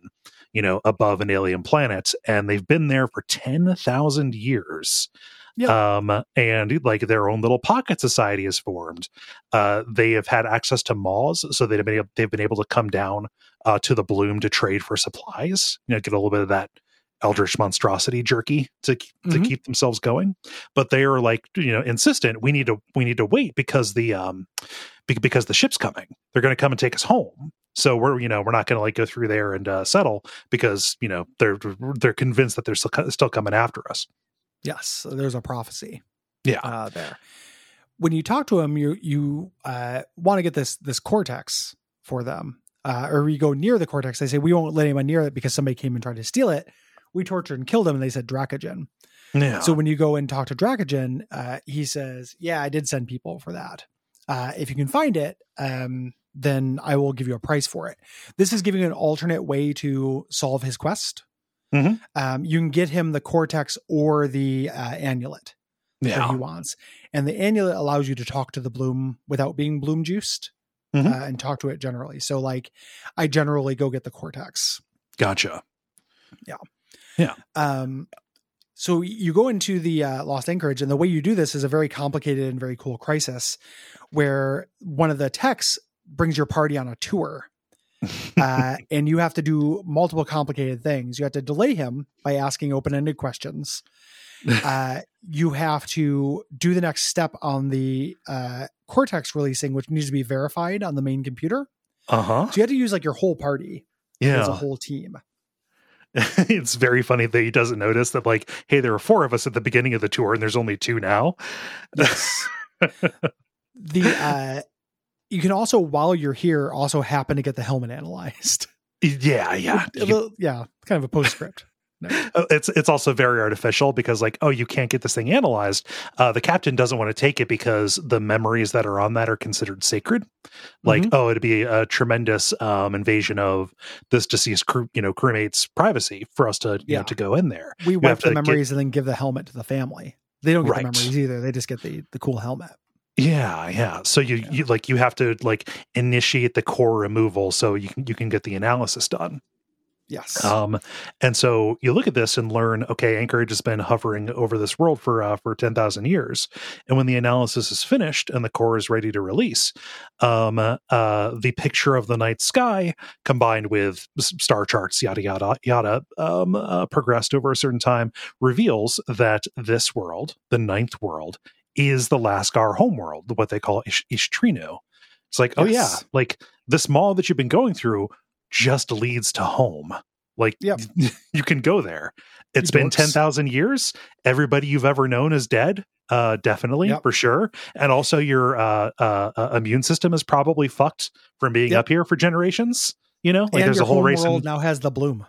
you 0.54 0.62
know 0.62 0.82
above 0.86 1.22
an 1.22 1.30
alien 1.30 1.64
planet 1.64 2.14
and 2.28 2.50
they've 2.50 2.68
been 2.68 2.88
there 2.88 3.08
for 3.08 3.24
10,000 3.28 4.36
years 4.36 5.10
Yeah. 5.56 5.98
um 5.98 6.24
and 6.36 6.84
like 6.84 7.02
their 7.02 7.30
own 7.30 7.42
little 7.42 7.60
pocket 7.60 8.00
society 8.02 8.46
is 8.46 8.58
formed 8.60 9.08
uh 9.52 9.84
they 9.88 10.12
have 10.14 10.28
had 10.28 10.46
access 10.46 10.82
to 10.84 10.96
maws 10.96 11.46
so 11.56 11.66
they've 11.66 11.84
been 11.86 11.96
able, 11.96 12.10
they've 12.16 12.32
been 12.32 12.40
able 12.42 12.58
to 12.58 12.66
come 12.66 12.90
down 12.90 13.28
uh 13.66 13.80
to 13.80 13.94
the 13.96 14.04
bloom 14.04 14.40
to 14.40 14.50
trade 14.50 14.84
for 14.84 14.98
supplies 14.98 15.78
you 15.88 15.94
know 15.96 16.00
get 16.02 16.14
a 16.14 16.18
little 16.18 16.32
bit 16.32 16.42
of 16.42 16.48
that 16.50 16.70
eldritch 17.24 17.58
monstrosity 17.58 18.22
jerky 18.22 18.70
to 18.84 18.96
to 18.96 19.06
Mhm. 19.26 19.46
keep 19.46 19.64
themselves 19.64 20.00
going 20.00 20.36
but 20.76 20.90
they 20.90 21.04
are 21.04 21.20
like 21.20 21.42
you 21.56 21.72
know 21.72 21.82
insistent 21.82 22.42
we 22.42 22.52
need 22.52 22.66
to 22.68 22.82
we 22.96 23.06
need 23.06 23.18
to 23.18 23.26
wait 23.26 23.56
because 23.56 23.94
the 23.94 24.14
um 24.14 24.46
be- 25.08 25.16
because 25.16 25.46
the 25.46 25.54
ship's 25.54 25.78
coming 25.78 26.08
they're 26.34 26.42
going 26.42 26.52
to 26.56 26.60
come 26.60 26.72
and 26.72 26.80
take 26.80 26.96
us 26.96 27.04
home 27.04 27.52
so 27.76 27.96
we're 27.98 28.20
you 28.20 28.28
know 28.30 28.42
we're 28.42 28.52
not 28.52 28.68
going 28.68 28.78
to 28.78 28.82
like 28.82 28.96
go 28.96 29.06
through 29.06 29.28
there 29.28 29.54
and 29.54 29.68
uh, 29.68 29.84
settle 29.84 30.24
because 30.52 30.96
you 31.02 31.08
know 31.08 31.26
they're 31.40 31.58
they're 32.00 32.14
convinced 32.14 32.56
that 32.56 32.66
they're 32.66 32.76
still, 32.76 32.92
still 33.10 33.30
coming 33.30 33.54
after 33.54 33.82
us 33.90 34.06
yes, 34.64 35.06
there's 35.12 35.36
a 35.36 35.42
prophecy. 35.42 36.02
Yeah. 36.46 36.60
uh, 36.64 36.88
there. 36.90 37.18
When 37.98 38.12
you 38.14 38.24
talk 38.24 38.48
to 38.48 38.58
them, 38.62 38.78
you 38.78 38.96
you 39.02 39.52
uh, 39.66 40.04
want 40.18 40.40
to 40.40 40.42
get 40.44 40.54
this 40.54 40.78
this 40.78 41.00
cortex 41.00 41.76
for 42.02 42.24
them, 42.24 42.62
uh, 42.86 43.08
or 43.12 43.28
you 43.30 43.38
go 43.38 43.54
near 43.54 43.78
the 43.78 43.86
cortex. 43.86 44.20
They 44.20 44.28
say 44.28 44.38
we 44.40 44.52
won't 44.54 44.74
let 44.74 44.84
anyone 44.86 45.06
near 45.06 45.22
it 45.22 45.34
because 45.34 45.54
somebody 45.54 45.76
came 45.76 45.96
and 45.96 46.04
tried 46.04 46.16
to 46.18 46.24
steal 46.24 46.50
it. 46.50 46.68
We 47.14 47.24
tortured 47.24 47.60
and 47.60 47.68
killed 47.68 47.88
him, 47.88 47.96
and 47.96 48.04
they 48.04 48.10
said 48.10 48.28
Dracogen. 48.28 48.88
yeah 49.34 49.60
So 49.60 49.74
when 49.74 49.86
you 49.86 49.96
go 49.96 50.16
and 50.16 50.28
talk 50.28 50.48
to 50.48 50.56
Dracogen, 50.56 51.22
uh, 51.32 51.60
he 51.66 51.86
says, 51.86 52.36
"Yeah, 52.40 52.62
I 52.62 52.70
did 52.70 52.88
send 52.88 53.08
people 53.08 53.40
for 53.40 53.54
that. 53.54 53.86
Uh, 54.28 54.52
if 54.58 54.70
you 54.70 54.76
can 54.76 54.88
find 54.88 55.18
it, 55.18 55.38
um, 55.58 56.14
then 56.34 56.80
I 56.84 56.96
will 56.96 57.14
give 57.14 57.28
you 57.28 57.36
a 57.36 57.40
price 57.40 57.68
for 57.68 57.88
it." 57.90 57.98
This 58.38 58.54
is 58.54 58.62
giving 58.62 58.84
an 58.84 58.92
alternate 58.94 59.44
way 59.44 59.74
to 59.74 60.26
solve 60.30 60.64
his 60.64 60.78
quest. 60.78 61.24
Mhm. 61.74 62.00
Um, 62.16 62.46
you 62.46 62.60
can 62.60 62.70
get 62.70 62.90
him 62.90 63.12
the 63.12 63.22
cortex 63.22 63.78
or 63.88 64.28
the 64.28 64.70
uh, 64.70 64.96
amulet 64.96 65.56
that 66.02 66.30
he 66.30 66.36
wants, 66.36 66.76
and 67.12 67.28
the 67.28 67.36
annulet 67.40 67.76
allows 67.76 68.08
you 68.08 68.16
to 68.16 68.26
talk 68.26 68.52
to 68.52 68.60
the 68.62 68.70
bloom 68.70 69.20
without 69.28 69.56
being 69.56 69.80
bloom 69.80 70.04
juiced. 70.04 70.52
Mhm. 70.96 71.12
Uh, 71.12 71.26
and 71.26 71.40
talk 71.40 71.60
to 71.62 71.70
it 71.70 71.80
generally. 71.80 72.20
So, 72.20 72.40
like, 72.40 72.72
I 73.18 73.26
generally 73.26 73.74
go 73.74 73.90
get 73.90 74.04
the 74.04 74.12
cortex. 74.12 74.80
gotcha 75.18 75.64
Um, 77.56 78.08
so 78.76 79.02
you 79.02 79.34
go 79.34 79.48
into 79.48 79.80
the 79.80 80.04
uh, 80.04 80.24
Lost 80.26 80.50
Anchorage, 80.50 80.82
and 80.82 80.90
the 80.90 80.98
way 80.98 81.08
you 81.08 81.22
do 81.22 81.36
this 81.36 81.56
is 81.56 81.64
a 81.64 81.68
very 81.68 81.88
complicated 81.88 82.50
and 82.50 82.60
very 82.60 82.76
cool 82.76 82.98
crisis, 82.98 83.58
where 84.12 84.68
one 84.80 85.10
of 85.10 85.18
the 85.18 85.30
techs 85.30 85.78
brings 86.08 86.36
your 86.36 86.46
party 86.46 86.78
on 86.78 86.88
a 86.88 86.96
tour, 86.96 87.50
uh, 88.38 88.78
and 88.92 89.08
you 89.08 89.20
have 89.20 89.36
to 89.36 89.42
do 89.42 89.84
multiple 89.86 90.26
complicated 90.26 90.82
things. 90.84 91.20
You 91.20 91.26
have 91.26 91.34
to 91.34 91.42
delay 91.42 91.76
him 91.76 92.08
by 92.24 92.36
asking 92.36 92.74
open-ended 92.74 93.18
questions. 93.18 93.84
Uh, 94.46 95.00
you 95.30 95.52
have 95.52 95.86
to 95.86 96.44
do 96.58 96.74
the 96.74 96.82
next 96.82 97.06
step 97.06 97.34
on 97.42 97.70
the 97.70 98.18
uh, 98.28 98.68
cortex 98.90 99.34
releasing, 99.36 99.72
which 99.72 99.90
needs 99.90 100.08
to 100.08 100.12
be 100.12 100.22
verified 100.22 100.84
on 100.84 100.96
the 100.96 101.02
main 101.02 101.24
computer. 101.24 101.68
uh-huh 102.10 102.48
So 102.48 102.58
you 102.58 102.62
have 102.64 102.70
to 102.70 102.76
use 102.76 102.92
like 102.92 103.06
your 103.06 103.14
whole 103.14 103.38
party 103.38 103.86
yeah. 104.20 104.42
as 104.42 104.50
a 104.50 104.54
whole 104.54 104.76
team. 104.76 105.16
it's 106.50 106.76
very 106.76 107.02
funny 107.02 107.26
that 107.26 107.42
he 107.42 107.50
doesn't 107.52 107.80
notice 107.80 108.12
that 108.12 108.26
like 108.26 108.50
hey 108.68 108.80
there 108.80 108.92
were 108.92 109.00
four 109.00 109.24
of 109.26 109.34
us 109.34 109.48
at 109.48 109.54
the 109.54 109.62
beginning 109.62 109.94
of 109.94 110.02
the 110.02 110.10
tour 110.10 110.34
and 110.34 110.42
there's 110.42 110.56
only 110.56 110.78
two 110.78 111.00
now 111.00 111.36
Yes. 111.98 112.48
the 113.76 114.04
uh 114.20 114.62
you 115.30 115.42
can 115.42 115.52
also 115.52 115.80
while 115.80 116.14
you're 116.14 116.34
here 116.34 116.72
also 116.72 117.02
happen 117.02 117.38
to 117.38 117.42
get 117.42 117.56
the 117.56 117.64
helmet 117.64 117.90
analyzed. 117.92 118.68
yeah 119.02 119.56
yeah 119.56 119.88
little- 119.96 120.30
yeah, 120.38 120.66
kind 120.86 120.98
of 120.98 121.04
a 121.04 121.08
postscript. 121.08 121.66
Uh, 122.06 122.46
it's 122.50 122.70
it's 122.70 122.90
also 122.90 123.14
very 123.14 123.40
artificial 123.40 123.94
because 123.94 124.22
like 124.22 124.38
oh 124.42 124.50
you 124.50 124.66
can't 124.66 124.90
get 124.90 125.02
this 125.02 125.16
thing 125.16 125.32
analyzed 125.32 125.88
uh 126.18 126.32
the 126.32 126.42
captain 126.42 126.76
doesn't 126.76 126.98
want 126.98 127.10
to 127.10 127.14
take 127.14 127.40
it 127.40 127.48
because 127.48 127.96
the 128.04 128.20
memories 128.20 128.72
that 128.72 128.86
are 128.86 129.00
on 129.00 129.14
that 129.14 129.30
are 129.30 129.38
considered 129.38 129.84
sacred 129.84 130.24
like 130.84 131.04
Mhm. 131.04 131.10
oh 131.14 131.30
it'd 131.30 131.42
be 131.42 131.62
a 131.64 131.86
tremendous 131.86 132.54
um 132.62 132.96
invasion 132.96 133.40
of 133.40 133.74
this 134.12 134.26
deceased 134.26 134.66
crew 134.66 134.90
you 134.94 135.02
know 135.02 135.14
crewmate's 135.14 135.68
privacy 135.68 136.26
for 136.34 136.48
us 136.48 136.58
to 136.60 136.74
you 136.80 136.86
Yeah. 136.88 136.98
know 137.00 137.04
to 137.06 137.16
go 137.16 137.36
in 137.36 137.50
there 137.50 137.74
We 137.86 137.94
have 137.94 138.04
wipe 138.04 138.18
the 138.20 138.30
to 138.30 138.34
get- 138.36 138.46
memories 138.46 138.72
and 138.72 138.80
then 138.80 138.90
give 138.90 139.06
the 139.06 139.16
helmet 139.16 139.46
to 139.48 139.54
the 139.54 139.64
family. 139.64 140.18
They 140.42 140.54
don't 140.54 140.66
get 140.66 140.72
Right. 140.72 140.78
the 140.86 140.92
memories 140.92 141.18
either. 141.18 141.40
They 141.42 141.52
just 141.52 141.68
get 141.68 141.82
the 141.82 142.04
the 142.12 142.20
cool 142.20 142.38
helmet. 142.40 142.72
yeah 143.16 143.70
yeah 143.70 144.02
so 144.04 144.20
you 144.22 144.38
Yeah. 144.38 144.52
you 144.52 144.66
like 144.66 144.90
you 144.90 144.96
have 144.98 145.14
to 145.16 145.36
like 145.44 145.70
initiate 145.96 146.56
the 146.56 146.64
core 146.64 146.98
removal 146.98 147.52
so 147.52 147.76
you 147.76 147.90
can 147.90 148.06
you 148.08 148.16
can 148.16 148.28
get 148.30 148.42
the 148.44 148.56
analysis 148.56 149.08
done 149.08 149.40
Yes. 150.10 150.44
Um, 150.44 150.80
and 151.22 151.36
so 151.36 151.78
you 151.82 151.94
look 151.94 152.08
at 152.08 152.14
this 152.14 152.38
and 152.38 152.52
learn, 152.52 152.84
okay, 152.84 153.18
Anchorage 153.18 153.50
has 153.50 153.62
been 153.62 153.80
hovering 153.80 154.30
over 154.32 154.58
this 154.58 154.78
world 154.78 155.00
for 155.00 155.24
uh, 155.24 155.38
for 155.38 155.56
ten 155.56 155.74
thousand 155.74 156.06
years, 156.06 156.50
and 156.88 156.98
when 156.98 157.06
the 157.06 157.16
analysis 157.16 157.72
is 157.72 157.84
finished 157.84 158.30
and 158.30 158.44
the 158.44 158.50
core 158.50 158.78
is 158.78 158.90
ready 158.90 159.12
to 159.12 159.22
release, 159.22 159.72
um, 160.20 160.60
uh, 160.60 161.32
the 161.40 161.54
picture 161.54 161.96
of 161.96 162.08
the 162.08 162.18
night 162.18 162.42
sky 162.42 162.94
combined 163.24 163.68
with 163.68 164.08
star 164.20 164.66
charts, 164.66 165.02
yada 165.02 165.22
yada 165.22 165.56
yada, 165.64 166.04
um, 166.18 166.56
uh, 166.56 166.86
progressed 166.88 167.34
over 167.34 167.52
a 167.52 167.56
certain 167.56 167.80
time, 167.80 168.12
reveals 168.42 169.00
that 169.08 169.46
this 169.56 169.96
world, 169.96 170.36
the 170.52 170.60
ninth 170.60 171.02
world, 171.02 171.38
is 171.76 172.10
the 172.10 172.20
Lascar 172.20 172.76
homeworld, 172.76 173.38
what 173.38 173.50
they 173.50 173.60
call 173.60 173.82
Ish- 173.88 174.06
Ishtrinu. 174.12 174.80
It's 175.30 175.40
like, 175.40 175.54
oh 175.58 175.66
yeah, 175.66 175.96
like 176.12 176.40
this 176.68 176.88
mall 176.88 177.16
that 177.16 177.28
you've 177.28 177.38
been 177.38 177.48
going 177.48 177.74
through 177.74 178.10
just 178.54 178.92
leads 178.92 179.32
to 179.34 179.44
home. 179.44 179.94
Like 180.38 180.56
Yep. 180.62 180.82
you 181.34 181.44
can 181.44 181.60
go 181.62 181.82
there. 181.82 182.14
It's 182.54 182.70
You 182.72 182.80
been 182.80 182.90
dorks. 182.90 182.96
10,000 182.98 183.50
years. 183.52 183.94
Everybody 184.24 184.68
you've 184.68 184.86
ever 184.86 185.08
known 185.08 185.34
is 185.34 185.48
dead. 185.48 185.84
Uh, 186.10 186.38
definitely 186.38 186.90
Yep. 186.90 187.02
for 187.02 187.12
sure. 187.12 187.52
And 187.76 187.92
also 187.92 188.20
your, 188.20 188.56
uh, 188.58 188.92
uh, 189.00 189.32
uh, 189.36 189.50
immune 189.56 189.82
system 189.84 190.14
is 190.14 190.22
probably 190.22 190.68
fucked 190.68 191.10
from 191.40 191.54
being 191.54 191.72
Yep. 191.72 191.80
up 191.80 191.88
here 191.88 192.06
for 192.06 192.16
generations. 192.16 192.94
You 193.24 193.34
know, 193.34 193.44
like 193.44 193.54
and 193.56 193.64
there's 193.64 193.78
your 193.78 193.84
a 193.86 193.88
whole 193.88 194.04
race. 194.04 194.22
world 194.22 194.44
in- 194.44 194.46
now 194.46 194.60
has 194.60 194.80
the 194.82 194.92
bloom. 194.92 195.26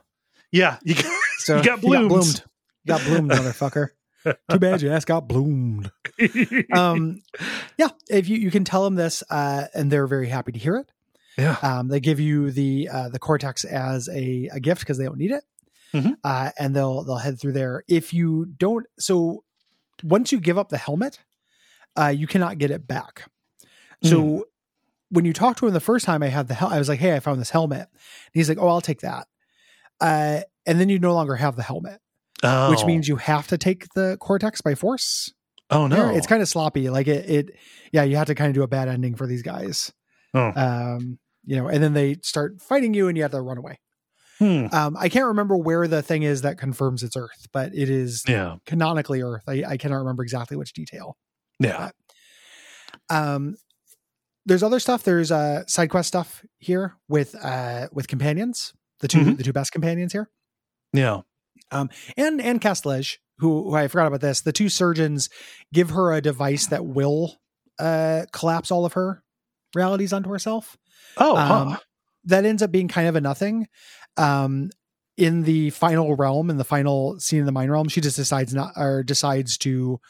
yeah. 0.52 0.78
You 0.84 0.94
got, 0.96 1.04
So 1.38 1.56
You 1.58 1.62
got 1.64 1.80
bloomed. 1.80 2.08
bloomed. 2.08 2.42
You 2.84 2.88
got 2.94 3.02
bloomed, 3.04 3.30
motherfucker. 3.30 3.88
Too 4.50 4.58
bad 4.58 4.82
your 4.82 4.92
ass 4.92 5.04
got 5.04 5.28
bloomed. 5.28 5.90
Um, 6.72 7.20
yeah, 7.78 7.88
if 8.08 8.28
you, 8.28 8.36
you 8.38 8.50
can 8.50 8.64
tell 8.64 8.84
them 8.84 8.94
this, 8.94 9.22
uh, 9.30 9.66
and 9.74 9.90
they're 9.90 10.06
very 10.06 10.28
happy 10.28 10.52
to 10.52 10.58
hear 10.58 10.76
it. 10.76 10.90
Yeah. 11.38 11.56
Um, 11.62 11.88
they 11.88 12.00
give 12.00 12.20
you 12.20 12.50
the 12.50 12.88
uh, 12.92 13.08
the 13.08 13.18
cortex 13.18 13.64
as 13.64 14.08
a, 14.08 14.48
a 14.52 14.60
gift 14.60 14.80
because 14.80 14.98
they 14.98 15.04
don't 15.04 15.18
need 15.18 15.30
it, 15.32 15.44
Mhm. 15.92 16.16
uh, 16.24 16.50
and 16.58 16.74
they'll 16.74 17.02
they'll 17.04 17.16
head 17.16 17.40
through 17.40 17.52
there. 17.52 17.82
If 17.88 18.12
you 18.12 18.46
don't, 18.46 18.86
so 18.98 19.44
once 20.02 20.32
you 20.32 20.40
give 20.40 20.58
up 20.58 20.68
the 20.68 20.78
helmet, 20.78 21.18
uh, 21.96 22.08
you 22.08 22.26
cannot 22.26 22.58
get 22.58 22.70
it 22.70 22.86
back. 22.86 23.28
So 24.02 24.20
Hmm. 24.20 24.40
when 25.10 25.24
you 25.24 25.32
talk 25.32 25.56
to 25.58 25.66
him 25.66 25.72
the 25.72 25.80
first 25.80 26.04
time, 26.04 26.22
I 26.22 26.28
had 26.28 26.48
the 26.48 26.54
hel- 26.54 26.68
I 26.72 26.78
was 26.78 26.88
like, 26.88 27.00
"Hey, 27.00 27.14
I 27.14 27.20
found 27.20 27.40
this 27.40 27.50
helmet." 27.50 27.80
And 27.90 28.32
he's 28.32 28.48
like, 28.48 28.58
"Oh, 28.58 28.68
I'll 28.68 28.80
take 28.80 29.00
that," 29.00 29.26
uh, 30.00 30.40
and 30.66 30.80
then 30.80 30.88
you 30.88 30.98
no 30.98 31.14
longer 31.14 31.36
have 31.36 31.56
the 31.56 31.62
helmet, 31.62 32.00
Oh, 32.42 32.70
which 32.70 32.84
means 32.84 33.08
you 33.08 33.16
have 33.16 33.46
to 33.48 33.58
take 33.58 33.86
the 33.94 34.16
cortex 34.20 34.60
by 34.60 34.74
force. 34.74 35.32
oh 35.70 35.86
no, 35.86 36.10
it's 36.14 36.26
kind 36.26 36.42
of 36.42 36.48
sloppy. 36.48 36.90
Like 36.90 37.06
it, 37.08 37.28
it, 37.30 37.50
yeah, 37.92 38.02
you 38.02 38.16
have 38.16 38.26
to 38.26 38.34
kind 38.34 38.48
of 38.48 38.54
do 38.54 38.62
a 38.62 38.68
bad 38.68 38.88
ending 38.88 39.14
for 39.14 39.26
these 39.26 39.42
guys. 39.42 39.92
Oh. 40.34 40.52
Um, 40.54 41.18
you 41.46 41.56
know, 41.56 41.68
and 41.68 41.82
then 41.82 41.92
they 41.94 42.16
start 42.22 42.60
fighting 42.60 42.94
you, 42.94 43.08
and 43.08 43.16
you 43.16 43.22
have 43.24 43.32
to 43.32 43.40
run 43.40 43.58
away. 43.58 43.78
Hmm. 44.38 44.66
Um, 44.72 44.96
I 44.98 45.08
can't 45.08 45.26
remember 45.26 45.56
where 45.56 45.86
the 45.86 46.02
thing 46.02 46.24
is 46.24 46.42
that 46.42 46.58
confirms 46.58 47.02
it's 47.02 47.16
Earth, 47.16 47.46
but 47.52 47.72
it 47.74 47.88
is 47.88 48.22
yeah, 48.26 48.56
canonically 48.66 49.22
Earth. 49.22 49.44
I, 49.46 49.62
I 49.66 49.76
cannot 49.76 49.98
remember 49.98 50.22
exactly 50.24 50.56
which 50.56 50.72
detail. 50.72 51.16
yeah, 51.60 51.90
Um, 53.10 53.56
there's 54.46 54.62
other 54.62 54.80
stuff. 54.80 55.02
There's 55.04 55.30
uh 55.32 55.64
side 55.66 55.90
quest 55.90 56.08
stuff 56.08 56.44
here 56.58 56.96
with 57.08 57.34
uh 57.42 57.88
with 57.92 58.08
companions. 58.08 58.72
The 59.00 59.08
2 59.08 59.18
Mhm. 59.18 59.36
the 59.36 59.42
two 59.42 59.52
best 59.52 59.72
companions 59.72 60.12
here, 60.12 60.30
yeah. 60.92 61.20
Um, 61.70 61.90
and 62.16 62.40
and 62.40 62.60
Callistege, 62.60 63.18
who, 63.38 63.64
who 63.70 63.74
I 63.74 63.88
forgot 63.88 64.06
about 64.06 64.20
this. 64.20 64.40
The 64.40 64.52
two 64.52 64.68
surgeons 64.68 65.28
give 65.72 65.90
her 65.90 66.12
a 66.12 66.20
device 66.20 66.66
that 66.68 66.84
will 66.86 67.36
uh, 67.78 68.26
collapse 68.32 68.70
all 68.70 68.84
of 68.84 68.92
her 68.94 69.22
realities 69.74 70.12
onto 70.12 70.30
herself. 70.30 70.76
Oh, 71.16 71.36
Um, 71.36 71.68
huh. 71.70 71.78
That 72.24 72.44
ends 72.44 72.62
up 72.62 72.70
being 72.72 72.88
kind 72.88 73.06
of 73.08 73.16
a 73.16 73.20
nothing. 73.20 73.68
Um, 74.16 74.70
in 75.16 75.42
the 75.42 75.70
final 75.70 76.16
realm, 76.16 76.50
in 76.50 76.56
the 76.56 76.64
final 76.64 77.20
scene 77.20 77.40
in 77.40 77.46
the 77.46 77.52
mind 77.52 77.70
realm, 77.70 77.88
she 77.88 78.00
just 78.00 78.16
decides 78.16 78.54
not 78.54 78.72
or 78.76 79.02
decides 79.02 79.58
to 79.58 80.00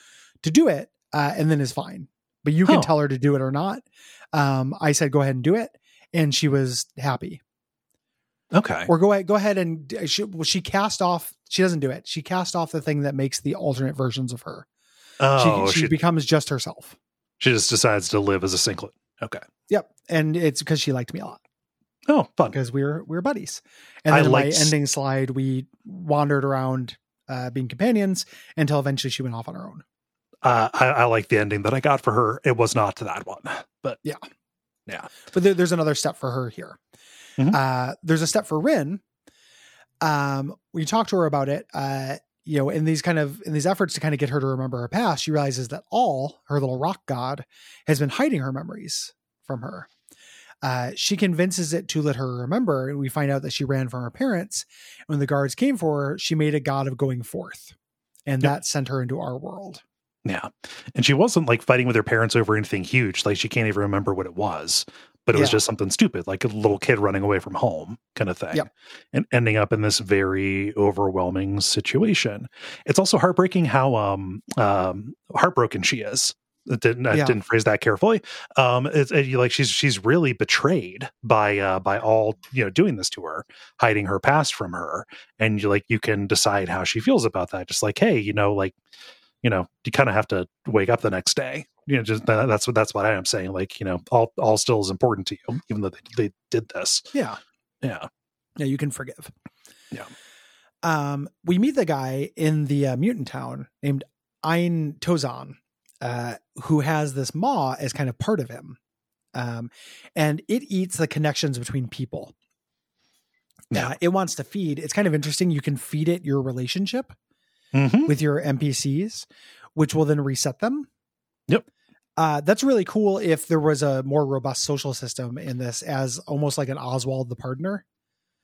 to 0.43 0.51
do 0.51 0.69
it, 0.69 0.91
uh, 1.13 1.35
and 1.37 1.51
then 1.51 1.61
is 1.61 1.73
fine. 1.73 2.09
But 2.45 2.53
you 2.53 2.67
can 2.67 2.81
tell 2.83 2.99
her 2.99 3.09
to 3.09 3.19
do 3.19 3.35
it 3.35 3.43
or 3.43 3.51
not. 3.51 3.81
Um, 4.33 4.75
I 4.81 4.93
said 4.93 5.11
go 5.11 5.23
ahead 5.23 5.35
and 5.35 5.45
do 5.45 5.55
it, 5.57 5.71
and 6.13 6.35
she 6.35 6.49
was 6.49 6.87
happy. 6.97 7.41
okay. 8.53 8.85
Or 8.89 8.99
go 8.99 9.13
ahead, 9.13 9.27
go 9.27 9.35
ahead 9.35 9.59
and 9.59 9.93
she, 10.07 10.25
well, 10.25 10.45
she 10.45 10.61
cast 10.61 11.03
off. 11.03 11.33
She 11.49 11.63
doesn't 11.63 11.81
do 11.81 11.91
it. 11.91 12.07
She 12.07 12.23
cast 12.23 12.55
off 12.57 12.71
the 12.73 12.81
thing 12.81 13.01
that 13.03 13.15
makes 13.15 13.41
the 13.41 13.55
alternate 13.55 13.97
versions 13.97 14.33
of 14.33 14.43
her. 14.43 14.67
Oh, 15.21 15.67
she, 15.67 15.73
she, 15.73 15.81
she 15.81 15.87
becomes 15.89 16.25
just 16.27 16.49
herself. 16.49 16.97
she 17.39 17.51
just 17.51 17.71
decides 17.71 18.09
to 18.11 18.21
live 18.21 18.43
as 18.45 18.53
a 18.55 18.59
singlet. 18.59 18.93
Okay. 19.25 19.41
Yep, 19.71 19.91
and 20.09 20.37
it's 20.37 20.61
because 20.61 20.81
she 20.81 20.93
liked 20.93 21.13
me 21.15 21.21
a 21.21 21.25
lot 21.25 21.41
Oh, 22.09 22.29
fun. 22.37 22.51
because 22.51 22.71
we 22.73 22.85
were 22.85 23.03
we 23.07 23.17
were 23.17 23.23
buddies. 23.23 23.63
And 24.05 24.15
I 24.15 24.19
then 24.19 24.27
in 24.27 24.33
my 24.33 24.45
ending 24.45 24.87
slide, 24.87 25.31
we 25.31 25.67
wandered 25.87 26.45
around 26.45 26.97
uh, 27.29 27.49
being 27.51 27.69
companions 27.69 28.27
until 28.57 28.79
eventually 28.79 29.11
she 29.11 29.23
went 29.23 29.35
off 29.35 29.49
on 29.49 29.55
her 29.55 29.67
own. 29.67 29.83
Uh, 30.43 30.69
I, 30.75 30.87
I 30.89 31.05
like 31.05 31.29
the 31.29 31.39
ending 31.39 31.63
that 31.63 31.73
I 31.73 31.81
got 31.81 32.03
for 32.03 32.13
her. 32.13 32.41
It 32.45 32.57
was 32.59 32.75
not 32.75 32.97
that 32.97 33.27
one, 33.27 33.43
but 33.83 33.99
Yeah. 34.05 34.17
yeah. 34.87 35.09
But 35.33 35.43
there, 35.43 35.55
there's 35.55 35.73
another 35.73 35.95
step 35.95 36.17
for 36.17 36.31
her 36.33 36.51
here. 36.51 36.79
Mhm. 37.39 37.55
Uh, 37.55 37.95
there's 38.03 38.21
a 38.21 38.27
step 38.27 38.45
for 38.47 38.61
Rhin. 38.61 39.01
Um, 40.03 40.55
when 40.73 40.83
you 40.83 40.87
talk 40.87 41.07
to 41.09 41.17
her 41.17 41.25
about 41.27 41.49
it, 41.49 41.67
uh, 41.73 42.17
you 42.45 42.59
know, 42.59 42.69
in 42.71 42.85
these 42.85 43.03
kind 43.03 43.19
of 43.19 43.41
in 43.47 43.53
these 43.53 43.67
efforts 43.67 43.95
to 43.95 44.01
kind 44.01 44.15
of 44.15 44.21
get 44.21 44.29
her 44.31 44.41
to 44.41 44.47
remember 44.47 44.79
her 44.81 44.89
past, 44.89 45.25
she 45.25 45.31
realizes 45.31 45.69
that 45.69 45.85
Oom 45.95 46.31
her 46.49 46.61
little 46.61 46.79
rock 46.79 47.07
god 47.07 47.45
has 47.87 47.99
been 47.99 48.11
hiding 48.11 48.41
her 48.41 48.53
memories 48.53 49.13
from 49.47 49.63
her. 49.63 49.89
Uh, 50.63 50.93
she 50.97 51.17
convinces 51.17 51.75
it 51.75 51.89
to 51.89 52.01
let 52.01 52.17
her 52.17 52.37
remember, 52.39 52.89
and 52.89 52.99
we 52.99 53.09
find 53.09 53.31
out 53.31 53.43
that 53.43 53.53
she 53.53 53.65
ran 53.65 53.89
from 53.89 54.03
her 54.03 54.11
parents. 54.11 54.65
When 55.09 55.19
the 55.19 55.27
guards 55.27 55.55
came 55.55 55.77
for 55.77 56.05
her, 56.11 56.19
she 56.19 56.35
made 56.35 56.55
a 56.55 56.61
god 56.61 56.87
of 56.87 56.97
going 56.97 57.23
forth, 57.23 57.75
and 58.25 58.43
Yep. 58.43 58.51
that 58.51 58.65
sent 58.67 58.89
her 58.89 59.03
into 59.03 59.21
our 59.21 59.37
world. 59.37 59.83
Yeah. 60.25 60.49
And 60.95 61.05
she 61.05 61.13
wasn't 61.13 61.49
like 61.49 61.61
fighting 61.61 61.87
with 61.87 61.97
her 61.97 62.03
parents 62.03 62.35
over 62.35 62.57
anything 62.57 62.83
huge. 62.83 63.27
Like 63.27 63.37
she 63.37 63.49
can't 63.51 63.69
even 63.69 63.83
remember 63.83 64.15
what 64.15 64.25
it 64.25 64.35
was, 64.35 64.87
but 65.27 65.35
it 65.35 65.39
was 65.39 65.51
just 65.51 65.67
something 65.67 65.91
stupid, 65.91 66.27
like 66.27 66.45
a 66.45 66.49
little 66.49 66.79
kid 66.79 66.99
running 66.99 67.23
away 67.23 67.39
from 67.39 67.55
home 67.55 67.99
kind 68.17 68.31
of 68.31 68.39
thing. 68.39 68.57
Yep. 68.57 68.73
And 69.13 69.27
ending 69.33 69.57
up 69.57 69.73
in 69.73 69.83
this 69.83 69.99
very 69.99 70.75
overwhelming 70.77 71.61
situation. 71.61 72.47
It's 72.87 72.99
also 72.99 73.19
heartbreaking 73.19 73.67
how 73.67 73.95
um 73.97 74.43
um 74.57 75.15
heartbroken 75.35 75.83
she 75.83 76.01
is. 76.01 76.35
It 76.67 76.81
didn't 76.81 77.07
I 77.07 77.17
Yeah. 77.17 77.25
didn't 77.25 77.43
phrase 77.43 77.65
that 77.65 77.81
carefully. 77.81 78.23
Um 78.57 78.87
it's 78.87 79.11
it, 79.13 79.27
like 79.33 79.53
she's 79.53 79.69
she's 79.71 80.05
really 80.05 80.33
betrayed 80.33 81.11
by 81.23 81.59
uh 81.59 81.79
by 81.81 81.99
all 81.99 82.37
you 82.53 82.65
know 82.65 82.71
doing 82.71 82.97
this 82.97 83.11
to 83.11 83.23
her, 83.23 83.45
hiding 83.81 84.07
her 84.07 84.19
past 84.21 84.55
from 84.55 84.73
her. 84.73 85.07
And 85.39 85.61
you 85.63 85.69
like 85.69 85.85
you 85.89 85.99
can 86.01 86.27
decide 86.27 86.69
how 86.69 86.85
she 86.85 87.01
feels 87.01 87.25
about 87.25 87.51
that. 87.51 87.69
Just 87.69 87.83
like, 87.83 87.99
hey, 87.99 88.19
you 88.19 88.33
know, 88.33 88.55
like 88.55 88.75
you 89.43 89.51
know, 89.51 89.67
you 89.85 89.93
kind 89.93 90.09
of 90.09 90.15
have 90.15 90.29
to 90.29 90.47
wake 90.67 90.89
up 90.89 91.03
the 91.03 91.11
next 91.11 91.37
day. 91.37 91.67
You 91.87 91.97
know, 91.97 92.03
just 92.03 92.27
that, 92.27 92.47
that's 92.47 92.67
what 92.67 92.75
that's 92.75 92.95
what 92.95 93.07
I 93.07 93.13
am 93.13 93.25
saying. 93.25 93.53
Like, 93.53 93.81
you 93.81 93.85
know, 93.85 94.01
all 94.11 94.33
all 94.39 94.57
still 94.57 94.81
is 94.81 94.91
important 94.91 95.27
to 95.29 95.37
you, 95.37 95.61
even 95.71 95.83
though 95.83 95.91
they, 95.91 95.99
they 96.17 96.33
did 96.51 96.69
this. 96.71 97.03
Yeah, 97.13 97.37
Yeah, 97.83 98.09
yeah, 98.57 98.67
you 98.67 98.77
can 98.77 98.91
forgive. 98.91 99.31
Yeah. 99.91 100.07
Um, 100.83 101.29
we 101.45 101.59
meet 101.59 101.75
the 101.75 101.85
guy 101.85 102.31
in 102.37 102.67
the 102.67 102.89
uh, 102.89 102.97
mutant 102.97 103.27
town 103.27 103.69
named 103.83 104.05
Ein 104.43 104.97
Tozan, 105.01 105.55
uh, 106.01 106.35
who 106.65 106.81
has 106.81 107.15
this 107.15 107.35
maw 107.35 107.75
as 107.79 107.93
kind 107.93 108.11
of 108.11 108.19
part 108.19 108.41
of 108.41 108.51
him. 108.51 108.77
Um, 109.33 109.71
and 110.15 110.43
it 110.47 110.63
eats 110.65 110.97
the 110.97 111.09
connections 111.09 111.59
between 111.59 111.89
people. 111.89 112.35
Yeah. 113.71 113.89
Uh, 113.89 113.95
it 114.01 114.09
wants 114.09 114.35
to 114.37 114.45
feed. 114.45 114.79
It's 114.79 114.93
kind 114.93 115.09
of 115.09 115.15
interesting. 115.15 115.51
You 115.51 115.63
can 115.63 115.77
feed 115.77 116.09
it 116.09 116.25
your 116.25 116.43
relationship 116.43 117.13
mm-hmm. 117.75 118.07
with 118.07 118.21
your 118.21 118.41
NPCs, 118.41 119.27
which 119.73 119.95
will 119.95 120.05
then 120.05 120.21
reset 120.21 120.61
them. 120.61 120.89
Yep. 121.49 121.67
Uh, 122.17 122.41
that's 122.41 122.63
really 122.63 122.85
cool 122.85 123.19
if 123.19 123.49
there 123.49 123.59
was 123.61 123.83
a 123.83 124.03
more 124.05 124.25
robust 124.25 124.63
social 124.63 124.95
system 124.95 125.37
in 125.37 125.59
this 125.59 125.83
as 125.83 126.19
almost 126.21 126.57
like 126.59 126.69
an 126.69 126.79
Oswald 126.79 127.29
the 127.29 127.37
Pardoner 127.37 127.81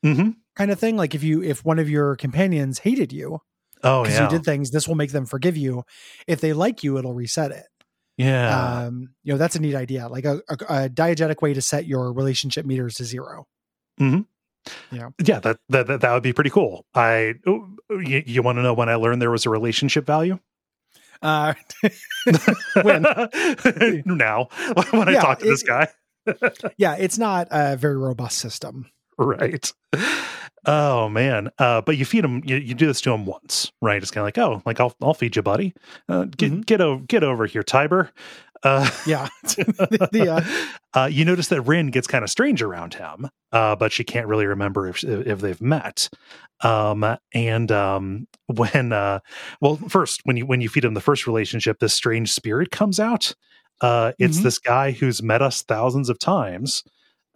Mm-hmm. 0.05 0.31
kind 0.57 0.71
of 0.71 0.79
thing. 0.81 0.97
Like 0.97 1.15
if 1.15 1.23
you 1.23 1.43
if 1.43 1.63
one 1.65 1.79
of 1.79 1.89
your 1.91 2.17
companions 2.17 2.79
hated 2.79 3.13
you 3.13 3.41
Oh 3.83 4.03
because 4.03 4.17
yeah, 4.19 4.25
you 4.25 4.31
did 4.31 4.45
things, 4.45 4.71
this 4.71 4.89
will 4.89 4.95
make 4.95 5.13
them 5.13 5.27
forgive 5.27 5.57
you. 5.59 5.85
If 6.27 6.41
they 6.41 6.53
like 6.55 6.83
you, 6.83 6.97
it'll 6.99 7.13
reset 7.15 7.51
it. 7.51 7.67
yeah. 8.17 8.85
Um, 8.87 9.11
you 9.23 9.33
know, 9.35 9.39
that's 9.39 9.57
a 9.57 9.61
neat 9.61 9.75
idea. 9.75 10.09
Like 10.09 10.25
a, 10.25 10.41
a, 10.49 10.85
a 10.85 10.89
diegetic 10.89 11.43
way 11.43 11.53
to 11.55 11.61
set 11.61 11.87
your 11.87 12.13
relationship 12.13 12.65
meters 12.67 12.95
to 12.97 13.05
zero. 13.05 13.47
yeah, 13.99 14.21
yeah 15.23 15.41
that 15.41 15.59
that 15.69 16.01
that 16.01 16.13
would 16.13 16.23
be 16.23 16.33
pretty 16.33 16.51
cool. 16.51 16.87
I 16.95 17.35
oh, 17.47 17.69
you, 17.91 18.23
you 18.27 18.43
want 18.43 18.57
to 18.57 18.63
know 18.63 18.75
when 18.75 18.89
I 18.89 18.95
learned 18.97 19.21
there 19.21 19.31
was 19.31 19.47
a 19.47 19.51
relationship 19.51 20.07
value? 20.07 20.39
Uh, 21.23 21.55
When? 22.83 23.03
now, 24.07 24.49
when 24.91 25.09
I 25.09 25.13
Yeah, 25.13 25.21
talk 25.21 25.39
to 25.41 25.47
this 25.47 25.63
guy, 25.63 25.89
yeah, 26.79 26.97
it's 26.97 27.19
not 27.19 27.49
a 27.51 27.77
very 27.77 27.97
robust 27.97 28.39
system. 28.39 28.87
right? 29.19 29.71
Oh 30.67 31.09
man, 31.09 31.51
uh, 31.59 31.81
but 31.81 31.97
you 31.97 32.05
feed 32.05 32.25
him. 32.25 32.43
You, 32.45 32.57
you 32.57 32.75
do 32.75 32.87
this 32.87 33.01
to 33.03 33.13
him 33.13 33.25
once, 33.27 33.73
right? 33.81 34.01
It's 34.01 34.11
kind 34.11 34.23
of 34.23 34.27
like, 34.27 34.39
oh, 34.39 34.63
like 34.67 34.79
I'll 34.81 34.95
I'll 35.03 35.15
feed 35.15 35.37
you, 35.37 35.43
buddy. 35.43 35.73
Uh, 36.09 36.25
get 36.25 36.53
Mhm. 36.53 36.67
get 36.67 36.81
over 36.81 37.03
get 37.07 37.25
over 37.25 37.47
here, 37.47 37.63
Tybir. 37.63 38.11
Uh, 38.63 38.91
Yeah. 39.07 39.29
the, 40.13 40.29
uh, 40.31 40.79
uh, 40.95 41.09
you 41.11 41.25
notice 41.25 41.49
that 41.49 41.63
Rhin 41.63 41.89
gets 41.91 42.07
kind 42.07 42.25
of 42.25 42.31
strange 42.31 42.63
around 42.63 42.95
him, 42.95 43.29
uh, 43.53 43.77
but 43.77 43.93
she 43.93 44.05
can't 44.05 44.27
really 44.27 44.47
remember 44.47 44.89
if 44.89 45.03
if 45.05 45.41
they've 45.41 45.61
met. 45.61 46.09
Um, 46.63 47.17
and 47.33 47.71
um, 47.73 48.27
when 48.47 48.93
uh, 48.93 49.21
well, 49.61 49.77
first 49.89 50.21
when 50.25 50.37
you 50.37 50.47
when 50.47 50.61
you 50.61 50.69
feed 50.69 50.85
him 50.85 50.95
the 50.95 51.01
first 51.01 51.27
relationship, 51.27 51.79
this 51.79 51.95
strange 51.95 52.33
spirit 52.33 52.71
comes 52.71 52.99
out. 53.01 53.35
Uh, 53.81 54.13
it's 54.19 54.41
Mhm. 54.41 54.43
this 54.43 54.59
guy 54.59 54.91
who's 54.91 55.23
met 55.23 55.41
us 55.43 55.63
thousands 55.63 56.09
of 56.11 56.19
times, 56.19 56.83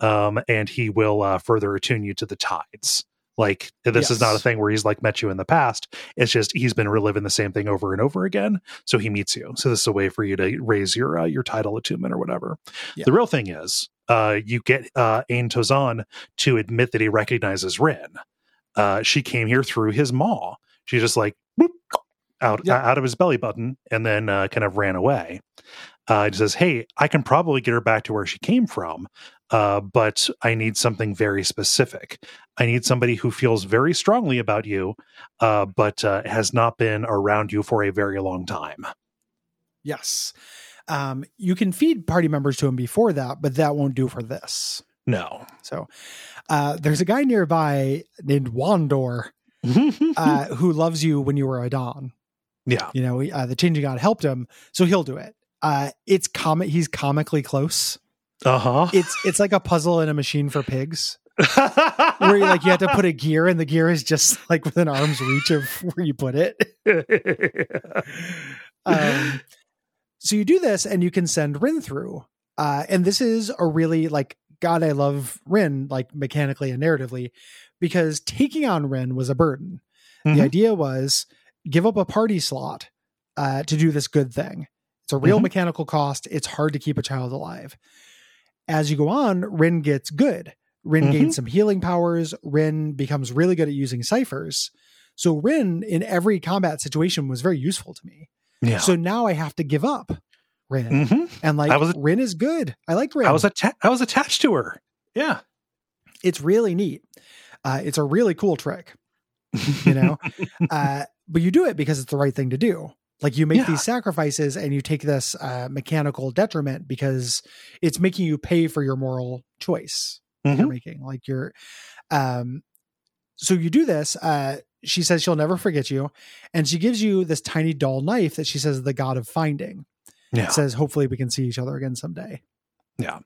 um, 0.00 0.40
and 0.48 0.68
he 0.68 0.90
will 0.90 1.22
uh, 1.22 1.38
further 1.38 1.74
attune 1.74 2.04
you 2.04 2.12
to 2.14 2.26
the 2.26 2.36
tides. 2.36 3.04
Like 3.36 3.72
this 3.84 4.10
is 4.10 4.20
not 4.20 4.36
a 4.36 4.38
thing 4.38 4.58
where 4.58 4.70
he's 4.70 4.84
like 4.84 5.02
met 5.02 5.20
you 5.20 5.28
in 5.30 5.36
the 5.36 5.44
past. 5.44 5.92
It's 6.16 6.30
just 6.30 6.52
he's 6.56 6.72
been 6.72 6.88
reliving 6.88 7.24
the 7.24 7.30
same 7.30 7.52
thing 7.52 7.68
over 7.68 7.92
and 7.92 8.00
over 8.00 8.24
again. 8.24 8.60
So 8.86 8.98
he 8.98 9.10
meets 9.10 9.34
you. 9.34 9.54
So 9.56 9.70
this 9.70 9.80
is 9.80 9.86
a 9.86 9.92
way 9.92 10.08
for 10.08 10.22
you 10.24 10.36
to 10.36 10.58
raise 10.60 10.94
your 10.94 11.18
uh, 11.18 11.24
your 11.24 11.42
title 11.42 11.76
attunement 11.76 12.14
or 12.14 12.18
whatever. 12.18 12.58
Yeah. 12.96 13.04
The 13.06 13.12
real 13.12 13.26
thing 13.26 13.48
is, 13.48 13.88
uh, 14.08 14.38
you 14.44 14.60
get 14.60 14.88
uh, 14.94 15.22
Ain 15.28 15.48
Tozan 15.48 16.04
to 16.38 16.56
admit 16.58 16.92
that 16.92 17.00
he 17.00 17.08
recognizes 17.08 17.80
Rhin. 17.80 18.14
Uh, 18.76 19.02
she 19.02 19.22
came 19.22 19.48
here 19.48 19.62
through 19.64 19.90
his 19.92 20.12
maw. 20.12 20.54
She 20.84 21.00
just 21.00 21.16
like 21.16 21.34
whoop, 21.56 21.72
out 22.40 22.60
Yeah. 22.64 22.76
out 22.88 22.98
of 22.98 23.04
his 23.04 23.14
belly 23.14 23.36
button 23.36 23.76
and 23.90 24.04
then 24.06 24.28
uh, 24.28 24.48
kind 24.48 24.64
of 24.64 24.76
ran 24.76 24.96
away. 24.96 25.40
Uh, 26.06 26.28
he 26.30 26.36
says, 26.36 26.54
"Hey, 26.54 26.86
I 26.98 27.08
can 27.08 27.22
probably 27.22 27.62
get 27.62 27.72
her 27.72 27.80
back 27.80 28.02
to 28.04 28.12
where 28.12 28.26
she 28.26 28.38
came 28.38 28.66
from, 28.66 29.06
uh, 29.50 29.80
but 29.80 30.28
I 30.42 30.54
need 30.54 30.76
something 30.76 31.14
very 31.14 31.44
specific. 31.44 32.24
I 32.56 32.66
need 32.66 32.84
somebody 32.84 33.16
who 33.16 33.30
feels 33.30 33.64
very 33.64 33.94
strongly 33.94 34.38
about 34.38 34.66
you, 34.66 34.94
uh, 35.40 35.66
but 35.66 36.04
uh, 36.04 36.22
has 36.24 36.52
not 36.52 36.78
been 36.78 37.04
around 37.04 37.52
you 37.52 37.62
for 37.62 37.82
a 37.82 37.90
very 37.90 38.20
long 38.20 38.46
time." 38.46 38.86
yes. 39.84 40.32
Um, 40.88 41.24
you 41.38 41.54
can 41.54 41.72
feed 41.72 42.06
party 42.06 42.28
members 42.28 42.56
to 42.58 42.66
him 42.66 42.76
before 42.76 43.12
that, 43.12 43.40
but 43.40 43.54
that 43.54 43.76
won't 43.76 43.94
do 43.94 44.08
for 44.08 44.22
this. 44.22 44.82
No. 45.06 45.46
So 45.62 45.88
uh, 46.48 46.76
there's 46.76 47.00
a 47.00 47.04
guy 47.04 47.22
nearby 47.22 48.04
named 48.22 48.52
Wandor 48.52 49.30
uh, 50.16 50.44
who 50.46 50.72
loves 50.72 51.04
you 51.04 51.20
when 51.20 51.36
you 51.36 51.46
were 51.46 51.62
a 51.62 51.70
Don. 51.70 52.12
yeah. 52.66 52.90
You 52.92 53.02
know, 53.02 53.22
uh, 53.22 53.46
the 53.46 53.56
changing 53.56 53.82
god 53.82 53.98
helped 53.98 54.24
him, 54.24 54.48
so 54.72 54.84
he'll 54.84 55.04
do 55.04 55.16
it. 55.16 55.34
Uh, 55.62 55.90
it's 56.06 56.28
comic. 56.28 56.68
He's 56.68 56.88
comically 56.88 57.42
close. 57.42 57.98
Uh 58.44 58.58
huh. 58.58 58.88
It's 58.92 59.14
it's 59.24 59.38
like 59.40 59.52
a 59.52 59.60
puzzle 59.60 60.00
in 60.00 60.08
a 60.08 60.14
machine 60.14 60.48
for 60.50 60.62
pigs, 60.62 61.18
where 62.18 62.36
you, 62.36 62.42
like 62.44 62.64
you 62.64 62.70
have 62.70 62.80
to 62.80 62.88
put 62.88 63.04
a 63.04 63.12
gear, 63.12 63.46
and 63.46 63.58
the 63.60 63.64
gear 63.64 63.88
is 63.90 64.02
just 64.02 64.38
like 64.50 64.64
within 64.64 64.88
arm's 64.88 65.20
reach 65.20 65.50
of 65.50 65.64
where 65.94 66.04
you 66.06 66.14
put 66.14 66.34
it. 66.34 66.56
Um, 68.86 69.40
so 70.18 70.36
you 70.36 70.44
do 70.44 70.58
this, 70.58 70.84
and 70.84 71.02
you 71.02 71.10
can 71.10 71.26
send 71.26 71.62
Rhin 71.62 71.80
through. 71.80 72.24
Uh, 72.58 72.84
and 72.88 73.04
this 73.04 73.20
is 73.22 73.50
a 73.58 73.66
really 73.66 74.08
like 74.08 74.36
God. 74.60 74.82
I 74.82 74.92
love 74.92 75.40
Rhin 75.46 75.88
like 75.90 76.14
mechanically 76.14 76.70
and 76.70 76.82
narratively 76.82 77.30
because 77.80 78.20
taking 78.20 78.66
on 78.66 78.88
Rhin 78.90 79.14
was 79.14 79.30
a 79.30 79.34
burden. 79.34 79.80
Mhm. 80.26 80.36
The 80.36 80.42
idea 80.42 80.74
was 80.74 81.26
give 81.68 81.86
up 81.86 81.96
a 81.96 82.04
party 82.04 82.38
slot 82.40 82.90
uh, 83.38 83.62
to 83.64 83.76
do 83.76 83.90
this 83.90 84.06
good 84.06 84.32
thing. 84.34 84.66
It's 85.04 85.12
a 85.12 85.18
real 85.18 85.38
Mhm. 85.38 85.42
mechanical 85.44 85.84
cost. 85.86 86.28
It's 86.30 86.46
hard 86.46 86.74
to 86.74 86.78
keep 86.78 86.98
a 86.98 87.02
child 87.02 87.32
alive. 87.32 87.76
As 88.68 88.90
you 88.90 88.96
go 88.96 89.08
on, 89.08 89.42
Rhin 89.42 89.82
gets 89.82 90.10
good. 90.10 90.54
Rhin 90.84 91.04
Mhm. 91.04 91.12
gains 91.12 91.36
some 91.36 91.46
healing 91.46 91.80
powers. 91.80 92.34
Rhin 92.42 92.92
becomes 92.92 93.32
really 93.32 93.54
good 93.56 93.68
at 93.68 93.74
using 93.74 94.02
ciphers. 94.02 94.70
So 95.16 95.36
Rhin 95.38 95.82
in 95.82 96.02
every 96.02 96.40
combat 96.40 96.80
situation 96.80 97.28
was 97.28 97.40
very 97.40 97.58
useful 97.58 97.94
to 97.94 98.00
me. 98.06 98.28
yeah. 98.62 98.78
So 98.78 98.96
now 98.96 99.26
I 99.26 99.32
have 99.34 99.54
to 99.56 99.62
give 99.64 99.84
up 99.84 100.12
Rhin, 100.70 101.06
Mhm. 101.06 101.30
and 101.42 101.56
like 101.58 101.70
I 101.70 101.76
was- 101.76 101.94
Rhin 101.96 102.18
is 102.18 102.34
good. 102.34 102.74
I 102.88 102.94
like 102.94 103.14
Rhin. 103.14 103.28
I 103.28 103.32
was 103.32 103.44
atta- 103.44 103.74
I 103.82 103.90
was 103.90 104.00
attached 104.00 104.40
to 104.42 104.54
her. 104.54 104.80
Yeah. 105.14 105.40
it's 106.22 106.40
really 106.40 106.74
neat. 106.74 107.02
Uh, 107.64 107.82
it's 107.84 107.98
a 107.98 108.02
really 108.02 108.32
cool 108.34 108.56
trick, 108.56 108.94
you 109.84 109.92
know. 109.92 110.18
uh, 110.70 111.04
but 111.28 111.42
you 111.42 111.50
do 111.50 111.66
it 111.66 111.76
because 111.76 111.98
it's 111.98 112.10
the 112.10 112.16
right 112.16 112.34
thing 112.34 112.48
to 112.50 112.56
do. 112.56 112.92
Like 113.22 113.36
you 113.38 113.46
make 113.46 113.58
Yeah. 113.58 113.66
these 113.66 113.82
sacrifices 113.82 114.56
and 114.56 114.74
you 114.74 114.80
take 114.80 115.02
this 115.02 115.34
uh, 115.40 115.68
mechanical 115.70 116.30
detriment 116.30 116.86
because 116.88 117.42
it's 117.80 117.98
making 118.00 118.26
you 118.26 118.36
pay 118.38 118.66
for 118.66 118.82
your 118.82 118.96
moral 118.96 119.42
choice 119.60 120.20
you're 120.44 120.56
Mhm. 120.56 120.68
making. 120.68 121.00
Like 121.00 121.26
you're, 121.26 121.52
um, 122.10 122.62
so 123.36 123.54
you 123.54 123.70
do 123.70 123.86
this. 123.86 124.14
Uh, 124.16 124.58
she 124.84 125.02
says 125.02 125.22
she'll 125.22 125.36
never 125.36 125.56
forget 125.56 125.90
you, 125.90 126.10
and 126.52 126.68
she 126.68 126.78
gives 126.78 127.02
you 127.02 127.24
this 127.24 127.40
tiny 127.40 127.72
doll 127.72 128.02
knife 128.02 128.36
that 128.36 128.46
she 128.46 128.58
says 128.58 128.82
the 128.82 128.92
god 128.92 129.16
of 129.16 129.26
finding. 129.26 129.86
Yeah. 130.32 130.44
It 130.44 130.52
says 130.52 130.74
hopefully 130.74 131.06
we 131.06 131.16
can 131.16 131.30
see 131.30 131.46
each 131.46 131.58
other 131.58 131.74
again 131.76 131.96
someday. 131.96 132.42
Yeah. 132.98 133.18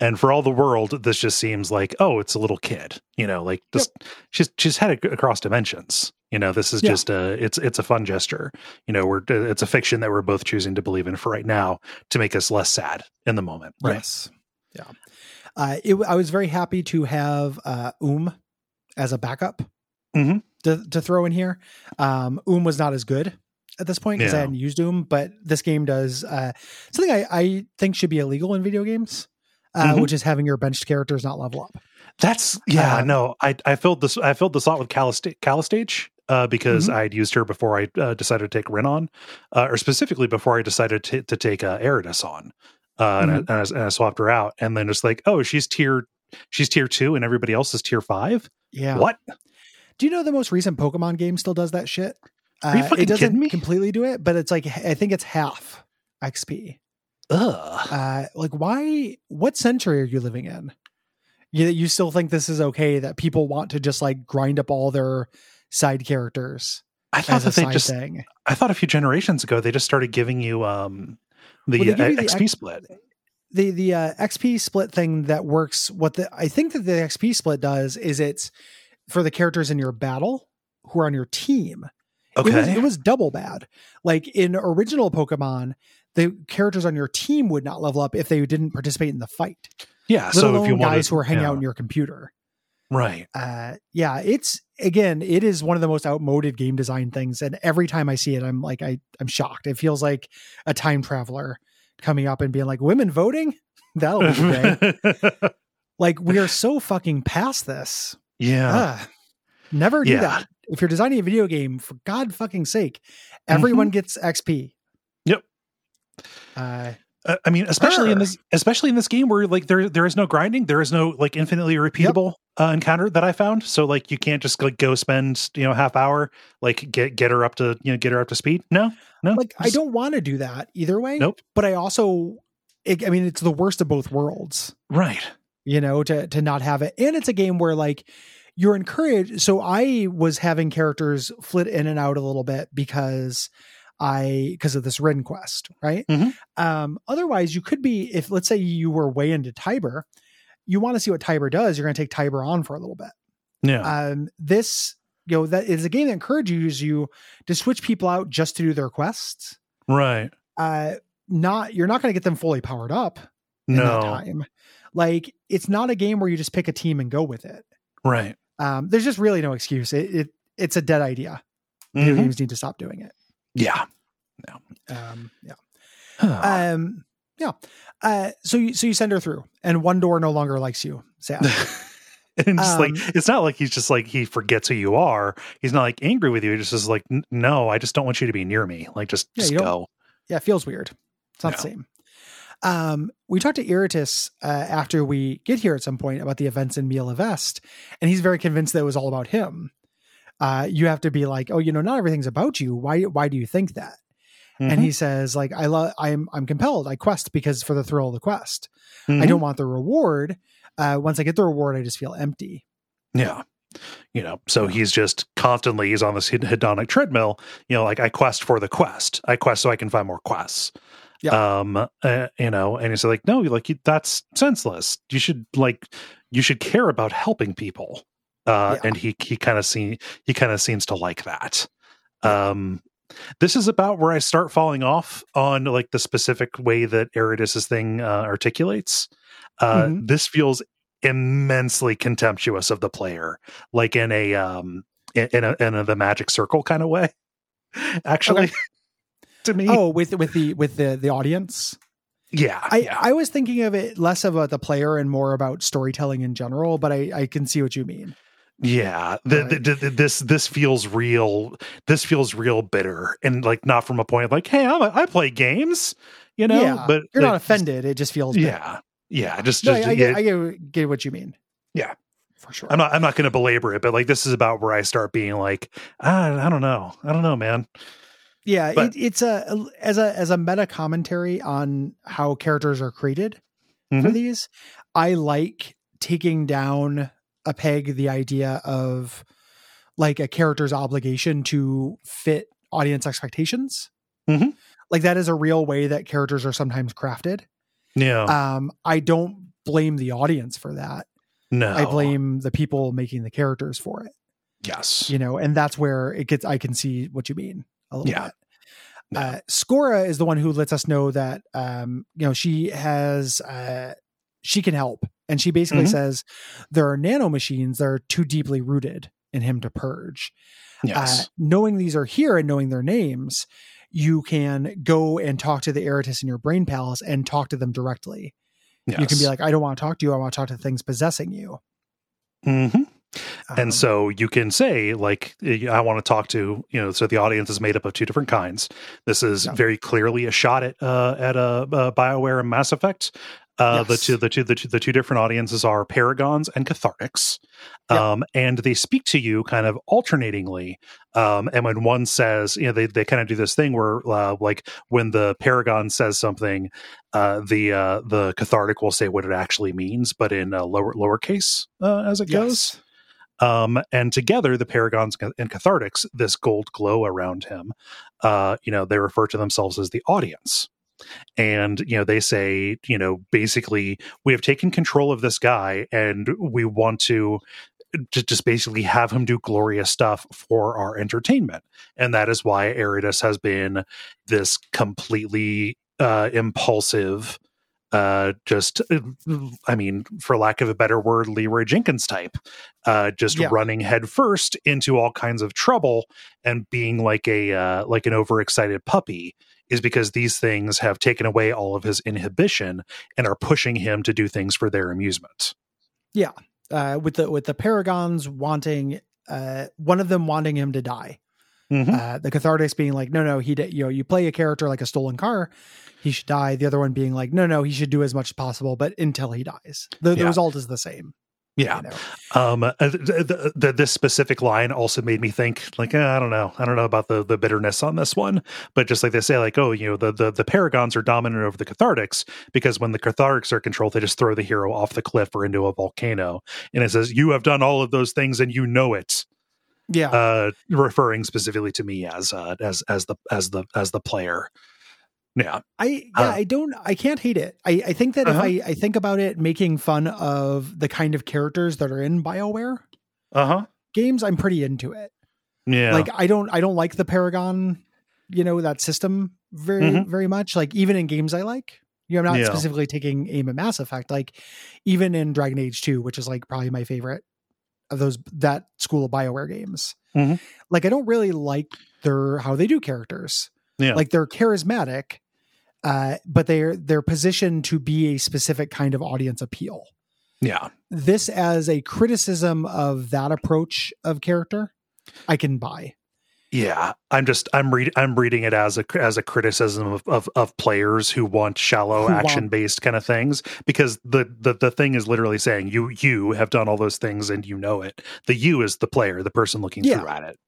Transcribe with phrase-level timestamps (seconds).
[0.00, 3.26] And for all the world, this just seems like, oh, it's a little kid, you
[3.26, 3.90] know, like just
[4.30, 6.12] she's she's had it across dimensions.
[6.30, 6.90] You know, this is Yeah.
[6.90, 8.50] just a it's it's a fun gesture.
[8.86, 11.44] You know, we're it's a fiction that we're both choosing to believe in for right
[11.44, 11.80] now
[12.10, 13.74] to make us less sad in the moment.
[13.82, 13.94] Right.
[13.94, 14.30] Yes.
[14.74, 14.84] Yeah.
[15.56, 18.32] Uh, it, I was very happy to have uh, Um
[18.96, 19.62] as a backup
[20.16, 20.42] Mhm.
[20.64, 21.58] to, to throw in here.
[21.98, 23.38] Um, Um was not as good
[23.78, 26.52] at this point because I hadn't used Doom, but this game does uh,
[26.92, 29.28] something I, I think should be illegal in video games,
[29.74, 30.02] uh, Mhm.
[30.02, 31.76] which is having your benched characters not level up.
[32.20, 33.34] That's yeah, Um, no.
[33.40, 36.94] I I filled this I filled the slot with Calista- Callistege uh, because Mhm.
[36.94, 39.08] I'd used her before I uh, decided to take Rhin on,
[39.52, 42.52] uh, or specifically before I decided to, to take uh, Erritis on,
[42.98, 45.42] uh, and, I, and, I, and I swapped her out, and then it's like, oh,
[45.42, 46.04] she's tier
[46.50, 48.50] she's tier two, and everybody else is tier five.
[48.72, 48.98] Yeah.
[48.98, 49.16] What?
[49.98, 52.16] Do you know the most recent Pokemon game still does that shit?
[52.62, 55.84] Uh, fucking it doesn't completely do it, but it's like I think it's half
[56.22, 56.78] XP.
[57.32, 57.88] Ugh.
[57.92, 60.72] uh like why what century are you living in
[61.52, 64.68] you, you still think this is okay that people want to just like grind up
[64.68, 65.28] all their
[65.70, 66.82] side characters
[67.12, 67.88] I thought that they just.
[67.88, 71.18] thing I thought a few generations ago they just started giving you um
[71.68, 72.86] the, Well, uh, you the XP X- split.
[73.52, 77.32] the the uh, xp split thing that works what the i think that the xp
[77.34, 78.50] split does is it's
[79.08, 80.48] for the characters in your battle
[80.86, 81.86] who are on your team
[82.36, 82.50] Okay.
[82.50, 83.66] it was it was double bad
[84.04, 85.72] like in original pokemon
[86.14, 89.26] the characters on your team would not level up if they didn't participate in the
[89.26, 89.68] fight
[90.08, 90.26] yeah.
[90.26, 92.32] let So if you want guys who are hanging yeah, out in your computer
[92.90, 93.26] right.
[93.34, 97.58] uh yeah it's again it is one of the most outmoded game design things and
[97.62, 100.28] every time i see it i'm like i i'm shocked it feels like
[100.66, 101.58] a time traveler
[102.02, 103.54] coming up and being like women voting
[103.96, 105.52] that'll be great
[105.98, 108.98] like we are so fucking past this yeah.
[109.02, 109.08] Ugh.
[109.70, 110.20] never do Yeah.
[110.22, 113.00] that if you're designing a video game for god fucking sake
[113.48, 114.72] everyone gets xp
[115.28, 115.32] Mm-hmm.
[115.32, 115.42] Yep.
[116.56, 116.92] uh
[117.26, 120.16] Uh, I mean, especially in this, especially in this game where like there there is
[120.16, 123.62] no grinding, there is no like infinitely repeatable uh, encounter that I found.
[123.62, 126.30] So like you can't just like go spend you know half hour
[126.62, 128.62] like get get her up to you know get her up to speed.
[128.70, 128.90] No,
[129.22, 129.34] no.
[129.34, 131.40] like i don't want to do that either way Nope.
[131.54, 132.36] but i also
[132.84, 135.30] it, i mean it's the worst of both worlds right.
[135.64, 138.08] you know to to not have it and it's a game where like
[138.60, 143.48] you're encouraged so i was having characters flit in and out a little bit because
[143.98, 146.34] i because of this Rhin quest right Mhm.
[146.56, 150.02] um otherwise you could be if let's say you were way into Tybir
[150.66, 152.80] you want to see what Tybir does you're going to take Tybir on for a
[152.80, 153.12] little bit
[153.62, 153.80] Yeah.
[154.08, 154.94] um this
[155.26, 157.08] you know that is a game that encourages you
[157.46, 159.58] to switch people out just to do their quests
[159.88, 160.30] right.
[160.56, 160.94] uh
[161.28, 163.18] not you're not going to get them fully powered up
[163.68, 164.00] in that No.
[164.00, 164.44] time.
[164.92, 167.64] Like it's not a game where you just pick a team and go with it.
[168.04, 168.34] Right.
[168.60, 169.92] Um, there's just really no excuse.
[169.92, 171.42] It, it it's a dead idea.
[171.94, 172.18] Video Mhm.
[172.18, 173.12] games need to stop doing it.
[173.54, 173.84] Yeah.
[174.88, 175.54] Um, yeah.
[176.22, 177.04] Um,
[177.38, 177.52] yeah.
[178.02, 181.02] Uh, so you so you send her through, and one door no longer likes you.
[181.18, 181.40] Sad.
[182.46, 185.34] and just like um, it's not like he's just like he forgets who you are.
[185.60, 186.52] He's not like angry with you.
[186.52, 188.88] He just is like, no, I just don't want you to be near me.
[188.94, 189.86] Like just, Yeah, just go.
[190.28, 190.90] yeah, it feels weird.
[191.34, 191.86] It's not the same.
[192.62, 196.46] Um, we talked to Erritis uh, after we get here at some point about the
[196.46, 197.60] events in Miel Avest,
[198.00, 199.70] and he's very convinced that it was all about him.
[200.38, 202.74] Uh, you have to be like, oh, you know, not everything's about you.
[202.74, 203.02] Why?
[203.02, 203.94] Why do you think that?
[204.58, 204.82] And Mhm.
[204.82, 206.86] he says, like, I love, I'm, I'm compelled.
[206.86, 208.68] I quest because for the thrill of the quest.
[209.08, 209.28] I Mhm.
[209.28, 210.36] don't want the reward.
[210.76, 212.66] Uh, once I get the reward, I just feel empty.
[213.14, 213.42] Yeah.
[214.12, 217.38] You know, so he's just constantly he's on this hedonic treadmill.
[217.70, 219.20] You know, like I quest for the quest.
[219.24, 220.72] I quest so I can find more quests.
[221.28, 224.98] Um, uh, you know, and he's like, no, like that's senseless.
[225.10, 225.86] You should like
[226.30, 228.02] you should care about helping people.
[228.46, 228.88] Uh, Yeah.
[228.88, 231.66] and he he kind of see he kind of seems to like that.
[232.22, 232.82] Um,
[233.40, 237.66] this is about where I start falling off on like the specific way that Erritis's
[237.66, 239.08] thing uh, articulates.
[239.60, 240.06] Uh, Mhm.
[240.08, 240.62] This feels
[241.02, 243.38] immensely contemptuous of the player,
[243.72, 244.84] like in a um
[245.14, 247.10] in, in a in a the magic circle kind of way.
[248.04, 248.52] Actually, Okay.
[249.44, 251.76] To me, Oh, with with the with the the audience.
[252.32, 252.98] yeah, I, yeah.
[253.00, 256.78] I was thinking of it less about the player and more about storytelling in general,
[256.78, 258.14] but I, I can see what you mean.
[258.62, 259.64] Yeah, the, Right.
[259.64, 261.56] the, the, this this feels real.
[261.86, 264.92] This feels real bitter, and like not from a point of like, hey, I'm a,
[264.94, 265.94] I play games.
[266.36, 266.60] you know.
[266.60, 267.84] yeah, but you're not like, offended.
[267.86, 268.42] It just feels bad.
[268.44, 269.40] Yeah, yeah.
[269.40, 271.34] Just, No, just I, I, yeah, get, I get, get what you mean.
[271.72, 271.94] Yeah.
[272.36, 272.70] for sure.
[272.70, 272.92] I'm not.
[272.92, 275.36] I'm not going to belabor it, but like this is about where I start being
[275.36, 276.92] like, ah, I don't know.
[277.02, 277.66] I don't know, man.
[278.44, 282.90] Yeah, but- it, it's a as a as a meta commentary on how characters are
[282.90, 283.40] created
[283.90, 284.12] for Mhm.
[284.12, 284.48] these.
[284.94, 287.10] I like taking down
[287.46, 289.24] a peg the idea of
[289.96, 293.90] like a character's obligation to fit audience expectations.
[294.28, 294.54] Mhm.
[294.90, 297.42] Like that is a real way that characters are sometimes crafted.
[297.96, 298.24] Yeah.
[298.24, 301.06] Um, I don't blame the audience for that.
[301.52, 301.72] no.
[301.74, 304.12] I blame the people making the characters for it.
[304.64, 305.10] Yes.
[305.10, 306.44] You know, and that's where it gets.
[306.44, 308.24] I can see what you mean a little Yeah.
[308.24, 308.32] bit.
[309.18, 313.40] Uh, Scora is the one who lets us know that um, you know she has
[313.40, 313.94] uh,
[314.42, 315.90] she can help, and she basically Mhm.
[315.90, 316.24] says
[316.70, 320.32] there are nanomachines that are too deeply rooted in him to purge.
[320.84, 321.20] Yes.
[321.20, 323.46] Uh, knowing these are here and knowing their names,
[323.90, 327.56] you can go and talk to the Erritis in your brain palace and talk to
[327.56, 328.34] them directly.
[328.86, 329.00] Yes.
[329.00, 330.12] You can be like, I don't want to talk to you.
[330.12, 331.58] I want to talk to things possessing you.
[332.46, 332.86] Mhm.
[333.56, 337.16] And so you can say like i want to talk to you know so the
[337.16, 338.68] audience is made up of two different kinds.
[339.06, 339.52] This is Yeah.
[339.52, 341.40] very clearly a shot at uh at a
[341.72, 343.16] uh, bioware and mass effect.
[343.58, 347.38] Uh the two the two the two the two different audiences are paragons and cathartics.
[347.90, 348.12] Yeah.
[348.12, 350.78] um and they speak to you kind of alternatingly.
[351.14, 354.00] Um and when one says you know they, they kind of do this thing where
[354.08, 356.70] uh, like when the paragon says something
[357.12, 361.66] uh the uh the cathartic will say what it actually means but in lower lowercase
[361.82, 362.76] uh, as it goes.
[362.76, 362.82] Yes.
[363.40, 367.72] Um, and together the paragons and cathartics this gold glow around him
[368.22, 370.68] uh, you know they refer to themselves as the audience.
[371.36, 375.86] And you know they say you know basically we have taken control of this guy
[375.90, 377.38] and we want to
[378.12, 381.64] to just basically have him do glorious stuff for our entertainment.
[381.96, 383.84] And that is why Erritis has been
[384.26, 387.38] this completely uh impulsive
[387.92, 388.80] uh just
[389.66, 392.36] i mean for lack of a better word leroy jenkins type
[392.86, 393.48] uh just Yeah.
[393.50, 396.06] running headfirst into all kinds of trouble
[396.44, 399.34] and being like a uh like an overexcited puppy
[399.68, 402.82] is because these things have taken away all of his inhibition
[403.16, 405.54] and are pushing him to do things for their amusement
[406.14, 406.32] Yeah,
[406.70, 411.18] Uh, with the with the paragons wanting uh, one of them wanting him to die.
[411.70, 411.88] Mhm.
[411.88, 414.68] Uh, the cathartics being like, no, no, he, di- you know, you play a character
[414.68, 415.50] like a stolen car,
[416.02, 416.56] he should die.
[416.56, 418.92] The other one being like, no, no, he should do as much as possible, but
[418.98, 419.88] until he dies.
[420.00, 420.26] The, the Yeah.
[420.26, 421.14] result is the same.
[421.56, 421.82] yeah
[422.36, 426.18] um uh, th- th- th- this specific line also made me think like eh, i
[426.20, 428.40] don't know i don't know about the the bitterness on this one
[428.74, 431.42] but just like they say like oh you know the the, the paragons are dominant
[431.42, 434.92] over the cathartics because when the cathartics are controlled they just throw the hero off
[434.92, 436.40] the cliff or into a volcano
[436.72, 439.26] and it says you have done all of those things and you know it
[439.92, 440.10] Yeah.
[440.10, 444.48] uh referring specifically to me as uh as as the as the as the player
[445.36, 447.56] yeah I yeah, Uh, I don't I can't hate it.
[447.64, 448.44] I, I think that Uh-huh.
[448.44, 452.02] if I, I think about it making fun of the kind of characters that are
[452.02, 452.78] in BioWare
[453.32, 455.10] uh-huh games, I'm pretty into it.
[455.66, 457.82] yeah Like I don't I don't like the Paragon,
[458.28, 460.06] you know, that system very Mhm.
[460.08, 460.54] very much.
[460.56, 461.80] Like even in games I like.
[462.08, 462.46] You know, I'm not Yeah.
[462.52, 464.10] specifically taking aim at Mass Effect.
[464.10, 464.32] Like
[464.84, 467.22] even in Dragon Age 2, which is like probably my favorite
[467.90, 469.94] those that school of BioWare games.
[470.16, 470.40] Mhm.
[470.70, 471.68] Like I don't really like
[472.02, 473.50] their how they do characters.
[473.78, 475.18] yeah like they're charismatic
[475.84, 479.84] uh but they're they're positioned to be a specific kind of audience appeal
[480.42, 484.74] yeah this as a criticism of that approach of character
[485.28, 485.94] i can buy
[486.52, 490.28] Yeah, I'm just I'm reading I'm reading it as a as a criticism of of,
[490.34, 494.94] of players who want shallow action based kind of things because the, the the thing
[494.94, 498.02] is literally saying you you have done all those things and you know it.
[498.26, 499.98] The you is the player, the person looking Yeah.
[500.00, 500.38] through at it.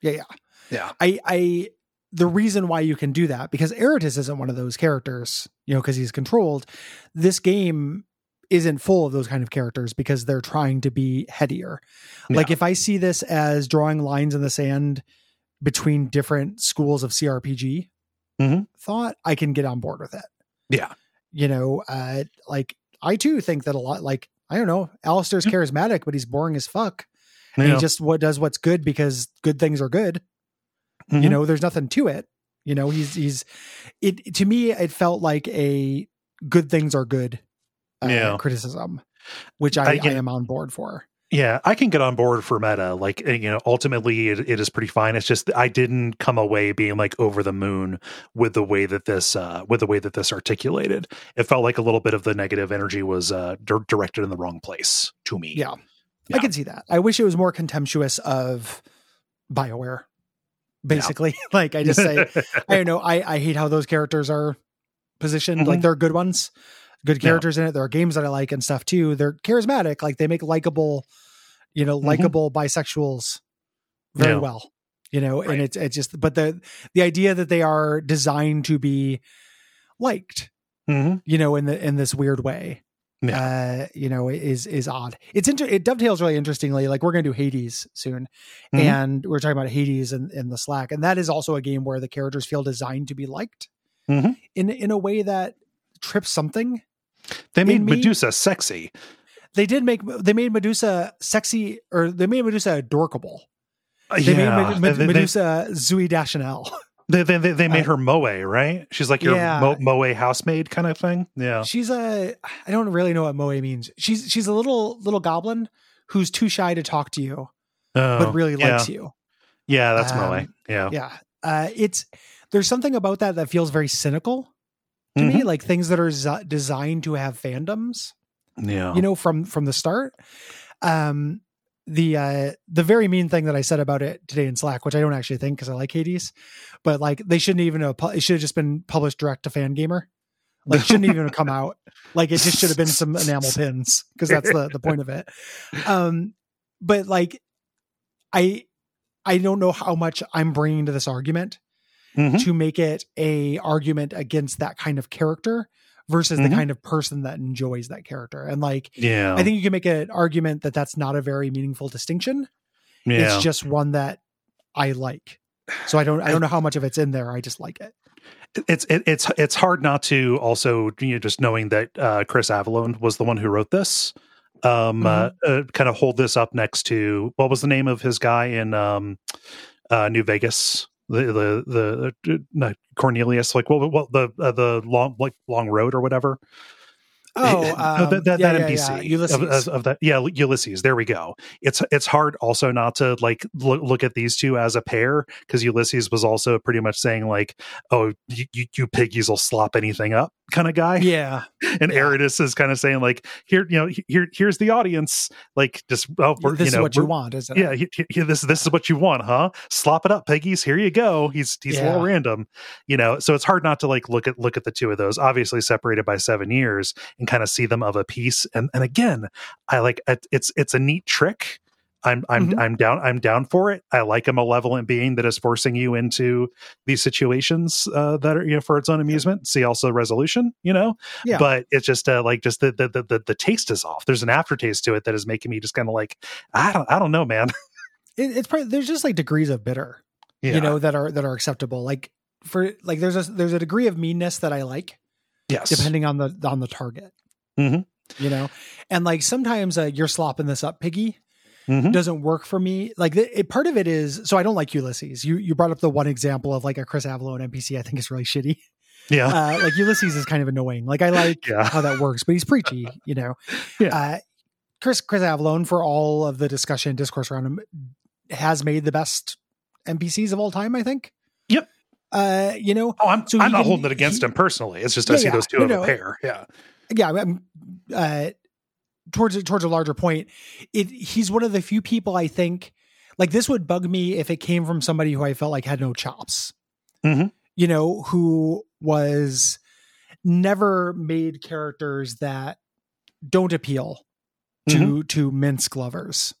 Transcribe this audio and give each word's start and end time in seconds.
yeah 0.00 0.10
yeah 0.12 0.22
Yeah. 0.70 0.92
i 0.98 1.18
i 1.26 1.68
the 2.12 2.26
reason 2.26 2.66
why 2.66 2.80
you 2.80 2.96
can 2.96 3.12
do 3.12 3.26
that 3.28 3.50
because 3.50 3.70
Erritis 3.72 4.16
isn't 4.18 4.38
one 4.38 4.48
of 4.50 4.56
those 4.56 4.76
characters 4.78 5.46
you 5.66 5.74
know 5.74 5.80
because 5.82 5.96
he's 5.96 6.10
controlled 6.10 6.64
this 7.14 7.38
game 7.38 8.04
isn't 8.48 8.78
full 8.78 9.06
of 9.06 9.12
those 9.12 9.28
kind 9.28 9.42
of 9.44 9.50
characters 9.50 9.92
because 9.92 10.24
they're 10.24 10.40
trying 10.40 10.80
to 10.80 10.90
be 10.90 11.24
headier 11.30 11.78
like 12.30 12.50
if 12.50 12.64
i 12.64 12.72
see 12.72 12.96
this 12.96 13.22
as 13.22 13.68
drawing 13.68 14.00
lines 14.00 14.34
in 14.34 14.40
the 14.42 14.50
sand 14.50 15.04
between 15.62 16.06
different 16.06 16.60
schools 16.60 17.02
of 17.02 17.10
crpg 17.10 17.88
Mhm. 18.40 18.66
thought 18.78 19.16
i 19.24 19.34
can 19.34 19.52
get 19.52 19.64
on 19.66 19.80
board 19.80 20.00
with 20.00 20.14
it 20.14 20.24
Yeah. 20.70 20.92
you 21.32 21.48
know 21.48 21.82
uh 21.88 22.24
like 22.48 22.74
i 23.02 23.16
too 23.16 23.40
think 23.40 23.64
that 23.64 23.74
a 23.74 23.78
lot 23.78 24.02
like 24.02 24.28
i 24.48 24.56
don't 24.56 24.66
know 24.66 24.90
Alistair's 25.04 25.44
Yeah. 25.46 25.52
charismatic 25.52 26.04
but 26.04 26.14
he's 26.14 26.24
boring 26.24 26.56
as 26.56 26.66
fuck 26.66 27.06
and 27.56 27.68
Yeah. 27.68 27.74
he 27.74 27.80
just 27.80 28.00
what 28.00 28.20
does 28.20 28.38
what's 28.38 28.56
good 28.58 28.82
because 28.84 29.28
good 29.42 29.58
things 29.58 29.80
are 29.80 29.88
good 29.90 30.22
Mhm. 31.10 31.22
you 31.24 31.28
know 31.28 31.44
there's 31.44 31.62
nothing 31.62 31.88
to 31.88 32.08
it 32.08 32.26
you 32.64 32.74
know 32.74 32.88
he's 32.90 33.14
he's 33.14 33.44
it 34.00 34.34
to 34.36 34.44
me 34.46 34.70
it 34.72 34.90
felt 34.90 35.20
like 35.20 35.46
a 35.48 36.08
good 36.48 36.70
things 36.70 36.94
are 36.94 37.04
good 37.04 37.40
uh, 38.02 38.08
Yeah. 38.08 38.36
criticism 38.38 39.02
which 39.58 39.76
I, 39.76 39.84
I 39.84 40.00
I, 40.02 40.08
am 40.12 40.28
on 40.28 40.44
board 40.44 40.72
for 40.72 41.06
Yeah, 41.30 41.60
I 41.64 41.76
can 41.76 41.90
get 41.90 42.00
on 42.00 42.16
board 42.16 42.42
for 42.44 42.58
meta. 42.58 42.94
Like, 42.94 43.22
uh, 43.26 43.30
you 43.30 43.50
know, 43.50 43.60
ultimately 43.64 44.30
it, 44.30 44.40
it 44.48 44.58
is 44.58 44.68
pretty 44.68 44.88
fine. 44.88 45.14
It's 45.14 45.26
just 45.26 45.48
I 45.54 45.68
didn't 45.68 46.18
come 46.18 46.38
away 46.38 46.72
being 46.72 46.96
like 46.96 47.14
over 47.20 47.42
the 47.44 47.52
moon 47.52 48.00
with 48.34 48.54
the 48.54 48.64
way 48.64 48.86
that 48.86 49.04
this, 49.04 49.36
uh, 49.36 49.62
with 49.68 49.78
the 49.80 49.86
way 49.86 50.00
that 50.00 50.14
this 50.14 50.32
articulated. 50.32 51.06
It 51.36 51.44
felt 51.44 51.62
like 51.62 51.78
a 51.78 51.82
little 51.82 52.00
bit 52.00 52.14
of 52.14 52.24
the 52.24 52.34
negative 52.34 52.72
energy 52.72 53.02
was 53.04 53.30
uh, 53.30 53.54
di- 53.62 53.78
directed 53.86 54.24
in 54.24 54.30
the 54.30 54.36
wrong 54.36 54.58
place 54.60 55.12
to 55.26 55.38
me. 55.38 55.54
yeah. 55.56 55.74
Yeah. 56.28 56.36
i 56.36 56.38
can 56.38 56.52
see 56.52 56.62
that 56.62 56.84
i 56.88 57.00
wish 57.00 57.18
it 57.18 57.24
was 57.24 57.36
more 57.36 57.50
contemptuous 57.50 58.18
of 58.18 58.82
bioware 59.52 60.04
basically 60.86 61.34
like 61.52 61.74
i 61.74 61.82
just 61.82 61.98
say 62.00 62.28
i 62.68 62.76
don't 62.76 62.86
know 62.86 63.00
i 63.00 63.34
i 63.34 63.38
hate 63.40 63.56
how 63.56 63.66
those 63.66 63.84
characters 63.86 64.30
are 64.30 64.56
positioned. 65.18 65.62
Mhm. 65.62 65.66
Like 65.66 65.80
they're 65.82 65.96
good 65.96 66.12
ones, 66.12 66.52
good 67.06 67.22
Yeah. 67.22 67.30
characters 67.30 67.56
in 67.58 67.66
it. 67.66 67.72
There 67.72 67.82
are 67.82 67.88
games 67.88 68.14
that 68.14 68.24
I 68.24 68.28
like 68.28 68.52
and 68.52 68.62
stuff 68.62 68.84
too. 68.84 69.14
They're 69.14 69.34
charismatic. 69.34 70.02
Like 70.02 70.18
they 70.18 70.26
make 70.26 70.42
likable, 70.42 71.06
you 71.74 71.84
know, 71.84 71.98
Mhm. 72.00 72.04
likable 72.04 72.50
bisexuals 72.50 73.40
very 74.14 74.34
Yeah. 74.34 74.38
well. 74.40 74.70
You 75.12 75.20
know, 75.20 75.40
Right. 75.42 75.50
and 75.50 75.62
it's 75.62 75.76
it's 75.76 75.94
just 75.96 76.20
but 76.20 76.34
the 76.34 76.60
the 76.94 77.02
idea 77.02 77.34
that 77.34 77.48
they 77.48 77.62
are 77.62 78.00
designed 78.00 78.64
to 78.66 78.78
be 78.78 79.20
liked, 79.98 80.50
hmm 80.86 81.16
you 81.24 81.38
know, 81.38 81.56
in 81.56 81.64
the 81.66 81.84
in 81.84 81.96
this 81.96 82.14
weird 82.14 82.44
way. 82.44 82.82
Uh, 83.22 83.86
you 83.94 84.08
know, 84.08 84.30
is 84.30 84.66
is 84.66 84.88
odd. 84.88 85.14
It's 85.34 85.46
inter- 85.46 85.66
it 85.66 85.84
dovetails 85.84 86.22
really 86.22 86.36
interestingly. 86.36 86.88
Like 86.88 87.02
we're 87.02 87.12
gonna 87.12 87.22
do 87.22 87.32
Hades 87.32 87.86
soon, 87.92 88.28
Mhm. 88.74 88.78
and 88.80 89.26
we're 89.26 89.40
talking 89.40 89.58
about 89.58 89.68
Hades 89.68 90.14
in, 90.14 90.30
in 90.32 90.48
the 90.48 90.56
Slack, 90.56 90.90
and 90.90 91.04
that 91.04 91.18
is 91.18 91.28
also 91.28 91.54
a 91.54 91.60
game 91.60 91.84
where 91.84 92.00
the 92.00 92.08
characters 92.08 92.46
feel 92.46 92.62
designed 92.62 93.08
to 93.08 93.14
be 93.14 93.26
liked 93.26 93.68
Mhm. 94.08 94.36
in 94.54 94.70
in 94.70 94.90
a 94.90 94.96
way 94.96 95.20
that 95.20 95.56
trips 96.00 96.30
something. 96.30 96.80
They 97.54 97.64
made 97.64 97.82
Medusa 97.82 98.32
sexy. 98.32 98.90
They 99.54 99.66
did 99.66 99.82
make 99.84 100.00
they 100.04 100.32
made 100.32 100.52
Medusa 100.52 101.12
sexy, 101.20 101.80
or 101.92 102.10
they 102.10 102.26
made 102.26 102.44
Medusa 102.44 102.72
adorkable. 102.74 103.42
Uh, 104.10 104.16
They 104.16 104.36
yeah. 104.36 104.70
made 104.70 104.80
Med- 104.80 104.94
They- 104.94 104.98
they- 104.98 105.06
Medusa 105.12 105.66
Zooey 105.70 106.08
Deschanel. 106.08 106.70
They, 107.08 107.24
they, 107.24 107.38
they, 107.38 107.50
they 107.50 107.66
made 107.66 107.80
Uh, 107.86 107.86
her 107.88 107.96
Moe, 107.96 108.40
right? 108.42 108.86
She's 108.92 109.10
like 109.10 109.24
your 109.24 109.34
Yeah. 109.34 109.58
Mo- 109.58 109.76
Moe 109.80 110.14
housemaid 110.14 110.70
kind 110.70 110.86
of 110.86 110.96
thing. 110.96 111.26
Yeah. 111.34 111.64
She's 111.64 111.90
a 111.90 112.34
I 112.68 112.70
don't 112.70 112.88
really 112.90 113.12
know 113.12 113.24
what 113.24 113.34
Moe 113.34 113.60
means. 113.60 113.90
She's 113.98 114.30
she's 114.30 114.46
a 114.46 114.52
little 114.52 115.00
little 115.00 115.18
goblin 115.18 115.68
who's 116.10 116.30
too 116.30 116.48
shy 116.48 116.72
to 116.74 116.84
talk 116.84 117.10
to 117.12 117.20
you, 117.22 117.48
Oh, 117.96 118.18
but 118.20 118.32
really 118.32 118.54
yeah. 118.54 118.76
likes 118.76 118.88
you. 118.88 119.10
Yeah, 119.66 119.94
that's 119.94 120.12
Um, 120.12 120.18
Moe. 120.18 120.46
Yeah. 120.68 120.90
Yeah. 120.92 121.10
Uh, 121.42 121.68
it's 121.74 122.06
there's 122.52 122.68
something 122.68 122.94
about 122.94 123.18
that 123.18 123.34
that 123.34 123.50
feels 123.50 123.70
very 123.70 123.88
cynical 123.88 124.46
to 125.20 125.26
me, 125.26 125.40
Mhm. 125.42 125.44
like 125.44 125.62
things 125.62 125.88
that 125.88 126.00
are 126.00 126.10
z- 126.10 126.44
designed 126.46 127.04
to 127.04 127.14
have 127.14 127.40
fandoms, 127.40 128.12
Yeah. 128.60 128.94
you 128.94 129.02
know, 129.02 129.14
from 129.14 129.44
from 129.44 129.64
the 129.64 129.72
start. 129.72 130.14
Um, 130.82 131.40
the 131.86 132.16
uh, 132.16 132.52
the 132.68 132.82
very 132.84 133.08
mean 133.08 133.28
thing 133.28 133.46
that 133.46 133.56
I 133.56 133.62
said 133.62 133.80
about 133.80 134.02
it 134.02 134.26
today 134.28 134.46
in 134.46 134.54
Slack, 134.56 134.84
which 134.84 134.94
I 134.94 135.00
don't 135.00 135.12
actually 135.14 135.38
think 135.38 135.58
because 135.58 135.68
I 135.68 135.74
like 135.74 135.90
Hades, 135.92 136.32
but 136.84 137.00
like 137.00 137.22
they 137.26 137.38
shouldn't 137.38 137.62
even 137.62 137.80
have, 137.80 137.96
it 138.14 138.22
should 138.22 138.34
have 138.34 138.40
just 138.40 138.54
been 138.54 138.82
published 138.86 139.18
direct 139.18 139.42
to 139.44 139.50
Fangamer. 139.50 140.02
Like, 140.66 140.82
shouldn't 140.82 141.06
even 141.06 141.22
have 141.22 141.32
come 141.32 141.48
out. 141.48 141.78
Like, 142.14 142.30
it 142.30 142.36
just 142.38 142.58
should 142.58 142.68
have 142.68 142.76
been 142.76 142.86
some 142.86 143.16
enamel 143.16 143.50
pins 143.50 144.04
because 144.12 144.28
that's 144.28 144.52
the 144.52 144.68
the 144.70 144.78
point 144.78 145.00
of 145.00 145.08
it. 145.08 145.26
Um, 145.86 146.34
but 146.82 147.06
like, 147.06 147.40
I 148.32 148.66
I 149.24 149.38
don't 149.38 149.58
know 149.58 149.72
how 149.72 149.94
much 149.94 150.22
I'm 150.32 150.52
bringing 150.52 150.86
to 150.86 150.92
this 150.92 151.08
argument 151.08 151.58
Mhm. 152.16 152.42
to 152.44 152.52
make 152.54 152.78
it 152.78 153.04
a 153.16 153.58
argument 153.58 154.12
against 154.14 154.58
that 154.58 154.76
kind 154.78 154.98
of 154.98 155.10
character 155.10 155.68
versus 156.08 156.40
Mhm. 156.40 156.48
the 156.50 156.54
kind 156.56 156.70
of 156.70 156.82
person 156.82 157.22
that 157.22 157.38
enjoys 157.38 157.88
that 157.88 158.04
character. 158.04 158.42
And 158.44 158.60
like, 158.60 158.90
Yeah. 158.94 159.34
I 159.36 159.44
think 159.44 159.56
you 159.56 159.62
can 159.62 159.70
make 159.72 159.86
an 159.86 160.10
argument 160.10 160.62
that 160.62 160.74
that's 160.74 160.96
not 160.96 161.14
a 161.14 161.22
very 161.22 161.50
meaningful 161.50 161.88
distinction. 161.88 162.48
yeah. 163.06 163.34
It's 163.36 163.42
just 163.42 163.64
one 163.64 163.92
that 163.92 164.18
I 164.74 164.92
like. 164.92 165.38
So 165.86 165.98
I 165.98 166.04
don't 166.04 166.20
I 166.20 166.30
don't 166.32 166.40
know 166.40 166.48
how 166.48 166.60
much 166.60 166.74
of 166.76 166.82
it's 166.84 166.98
in 166.98 167.12
there. 167.12 167.30
I 167.30 167.40
just 167.40 167.60
like 167.60 167.78
it. 167.80 167.94
it's 168.66 168.84
it, 168.86 169.04
it's 169.06 169.30
it's 169.38 169.54
hard 169.54 169.80
not 169.82 170.02
to 170.04 170.36
also 170.40 170.90
you 171.00 171.12
know 171.12 171.18
just 171.20 171.40
knowing 171.40 171.68
that 171.68 171.90
uh 171.96 172.24
Chris 172.24 172.50
Avellone 172.50 173.00
was 173.00 173.16
the 173.16 173.24
one 173.24 173.36
who 173.36 173.48
wrote 173.48 173.70
this 173.70 174.12
um 174.64 175.06
uh, 175.06 175.30
uh, 175.46 175.62
kind 175.72 175.88
of 175.88 175.96
hold 175.96 176.16
this 176.16 176.36
up 176.36 176.52
next 176.52 176.82
to 176.82 177.32
what 177.36 177.48
was 177.48 177.60
the 177.60 177.68
name 177.68 177.86
of 177.86 178.02
his 178.02 178.18
guy 178.18 178.46
in 178.46 178.74
um 178.74 179.16
uh 179.90 180.08
New 180.08 180.24
Vegas 180.24 180.88
the 181.10 181.24
the 181.26 181.64
the, 181.66 182.14
the 182.22 182.44
not 182.52 182.76
Cornelius 182.96 183.54
like 183.54 183.68
what 183.68 183.90
what 183.90 184.12
the 184.12 184.30
uh, 184.38 184.52
the 184.52 184.82
long 184.84 185.16
like 185.18 185.34
long 185.48 185.68
road 185.68 185.94
or 185.94 186.00
whatever 186.00 186.38
Oh, 187.36 187.62
No, 187.62 187.76
um, 187.76 188.10
that, 188.10 188.24
that, 188.24 188.40
yeah, 188.40 188.52
that 188.52 188.60
yeah, 188.60 188.68
NPC 188.68 188.88
yeah. 188.88 189.00
Ulysses. 189.02 189.36
Of, 189.36 189.42
of, 189.42 189.68
of 189.68 189.84
that 189.84 189.98
yeah 190.00 190.26
Ulysses 190.34 190.82
there 190.82 190.96
we 190.96 191.04
go 191.04 191.36
it's 191.62 191.80
it's 191.92 192.06
hard 192.06 192.36
also 192.40 192.72
not 192.72 192.96
to 192.96 193.16
like 193.20 193.46
look, 193.54 193.82
look 193.82 194.02
at 194.02 194.14
these 194.14 194.36
two 194.36 194.58
as 194.58 194.74
a 194.74 194.82
pair 194.82 195.24
because 195.40 195.62
Ulysses 195.62 196.10
was 196.10 196.24
also 196.24 196.58
pretty 196.58 196.80
much 196.80 196.98
saying 196.98 197.28
like 197.28 197.60
oh 197.92 198.12
you, 198.26 198.46
you, 198.52 198.66
you 198.76 198.86
piggies 198.88 199.28
will 199.28 199.36
slop 199.36 199.76
anything 199.76 200.12
up 200.12 200.32
kind 200.50 200.68
of 200.68 200.74
guy 200.74 200.98
yeah. 200.98 201.44
and 201.80 201.92
yeah. 201.92 201.98
Erritis 202.00 202.40
is 202.40 202.54
kind 202.54 202.70
of 202.70 202.78
saying 202.78 203.00
like 203.00 203.26
here 203.46 203.66
you 203.70 203.78
know 203.78 203.88
here 204.08 204.28
here's 204.32 204.58
the 204.58 204.70
audience 204.70 205.28
like 205.56 205.82
just 205.88 206.08
oh 206.18 206.36
we're, 206.42 206.56
This 206.56 206.66
you 206.66 206.72
know 206.72 206.78
is 206.78 206.82
what 206.82 206.96
you 206.96 207.04
want, 207.04 207.34
isn't 207.34 207.56
it? 207.56 207.60
yeah, 207.60 207.74
he, 207.74 207.88
he- 208.10 208.20
this 208.22 208.42
this 208.42 208.62
is 208.62 208.72
what 208.72 208.88
you 208.88 208.96
want, 208.96 209.22
huh? 209.22 209.50
Slop 209.70 210.04
it 210.06 210.12
up, 210.12 210.26
Peggy's. 210.26 210.62
Here 210.64 210.78
you 210.78 210.90
go. 210.90 211.28
He's 211.28 211.58
he's 211.62 211.78
a 211.78 211.84
little 211.84 212.02
random, 212.02 212.46
you 212.86 212.96
know. 212.96 213.18
So 213.18 213.34
it's 213.34 213.44
hard 213.44 213.62
not 213.62 213.80
to 213.80 213.86
like 213.86 214.08
look 214.08 214.26
at 214.26 214.38
look 214.38 214.56
at 214.56 214.64
the 214.64 214.70
two 214.72 214.90
of 214.90 214.98
those, 214.98 215.18
obviously 215.18 215.60
separated 215.60 216.04
by 216.04 216.16
seven 216.16 216.50
years, 216.50 216.94
and 217.18 217.28
kind 217.28 217.42
of 217.42 217.48
see 217.48 217.66
them 217.66 217.82
of 217.82 217.96
a 217.96 218.04
piece. 218.04 218.46
And 218.54 218.70
and 218.74 218.82
again, 218.82 219.28
I 219.68 219.78
like 219.80 220.00
it's 220.32 220.50
it's 220.56 220.74
a 220.74 220.78
neat 220.78 221.06
trick. 221.06 221.58
I'm 222.02 222.24
I'm 222.28 222.50
Mhm. 222.50 222.58
I'm 222.58 222.76
down 222.76 222.98
I'm 223.00 223.18
down 223.20 223.44
for 223.44 223.70
it. 223.72 223.84
I 223.92 224.00
like 224.02 224.26
a 224.28 224.32
malevolent 224.32 224.88
being 224.88 225.16
that 225.16 225.26
is 225.26 225.36
forcing 225.38 225.74
you 225.74 225.94
into 225.94 226.48
these 226.86 227.02
situations 227.02 227.86
uh, 227.94 228.16
that 228.18 228.36
are 228.36 228.44
you 228.44 228.54
know 228.54 228.60
for 228.60 228.78
its 228.78 228.88
own 228.88 229.00
amusement. 229.00 229.46
See 229.46 229.64
also 229.64 229.90
resolution, 229.92 230.52
you 230.62 230.72
know. 230.72 230.94
Yeah. 231.24 231.38
But 231.38 231.66
it's 231.70 231.84
just 231.86 232.08
uh, 232.08 232.22
like 232.22 232.42
just 232.42 232.60
the, 232.60 232.72
the 232.72 232.88
the 232.88 233.02
the 233.02 233.22
the 233.26 233.34
taste 233.34 233.70
is 233.70 233.84
off. 233.84 234.06
There's 234.06 234.22
an 234.22 234.30
aftertaste 234.30 234.84
to 234.84 234.94
it 234.94 235.04
that 235.04 235.14
is 235.14 235.26
making 235.26 235.50
me 235.50 235.60
just 235.60 235.74
kind 235.74 235.88
of 235.88 235.94
like 235.94 236.16
I 236.54 236.72
don't 236.72 236.90
I 236.90 236.98
don't 236.98 237.10
know, 237.12 237.24
man. 237.24 237.48
It, 238.16 238.36
it's 238.36 238.48
probably 238.48 238.68
there's 238.68 238.88
just 238.88 239.04
like 239.04 239.14
degrees 239.14 239.50
of 239.50 239.64
bitter, 239.64 240.02
Yeah. 240.42 240.54
you 240.56 240.60
know, 240.60 240.78
that 240.78 240.94
are 240.94 241.10
that 241.12 241.24
are 241.24 241.32
acceptable. 241.32 241.84
Like 241.84 242.10
for 242.44 242.72
like 242.82 242.98
there's 242.98 243.16
a 243.16 243.22
there's 243.30 243.52
a 243.52 243.58
degree 243.58 243.86
of 243.86 243.96
meanness 243.96 244.40
that 244.40 244.52
I 244.52 244.62
like. 244.64 244.98
yes. 245.48 245.68
depending 245.70 246.04
on 246.04 246.18
the 246.18 246.36
on 246.44 246.58
the 246.60 246.66
target. 246.66 247.12
Mm-hmm. 247.58 247.82
You 248.22 248.30
know, 248.30 248.50
and 248.90 249.04
like 249.04 249.22
sometimes 249.22 249.78
uh, 249.78 249.84
you're 249.84 250.08
slopping 250.08 250.46
this 250.46 250.64
up, 250.64 250.80
piggy, 250.80 251.18
Mhm. 251.70 251.92
doesn't 251.92 252.22
work 252.22 252.44
for 252.44 252.58
me. 252.58 252.92
Like 252.96 253.14
the, 253.14 253.38
it, 253.38 253.48
part 253.48 253.66
of 253.66 253.76
it 253.76 253.86
is 253.86 254.20
so 254.24 254.36
I 254.36 254.42
don't 254.42 254.54
like 254.54 254.74
Ulysses. 254.74 255.24
You 255.24 255.36
you 255.36 255.54
brought 255.54 255.70
up 255.70 255.78
the 255.80 255.88
one 255.90 256.06
example 256.06 256.52
of 256.52 256.64
like 256.64 256.78
a 256.78 256.84
Chris 256.84 257.06
Avellone 257.06 257.40
NPC. 257.48 257.78
I 257.78 257.82
think 257.82 257.98
is 257.98 258.10
really 258.10 258.24
shitty. 258.34 258.56
Yeah. 259.08 259.26
Uh, 259.28 259.58
like 259.62 259.76
Ulysses 259.76 260.14
is 260.16 260.24
kind 260.24 260.42
of 260.42 260.48
annoying. 260.48 260.84
Like 260.86 261.02
I 261.02 261.10
like 261.10 261.46
Yeah. 261.46 261.68
how 261.68 261.80
that 261.80 261.98
works, 262.00 262.24
but 262.24 262.32
he's 262.32 262.44
preachy. 262.44 262.86
You 263.06 263.14
know, 263.14 263.34
Yeah. 263.80 263.96
Uh, 263.96 264.18
Chris 264.82 265.00
Chris 265.00 265.22
Avellone 265.22 265.66
for 265.66 265.84
all 265.84 266.26
of 266.26 266.38
the 266.38 266.48
discussion 266.48 266.96
discourse 266.96 267.30
around 267.30 267.46
him 267.46 267.60
has 268.30 268.64
made 268.64 268.84
the 268.84 268.92
best 268.92 269.36
NPCs 269.86 270.32
of 270.32 270.38
all 270.40 270.50
time. 270.50 270.74
I 270.76 270.82
think. 270.82 271.12
Yep. 271.48 271.68
Uh, 272.12 272.52
you 272.58 272.74
know, 272.74 272.94
oh, 273.00 273.08
I'm 273.08 273.26
so 273.28 273.38
I'm 273.40 273.52
not 273.52 273.58
can- 273.58 273.66
holding 273.66 273.86
it 273.86 273.92
against 273.92 274.22
he- 274.22 274.26
him 274.26 274.32
personally. 274.32 274.80
It's 274.82 274.94
just 274.94 275.10
I 275.10 275.14
Yeah, 275.14 275.18
see 275.18 275.24
yeah. 275.26 275.30
those 275.32 275.46
two 275.46 275.58
No, 275.58 275.64
of 275.64 275.70
no. 275.70 275.82
a 275.82 275.86
pair. 275.86 276.18
Yeah. 276.24 276.44
yeah, 276.94 277.24
uh, 277.94 278.30
towards 279.12 279.42
towards 279.44 279.64
a 279.64 279.68
larger 279.68 279.94
point, 279.94 280.28
it 280.72 280.88
he's 280.90 281.30
one 281.30 281.42
of 281.42 281.52
the 281.52 281.62
few 281.62 281.82
people 281.82 282.16
I 282.16 282.26
think 282.26 282.72
like 283.18 283.30
this 283.30 283.48
would 283.48 283.66
bug 283.66 283.88
me 283.88 284.14
if 284.14 284.30
it 284.30 284.36
came 284.38 284.64
from 284.64 284.80
somebody 284.80 285.12
who 285.12 285.22
I 285.22 285.34
felt 285.34 285.50
like 285.50 285.64
had 285.64 285.80
no 285.80 285.92
chops. 285.92 286.52
Mhm. 287.04 287.32
You 287.56 287.66
know, 287.68 288.02
who 288.02 288.62
was 288.80 289.58
never 290.24 290.92
made 290.94 291.42
characters 291.42 292.16
that 292.16 292.58
don't 293.26 293.52
appeal 293.52 294.00
to 294.68 294.76
Mm-hmm. 294.76 295.00
to 295.02 295.30
Minsk 295.30 295.76
lovers. 295.76 296.34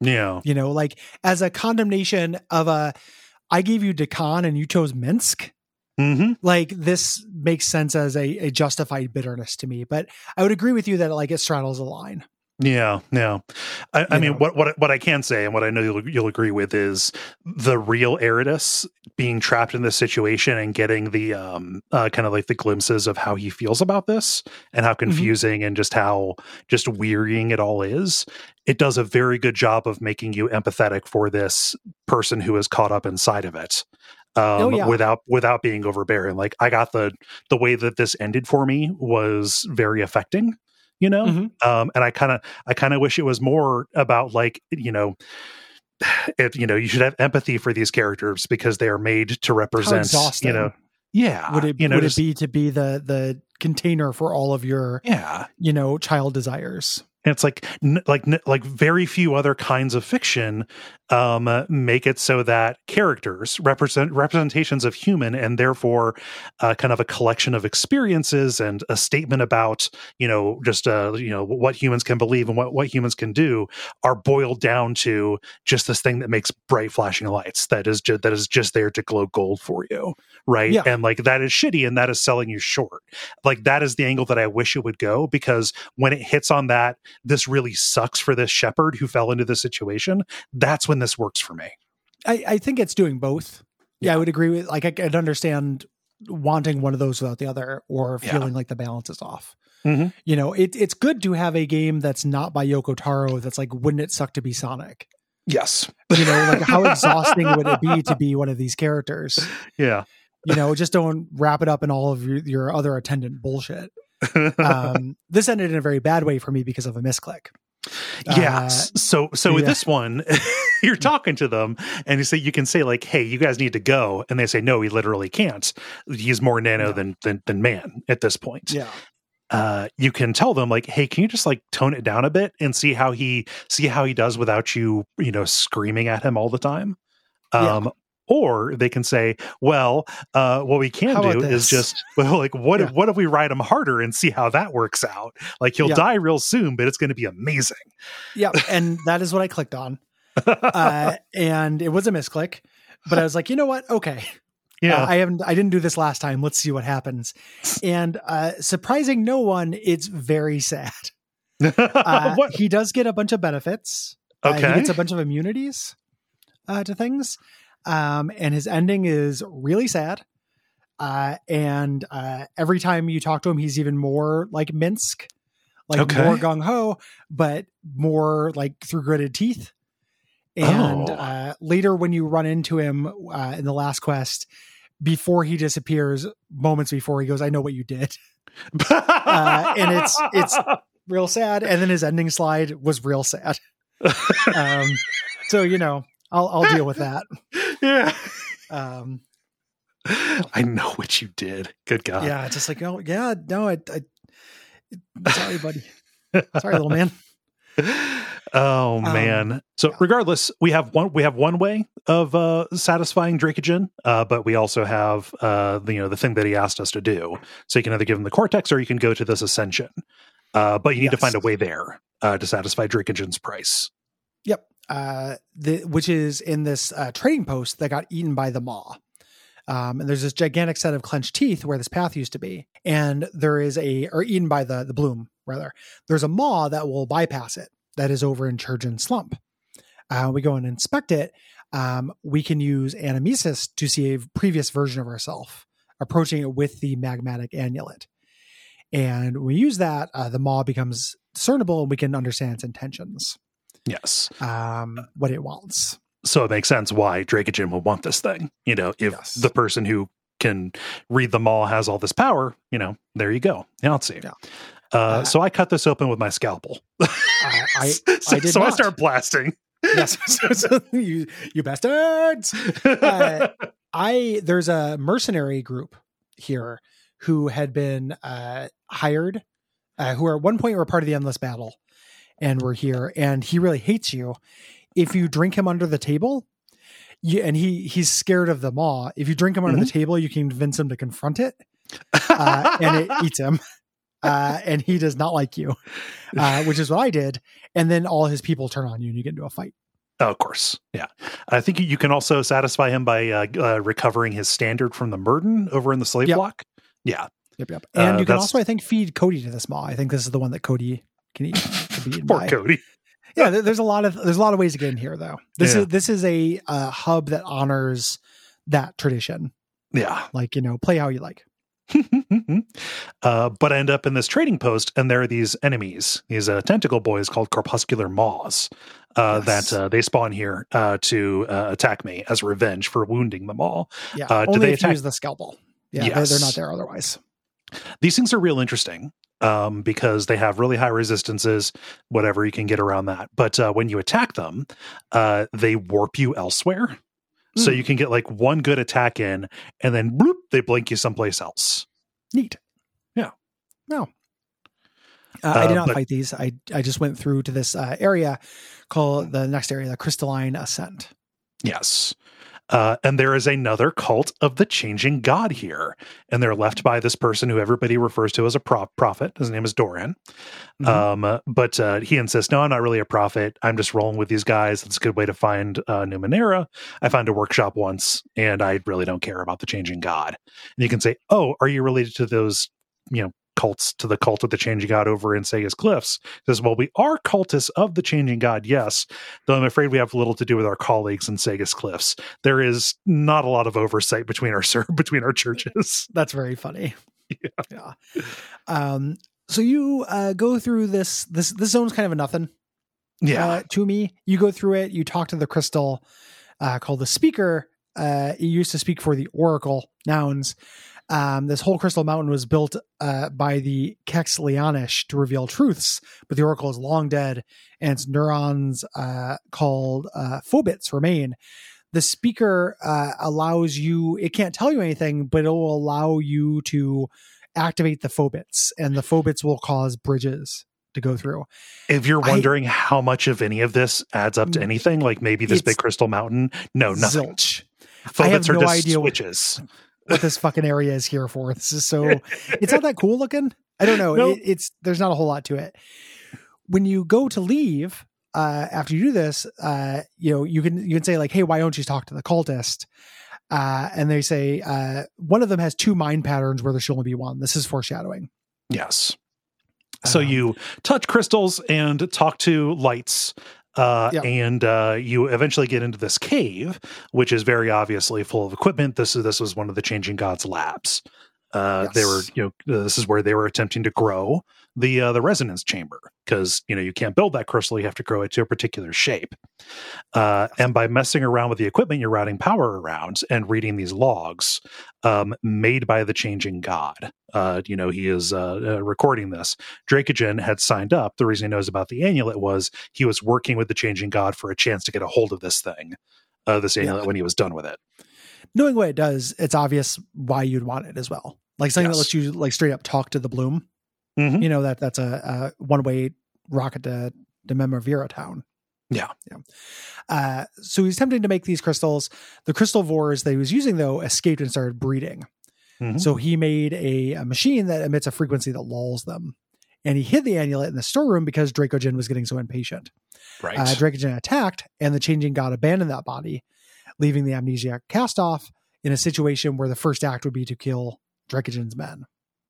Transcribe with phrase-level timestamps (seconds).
[0.00, 0.40] Yeah.
[0.44, 2.92] You know, like as a condemnation of a
[3.50, 5.52] I gave you Dak'kon and you chose Minsk
[5.98, 10.06] hmm like this makes sense as a, a justified bitterness to me but
[10.36, 12.24] i would agree with you that like it straddles a line
[12.60, 13.00] Yeah.
[13.10, 13.40] Yeah.
[13.92, 14.38] I, I mean, know.
[14.38, 17.10] what what what I can say and what I know you'll, you'll agree with is
[17.44, 22.32] the real Erritis being trapped in this situation and getting the um uh, kind of
[22.32, 26.36] like the glimpses of how he feels about this and how confusing and just how
[26.68, 28.24] just wearying it all is.
[28.66, 31.74] It does a very good job of making you empathetic for this
[32.06, 33.84] person who is caught up inside of it.
[34.36, 34.86] Um, Oh, yeah.
[34.86, 36.36] without without being overbearing.
[36.36, 37.12] Like I got the
[37.50, 40.54] the way that this ended for me was very affecting,
[41.00, 41.26] you know.
[41.26, 41.66] Mhm.
[41.66, 44.90] Um, and I kind of I kind of wish it was more about like you
[44.92, 45.14] know.
[46.38, 49.54] It you know you should have empathy for these characters because they are made to
[49.54, 50.12] represent
[50.42, 50.72] you know
[51.12, 54.34] yeah would it you know would just- it be to be the the container for
[54.34, 58.64] all of your yeah you know child desires And it's like n- like n- like
[58.64, 60.66] very few other kinds of fiction
[61.10, 66.14] um, make it so that characters represent representations of human and therefore
[66.60, 71.12] uh, kind of a collection of experiences and a statement about you know just uh,
[71.14, 73.66] you know what humans can believe and what what humans can do
[74.02, 78.18] are boiled down to just this thing that makes bright flashing lights that is ju-
[78.18, 80.14] that is just there to glow gold for you
[80.46, 80.82] right Yeah.
[80.86, 83.02] and like that is shitty and that is selling you short
[83.44, 86.50] like that is the angle that I wish it would go because when it hits
[86.50, 90.22] on that this really sucks for this shepherd who fell into this situation
[90.54, 91.68] that's when this works for me
[92.26, 93.62] I, I think it's doing both.
[94.00, 95.84] Yeah, I would agree with like I could understand
[96.26, 98.32] wanting one of those without the other or Yeah.
[98.32, 99.54] feeling like the balance is off.
[99.84, 100.12] Mhm.
[100.24, 103.58] You know, it, it's good to have a game that's not by Yoko Taro that's
[103.58, 105.06] like, wouldn't it suck to be Sonic?
[105.46, 109.38] yes You know, like how exhausting would it be to be one of these characters?
[109.78, 110.04] yeah
[110.46, 113.90] You know, just don't wrap it up in all of your, your other attendant bullshit.
[114.58, 117.48] Um, this ended in a very bad way for me because of a misclick.
[118.36, 119.68] Yes so so with yeah.
[119.68, 120.22] this one
[120.82, 123.72] you're talking to them and you say you can say like hey you guys need
[123.72, 125.72] to go and they say no he literally can't
[126.10, 126.92] he's more nano No.
[126.92, 128.88] than, than than man at this point Yeah.
[129.50, 132.30] uh, you can tell them like, "Hey, can you just like tone it down a
[132.30, 136.22] bit and see how he see how he does without you, you know, screaming at
[136.22, 136.96] him all the time?"
[137.52, 137.90] Yeah.
[138.26, 142.80] Or they can say, "Well, uh, what we can do is just well, like what
[142.80, 145.36] if what if we ride him harder and see how that works out?
[145.60, 145.94] Like he'll Yeah.
[145.94, 147.76] die real soon, but it's going to be amazing."
[148.34, 148.52] Yeah.
[148.70, 149.98] And that is what I clicked on.
[150.46, 152.60] Uh, and it was a misclick,
[153.10, 153.88] but I was like, you know what?
[153.90, 154.24] Okay.
[154.82, 156.40] yeah, Uh, I haven't I didn't do this last time.
[156.42, 157.34] Let's see what happens.
[157.82, 160.92] And uh surprising no one, it's very sad.
[161.62, 164.16] Uh, he does get a bunch of benefits.
[164.42, 164.68] Uh, Okay.
[164.68, 165.94] he gets a bunch of immunities
[166.68, 167.38] uh, to things.
[167.86, 170.22] Um, and his ending is really sad.
[170.98, 175.28] Uh, and uh, every time you talk to him, he's even more like Minsk,
[175.88, 176.24] like Okay.
[176.24, 176.98] more gung ho,
[177.30, 177.66] but
[177.96, 179.72] more like through gritted teeth.
[180.56, 181.14] And Oh.
[181.14, 184.46] uh, later, when you run into him uh, in the last quest,
[185.02, 188.16] before he disappears, moments before he goes, "I know what you did."
[188.88, 190.58] uh, and it's- it's-
[191.08, 191.62] Real sad.
[191.62, 193.58] And then his ending slide was real sad.
[194.54, 194.88] Um,
[195.48, 197.24] so you know, I'll I'll deal with that.
[197.84, 198.14] yeah.
[198.70, 199.20] Um,
[200.06, 201.74] I know what you did.
[201.86, 202.24] Good God.
[202.26, 205.82] yeah, it's just like oh yeah, no, I, I sorry, buddy,
[206.60, 207.10] sorry, little man.
[208.52, 209.62] oh Um, man.
[209.76, 214.44] So regardless, we have one we have one way of uh satisfying Dracogen, uh, but
[214.44, 217.38] we also have uh the, you know the thing that he asked us to do.
[217.68, 219.88] So you can either give him the cortex or you can go to this ascension.
[220.52, 223.90] Uh but you need to find a way there uh to satisfy Dracogen's price.
[224.44, 224.66] Yep.
[224.88, 228.96] Uh, the which is in this uh, trading post that got eaten by the maw.
[229.66, 232.68] Um, and there's this gigantic set of clenched teeth where this path used to be,
[232.84, 235.72] and there is a or eaten by the the bloom rather.
[236.06, 237.70] There's a maw that will bypass it.
[237.96, 239.36] That is over in Churgeon Slump.
[240.10, 241.32] Uh, we go and inspect it.
[241.72, 245.64] Um, we can use animesis to see a previous version of ourselves,
[245.98, 248.06] approaching it with the magmatic annulet.
[248.92, 253.38] And we use that, uh, the maw becomes discernible, and we can understand its intentions
[253.86, 254.30] Yes.
[254.40, 255.98] um, what it wants.
[256.24, 258.50] So it makes sense why Dracogen would want this thing.
[258.64, 259.34] You know, if Yes.
[259.34, 260.08] the person who
[260.40, 260.72] can
[261.10, 263.66] read them all has all this power, you know, there you go.
[263.82, 264.24] Yahtzee.
[264.24, 264.30] Yeah.
[264.92, 266.80] Uh, Uh, so I cut this open with my scalpel.
[267.00, 267.06] Uh,
[267.76, 267.88] I,
[268.20, 269.54] so I did so I start blasting.
[269.82, 272.54] yes, so, so you you bastards.
[272.84, 273.48] Uh,
[273.92, 275.94] I there's a mercenary group
[276.36, 276.80] here
[277.18, 279.42] who had been uh, hired,
[279.98, 281.74] uh, who are at one point were part of the endless battle,
[282.38, 284.34] and we're here, and he really hates you.
[284.96, 286.46] If you drink him under the table,
[287.22, 289.10] you, and he he's scared of the maw.
[289.16, 291.54] If you drink him under the table, you can convince him to confront it,
[292.30, 293.60] uh, and it eats him.
[294.22, 295.74] Uh, and he does not like you,
[296.36, 297.42] uh, which is what I did.
[297.74, 299.74] And then all his people turn on you, and you get into a fight.
[300.18, 300.78] Oh, of course.
[300.94, 301.08] Yeah.
[301.48, 305.18] I think you can also satisfy him by uh, uh, recovering his standard from the
[305.18, 306.36] Murden over in the slave Yep.
[306.36, 306.62] block.
[307.04, 307.26] Yeah.
[307.58, 307.86] Yep, yep.
[307.94, 309.84] Uh, And you can also, I think, feed Cody to this maw.
[309.84, 311.04] I think this is the one that Cody
[311.34, 311.56] can eat.
[312.12, 312.48] Can Poor by.
[312.48, 312.78] Cody.
[313.36, 315.38] Yeah, there's a lot of there's a lot of ways to get in here, though.
[315.58, 315.80] This Yeah.
[315.80, 318.20] is this is a uh, hub that honors
[318.68, 319.50] that tradition.
[319.92, 320.28] Yeah.
[320.32, 321.42] Like you know, play how you like.
[323.22, 326.48] uh, but I end up in this trading post, and there are these enemies, these
[326.48, 328.70] uh, tentacle boys called corpuscular maws,
[329.16, 329.70] uh, Yes.
[329.70, 333.60] that uh, they spawn here uh, to uh, attack me as revenge for wounding them
[333.60, 333.90] all.
[334.16, 335.56] Yeah, Uh, do only they if you attack- use the scalpel.
[335.92, 337.18] Yeah, they're, they're not there otherwise.
[338.00, 339.12] These things are real interesting
[339.44, 341.72] um, because they have really high resistances,
[342.08, 343.28] whatever you can get around that.
[343.36, 344.66] But uh, when you attack them,
[345.12, 346.98] uh, they warp you elsewhere.
[347.56, 347.76] So Mm.
[347.76, 349.48] you can get like one good attack in,
[349.80, 351.86] and then bloop, they blink you someplace else.
[352.32, 352.56] Neat.
[353.14, 353.30] Yeah.
[353.86, 354.08] No.
[355.42, 356.34] Uh, I did Uh, not but- fight these.
[356.34, 358.40] I I just went through to this uh, area
[358.88, 361.10] called the next area, the Crystalline Ascent.
[361.62, 362.14] Yes.
[362.70, 365.96] Uh, and there is another cult of the changing god here.
[366.30, 369.32] And they're left by this person who everybody refers to as a pro- prophet.
[369.38, 370.14] His name is Doran.
[370.82, 370.88] Mhm.
[370.88, 373.58] Um, but uh, he insists, no, I'm not really a prophet.
[373.62, 374.82] I'm just rolling with these guys.
[374.82, 376.66] It's a good way to find uh, Numenera.
[377.02, 380.36] I found a workshop once, and I really don't care about the changing god.
[380.76, 382.70] And you can say, oh, are you related to those,
[383.10, 386.18] you know, cults, to the cult of the changing god over in Sagus Cliffs?
[386.22, 389.06] He says, well, we are cultists of the changing god, yes,
[389.46, 392.16] though I'm afraid we have little to do with our colleagues in Sagus Cliffs.
[392.42, 394.62] There is not a lot of oversight between our
[394.94, 396.08] between our churches.
[396.12, 396.94] That's very funny.
[397.70, 397.94] Yeah.
[398.66, 399.16] Um,
[399.48, 401.24] so you uh, go through this.
[401.24, 402.48] This this zone's kind of a nothing.
[403.20, 403.46] Yeah.
[403.46, 404.14] uh, to me.
[404.26, 406.04] You go through it, you talk to the crystal
[406.60, 407.70] uh, called the speaker.
[407.96, 410.56] Uh, it used to speak for the oracle nouns.
[411.10, 416.00] Um, this whole crystal mountain was built uh, by the Kex Leonish to reveal truths,
[416.28, 417.44] but the oracle is long dead,
[417.80, 421.34] and its neurons uh, called uh, phobits remain.
[421.92, 426.62] The speaker uh, allows you; it can't tell you anything, but it will allow you
[426.62, 427.08] to
[427.54, 430.64] activate the phobits, and the phobits will cause bridges
[430.94, 431.44] to go through.
[431.88, 434.62] If you're I- wondering how much of any of this adds up to Mm.
[434.62, 437.28] anything, like maybe this big crystal mountain, no, nothing.
[437.34, 437.62] Zilch.
[438.06, 439.60] Phobits I have are no just idea switches.
[439.60, 439.68] what
[440.06, 441.54] this fucking area is here for.
[441.54, 442.20] This is so
[442.60, 443.52] it's not that cool looking.
[443.80, 444.14] I don't know.
[444.14, 444.30] No.
[444.30, 445.76] It, it's there's not a whole lot to it.
[446.66, 448.04] When you go to leave
[448.34, 451.42] uh, after you do this, uh, you know you can you can say like, "Hey,
[451.42, 452.86] why don't you talk to the cultist?"
[453.50, 456.92] Uh, and they say uh, one of them has two mind patterns where there should
[456.94, 457.40] only be one.
[457.40, 458.30] This is foreshadowing.
[458.70, 459.16] Yes.
[460.04, 463.34] So Um, you touch crystals and talk to lights.
[463.76, 466.78] Uh, and uh, you eventually get into this cave,
[467.12, 468.96] which is very obviously full of equipment.
[468.96, 471.02] This is this was one of the changing gods' labs.
[471.52, 474.42] Uh, They were, you know, this is where they were attempting to grow
[474.76, 477.94] the uh, the resonance chamber because you know you can't build that crystal; you have
[477.96, 479.34] to grow it to a particular shape.
[480.12, 483.92] Uh, and by messing around with the equipment, you're routing power around and reading these
[483.92, 484.60] logs
[485.02, 487.12] um, made by the changing god.
[487.32, 489.56] Uh, you know, he is uh, uh, recording this.
[489.90, 491.16] Dracogen had signed up.
[491.16, 494.36] The reason he knows about the annulet was he was working with the changing god
[494.36, 495.94] for a chance to get a hold of this thing,
[496.46, 497.06] uh, this annulet, Yeah.
[497.06, 497.76] when he was done with it.
[498.54, 501.38] Knowing what it does, it's obvious why you'd want it as well.
[501.58, 501.96] Like something Yes.
[501.96, 503.66] that lets you like straight up talk to the bloom.
[504.18, 504.42] Mhm.
[504.42, 506.10] You know that that's a, a one way
[506.48, 507.12] rocket to
[507.48, 508.44] to Memovira town.
[508.90, 509.08] Yeah.
[509.30, 509.38] Yeah.
[510.08, 512.10] Uh, so he's attempting to make these crystals.
[512.44, 515.24] The crystal vores that he was using though escaped and started breeding.
[515.80, 516.00] Mhm.
[516.00, 519.34] So he made a, a machine that emits a frequency that lulls them.
[519.84, 522.90] And he hid the amulet in the storeroom because Dracogen was getting so impatient.
[523.42, 523.58] Right.
[523.58, 526.42] Uh, Dracogen attacked, and the changing god abandoned that body,
[526.98, 528.50] leaving the amnesiac cast off
[528.82, 531.00] in a situation where the first act would be to kill
[531.30, 532.04] Dracogen's men.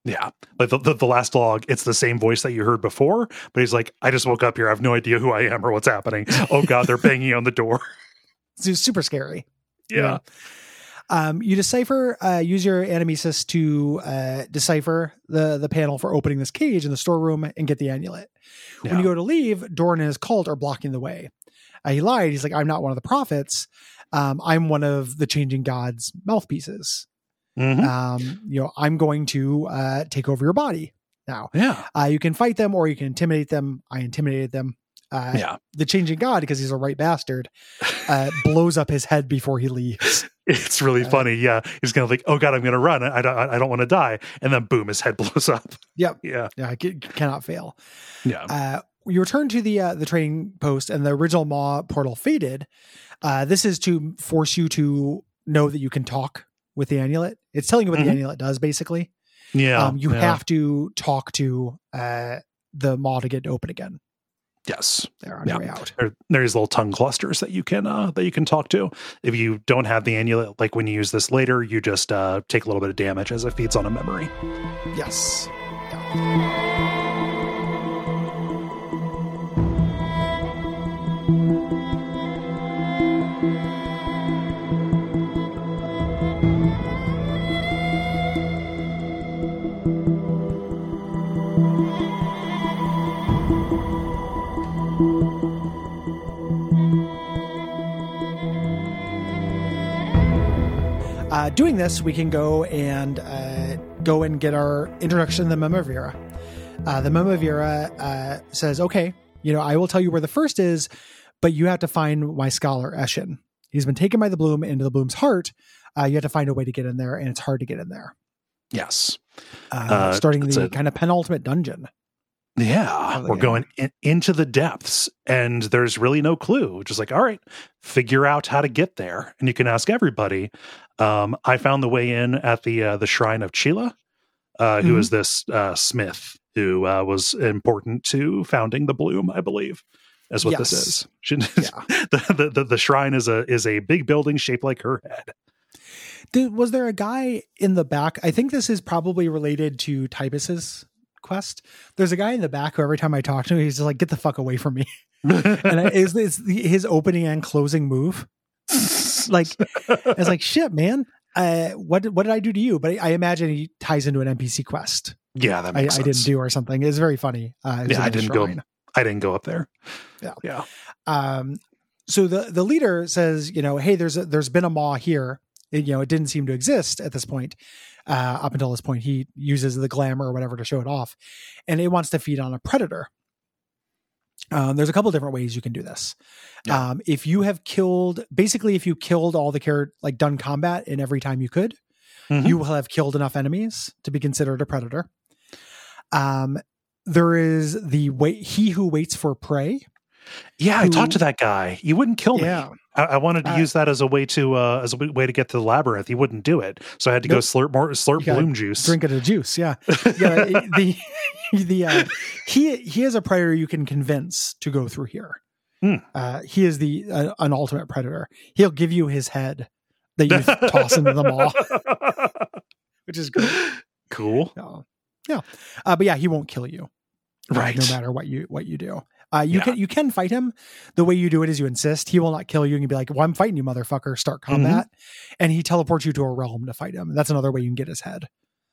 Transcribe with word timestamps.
Yeah, 0.05 0.31
but 0.57 0.69
the, 0.71 0.79
the 0.79 0.95
the 0.95 1.07
last 1.07 1.35
log, 1.35 1.65
it's 1.67 1.85
the 1.85 1.95
same 1.95 2.19
voice 2.19 2.43
that 2.43 2.53
you 2.53 2.65
heard 2.65 2.83
before, 2.83 3.27
but 3.55 3.61
he's 3.61 3.73
like, 3.73 3.95
"I 4.03 4.11
just 4.11 4.27
woke 4.27 4.43
up 4.43 4.57
here. 4.59 4.67
I 4.67 4.71
have 4.71 4.83
no 4.83 4.95
idea 4.95 5.19
who 5.19 5.31
I 5.33 5.43
am 5.43 5.65
or 5.65 5.73
what's 5.73 5.89
happening. 5.89 6.27
Oh 6.51 6.63
God, 6.63 6.87
they're 6.87 6.99
banging 7.09 7.33
on 7.33 7.45
the 7.45 7.51
door." 7.51 7.81
It's 8.59 8.81
super 8.81 9.03
scary. 9.03 9.47
you 9.91 9.97
Yeah, 9.97 10.03
know? 10.03 10.21
Um, 11.11 11.43
you 11.43 11.57
decipher, 11.57 12.17
uh, 12.23 12.39
use 12.39 12.65
your 12.65 12.85
animesis 12.85 13.47
to 13.49 14.01
uh, 14.05 14.45
decipher 14.51 15.13
the 15.29 15.59
the 15.59 15.69
panel 15.69 15.99
for 15.99 16.15
opening 16.15 16.39
this 16.39 16.51
cage 16.51 16.85
in 16.85 16.91
the 16.91 16.97
storeroom 16.97 17.51
and 17.57 17.67
get 17.67 17.79
the 17.79 17.89
amulet. 17.91 18.31
When 18.83 18.99
you 18.99 19.03
go 19.03 19.15
to 19.15 19.23
leave, 19.23 19.75
Doran 19.75 20.01
and 20.01 20.07
his 20.07 20.19
cult 20.19 20.49
are 20.49 20.57
blocking 20.57 20.93
the 20.93 21.01
way. 21.01 21.31
Uh, 21.85 21.91
he 21.93 22.01
lied. 22.03 22.31
He's 22.31 22.45
like, 22.45 22.53
I'm 22.53 22.67
not 22.67 22.83
one 22.83 22.93
of 22.93 22.97
the 22.97 23.07
prophets. 23.09 23.69
Um, 24.13 24.41
I'm 24.45 24.69
one 24.69 24.85
of 24.85 25.17
the 25.19 25.27
changing 25.27 25.63
gods' 25.63 26.13
mouthpieces. 26.27 27.07
Mhm. 27.59 27.85
Um, 27.85 28.41
you 28.49 28.61
know, 28.61 28.71
I'm 28.77 28.97
going 28.97 29.27
to 29.27 29.67
uh, 29.69 30.05
take 30.11 30.29
over 30.29 30.45
your 30.45 30.53
body 30.53 30.93
now. 31.29 31.51
yeah, 31.55 31.85
Uh, 31.97 32.05
you 32.11 32.19
can 32.19 32.35
fight 32.35 32.57
them 32.57 32.75
or 32.75 32.87
you 32.89 32.97
can 32.97 33.07
intimidate 33.07 33.49
them. 33.49 33.83
I 33.91 34.01
intimidated 34.01 34.53
them. 34.53 34.77
Uh, 35.13 35.35
yeah. 35.37 35.57
The 35.75 35.87
changing 35.87 36.19
god, 36.19 36.41
because 36.41 36.59
he's 36.59 36.73
a 36.73 36.77
right 36.77 36.97
bastard, 36.97 37.49
uh, 38.09 38.31
blows 38.45 38.77
up 38.77 38.91
his 38.91 39.05
head 39.05 39.29
before 39.29 39.59
he 39.61 39.69
leaves. 39.69 40.29
It's 40.47 40.83
really 40.83 41.05
Uh, 41.05 41.09
funny. 41.11 41.35
Yeah, 41.35 41.61
he's 41.81 41.93
gonna 41.93 42.09
like, 42.09 42.23
"Oh 42.27 42.37
God, 42.39 42.53
I'm 42.53 42.63
gonna 42.63 42.79
run. 42.79 43.03
I 43.05 43.23
don't. 43.23 43.37
I 43.39 43.59
don't 43.59 43.71
want 43.71 43.81
to 43.81 43.87
die." 43.87 44.19
And 44.43 44.53
then 44.53 44.65
boom, 44.65 44.89
his 44.89 45.01
head 45.01 45.17
blows 45.19 45.49
up. 45.49 45.75
Yep. 45.97 46.19
Yeah, 46.25 46.49
Yeah, 46.57 46.69
I 46.69 46.77
c- 46.81 46.95
cannot 46.99 47.45
fail. 47.45 47.77
yeah, 48.25 48.45
Uh, 48.49 48.81
you 49.07 49.21
return 49.21 49.49
to 49.51 49.63
the 49.63 49.81
uh, 49.81 49.95
the 49.95 50.05
trading 50.05 50.53
post, 50.61 50.91
and 50.91 51.07
the 51.07 51.11
original 51.15 51.45
Maw 51.47 51.83
portal 51.83 52.17
faded. 52.17 52.67
Uh, 53.23 53.45
this 53.47 53.65
is 53.65 53.79
to 53.81 54.15
force 54.19 54.57
you 54.59 54.69
to 54.71 55.25
know 55.47 55.71
that 55.71 55.79
you 55.79 55.89
can 55.91 56.05
talk 56.05 56.45
with 56.77 56.89
the 56.89 56.99
annulet. 56.99 57.39
It's 57.53 57.69
telling 57.69 57.87
you 57.87 57.91
what 57.93 58.01
Mhm. 58.01 58.05
the 58.05 58.11
annulet 58.11 58.39
does, 58.39 58.59
basically. 58.59 59.11
yeah. 59.53 59.87
um, 59.87 59.97
you 59.97 60.13
yeah. 60.13 60.21
have 60.21 60.45
to 60.47 60.91
talk 60.97 61.31
to 61.33 61.79
uh, 61.93 62.37
the 62.73 62.97
Maw 62.97 63.21
to 63.21 63.29
get 63.29 63.47
it 63.47 63.49
open 63.49 63.71
again. 63.71 64.01
yes. 64.67 65.07
There 65.21 65.39
on 65.39 65.47
Yeah. 65.47 65.53
your 65.55 65.61
way 65.61 65.69
out. 65.69 65.93
There, 65.99 66.13
there's 66.31 66.55
little 66.55 66.67
tongue 66.67 66.91
clusters 66.91 67.41
that 67.41 67.51
you 67.51 67.63
can 67.63 67.87
uh, 67.87 68.11
that 68.13 68.25
you 68.25 68.31
can 68.33 68.45
talk 68.47 68.69
to. 68.69 68.91
If 69.23 69.37
you 69.37 69.59
don't 69.67 69.85
have 69.85 70.05
the 70.05 70.17
annulet, 70.17 70.59
like 70.59 70.75
when 70.75 70.87
you 70.87 70.95
use 70.95 71.11
this 71.13 71.31
later, 71.31 71.63
you 71.63 71.81
just 71.83 72.11
uh, 72.11 72.41
take 72.49 72.65
a 72.65 72.69
little 72.69 72.81
bit 72.81 72.91
of 72.91 72.97
damage 72.97 73.31
as 73.31 73.45
it 73.45 73.53
feeds 73.53 73.77
on 73.77 73.85
a 73.87 73.91
memory. 73.91 74.29
Yes. 74.97 75.49
Yeah. 75.91 77.01
Uh, 101.35 101.51
doing 101.51 101.75
this, 101.75 102.01
we 102.01 102.13
can 102.13 102.31
go 102.31 102.63
and 102.63 103.19
uh, 103.19 103.75
go 104.05 104.23
and 104.23 104.39
get 104.39 104.55
our 104.55 104.87
introduction 105.01 105.49
to 105.49 105.49
the 105.49 105.57
Memovira. 105.57 106.15
Uh, 106.87 107.01
the 107.01 107.11
Memovira 107.11 107.91
uh, 107.99 108.41
says, 108.53 108.79
"Okay, 108.81 109.13
you 109.43 109.53
know, 109.53 109.61
I 109.61 109.77
will 109.77 109.89
tell 109.89 110.01
you 110.01 110.13
where 110.13 110.21
the 110.21 110.29
first 110.29 110.61
is, 110.61 110.89
but 111.43 111.53
you 111.53 111.67
have 111.67 111.81
to 111.81 111.89
find 111.89 112.37
my 112.37 112.51
scholar 112.51 112.93
Eshin. 112.93 113.39
He's 113.71 113.85
been 113.85 113.97
taken 113.97 114.21
by 114.21 114.29
the 114.29 114.37
bloom 114.37 114.63
into 114.63 114.85
the 114.85 114.93
bloom's 114.93 115.15
heart. 115.15 115.53
Uh, 115.99 116.05
you 116.05 116.15
have 116.15 116.23
to 116.23 116.29
find 116.29 116.49
a 116.49 116.55
way 116.55 116.65
to 116.65 116.71
get 116.71 116.87
in 116.87 116.99
there, 116.99 117.17
and 117.17 117.31
it's 117.31 117.41
hard 117.41 117.59
to 117.59 117.67
get 117.67 117.81
in 117.81 117.89
there. 117.89 118.15
Yes. 118.71 119.19
Uh, 119.73 120.13
starting 120.13 120.41
the 120.43 120.67
it. 120.67 120.73
kind 120.73 120.87
of 120.87 120.95
penultimate 120.95 121.43
dungeon. 121.43 121.89
Yeah, 122.57 123.23
we're 123.23 123.35
going 123.35 123.65
in, 123.77 123.91
into 124.01 124.33
the 124.33 124.47
depths, 124.47 125.11
and 125.27 125.65
there's 125.65 125.99
really 125.99 126.23
no 126.23 126.37
clue. 126.37 126.85
Just 126.85 127.01
like, 127.01 127.11
all 127.11 127.23
right, 127.23 127.41
figure 127.83 128.25
out 128.25 128.47
how 128.47 128.61
to 128.61 128.69
get 128.69 128.95
there, 128.95 129.35
and 129.41 129.49
you 129.49 129.55
can 129.55 129.67
ask 129.67 129.91
everybody. 129.91 130.53
Um, 130.99 131.37
I 131.45 131.57
found 131.57 131.83
the 131.83 131.89
way 131.89 132.11
in 132.13 132.35
at 132.37 132.63
the 132.63 132.83
uh, 132.85 132.97
the 132.97 133.07
shrine 133.07 133.43
of 133.43 133.53
Chila, 133.53 133.95
uh, 134.59 134.83
who 134.83 134.95
Mhm. 134.95 134.99
is 135.01 135.11
this 135.11 135.45
uh, 135.49 135.75
smith 135.75 136.37
who 136.55 136.87
uh, 136.87 137.03
was 137.03 137.35
important 137.35 138.05
to 138.05 138.45
founding 138.45 138.87
the 138.87 138.95
Bloom, 138.95 139.29
I 139.29 139.41
believe, 139.41 139.83
is 140.31 140.45
what 140.45 140.57
this 140.59 140.73
is. 140.73 141.09
She- 141.21 141.35
Yeah. 141.37 141.71
the, 142.13 142.51
the, 142.55 142.65
the 142.65 142.79
shrine 142.79 143.13
is 143.15 143.27
a 143.29 143.45
is 143.51 143.67
a 143.67 143.81
big 143.81 144.07
building 144.07 144.37
shaped 144.37 144.63
like 144.63 144.83
her 144.83 145.01
head. 145.09 145.33
Did, 146.33 146.53
was 146.55 146.71
there 146.71 146.87
a 146.87 146.93
guy 146.93 147.43
in 147.59 147.75
the 147.75 147.85
back? 147.85 148.19
I 148.23 148.31
think 148.31 148.51
this 148.53 148.69
is 148.71 148.81
probably 148.81 149.29
related 149.29 149.79
to 149.81 150.07
Tibus's 150.09 150.85
quest. 151.23 151.65
There's 151.97 152.13
a 152.13 152.17
guy 152.17 152.33
in 152.33 152.41
the 152.41 152.49
back 152.49 152.77
who 152.77 152.83
every 152.83 152.99
time 152.99 153.15
I 153.15 153.21
talk 153.21 153.47
to 153.47 153.55
him, 153.55 153.61
he's 153.61 153.77
just 153.77 153.85
like, 153.87 153.99
"Get 153.99 154.11
the 154.11 154.17
fuck 154.17 154.39
away 154.39 154.57
from 154.57 154.75
me!" 154.75 154.85
And 155.25 155.81
I, 155.81 155.89
is 155.89 156.15
it's 156.15 156.41
his 156.47 156.85
opening 156.87 157.27
and 157.27 157.43
closing 157.43 157.87
move? 157.87 158.29
Like, 159.33 159.49
it's 159.89 160.29
like, 160.29 160.43
shit, 160.43 160.73
man. 160.73 161.07
Uh, 161.37 161.71
what 161.71 162.03
did, 162.05 162.15
what 162.15 162.25
did 162.25 162.33
I 162.33 162.39
do 162.41 162.53
to 162.53 162.61
you? 162.61 162.79
But 162.79 162.93
I, 162.93 163.09
I 163.09 163.11
imagine 163.11 163.49
he 163.51 163.71
ties 163.81 164.07
into 164.07 164.21
an 164.21 164.29
NPC 164.37 164.65
quest. 164.65 165.17
yeah, 165.35 165.63
that 165.63 165.75
I, 165.75 165.79
I 165.79 165.83
makes 165.83 165.95
sense. 165.97 166.05
didn't 166.07 166.25
do 166.25 166.39
or 166.39 166.49
something. 166.51 166.83
It's 166.83 166.99
very 166.99 167.17
funny. 167.17 167.55
Uh, 167.65 167.83
it 167.85 167.91
Yeah, 167.93 168.03
I 168.03 168.09
didn't 168.09 168.29
go- 168.33 168.47
I 168.97 169.03
didn't 169.03 169.21
go 169.21 169.35
up 169.35 169.43
there. 169.45 169.69
Yeah. 170.23 170.35
yeah. 170.45 170.65
um 171.07 171.57
so 172.07 172.27
the 172.29 172.51
the 172.51 172.63
leader 172.63 173.07
says 173.07 173.51
you 173.51 173.61
know 173.63 173.77
hey 173.79 173.95
there's 173.97 174.17
a, 174.17 174.25
there's 174.25 174.49
been 174.49 174.65
a 174.65 174.71
maw 174.71 174.95
here 174.95 175.41
It- 175.73 175.87
you 175.87 175.93
know 175.95 176.01
it 176.03 176.09
didn't 176.09 176.29
seem 176.29 176.47
to 176.47 176.53
exist 176.53 177.01
at 177.01 177.13
this 177.13 177.25
point 177.25 177.57
uh 178.07 178.39
up 178.43 178.53
until 178.53 178.71
this 178.71 178.81
point 178.81 179.03
he 179.03 179.27
uses 179.35 179.75
the 179.75 179.89
glamour 179.89 180.27
or 180.29 180.33
whatever 180.33 180.57
to 180.57 180.65
show 180.65 180.81
it 180.81 180.87
off 180.87 181.17
and 181.67 181.81
it 181.81 181.89
wants 181.89 182.11
to 182.11 182.19
feed 182.19 182.39
on 182.41 182.55
a 182.55 182.59
predator 182.59 183.09
um, 184.55 184.77
there's 184.77 184.89
a 184.89 184.93
couple 184.93 185.11
different 185.11 185.35
ways 185.35 185.55
you 185.57 185.63
can 185.63 185.73
do 185.73 185.83
this. 185.83 186.15
Yeah. 186.67 186.91
Um, 186.91 187.01
if 187.07 187.27
you 187.27 187.43
have 187.43 187.65
killed, 187.65 188.25
basically, 188.35 188.75
if 188.75 188.87
you 188.87 188.95
killed 188.97 189.35
all 189.35 189.53
the 189.53 189.61
care, 189.61 189.93
like 190.03 190.17
done 190.17 190.39
combat 190.39 190.87
in 190.89 191.01
every 191.01 191.21
time 191.21 191.43
you 191.43 191.49
could, 191.49 191.75
Mhm. 192.31 192.47
you 192.47 192.57
will 192.57 192.65
have 192.67 192.89
killed 192.89 193.15
enough 193.17 193.37
enemies 193.37 193.93
to 194.05 194.11
be 194.11 194.19
considered 194.21 194.63
a 194.63 194.67
predator. 194.67 195.11
Um, 196.13 196.59
there 197.05 197.35
is 197.37 197.77
the 197.87 198.11
wait, 198.11 198.43
he 198.43 198.71
who 198.71 198.87
waits 198.87 199.15
for 199.15 199.35
prey. 199.35 199.81
Yeah, 200.59 200.81
I 200.81 200.89
talked 200.89 201.13
to 201.13 201.19
that 201.19 201.39
guy. 201.39 201.79
You 201.83 201.97
wouldn't 201.97 202.19
kill 202.19 202.39
me. 202.39 202.49
I, 202.49 202.71
I 202.97 203.17
wanted 203.17 203.45
to 203.47 203.53
Uh, 203.55 203.57
use 203.59 203.73
that 203.73 203.89
as 203.89 204.01
a 204.01 204.07
way 204.07 204.25
to 204.27 204.55
uh, 204.55 204.81
as 204.83 204.93
a 204.93 204.97
way 204.97 205.27
to 205.27 205.33
get 205.33 205.49
to 205.49 205.57
the 205.59 205.63
labyrinth. 205.63 206.07
He 206.09 206.15
wouldn't 206.15 206.45
do 206.45 206.61
it, 206.61 206.81
so 206.99 207.11
I 207.11 207.15
had 207.15 207.23
to 207.25 207.29
go 207.29 207.39
slurp 207.39 207.73
more 207.73 207.91
slurp 207.91 208.25
bloom 208.25 208.55
juice. 208.55 208.85
drink 208.87 209.03
it 209.05 209.11
a 209.13 209.21
juice. 209.21 209.59
Yeah, 209.59 209.75
yeah. 210.07 210.45
the 210.77 210.97
the 211.53 211.87
uh, 211.87 212.05
he 212.47 212.77
he 212.77 213.03
is 213.05 213.15
a 213.15 213.23
predator 213.23 213.53
you 213.55 213.67
can 213.67 213.85
convince 213.85 214.55
to 214.61 214.71
go 214.71 214.87
through 214.89 215.07
here. 215.07 215.41
Hmm. 215.83 215.97
Uh, 216.15 216.41
he 216.43 216.65
is 216.65 216.79
the 216.79 217.05
uh, 217.11 217.35
an 217.41 217.53
ultimate 217.53 217.89
predator. 217.89 218.29
He'll 218.55 218.71
give 218.71 218.93
you 218.93 219.09
his 219.09 219.29
head 219.29 219.69
that 220.17 220.27
you 220.27 220.69
toss 220.69 220.97
into 220.97 221.13
the 221.13 221.25
maw, 221.25 221.51
which 223.07 223.19
is 223.19 223.31
great. 223.31 223.51
Cool, 224.11 224.53
Yeah, 224.57 224.83
yeah. 225.29 225.41
Uh, 225.85 225.97
but 225.97 226.07
yeah, 226.07 226.15
he 226.17 226.29
won't 226.29 226.47
kill 226.47 226.67
you, 226.67 226.89
right? 227.51 227.77
No 227.77 227.85
matter 227.89 228.13
what 228.13 228.27
you 228.29 228.47
what 228.49 228.67
you 228.67 228.79
do. 228.79 229.03
Uh, 229.35 229.41
you 229.43 229.59
Yeah. 229.59 229.65
can 229.65 229.77
you 229.77 229.87
can 229.87 230.11
fight 230.11 230.31
him. 230.31 230.53
The 230.97 231.05
way 231.05 231.15
you 231.15 231.29
do 231.29 231.43
it 231.43 231.49
is 231.49 231.59
you 231.59 231.67
insist. 231.67 232.11
He 232.11 232.21
will 232.21 232.31
not 232.31 232.47
kill 232.47 232.65
you, 232.65 232.77
and 232.77 232.83
you 232.83 232.89
be 232.89 232.95
like, 232.95 233.11
"Well, 233.11 233.23
I'm 233.25 233.35
fighting 233.35 233.57
you, 233.57 233.65
motherfucker." 233.65 234.17
Start 234.19 234.41
Mm-hmm. 234.43 234.53
combat, 234.53 234.87
and 235.41 235.51
he 235.51 235.63
teleports 235.63 236.05
you 236.07 236.13
to 236.13 236.23
a 236.23 236.31
realm 236.33 236.67
to 236.67 236.73
fight 236.75 236.95
him. 236.95 237.15
That's 237.15 237.31
another 237.31 237.51
way 237.51 237.61
you 237.63 237.69
can 237.69 237.75
get 237.75 237.89
his 237.89 238.03
head 238.03 238.25
uh, 238.25 238.29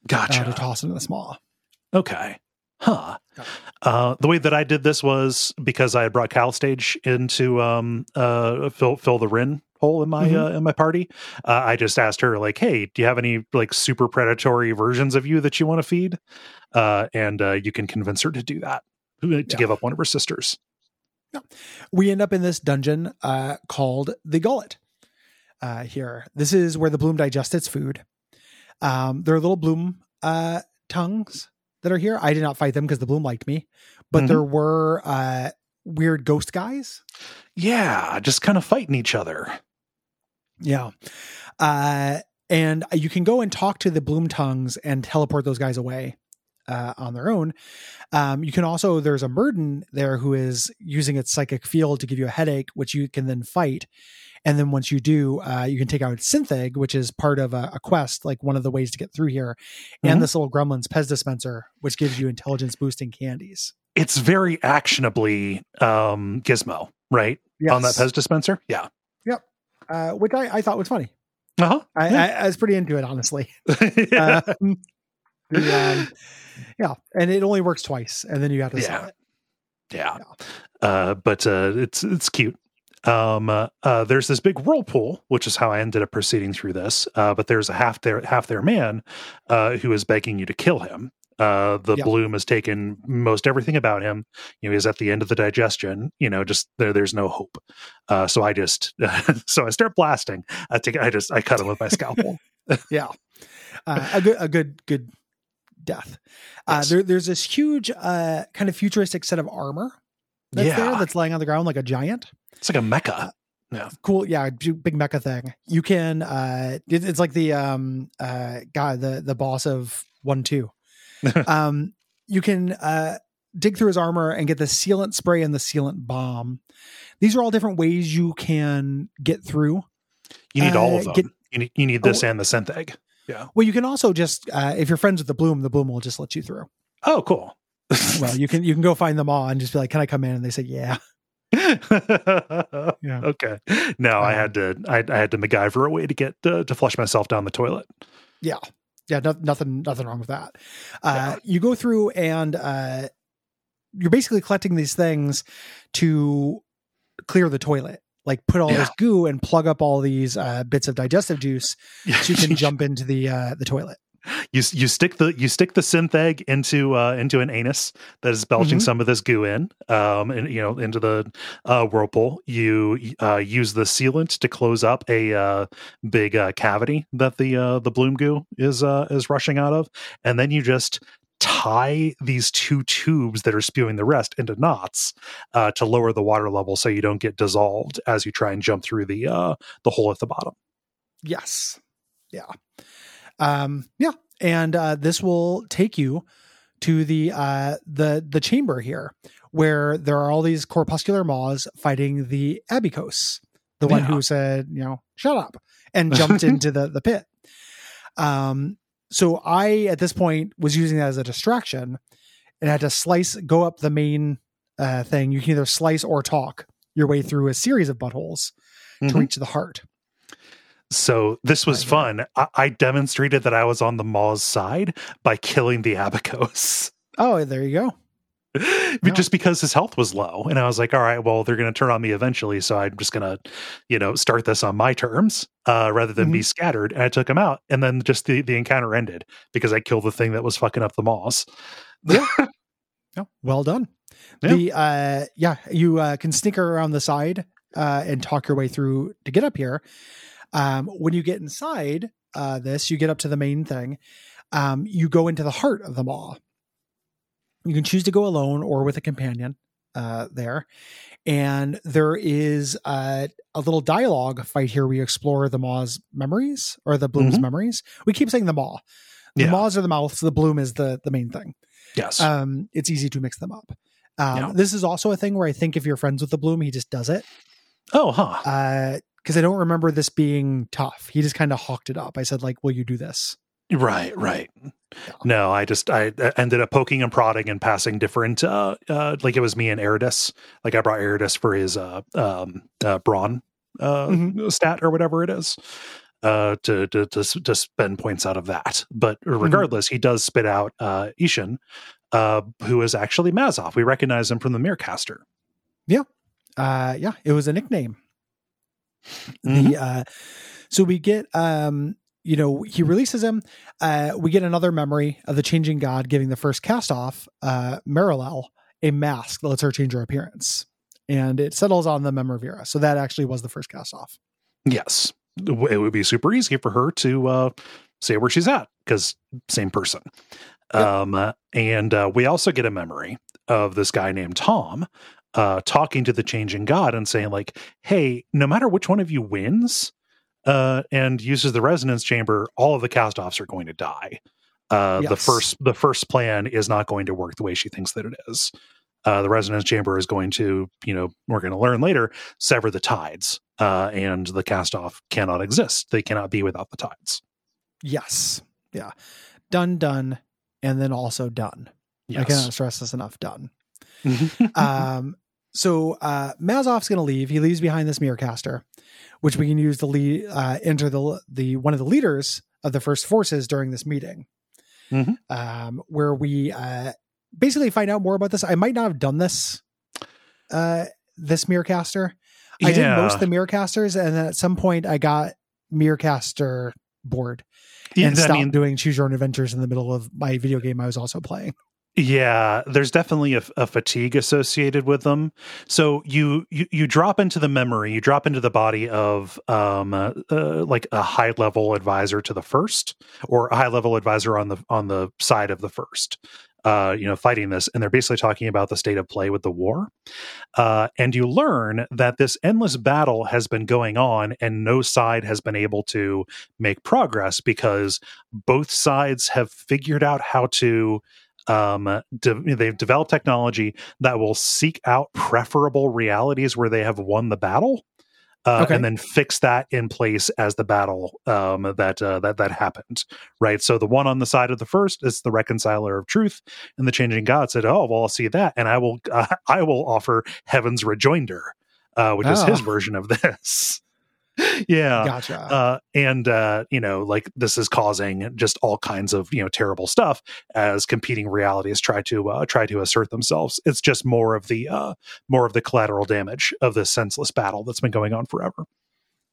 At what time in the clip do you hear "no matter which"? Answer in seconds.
338.33-338.89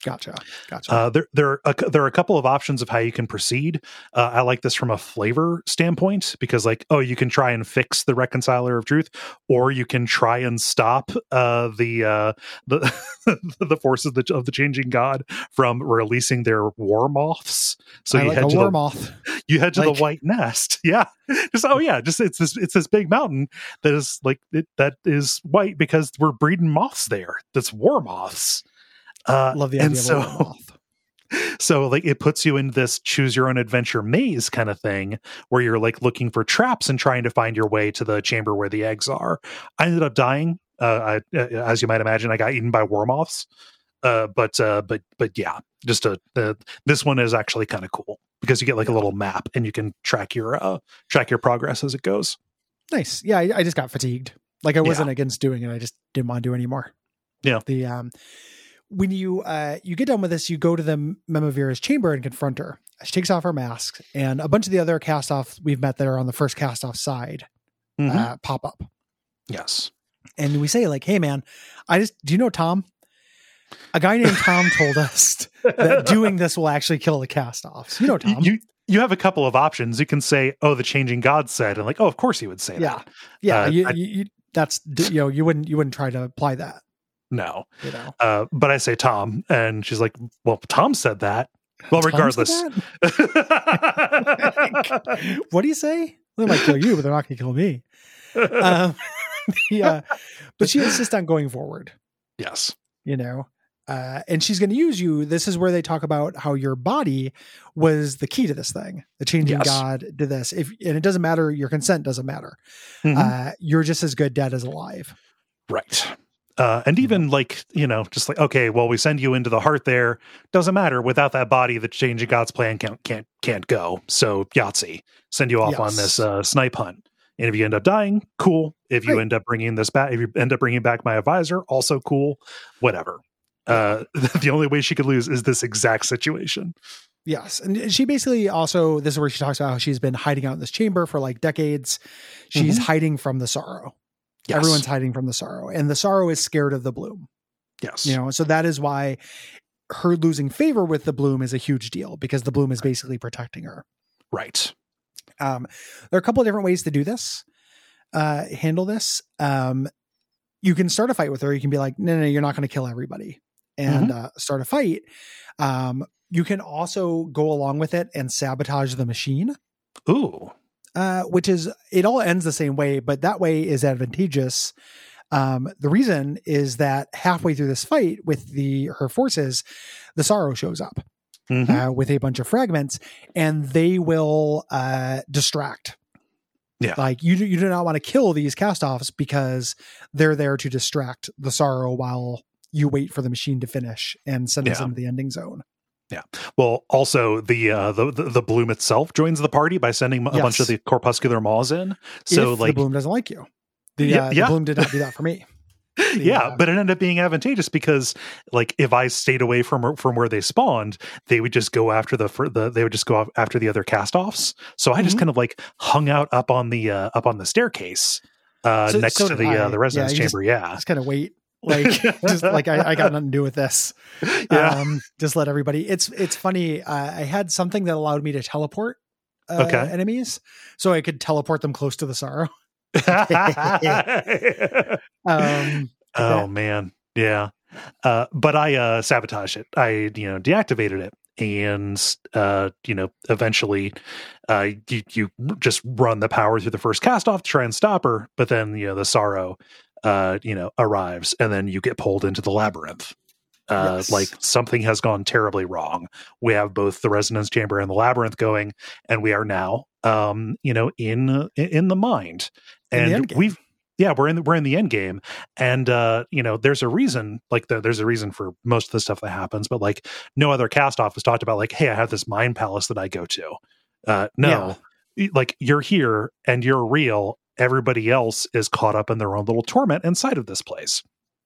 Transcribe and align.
Gotcha. 0.05 0.37
Gotcha. 0.69 0.93
Uh, 0.93 1.11
there, 1.11 1.27
there, 1.33 1.49
are 1.51 1.61
a, 1.65 1.91
there 1.91 2.03
are 2.05 2.07
a 2.07 2.13
couple 2.13 2.39
of 2.39 2.47
options 2.47 2.83
of 2.83 2.89
how 2.89 2.99
you 2.99 3.11
can 3.11 3.27
proceed. 3.27 3.81
Uh, 4.15 4.31
I 4.33 4.43
like 4.43 4.63
this 4.63 4.75
from 4.75 4.91
a 4.91 4.99
flavor 4.99 5.63
standpoint 5.67 6.37
because, 6.39 6.65
like, 6.65 6.87
oh, 6.91 7.01
you 7.01 7.17
can 7.17 7.29
try 7.29 7.51
and 7.51 7.67
fix 7.67 8.05
the 8.05 8.15
reconciler 8.15 8.79
of 8.79 8.85
truth, 8.85 9.09
or 9.49 9.73
you 9.73 9.85
can 9.85 10.07
try 10.07 10.39
and 10.39 10.61
stop 10.61 11.11
uh, 11.33 11.71
the 11.77 12.05
uh, 12.05 12.33
the 12.67 12.79
the 13.61 13.77
forces 13.77 14.07
of 14.07 14.15
the, 14.15 14.35
of 14.35 14.45
the 14.45 14.53
changing 14.53 14.89
god 14.91 15.25
from 15.51 15.83
releasing 15.83 16.45
their 16.45 16.69
war 16.77 17.09
moths. 17.09 17.77
So 18.05 18.19
I 18.19 18.23
you 18.23 18.29
like 18.29 18.39
head 18.39 18.51
to 18.51 18.57
war 18.57 18.65
the, 18.67 18.71
moth. 18.71 19.13
you 19.49 19.59
head 19.59 19.75
to 19.75 19.81
Like- 19.81 19.97
the 19.97 20.03
white 20.03 20.21
nest. 20.23 20.79
Yeah, 20.89 21.07
just 21.53 21.67
oh 21.69 21.81
yeah, 21.81 22.01
just 22.01 22.21
it's 22.21 22.39
this 22.39 22.57
it's 22.57 22.73
this 22.73 22.87
big 22.87 23.11
mountain 23.11 23.49
that 23.83 23.93
is 23.93 24.21
like 24.23 24.41
it, 24.53 24.67
that 24.79 24.95
is 25.05 25.41
white 25.45 25.77
because 25.77 26.13
we're 26.19 26.33
breeding 26.33 26.71
moths 26.71 27.07
there. 27.07 27.37
That's 27.53 27.73
war 27.73 28.01
moths. 28.01 28.63
Uh, 29.27 29.53
Love 29.57 29.71
the 29.71 29.79
and 29.79 29.91
idea 29.91 30.01
so 30.01 30.21
a 30.21 30.21
moth. 30.21 30.79
so 31.61 31.87
like 31.89 32.05
it 32.05 32.21
puts 32.21 32.47
you 32.47 32.57
in 32.57 32.71
this 32.71 32.99
choose 33.01 33.37
your 33.37 33.49
own 33.49 33.59
adventure 33.59 34.03
maze 34.03 34.49
kind 34.49 34.71
of 34.71 34.81
thing 34.81 35.19
where 35.51 35.61
you're 35.61 35.79
like 35.79 36.01
looking 36.01 36.31
for 36.31 36.43
traps 36.43 36.89
and 36.89 36.99
trying 36.99 37.23
to 37.23 37.31
find 37.31 37.57
your 37.57 37.69
way 37.69 37.91
to 37.91 38.03
the 38.03 38.23
chamber 38.23 38.55
where 38.55 38.71
the 38.71 38.83
eggs 38.83 39.09
are 39.09 39.39
i 39.79 39.85
ended 39.85 40.03
up 40.03 40.15
dying 40.15 40.59
uh, 40.81 41.21
I, 41.35 41.37
uh 41.37 41.49
as 41.67 41.83
you 41.83 41.89
might 41.89 42.01
imagine 42.01 42.31
i 42.31 42.39
got 42.39 42.55
eaten 42.55 42.71
by 42.71 42.83
war 42.83 43.05
moths 43.05 43.47
uh 44.03 44.29
but 44.29 44.59
uh 44.59 44.81
but 44.81 45.03
but 45.19 45.37
yeah 45.37 45.59
just 45.85 46.07
a 46.07 46.19
uh, 46.35 46.55
this 46.87 47.05
one 47.05 47.19
is 47.19 47.35
actually 47.35 47.67
kind 47.67 47.85
of 47.85 47.93
cool 47.93 48.19
because 48.41 48.63
you 48.63 48.67
get 48.67 48.79
like 48.79 48.89
a 48.89 48.93
little 48.93 49.13
map 49.13 49.51
and 49.55 49.67
you 49.67 49.73
can 49.73 49.93
track 50.05 50.35
your 50.35 50.63
uh 50.65 50.79
track 51.11 51.29
your 51.29 51.39
progress 51.39 51.85
as 51.85 51.95
it 51.95 52.01
goes 52.01 52.39
Nice. 52.91 53.23
Yeah, 53.25 53.39
I, 53.39 53.51
I 53.57 53.63
just 53.63 53.77
got 53.77 53.91
fatigued. 53.91 54.33
Like 54.63 54.77
I 54.77 54.81
wasn't 54.81 55.11
against 55.11 55.41
doing 55.41 55.63
it. 55.63 55.71
I 55.71 55.79
just 55.79 55.95
didn't 56.15 56.29
want 56.29 56.43
to 56.43 56.49
do 56.49 56.55
anymore. 56.55 56.93
Yeah. 57.43 57.61
The 57.67 57.87
um 57.87 58.11
when 58.89 59.11
you 59.11 59.43
uh 59.43 59.79
you 59.83 59.97
get 59.97 60.07
done 60.07 60.21
with 60.21 60.31
this, 60.31 60.49
you 60.51 60.57
go 60.59 60.75
to 60.77 60.83
the 60.83 61.17
Memovira's 61.31 61.81
chamber 61.81 62.13
and 62.13 62.23
confront 62.23 62.59
her. 62.59 62.81
She 63.05 63.13
takes 63.13 63.31
off 63.31 63.45
her 63.45 63.53
mask, 63.53 64.01
and 64.15 64.41
a 64.41 64.49
bunch 64.49 64.67
of 64.67 64.73
the 64.73 64.79
other 64.81 64.99
cast 64.99 65.31
offs 65.31 65.61
we've 65.63 65.81
met 65.81 65.99
that 65.99 66.07
are 66.07 66.19
on 66.19 66.27
the 66.27 66.33
first 66.33 66.57
cast 66.57 66.85
off 66.85 66.97
side 66.97 67.47
Mhm. 68.01 68.15
uh, 68.15 68.37
pop 68.43 68.65
up. 68.65 68.83
yes 69.49 69.91
And 70.37 70.61
we 70.61 70.69
say, 70.69 70.87
like, 70.89 71.05
hey 71.05 71.19
man, 71.19 71.43
I 71.89 71.99
just 71.99 72.15
do 72.25 72.33
you 72.35 72.39
know 72.39 72.51
Tom? 72.51 72.85
A 73.93 74.01
guy 74.01 74.17
named 74.17 74.37
Tom 74.37 74.67
told 74.79 74.97
us 74.97 75.49
that 75.63 76.07
doing 76.07 76.37
this 76.37 76.57
will 76.57 76.69
actually 76.69 76.99
kill 76.99 77.21
the 77.21 77.27
cast 77.27 77.65
offs. 77.67 78.01
You 78.01 78.07
know 78.07 78.19
Tom. 78.19 78.39
you 78.43 78.59
you 78.87 79.01
have 79.01 79.13
a 79.13 79.17
couple 79.17 79.47
of 79.47 79.55
options 79.55 80.01
you 80.01 80.07
can 80.07 80.21
say 80.23 80.55
oh 80.63 80.75
the 80.75 80.83
changing 80.83 81.21
god 81.21 81.51
said 81.51 81.77
and 81.77 81.85
like 81.87 82.01
oh 82.01 82.07
of 82.07 82.17
course 82.17 82.41
he 82.41 82.47
would 82.47 82.61
say 82.61 82.79
yeah. 82.81 82.97
that 82.97 83.09
Yeah. 83.43 83.63
Uh, 83.65 83.67
you, 83.69 83.87
I- 83.87 83.91
you, 83.91 84.07
you 84.07 84.25
that's 84.55 84.81
you 85.11 85.21
know, 85.21 85.29
you 85.29 85.45
wouldn't 85.45 85.69
you 85.69 85.77
wouldn't 85.77 85.93
try 85.95 86.09
to 86.09 86.23
apply 86.23 86.55
that, 86.55 86.81
no 87.31 87.65
you 87.83 87.91
know. 87.93 88.15
Uh, 88.21 88.47
but 88.53 88.71
I 88.71 88.79
say 88.79 88.95
Tom, 88.95 89.43
and 89.49 89.85
she's 89.85 90.01
like, 90.01 90.17
"Well, 90.45 90.61
Tom 90.69 90.95
said 90.95 91.21
that." 91.21 91.51
Well, 91.93 92.03
Tom 92.03 92.11
regardless, 92.13 92.51
that? 93.03 93.99
what 95.51 95.63
do 95.63 95.69
you 95.69 95.75
say? 95.75 96.19
They 96.37 96.47
might 96.47 96.61
kill 96.61 96.77
you, 96.77 96.95
but 96.97 97.03
they're 97.03 97.13
not 97.13 97.29
going 97.29 97.37
to 97.37 97.43
kill 97.43 97.53
me. 97.53 97.83
Um, 98.35 98.95
yeah, 99.71 100.03
but 100.59 100.69
she 100.69 100.81
insists 100.83 101.15
on 101.15 101.27
going 101.27 101.49
forward. 101.49 101.93
yes, 102.39 102.75
You 103.05 103.17
know, 103.17 103.47
uh, 103.89 104.23
and 104.29 104.43
she's 104.43 104.59
going 104.59 104.71
to 104.71 104.77
use 104.77 105.01
you. 105.01 105.25
This 105.25 105.49
is 105.49 105.59
where 105.59 105.73
they 105.73 105.83
talk 105.83 106.03
about 106.03 106.37
how 106.37 106.55
your 106.55 106.77
body 106.77 107.33
was 107.75 108.19
the 108.19 108.27
key 108.27 108.47
to 108.47 108.55
this 108.55 108.73
thing. 108.73 109.05
The 109.19 109.25
changing 109.25 109.59
Yes. 109.59 109.67
God 109.67 110.05
did 110.15 110.29
this. 110.29 110.53
If 110.53 110.71
and 110.85 110.97
it 110.97 111.03
doesn't 111.03 111.23
matter, 111.23 111.51
your 111.51 111.69
consent 111.69 112.05
doesn't 112.05 112.27
matter. 112.27 112.57
Mhm. 113.05 113.17
Uh, 113.17 113.53
you're 113.59 113.83
just 113.83 114.03
as 114.03 114.15
good 114.15 114.35
dead 114.35 114.55
as 114.55 114.63
alive. 114.65 115.15
right. 115.71 116.07
Uh, 116.59 116.83
and 116.87 116.99
even 116.99 117.29
like 117.29 117.65
you 117.73 117.87
know, 117.87 118.05
just 118.11 118.29
like 118.29 118.39
okay, 118.39 118.69
well, 118.69 118.89
we 118.89 118.97
send 118.97 119.21
you 119.21 119.35
into 119.35 119.49
the 119.49 119.61
heart. 119.61 119.85
There 119.85 120.19
doesn't 120.53 120.75
matter 120.75 121.01
without 121.01 121.33
that 121.33 121.49
body. 121.49 121.79
The 121.79 121.89
changing 121.89 122.29
God's 122.29 122.51
plan 122.51 122.79
can't 122.79 123.03
can't 123.05 123.27
can't 123.43 123.67
go. 123.67 124.03
So 124.09 124.45
Yahtzee 124.47 125.03
send 125.31 125.51
you 125.51 125.63
off 125.63 125.79
on 125.79 125.95
this 125.97 126.19
uh, 126.19 126.43
snipe 126.43 126.77
hunt. 126.77 127.09
And 127.39 127.49
if 127.49 127.55
you 127.55 127.65
end 127.65 127.75
up 127.75 127.85
dying, 127.85 128.27
cool. 128.39 128.75
If 128.91 129.05
you 129.05 129.15
Great. 129.15 129.23
end 129.23 129.33
up 129.33 129.45
bringing 129.45 129.77
this 129.77 129.91
back, 129.91 130.13
if 130.13 130.19
you 130.19 130.29
end 130.35 130.53
up 130.53 130.59
bringing 130.59 130.83
back 130.83 131.05
my 131.05 131.15
advisor, 131.15 131.63
also 131.63 132.01
cool. 132.01 132.41
Whatever. 132.81 133.21
Uh, 133.69 134.05
the 134.41 134.51
only 134.51 134.67
way 134.67 134.81
she 134.81 134.95
could 134.95 135.07
lose 135.07 135.29
is 135.29 135.45
this 135.45 135.63
exact 135.63 136.07
situation. 136.07 136.75
Yes. 137.25 137.61
And 137.61 137.93
she 137.93 138.07
basically 138.07 138.49
also, 138.49 139.01
this 139.01 139.15
is 139.15 139.21
where 139.21 139.29
she 139.29 139.39
talks 139.39 139.61
about 139.61 139.71
how 139.71 139.79
she's 139.79 139.99
been 139.99 140.15
hiding 140.15 140.47
out 140.47 140.55
in 140.55 140.61
this 140.61 140.71
chamber 140.71 141.07
for 141.07 141.21
like 141.21 141.41
decades. 141.41 142.01
She's 142.49 142.79
hiding 142.79 143.19
from 143.19 143.39
the 143.39 143.47
sorrow. 143.47 143.95
Yes. 144.49 144.59
Everyone's 144.59 144.87
hiding 144.87 145.13
from 145.13 145.27
the 145.27 145.33
sorrow. 145.33 145.69
And 145.69 145.91
the 145.91 145.97
sorrow 145.97 146.29
is 146.31 146.41
scared 146.41 146.73
of 146.73 146.83
the 146.83 146.93
bloom. 146.93 147.29
yes. 147.83 148.07
You 148.07 148.17
know, 148.17 148.31
so 148.31 148.45
that 148.45 148.65
is 148.65 148.81
why 148.81 149.19
her 149.91 150.17
losing 150.17 150.51
favor 150.51 150.85
with 150.85 151.05
the 151.05 151.13
bloom 151.13 151.43
is 151.43 151.55
a 151.55 151.59
huge 151.59 151.91
deal 151.91 152.17
because 152.17 152.43
the 152.43 152.53
bloom 152.53 152.73
is 152.73 152.81
basically 152.81 153.19
protecting 153.19 153.65
her. 153.65 153.85
right. 154.33 154.73
Um, 155.41 155.67
there 156.11 156.17
are 156.17 156.19
a 156.19 156.23
couple 156.23 156.41
of 156.41 156.47
different 156.47 156.65
ways 156.65 156.83
to 156.83 156.91
do 156.91 157.05
this, 157.05 157.45
uh, 158.13 158.45
handle 158.47 158.85
this. 158.85 159.23
Um, 159.39 159.87
you 160.63 160.75
can 160.75 160.89
start 160.89 161.11
a 161.11 161.15
fight 161.15 161.31
with 161.31 161.43
her. 161.43 161.55
You 161.55 161.61
can 161.61 161.71
be 161.71 161.79
like, 161.79 161.95
no, 161.97 162.19
no, 162.19 162.27
you're 162.27 162.43
not 162.43 162.57
going 162.57 162.67
to 162.67 162.73
kill 162.73 162.89
everybody 162.89 163.39
and 163.77 164.11
uh, 164.11 164.31
start 164.37 164.61
a 164.61 164.65
fight. 164.65 165.03
Um, 165.61 166.05
you 166.31 166.43
can 166.43 166.61
also 166.61 167.25
go 167.27 167.53
along 167.53 167.79
with 167.79 167.95
it 167.95 168.09
and 168.15 168.33
sabotage 168.33 168.97
the 168.97 169.07
machine, 169.07 169.55
Ooh. 170.11 170.51
Uh, 170.95 171.23
which 171.25 171.49
is 171.49 171.69
it 171.93 172.05
all 172.05 172.21
ends 172.21 172.45
the 172.45 172.53
same 172.53 172.77
way, 172.77 172.99
but 173.01 173.21
that 173.23 173.41
way 173.41 173.67
is 173.67 173.85
advantageous. 173.85 174.73
Um, 175.31 175.69
the 175.79 175.89
reason 175.91 176.39
is 176.47 176.79
that 176.79 177.09
halfway 177.15 177.55
through 177.55 177.67
this 177.69 177.85
fight 177.85 178.19
with 178.25 178.53
the 178.53 178.87
her 178.99 179.09
forces, 179.09 179.63
the 180.17 180.25
sorrow 180.25 180.55
shows 180.55 180.81
up 180.81 181.01
Mhm. 181.51 181.89
uh, 181.89 181.93
with 181.93 182.11
a 182.11 182.19
bunch 182.19 182.39
of 182.39 182.47
fragments, 182.49 182.99
and 183.35 183.65
they 183.71 183.99
will 183.99 184.65
uh, 184.71 185.21
distract. 185.31 185.97
Yeah. 186.81 186.95
like 186.97 187.25
you 187.25 187.35
do, 187.35 187.45
you 187.45 187.59
do 187.59 187.69
not 187.69 187.85
want 187.85 187.97
to 187.97 188.01
kill 188.01 188.33
these 188.33 188.55
cast-offs 188.55 189.11
because 189.11 189.75
they're 190.15 190.37
there 190.37 190.57
to 190.57 190.71
distract 190.71 191.29
the 191.37 191.51
sorrow 191.51 191.93
while 191.93 192.43
you 192.71 192.87
wait 192.89 193.13
for 193.13 193.21
the 193.21 193.29
machine 193.29 193.59
to 193.61 193.67
finish 193.67 194.17
and 194.25 194.49
send 194.49 194.69
us 194.69 194.79
into 194.85 194.95
the 194.95 195.05
ending 195.07 195.29
zone. 195.33 195.63
Well, 196.57 196.85
also 196.89 197.41
the 197.41 197.71
uh, 197.71 197.93
the, 197.93 198.11
the 198.11 198.23
the 198.25 198.43
bloom 198.43 198.71
itself 198.71 199.13
joins 199.13 199.41
the 199.41 199.49
party 199.49 199.79
by 199.79 199.91
sending 199.91 200.27
a 200.27 200.31
bunch 200.31 200.61
of 200.61 200.67
the 200.67 200.79
corpuscular 200.79 201.41
maws 201.41 201.71
in. 201.73 201.97
So 202.25 202.55
if 202.55 202.61
like, 202.61 202.71
the 202.71 202.75
bloom 202.75 202.93
doesn't 202.93 203.11
like 203.11 203.31
you, 203.31 203.47
the, 203.97 204.07
Yeah, 204.07 204.25
uh, 204.27 204.29
the 204.31 204.35
yeah. 204.37 204.47
bloom 204.49 204.65
did 204.65 204.77
not 204.79 204.91
do 204.91 204.99
that 205.01 205.15
for 205.15 205.23
me. 205.23 205.45
yeah, 206.17 206.39
uh, 206.39 206.57
but 206.57 206.69
it 206.69 206.73
ended 206.79 206.91
up 206.93 206.99
being 207.01 207.19
advantageous 207.19 207.69
because 207.69 208.15
like 208.53 208.73
if 208.79 208.93
I 208.93 209.09
stayed 209.09 209.43
away 209.43 209.63
from 209.63 209.97
from 209.97 210.15
where 210.15 210.29
they 210.29 210.41
spawned, 210.41 210.97
they 211.27 211.41
would 211.41 211.53
just 211.53 211.73
go 211.73 211.91
after 211.91 212.17
the 212.17 212.29
the 212.53 212.71
they 212.71 212.85
would 212.85 212.93
just 212.93 213.07
go 213.07 213.29
after 213.37 213.59
the 213.59 213.69
other 213.69 213.83
cast 213.83 214.15
offs. 214.15 214.55
So 214.77 214.93
I 214.93 215.03
just 215.03 215.17
Mhm. 215.17 215.21
kind 215.21 215.31
of 215.31 215.37
like 215.37 215.61
hung 215.81 216.09
out 216.09 216.29
up 216.33 216.51
on 216.53 216.71
the 216.71 216.91
uh, 216.91 217.11
up 217.15 217.27
on 217.27 217.39
the 217.39 217.47
staircase 217.47 218.21
uh, 218.65 218.89
So- 218.93 219.01
next 219.01 219.17
so 219.17 219.29
to 219.29 219.35
the 219.35 219.47
I. 219.47 219.57
uh, 219.59 219.69
the 219.71 219.79
resonance 219.79 220.13
Yeah, 220.13 220.17
you 220.19 220.23
just- 220.23 220.33
chamber. 220.35 220.43
yeah, 220.45 220.75
Just 220.75 220.87
kind 220.87 220.99
of 221.01 221.07
wait, 221.07 221.33
like 221.63 221.89
just 222.29 222.43
like 222.45 222.69
I, 222.69 222.91
I 222.91 222.95
got 222.95 223.13
nothing 223.13 223.29
to 223.31 223.37
do 223.37 223.43
with 223.43 223.55
this. 223.55 223.93
yeah, 224.51 224.81
Um, 224.81 225.01
just 225.19 225.37
let 225.37 225.49
everybody. 225.49 225.89
It's 225.89 226.09
it's 226.11 226.37
funny. 226.37 226.83
Uh, 226.83 226.95
I 226.95 227.23
had 227.23 227.51
something 227.53 227.85
that 227.85 227.95
allowed 227.95 228.23
me 228.23 228.33
to 228.33 228.43
teleport. 228.43 228.97
Uh, 229.51 229.63
Okay. 229.63 229.89
enemies, 229.91 230.41
so 230.77 230.93
I 230.93 231.01
could 231.01 231.21
teleport 231.23 231.63
them 231.63 231.73
close 231.73 231.97
to 231.97 232.07
the 232.07 232.15
sorrow. 232.15 232.49
Um, 235.27 235.91
oh 236.17 236.47
man 236.47 236.93
yeah 237.15 237.51
uh 238.05 238.27
but 238.33 238.57
i 238.57 238.75
uh 238.75 239.03
sabotaged 239.03 239.57
it 239.57 239.67
i 239.77 240.11
you 240.15 240.27
know 240.31 240.39
deactivated 240.39 241.01
it 241.01 241.13
and 241.39 242.17
uh 242.35 242.71
you 242.87 242.95
know 242.95 243.11
eventually 243.29 243.93
uh 244.49 244.69
you, 244.89 245.03
you 245.11 245.31
just 245.59 245.81
run 245.85 246.21
the 246.21 246.29
power 246.29 246.59
through 246.61 246.71
the 246.71 246.79
first 246.79 247.03
cast 247.03 247.29
off 247.29 247.43
to 247.43 247.51
try 247.51 247.63
and 247.65 247.75
stop 247.75 248.05
her 248.05 248.29
but 248.37 248.49
then 248.49 248.77
you 248.77 248.87
know 248.87 248.95
the 248.95 249.05
sorrow 249.05 249.57
uh 250.05 250.39
you 250.43 250.55
know 250.55 250.71
arrives 250.79 251.35
and 251.41 251.53
then 251.53 251.69
you 251.69 251.81
get 251.81 251.97
pulled 251.97 252.25
into 252.25 252.41
the 252.41 252.51
labyrinth. 252.51 253.15
Uh 253.69 253.97
Yes. 253.97 254.11
like 254.11 254.29
something 254.41 254.83
has 254.83 255.01
gone 255.01 255.25
terribly 255.25 255.65
wrong. 255.65 256.09
We 256.41 256.55
have 256.55 256.73
both 256.73 257.03
the 257.03 257.11
resonance 257.11 257.51
chamber 257.51 257.79
and 257.81 257.91
the 257.91 257.95
labyrinth 257.95 258.37
going 258.37 258.73
and 259.09 259.23
we 259.23 259.33
are 259.33 259.45
now 259.45 259.85
um 260.05 260.57
you 260.63 260.73
know 260.75 260.91
in 260.99 261.49
in 261.57 261.89
the 261.89 261.97
mind. 261.97 262.51
In 262.91 263.05
the 263.05 263.15
and 263.15 263.33
we've 263.37 263.59
yeah 263.99 264.15
we're 264.17 264.29
in 264.29 264.37
the, 264.37 264.43
we're 264.43 264.55
in 264.55 264.63
the 264.63 264.77
end 264.77 264.91
game 264.91 265.21
and 265.57 265.91
uh 265.91 266.25
you 266.31 266.43
know 266.43 266.57
there's 266.57 266.83
a 266.83 266.89
reason 266.89 267.41
like 267.51 267.67
the, 267.67 267.81
there's 267.81 267.99
a 267.99 268.07
reason 268.07 268.31
for 268.31 268.53
most 268.65 268.87
of 268.87 268.93
the 268.93 269.01
stuff 269.01 269.21
that 269.21 269.31
happens 269.31 269.67
but 269.69 269.81
like 269.83 270.07
no 270.37 270.53
other 270.53 270.69
cast 270.69 271.01
off 271.01 271.15
has 271.15 271.23
talked 271.25 271.43
about 271.43 271.59
like 271.59 271.73
hey 271.73 271.89
i 271.89 271.95
have 271.95 272.09
this 272.11 272.29
mind 272.29 272.55
palace 272.57 272.87
that 272.87 272.97
i 272.99 273.09
go 273.09 273.27
to. 273.27 273.57
Uh 274.07 274.29
no. 274.37 274.77
Y- 275.17 275.31
like 275.35 275.57
you're 275.59 275.81
here 275.81 276.31
and 276.47 276.65
you're 276.65 276.87
real 276.87 277.39
everybody 277.59 278.11
else 278.11 278.47
is 278.55 278.69
caught 278.69 278.95
up 278.97 279.11
in 279.11 279.19
their 279.19 279.37
own 279.37 279.45
little 279.45 279.63
torment 279.63 280.05
inside 280.05 280.39
of 280.39 280.47
this 280.47 280.63
place 280.63 281.03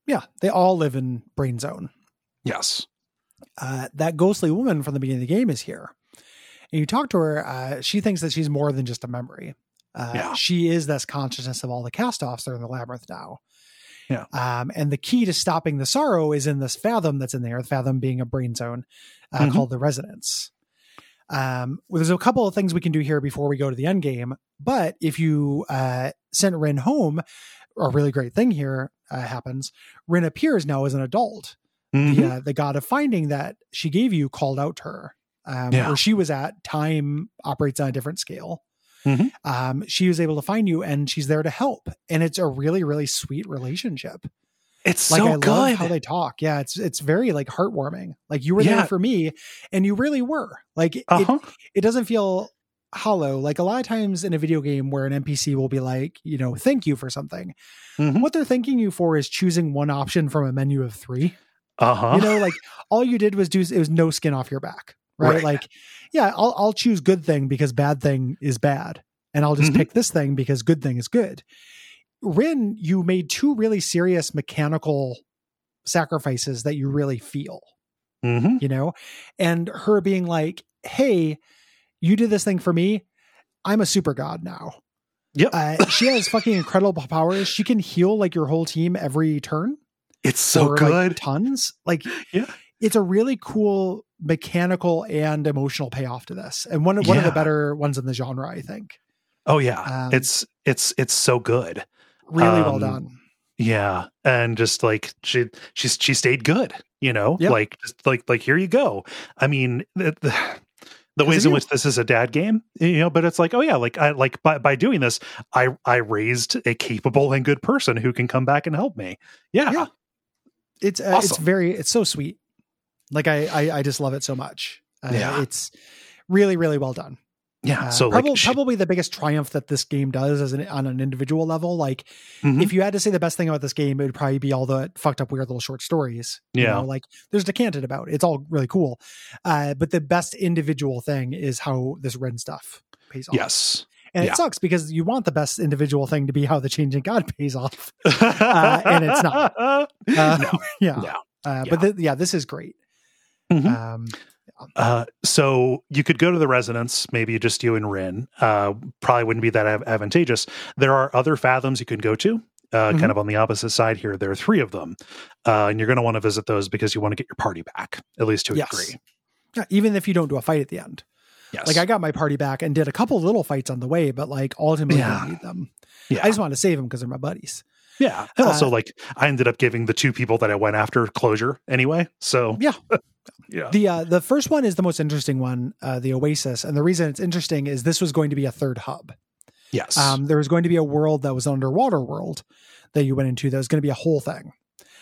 yeah, 0.06 0.22
they 0.40 0.48
all 0.48 0.76
live 0.76 0.96
in 0.96 1.22
Brain 1.36 1.58
Zone. 1.60 1.88
yes 2.44 2.86
Uh, 3.60 3.88
that 3.94 4.16
ghostly 4.16 4.50
woman 4.50 4.82
from 4.82 4.94
the 4.94 5.00
beginning 5.00 5.22
of 5.22 5.28
the 5.28 5.34
game 5.34 5.48
is 5.50 5.60
here, 5.62 5.90
and 6.72 6.80
you 6.80 6.86
talk 6.86 7.08
to 7.10 7.18
her. 7.18 7.46
Uh, 7.46 7.80
she 7.80 8.00
thinks 8.00 8.20
that 8.20 8.32
she's 8.32 8.48
more 8.48 8.72
than 8.72 8.86
just 8.86 9.04
a 9.04 9.08
memory. 9.08 9.54
Uh, 9.94 10.12
Yeah. 10.14 10.34
She 10.34 10.68
is 10.68 10.86
this 10.86 11.04
consciousness 11.04 11.62
of 11.64 11.70
all 11.70 11.82
the 11.82 11.90
cast 11.90 12.22
offs 12.22 12.44
that 12.44 12.52
are 12.52 12.54
in 12.54 12.60
the 12.62 12.66
labyrinth 12.68 13.04
now. 13.10 13.38
Yeah. 14.08 14.24
Um, 14.32 14.70
and 14.74 14.90
the 14.90 14.96
key 14.96 15.24
to 15.24 15.32
stopping 15.32 15.78
the 15.78 15.86
sorrow 15.86 16.32
is 16.32 16.46
in 16.46 16.60
this 16.60 16.76
fathom 16.76 17.18
that's 17.18 17.34
in 17.34 17.42
there, 17.42 17.60
the 17.60 17.68
fathom 17.68 17.98
being 18.00 18.20
a 18.20 18.24
brain 18.26 18.54
zone 18.54 18.84
uh, 19.32 19.40
Mhm. 19.46 19.52
called 19.52 19.70
the 19.70 19.78
resonance. 19.78 20.50
Um, 21.30 21.78
well, 21.88 21.98
there's 22.00 22.10
a 22.10 22.18
couple 22.18 22.46
of 22.46 22.54
things 22.54 22.74
we 22.74 22.80
can 22.80 22.92
do 22.92 23.00
here 23.00 23.20
before 23.20 23.48
we 23.48 23.56
go 23.56 23.70
to 23.70 23.76
the 23.76 23.86
end 23.86 24.02
game. 24.02 24.34
But 24.60 24.96
if 25.00 25.18
you 25.18 25.64
uh, 25.68 26.12
send 26.32 26.60
Rhin 26.60 26.76
home, 26.78 27.20
a 27.78 27.88
really 27.88 28.12
great 28.12 28.32
thing 28.34 28.50
here 28.50 28.90
uh, 29.10 29.20
happens. 29.20 29.72
Rhin 30.06 30.24
appears 30.24 30.66
now 30.66 30.84
as 30.84 30.94
an 30.94 31.00
adult. 31.02 31.56
Mhm. 31.94 32.16
The, 32.16 32.24
uh, 32.26 32.40
the 32.40 32.52
god 32.54 32.76
of 32.76 32.84
finding 32.84 33.28
that 33.28 33.56
she 33.72 33.90
gave 33.90 34.12
you 34.12 34.28
called 34.28 34.58
out 34.58 34.76
to 34.76 34.82
her. 34.84 35.16
Um, 35.44 35.72
Yeah. 35.72 35.88
Where 35.88 35.96
she 35.96 36.14
was 36.14 36.30
at, 36.30 36.62
time 36.64 37.28
operates 37.44 37.80
on 37.80 37.88
a 37.88 37.92
different 37.92 38.18
scale. 38.18 38.62
Mhm. 39.04 39.32
Um, 39.44 39.84
she 39.88 40.06
was 40.08 40.20
able 40.20 40.36
to 40.36 40.42
find 40.42 40.68
you 40.68 40.82
and 40.82 41.10
she's 41.10 41.26
there 41.26 41.42
to 41.42 41.50
help. 41.50 41.88
And 42.08 42.22
it's 42.22 42.38
a 42.38 42.46
really, 42.46 42.84
really 42.84 43.06
sweet 43.06 43.46
relationship 43.48 44.24
It's 44.84 45.10
like 45.10 45.20
so 45.20 45.28
I 45.28 45.36
good. 45.36 45.46
love 45.48 45.72
how 45.76 45.86
they 45.88 46.00
talk. 46.00 46.42
Yeah, 46.42 46.60
it's 46.60 46.78
it's 46.78 47.00
very 47.00 47.32
like 47.32 47.46
heartwarming. 47.48 48.14
Like 48.28 48.44
you 48.44 48.54
were 48.54 48.62
Yeah. 48.62 48.76
there 48.76 48.86
for 48.86 48.98
me, 48.98 49.30
and 49.70 49.86
you 49.86 49.94
really 49.94 50.22
were. 50.22 50.58
Like 50.76 50.96
it, 50.96 51.04
uh-huh. 51.08 51.38
it 51.74 51.82
doesn't 51.82 52.06
feel 52.06 52.48
hollow. 52.94 53.38
Like 53.38 53.58
a 53.58 53.62
lot 53.62 53.80
of 53.80 53.86
times 53.86 54.24
in 54.24 54.32
a 54.34 54.38
video 54.38 54.60
game 54.60 54.90
where 54.90 55.06
an 55.06 55.12
NPC 55.24 55.54
will 55.54 55.68
be 55.68 55.80
like, 55.80 56.18
you 56.24 56.36
know, 56.36 56.54
thank 56.56 56.86
you 56.86 56.96
for 56.96 57.08
something. 57.08 57.54
Mhm. 57.98 58.20
What 58.20 58.32
they're 58.32 58.44
thanking 58.44 58.78
you 58.78 58.90
for 58.90 59.16
is 59.16 59.28
choosing 59.28 59.72
one 59.72 59.88
option 59.88 60.28
from 60.28 60.46
a 60.46 60.52
menu 60.52 60.82
of 60.82 60.92
three. 60.94 61.34
Uh-huh. 61.78 62.16
You 62.16 62.20
know, 62.22 62.38
like 62.38 62.52
all 62.90 63.02
you 63.04 63.18
did 63.18 63.34
was 63.34 63.48
do 63.48 63.60
it 63.60 63.72
was 63.78 63.88
no 63.88 64.10
skin 64.10 64.34
off 64.34 64.50
your 64.50 64.60
back, 64.60 64.96
right? 65.18 65.34
Right. 65.36 65.44
Like, 65.44 65.68
yeah, 66.12 66.32
I'll 66.36 66.54
I'll 66.58 66.72
choose 66.74 67.00
good 67.00 67.24
thing 67.24 67.48
because 67.48 67.72
bad 67.72 68.02
thing 68.02 68.36
is 68.42 68.58
bad, 68.58 69.02
and 69.32 69.44
I'll 69.44 69.54
just 69.56 69.72
Mhm. 69.72 69.76
pick 69.76 69.92
this 69.94 70.10
thing 70.10 70.34
because 70.34 70.62
good 70.62 70.82
thing 70.82 70.98
is 70.98 71.08
good. 71.08 71.42
Rhin, 72.22 72.76
you 72.78 73.02
made 73.02 73.28
two 73.30 73.54
really 73.54 73.80
serious 73.80 74.34
mechanical 74.34 75.18
sacrifices 75.84 76.62
that 76.62 76.76
you 76.76 76.88
really 76.88 77.18
feel, 77.18 77.60
Mhm. 78.24 78.62
you 78.62 78.68
know, 78.68 78.92
and 79.38 79.68
her 79.68 80.00
being 80.00 80.26
like, 80.26 80.62
"Hey, 80.84 81.38
you 82.00 82.16
did 82.16 82.30
this 82.30 82.44
thing 82.44 82.58
for 82.58 82.72
me. 82.72 83.04
I'm 83.64 83.80
a 83.80 83.86
super 83.86 84.14
god 84.14 84.44
now." 84.44 84.74
Yep. 85.34 85.50
Uh, 85.52 85.86
she 85.86 86.06
has 86.08 86.28
fucking 86.28 86.52
incredible 86.54 87.02
powers. 87.08 87.48
She 87.48 87.64
can 87.64 87.78
heal 87.78 88.16
like 88.16 88.34
your 88.34 88.46
whole 88.46 88.64
team 88.66 88.96
every 88.96 89.40
turn 89.40 89.76
It's 90.22 90.40
so 90.40 90.68
or, 90.68 90.76
like, 90.76 90.78
good. 91.10 91.16
tons. 91.16 91.72
Like, 91.86 92.04
Yeah. 92.32 92.46
it's 92.80 92.94
a 92.96 93.02
really 93.02 93.36
cool 93.40 94.04
mechanical 94.20 95.04
and 95.08 95.46
emotional 95.48 95.90
payoff 95.90 96.26
to 96.26 96.34
this, 96.34 96.66
and 96.70 96.84
one 96.84 96.98
of 96.98 97.06
one 97.08 97.18
of 97.18 97.24
the 97.24 97.32
better 97.32 97.74
ones 97.74 97.98
in 97.98 98.06
the 98.06 98.14
genre, 98.14 98.48
I 98.48 98.60
think. 98.62 98.98
oh 99.46 99.58
yeah. 99.58 99.80
Um, 99.80 100.14
it's 100.14 100.46
it's 100.64 100.94
it's 100.96 101.12
so 101.14 101.40
good. 101.40 101.84
Really 102.28 102.62
well 102.62 102.74
Um, 102.76 102.80
done. 102.80 103.18
Yeah, 103.58 104.06
and 104.24 104.56
just 104.56 104.82
like 104.82 105.12
she 105.22 105.46
she's 105.74 105.96
she 106.00 106.14
stayed 106.14 106.42
good, 106.44 106.72
you 107.00 107.12
know, 107.12 107.36
Yep. 107.38 107.50
like 107.52 107.76
just 107.80 108.06
like 108.06 108.24
like 108.28 108.40
here 108.40 108.56
you 108.56 108.66
go. 108.68 109.04
I 109.38 109.46
mean, 109.46 109.84
the, 109.94 110.16
the, 110.20 110.34
the 111.16 111.24
ways 111.24 111.44
in 111.44 111.50
you. 111.50 111.54
which 111.54 111.68
this 111.68 111.84
is 111.86 111.96
a 111.98 112.02
dad 112.04 112.32
game, 112.32 112.62
you 112.80 112.98
know, 112.98 113.10
but 113.10 113.24
it's 113.24 113.38
like, 113.38 113.52
oh 113.54 113.60
yeah, 113.60 113.76
like 113.76 113.98
I 113.98 114.12
like 114.12 114.42
by 114.42 114.58
by 114.58 114.74
doing 114.74 115.00
this, 115.00 115.20
I 115.54 115.76
I 115.84 115.96
raised 115.96 116.56
a 116.66 116.74
capable 116.74 117.32
and 117.32 117.44
good 117.44 117.62
person 117.62 117.96
who 117.96 118.12
can 118.12 118.26
come 118.26 118.44
back 118.44 118.66
and 118.66 118.74
help 118.74 118.96
me. 118.96 119.18
Yeah, 119.52 119.70
Yeah. 119.70 119.86
It's 120.80 120.98
uh, 121.00 121.20
it's 121.22 121.36
very 121.36 121.72
it's 121.72 121.90
so 121.90 122.02
sweet. 122.02 122.38
Like 123.12 123.28
I, 123.28 123.46
I 123.46 123.76
I 123.78 123.82
just 123.82 124.00
love 124.00 124.14
it 124.14 124.24
so 124.24 124.34
much. 124.34 124.82
Uh, 125.04 125.10
Yeah. 125.12 125.40
it's 125.42 125.70
really 126.28 126.56
really 126.56 126.78
well 126.78 126.94
done. 126.94 127.18
Yeah. 127.64 127.84
Uh, 127.86 127.90
so 127.90 128.10
probably, 128.10 128.30
like, 128.30 128.40
probably 128.42 128.74
the 128.74 128.86
biggest 128.86 129.12
triumph 129.12 129.50
that 129.50 129.68
this 129.68 129.84
game 129.84 130.10
does 130.10 130.40
as 130.40 130.52
an, 130.52 130.66
on 130.66 130.86
an 130.86 130.98
individual 131.00 131.46
level. 131.46 131.76
Like 131.76 132.04
Mhm. 132.42 132.60
if 132.62 132.72
you 132.72 132.82
had 132.82 132.92
to 132.94 133.00
say 133.00 133.10
the 133.10 133.20
best 133.20 133.36
thing 133.36 133.48
about 133.48 133.60
this 133.60 133.72
game, 133.72 134.00
it 134.00 134.04
would 134.04 134.14
probably 134.14 134.38
be 134.38 134.52
all 134.52 134.66
the 134.66 134.90
fucked 134.96 135.20
up 135.20 135.30
weird 135.30 135.48
little 135.48 135.60
short 135.60 135.80
stories. 135.80 136.40
you 136.54 136.64
Yeah. 136.64 136.72
know, 136.74 136.84
like 136.84 137.04
there's 137.30 137.44
decanted 137.44 137.84
about. 137.84 138.08
It. 138.08 138.14
It's 138.14 138.24
all 138.24 138.44
really 138.50 138.66
cool. 138.66 138.98
Uh, 139.44 139.74
but 139.74 139.90
the 139.90 140.00
best 140.00 140.34
individual 140.34 141.00
thing 141.00 141.32
is 141.34 141.60
how 141.60 141.96
this 142.00 142.16
Rhin 142.16 142.36
stuff 142.38 142.82
pays 143.10 143.28
off. 143.28 143.34
yes, 143.36 143.86
And 144.12 144.24
yeah. 144.24 144.32
it 144.32 144.36
sucks 144.36 144.58
because 144.58 144.90
you 144.92 145.04
want 145.04 145.24
the 145.24 145.32
best 145.32 145.58
individual 145.60 146.06
thing 146.08 146.26
to 146.26 146.32
be 146.32 146.44
how 146.46 146.58
the 146.58 146.68
changing 146.68 147.02
god 147.02 147.32
pays 147.38 147.54
off. 147.54 147.92
and 148.04 149.04
it's 149.04 149.22
not. 149.22 149.54
Uh, 149.56 149.86
no, 150.08 150.50
yeah. 150.80 150.96
no. 150.96 151.14
Uh, 151.44 151.64
But 151.70 151.80
th- 151.80 151.94
yeah, 151.98 152.14
this 152.16 152.34
is 152.34 152.44
great. 152.44 152.74
Mhm. 153.52 153.66
Um, 153.66 154.06
Uh, 154.76 155.04
so 155.24 155.82
you 155.90 156.02
could 156.04 156.18
go 156.18 156.30
to 156.30 156.38
the 156.38 156.48
resonance, 156.48 157.06
maybe 157.12 157.38
just 157.38 157.62
you 157.62 157.74
and 157.74 157.90
Rhin. 157.90 158.28
Uh, 158.40 158.74
probably 159.00 159.24
wouldn't 159.24 159.42
be 159.42 159.50
that 159.50 159.66
advantageous. 159.86 160.46
There 160.76 160.92
are 160.92 161.10
other 161.14 161.36
fathoms 161.36 161.80
you 161.80 161.86
can 161.86 161.98
go 161.98 162.14
to, 162.16 162.42
uh, 162.72 162.92
Mhm. 162.92 163.00
kind 163.00 163.10
of 163.12 163.18
on 163.18 163.26
the 163.26 163.36
opposite 163.36 163.70
side 163.70 163.96
here. 163.98 164.16
There 164.16 164.30
are 164.30 164.34
three 164.36 164.60
of 164.60 164.70
them, 164.70 164.96
uh, 165.46 165.66
and 165.66 165.78
you're 165.80 165.86
going 165.86 165.96
to 165.96 166.02
want 166.02 166.14
to 166.14 166.20
visit 166.20 166.46
those 166.46 166.68
because 166.68 166.94
you 166.94 167.00
want 167.00 167.12
to 167.12 167.16
get 167.16 167.26
your 167.28 167.36
party 167.36 167.62
back, 167.76 168.00
at 168.18 168.26
least 168.26 168.46
to 168.46 168.54
a 168.54 168.56
Yes. 168.56 168.70
degree. 168.70 169.00
yeah, 169.54 169.64
even 169.70 169.94
if 169.96 170.08
you 170.08 170.14
don't 170.14 170.28
do 170.28 170.36
a 170.36 170.42
fight 170.42 170.60
at 170.62 170.68
the 170.68 170.78
end. 170.78 171.04
Yes, 171.52 171.66
Like 171.66 171.76
I 171.76 171.84
got 171.84 172.00
my 172.00 172.12
party 172.12 172.36
back 172.36 172.62
and 172.62 172.74
did 172.74 172.88
a 172.88 172.92
couple 172.92 173.20
little 173.20 173.44
fights 173.44 173.68
on 173.70 173.80
the 173.80 173.86
way, 173.86 174.10
but 174.10 174.28
like 174.30 174.54
ultimately 174.58 175.00
Yeah. 175.00 175.18
don't 175.20 175.28
need 175.28 175.40
them. 175.42 175.70
yeah, 176.08 176.20
I 176.24 176.28
just 176.28 176.38
want 176.38 176.52
to 176.52 176.56
save 176.56 176.78
them 176.78 176.86
because 176.86 177.00
they're 177.00 177.08
my 177.08 177.18
buddies. 177.18 177.62
Yeah. 177.98 178.26
And 178.36 178.46
also, 178.46 178.66
uh, 178.66 178.70
like, 178.70 178.92
I 179.16 179.28
ended 179.28 179.46
up 179.48 179.58
giving 179.58 179.86
the 179.86 179.94
two 179.94 180.12
people 180.12 180.38
that 180.38 180.50
I 180.50 180.54
went 180.54 180.76
after 180.76 181.06
closure 181.06 181.60
anyway. 181.68 182.08
So 182.20 182.56
Yeah. 182.60 182.72
yeah, 183.48 183.70
The 183.70 183.88
uh, 183.88 184.04
the 184.04 184.20
first 184.20 184.50
one 184.50 184.64
is 184.64 184.74
the 184.76 184.82
most 184.82 184.98
interesting 185.00 185.38
one, 185.38 185.74
uh, 185.82 186.00
the 186.00 186.12
Oasis, 186.14 186.64
and 186.64 186.76
the 186.76 186.82
reason 186.82 187.08
it's 187.08 187.20
interesting 187.20 187.66
is 187.66 187.82
this 187.82 188.00
was 188.00 188.12
going 188.12 188.30
to 188.30 188.36
be 188.36 188.44
a 188.46 188.52
third 188.52 188.78
hub. 188.78 189.12
yes, 189.72 189.96
Um, 189.96 190.26
there 190.26 190.36
was 190.38 190.48
going 190.48 190.62
to 190.64 190.68
be 190.68 190.76
a 190.76 190.84
world 190.84 191.22
that 191.22 191.34
was 191.34 191.46
an 191.46 191.52
underwater 191.54 192.00
world 192.00 192.42
that 192.94 193.04
you 193.04 193.14
went 193.14 193.28
into. 193.28 193.50
That 193.50 193.58
was 193.58 193.68
going 193.68 193.78
to 193.78 193.82
be 193.86 193.90
a 193.90 193.94
whole 193.94 194.20
thing. 194.20 194.52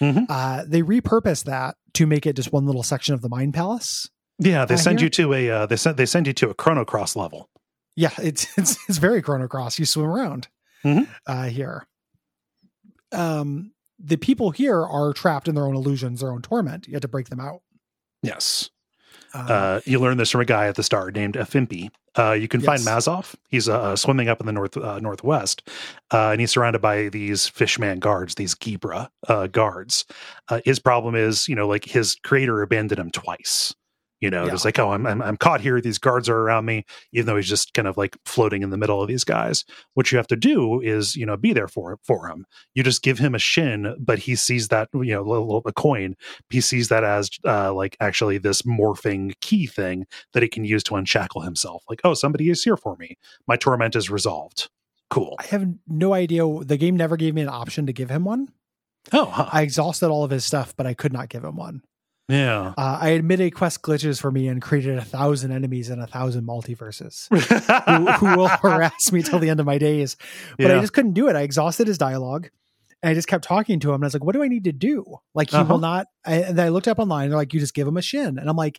Mhm. 0.00 0.26
Uh, 0.28 0.64
they 0.66 0.82
repurposed 0.82 1.44
that 1.44 1.76
to 1.94 2.06
make 2.06 2.24
it 2.26 2.34
just 2.36 2.52
one 2.52 2.64
little 2.66 2.82
section 2.82 3.14
of 3.14 3.20
the 3.22 3.28
Mind 3.28 3.52
Palace. 3.54 4.08
yeah. 4.38 4.64
They 4.64 4.74
uh, 4.74 4.78
send 4.78 4.98
here- 5.00 5.06
you 5.06 5.10
to 5.10 5.34
a 5.34 5.50
uh, 5.50 5.66
they 5.66 5.76
send 5.76 5.96
they 5.96 6.06
send 6.06 6.26
you 6.26 6.32
to 6.34 6.50
a 6.50 6.54
Chrono 6.54 6.84
Cross 6.84 7.16
level. 7.16 7.48
Yeah, 7.96 8.10
it's 8.22 8.46
it's 8.58 8.78
it's 8.88 8.98
very 8.98 9.20
Chrono 9.22 9.46
Cross. 9.48 9.78
You 9.78 9.84
swim 9.86 10.06
around 10.06 10.48
Mhm. 10.84 11.06
uh, 11.26 11.44
here. 11.48 11.86
Um, 13.12 13.72
the 13.98 14.16
people 14.16 14.50
here 14.50 14.82
are 14.84 15.12
trapped 15.12 15.48
in 15.48 15.54
their 15.54 15.66
own 15.66 15.74
illusions, 15.76 16.20
their 16.20 16.32
own 16.32 16.42
torment. 16.42 16.86
You 16.86 16.94
have 16.94 17.02
to 17.02 17.08
break 17.08 17.28
them 17.28 17.40
out. 17.40 17.60
Yes. 18.22 18.70
Um, 19.34 19.46
Uh, 19.48 19.80
you 19.84 19.98
learn 19.98 20.16
this 20.16 20.30
from 20.30 20.40
a 20.40 20.44
guy 20.44 20.66
at 20.66 20.74
the 20.74 20.82
start 20.82 21.14
named 21.14 21.34
Afimpi. 21.34 21.90
Uh, 22.18 22.32
you 22.32 22.48
can 22.48 22.60
find 22.60 22.82
Yes. 22.84 23.06
Mazov. 23.06 23.34
He's 23.48 23.68
uh, 23.68 23.94
swimming 23.94 24.28
up 24.28 24.40
in 24.40 24.46
the 24.46 24.52
north 24.52 24.76
uh, 24.76 24.98
northwest, 24.98 25.68
uh, 26.12 26.30
and 26.30 26.40
he's 26.40 26.50
surrounded 26.50 26.82
by 26.82 27.08
these 27.08 27.46
fishman 27.46 28.00
guards, 28.00 28.34
these 28.34 28.54
Gibra 28.56 29.08
uh, 29.28 29.46
guards. 29.46 30.04
Uh, 30.48 30.60
his 30.64 30.80
problem 30.80 31.14
is, 31.14 31.46
you 31.46 31.54
know, 31.54 31.68
like 31.68 31.84
his 31.84 32.16
creator 32.24 32.62
abandoned 32.62 32.98
him 32.98 33.10
twice. 33.12 33.74
You 34.20 34.30
know, 34.30 34.44
Yeah. 34.44 34.50
just 34.50 34.64
like, 34.64 34.78
oh, 34.78 34.92
I'm, 34.92 35.06
I'm 35.06 35.22
I'm 35.22 35.36
caught 35.36 35.60
here. 35.62 35.80
These 35.80 35.98
guards 35.98 36.28
are 36.28 36.36
around 36.38 36.66
me, 36.66 36.84
even 37.12 37.26
though 37.26 37.36
he's 37.36 37.48
just 37.48 37.72
kind 37.74 37.88
of 37.88 37.96
like 37.96 38.16
floating 38.26 38.62
in 38.62 38.70
the 38.70 38.76
middle 38.76 39.00
of 39.00 39.08
these 39.08 39.24
guys. 39.24 39.64
What 39.94 40.12
you 40.12 40.18
have 40.18 40.26
to 40.28 40.36
do 40.36 40.80
is, 40.80 41.16
you 41.16 41.24
know, 41.24 41.36
be 41.36 41.52
there 41.52 41.68
for 41.68 41.98
for 42.04 42.28
him. 42.28 42.44
You 42.74 42.82
just 42.82 43.02
give 43.02 43.18
him 43.18 43.34
a 43.34 43.38
shin, 43.38 43.94
but 43.98 44.20
he 44.20 44.36
sees 44.36 44.68
that, 44.68 44.88
you 44.92 45.14
know, 45.14 45.22
little, 45.22 45.62
a 45.64 45.72
coin 45.72 46.16
he 46.50 46.60
sees 46.60 46.88
that 46.88 47.04
as 47.04 47.30
uh, 47.46 47.72
like 47.72 47.96
actually 48.00 48.38
this 48.38 48.62
morphing 48.62 49.32
key 49.40 49.66
thing 49.66 50.06
that 50.32 50.42
he 50.42 50.48
can 50.48 50.64
use 50.64 50.82
to 50.84 50.96
unshackle 50.96 51.42
himself. 51.42 51.82
Like, 51.88 52.00
oh, 52.04 52.14
somebody 52.14 52.50
is 52.50 52.62
here 52.62 52.76
for 52.76 52.96
me. 52.96 53.16
My 53.46 53.56
torment 53.56 53.96
is 53.96 54.10
resolved. 54.10 54.68
Cool. 55.08 55.36
I 55.38 55.44
have 55.46 55.66
no 55.88 56.12
idea. 56.12 56.42
The 56.64 56.76
game 56.76 56.96
never 56.96 57.16
gave 57.16 57.34
me 57.34 57.42
an 57.42 57.48
option 57.48 57.86
to 57.86 57.92
give 57.92 58.10
him 58.10 58.24
one. 58.24 58.48
Oh, 59.12 59.24
huh. 59.26 59.48
I 59.50 59.62
exhausted 59.62 60.08
all 60.08 60.24
of 60.24 60.30
his 60.30 60.44
stuff, 60.44 60.74
but 60.76 60.86
I 60.86 60.94
could 60.94 61.12
not 61.12 61.28
give 61.30 61.44
him 61.44 61.56
one. 61.56 61.82
Yeah. 62.30 62.72
Uh, 62.78 62.98
I 63.00 63.10
admitted 63.10 63.54
quest 63.54 63.82
glitches 63.82 64.20
for 64.20 64.30
me 64.30 64.48
and 64.48 64.62
created 64.62 64.96
a 64.98 65.04
thousand 65.04 65.52
enemies 65.52 65.90
and 65.90 66.00
a 66.00 66.06
thousand 66.06 66.46
multiverses 66.46 67.26
who, 67.30 68.12
who 68.26 68.36
will 68.36 68.48
harass 68.62 69.12
me 69.12 69.22
till 69.22 69.38
the 69.38 69.48
end 69.50 69.60
of 69.60 69.66
my 69.66 69.78
days. 69.78 70.16
But 70.58 70.70
I 70.70 70.80
just 70.80 70.92
couldn't 70.92 71.12
do 71.14 71.28
it. 71.28 71.36
I 71.36 71.42
exhausted 71.42 71.86
his 71.86 71.98
dialogue. 71.98 72.48
And 73.02 73.10
I 73.10 73.14
just 73.14 73.28
kept 73.28 73.44
talking 73.44 73.80
to 73.80 73.88
him. 73.90 73.94
And 73.96 74.04
I 74.04 74.06
was 74.08 74.14
like, 74.14 74.24
what 74.24 74.34
do 74.34 74.42
I 74.42 74.48
need 74.48 74.64
to 74.64 74.72
do? 74.72 75.16
Like, 75.34 75.50
he 75.50 75.56
Uh-huh. 75.56 75.72
will 75.72 75.80
not. 75.80 76.06
I, 76.24 76.34
and 76.42 76.60
I 76.60 76.68
looked 76.68 76.86
up 76.86 76.98
online. 76.98 77.24
And 77.24 77.32
they're 77.32 77.38
like, 77.38 77.54
you 77.54 77.60
just 77.60 77.72
give 77.74 77.88
him 77.88 77.96
a 77.96 78.02
shin. 78.02 78.38
And 78.38 78.48
I'm 78.48 78.56
like, 78.56 78.78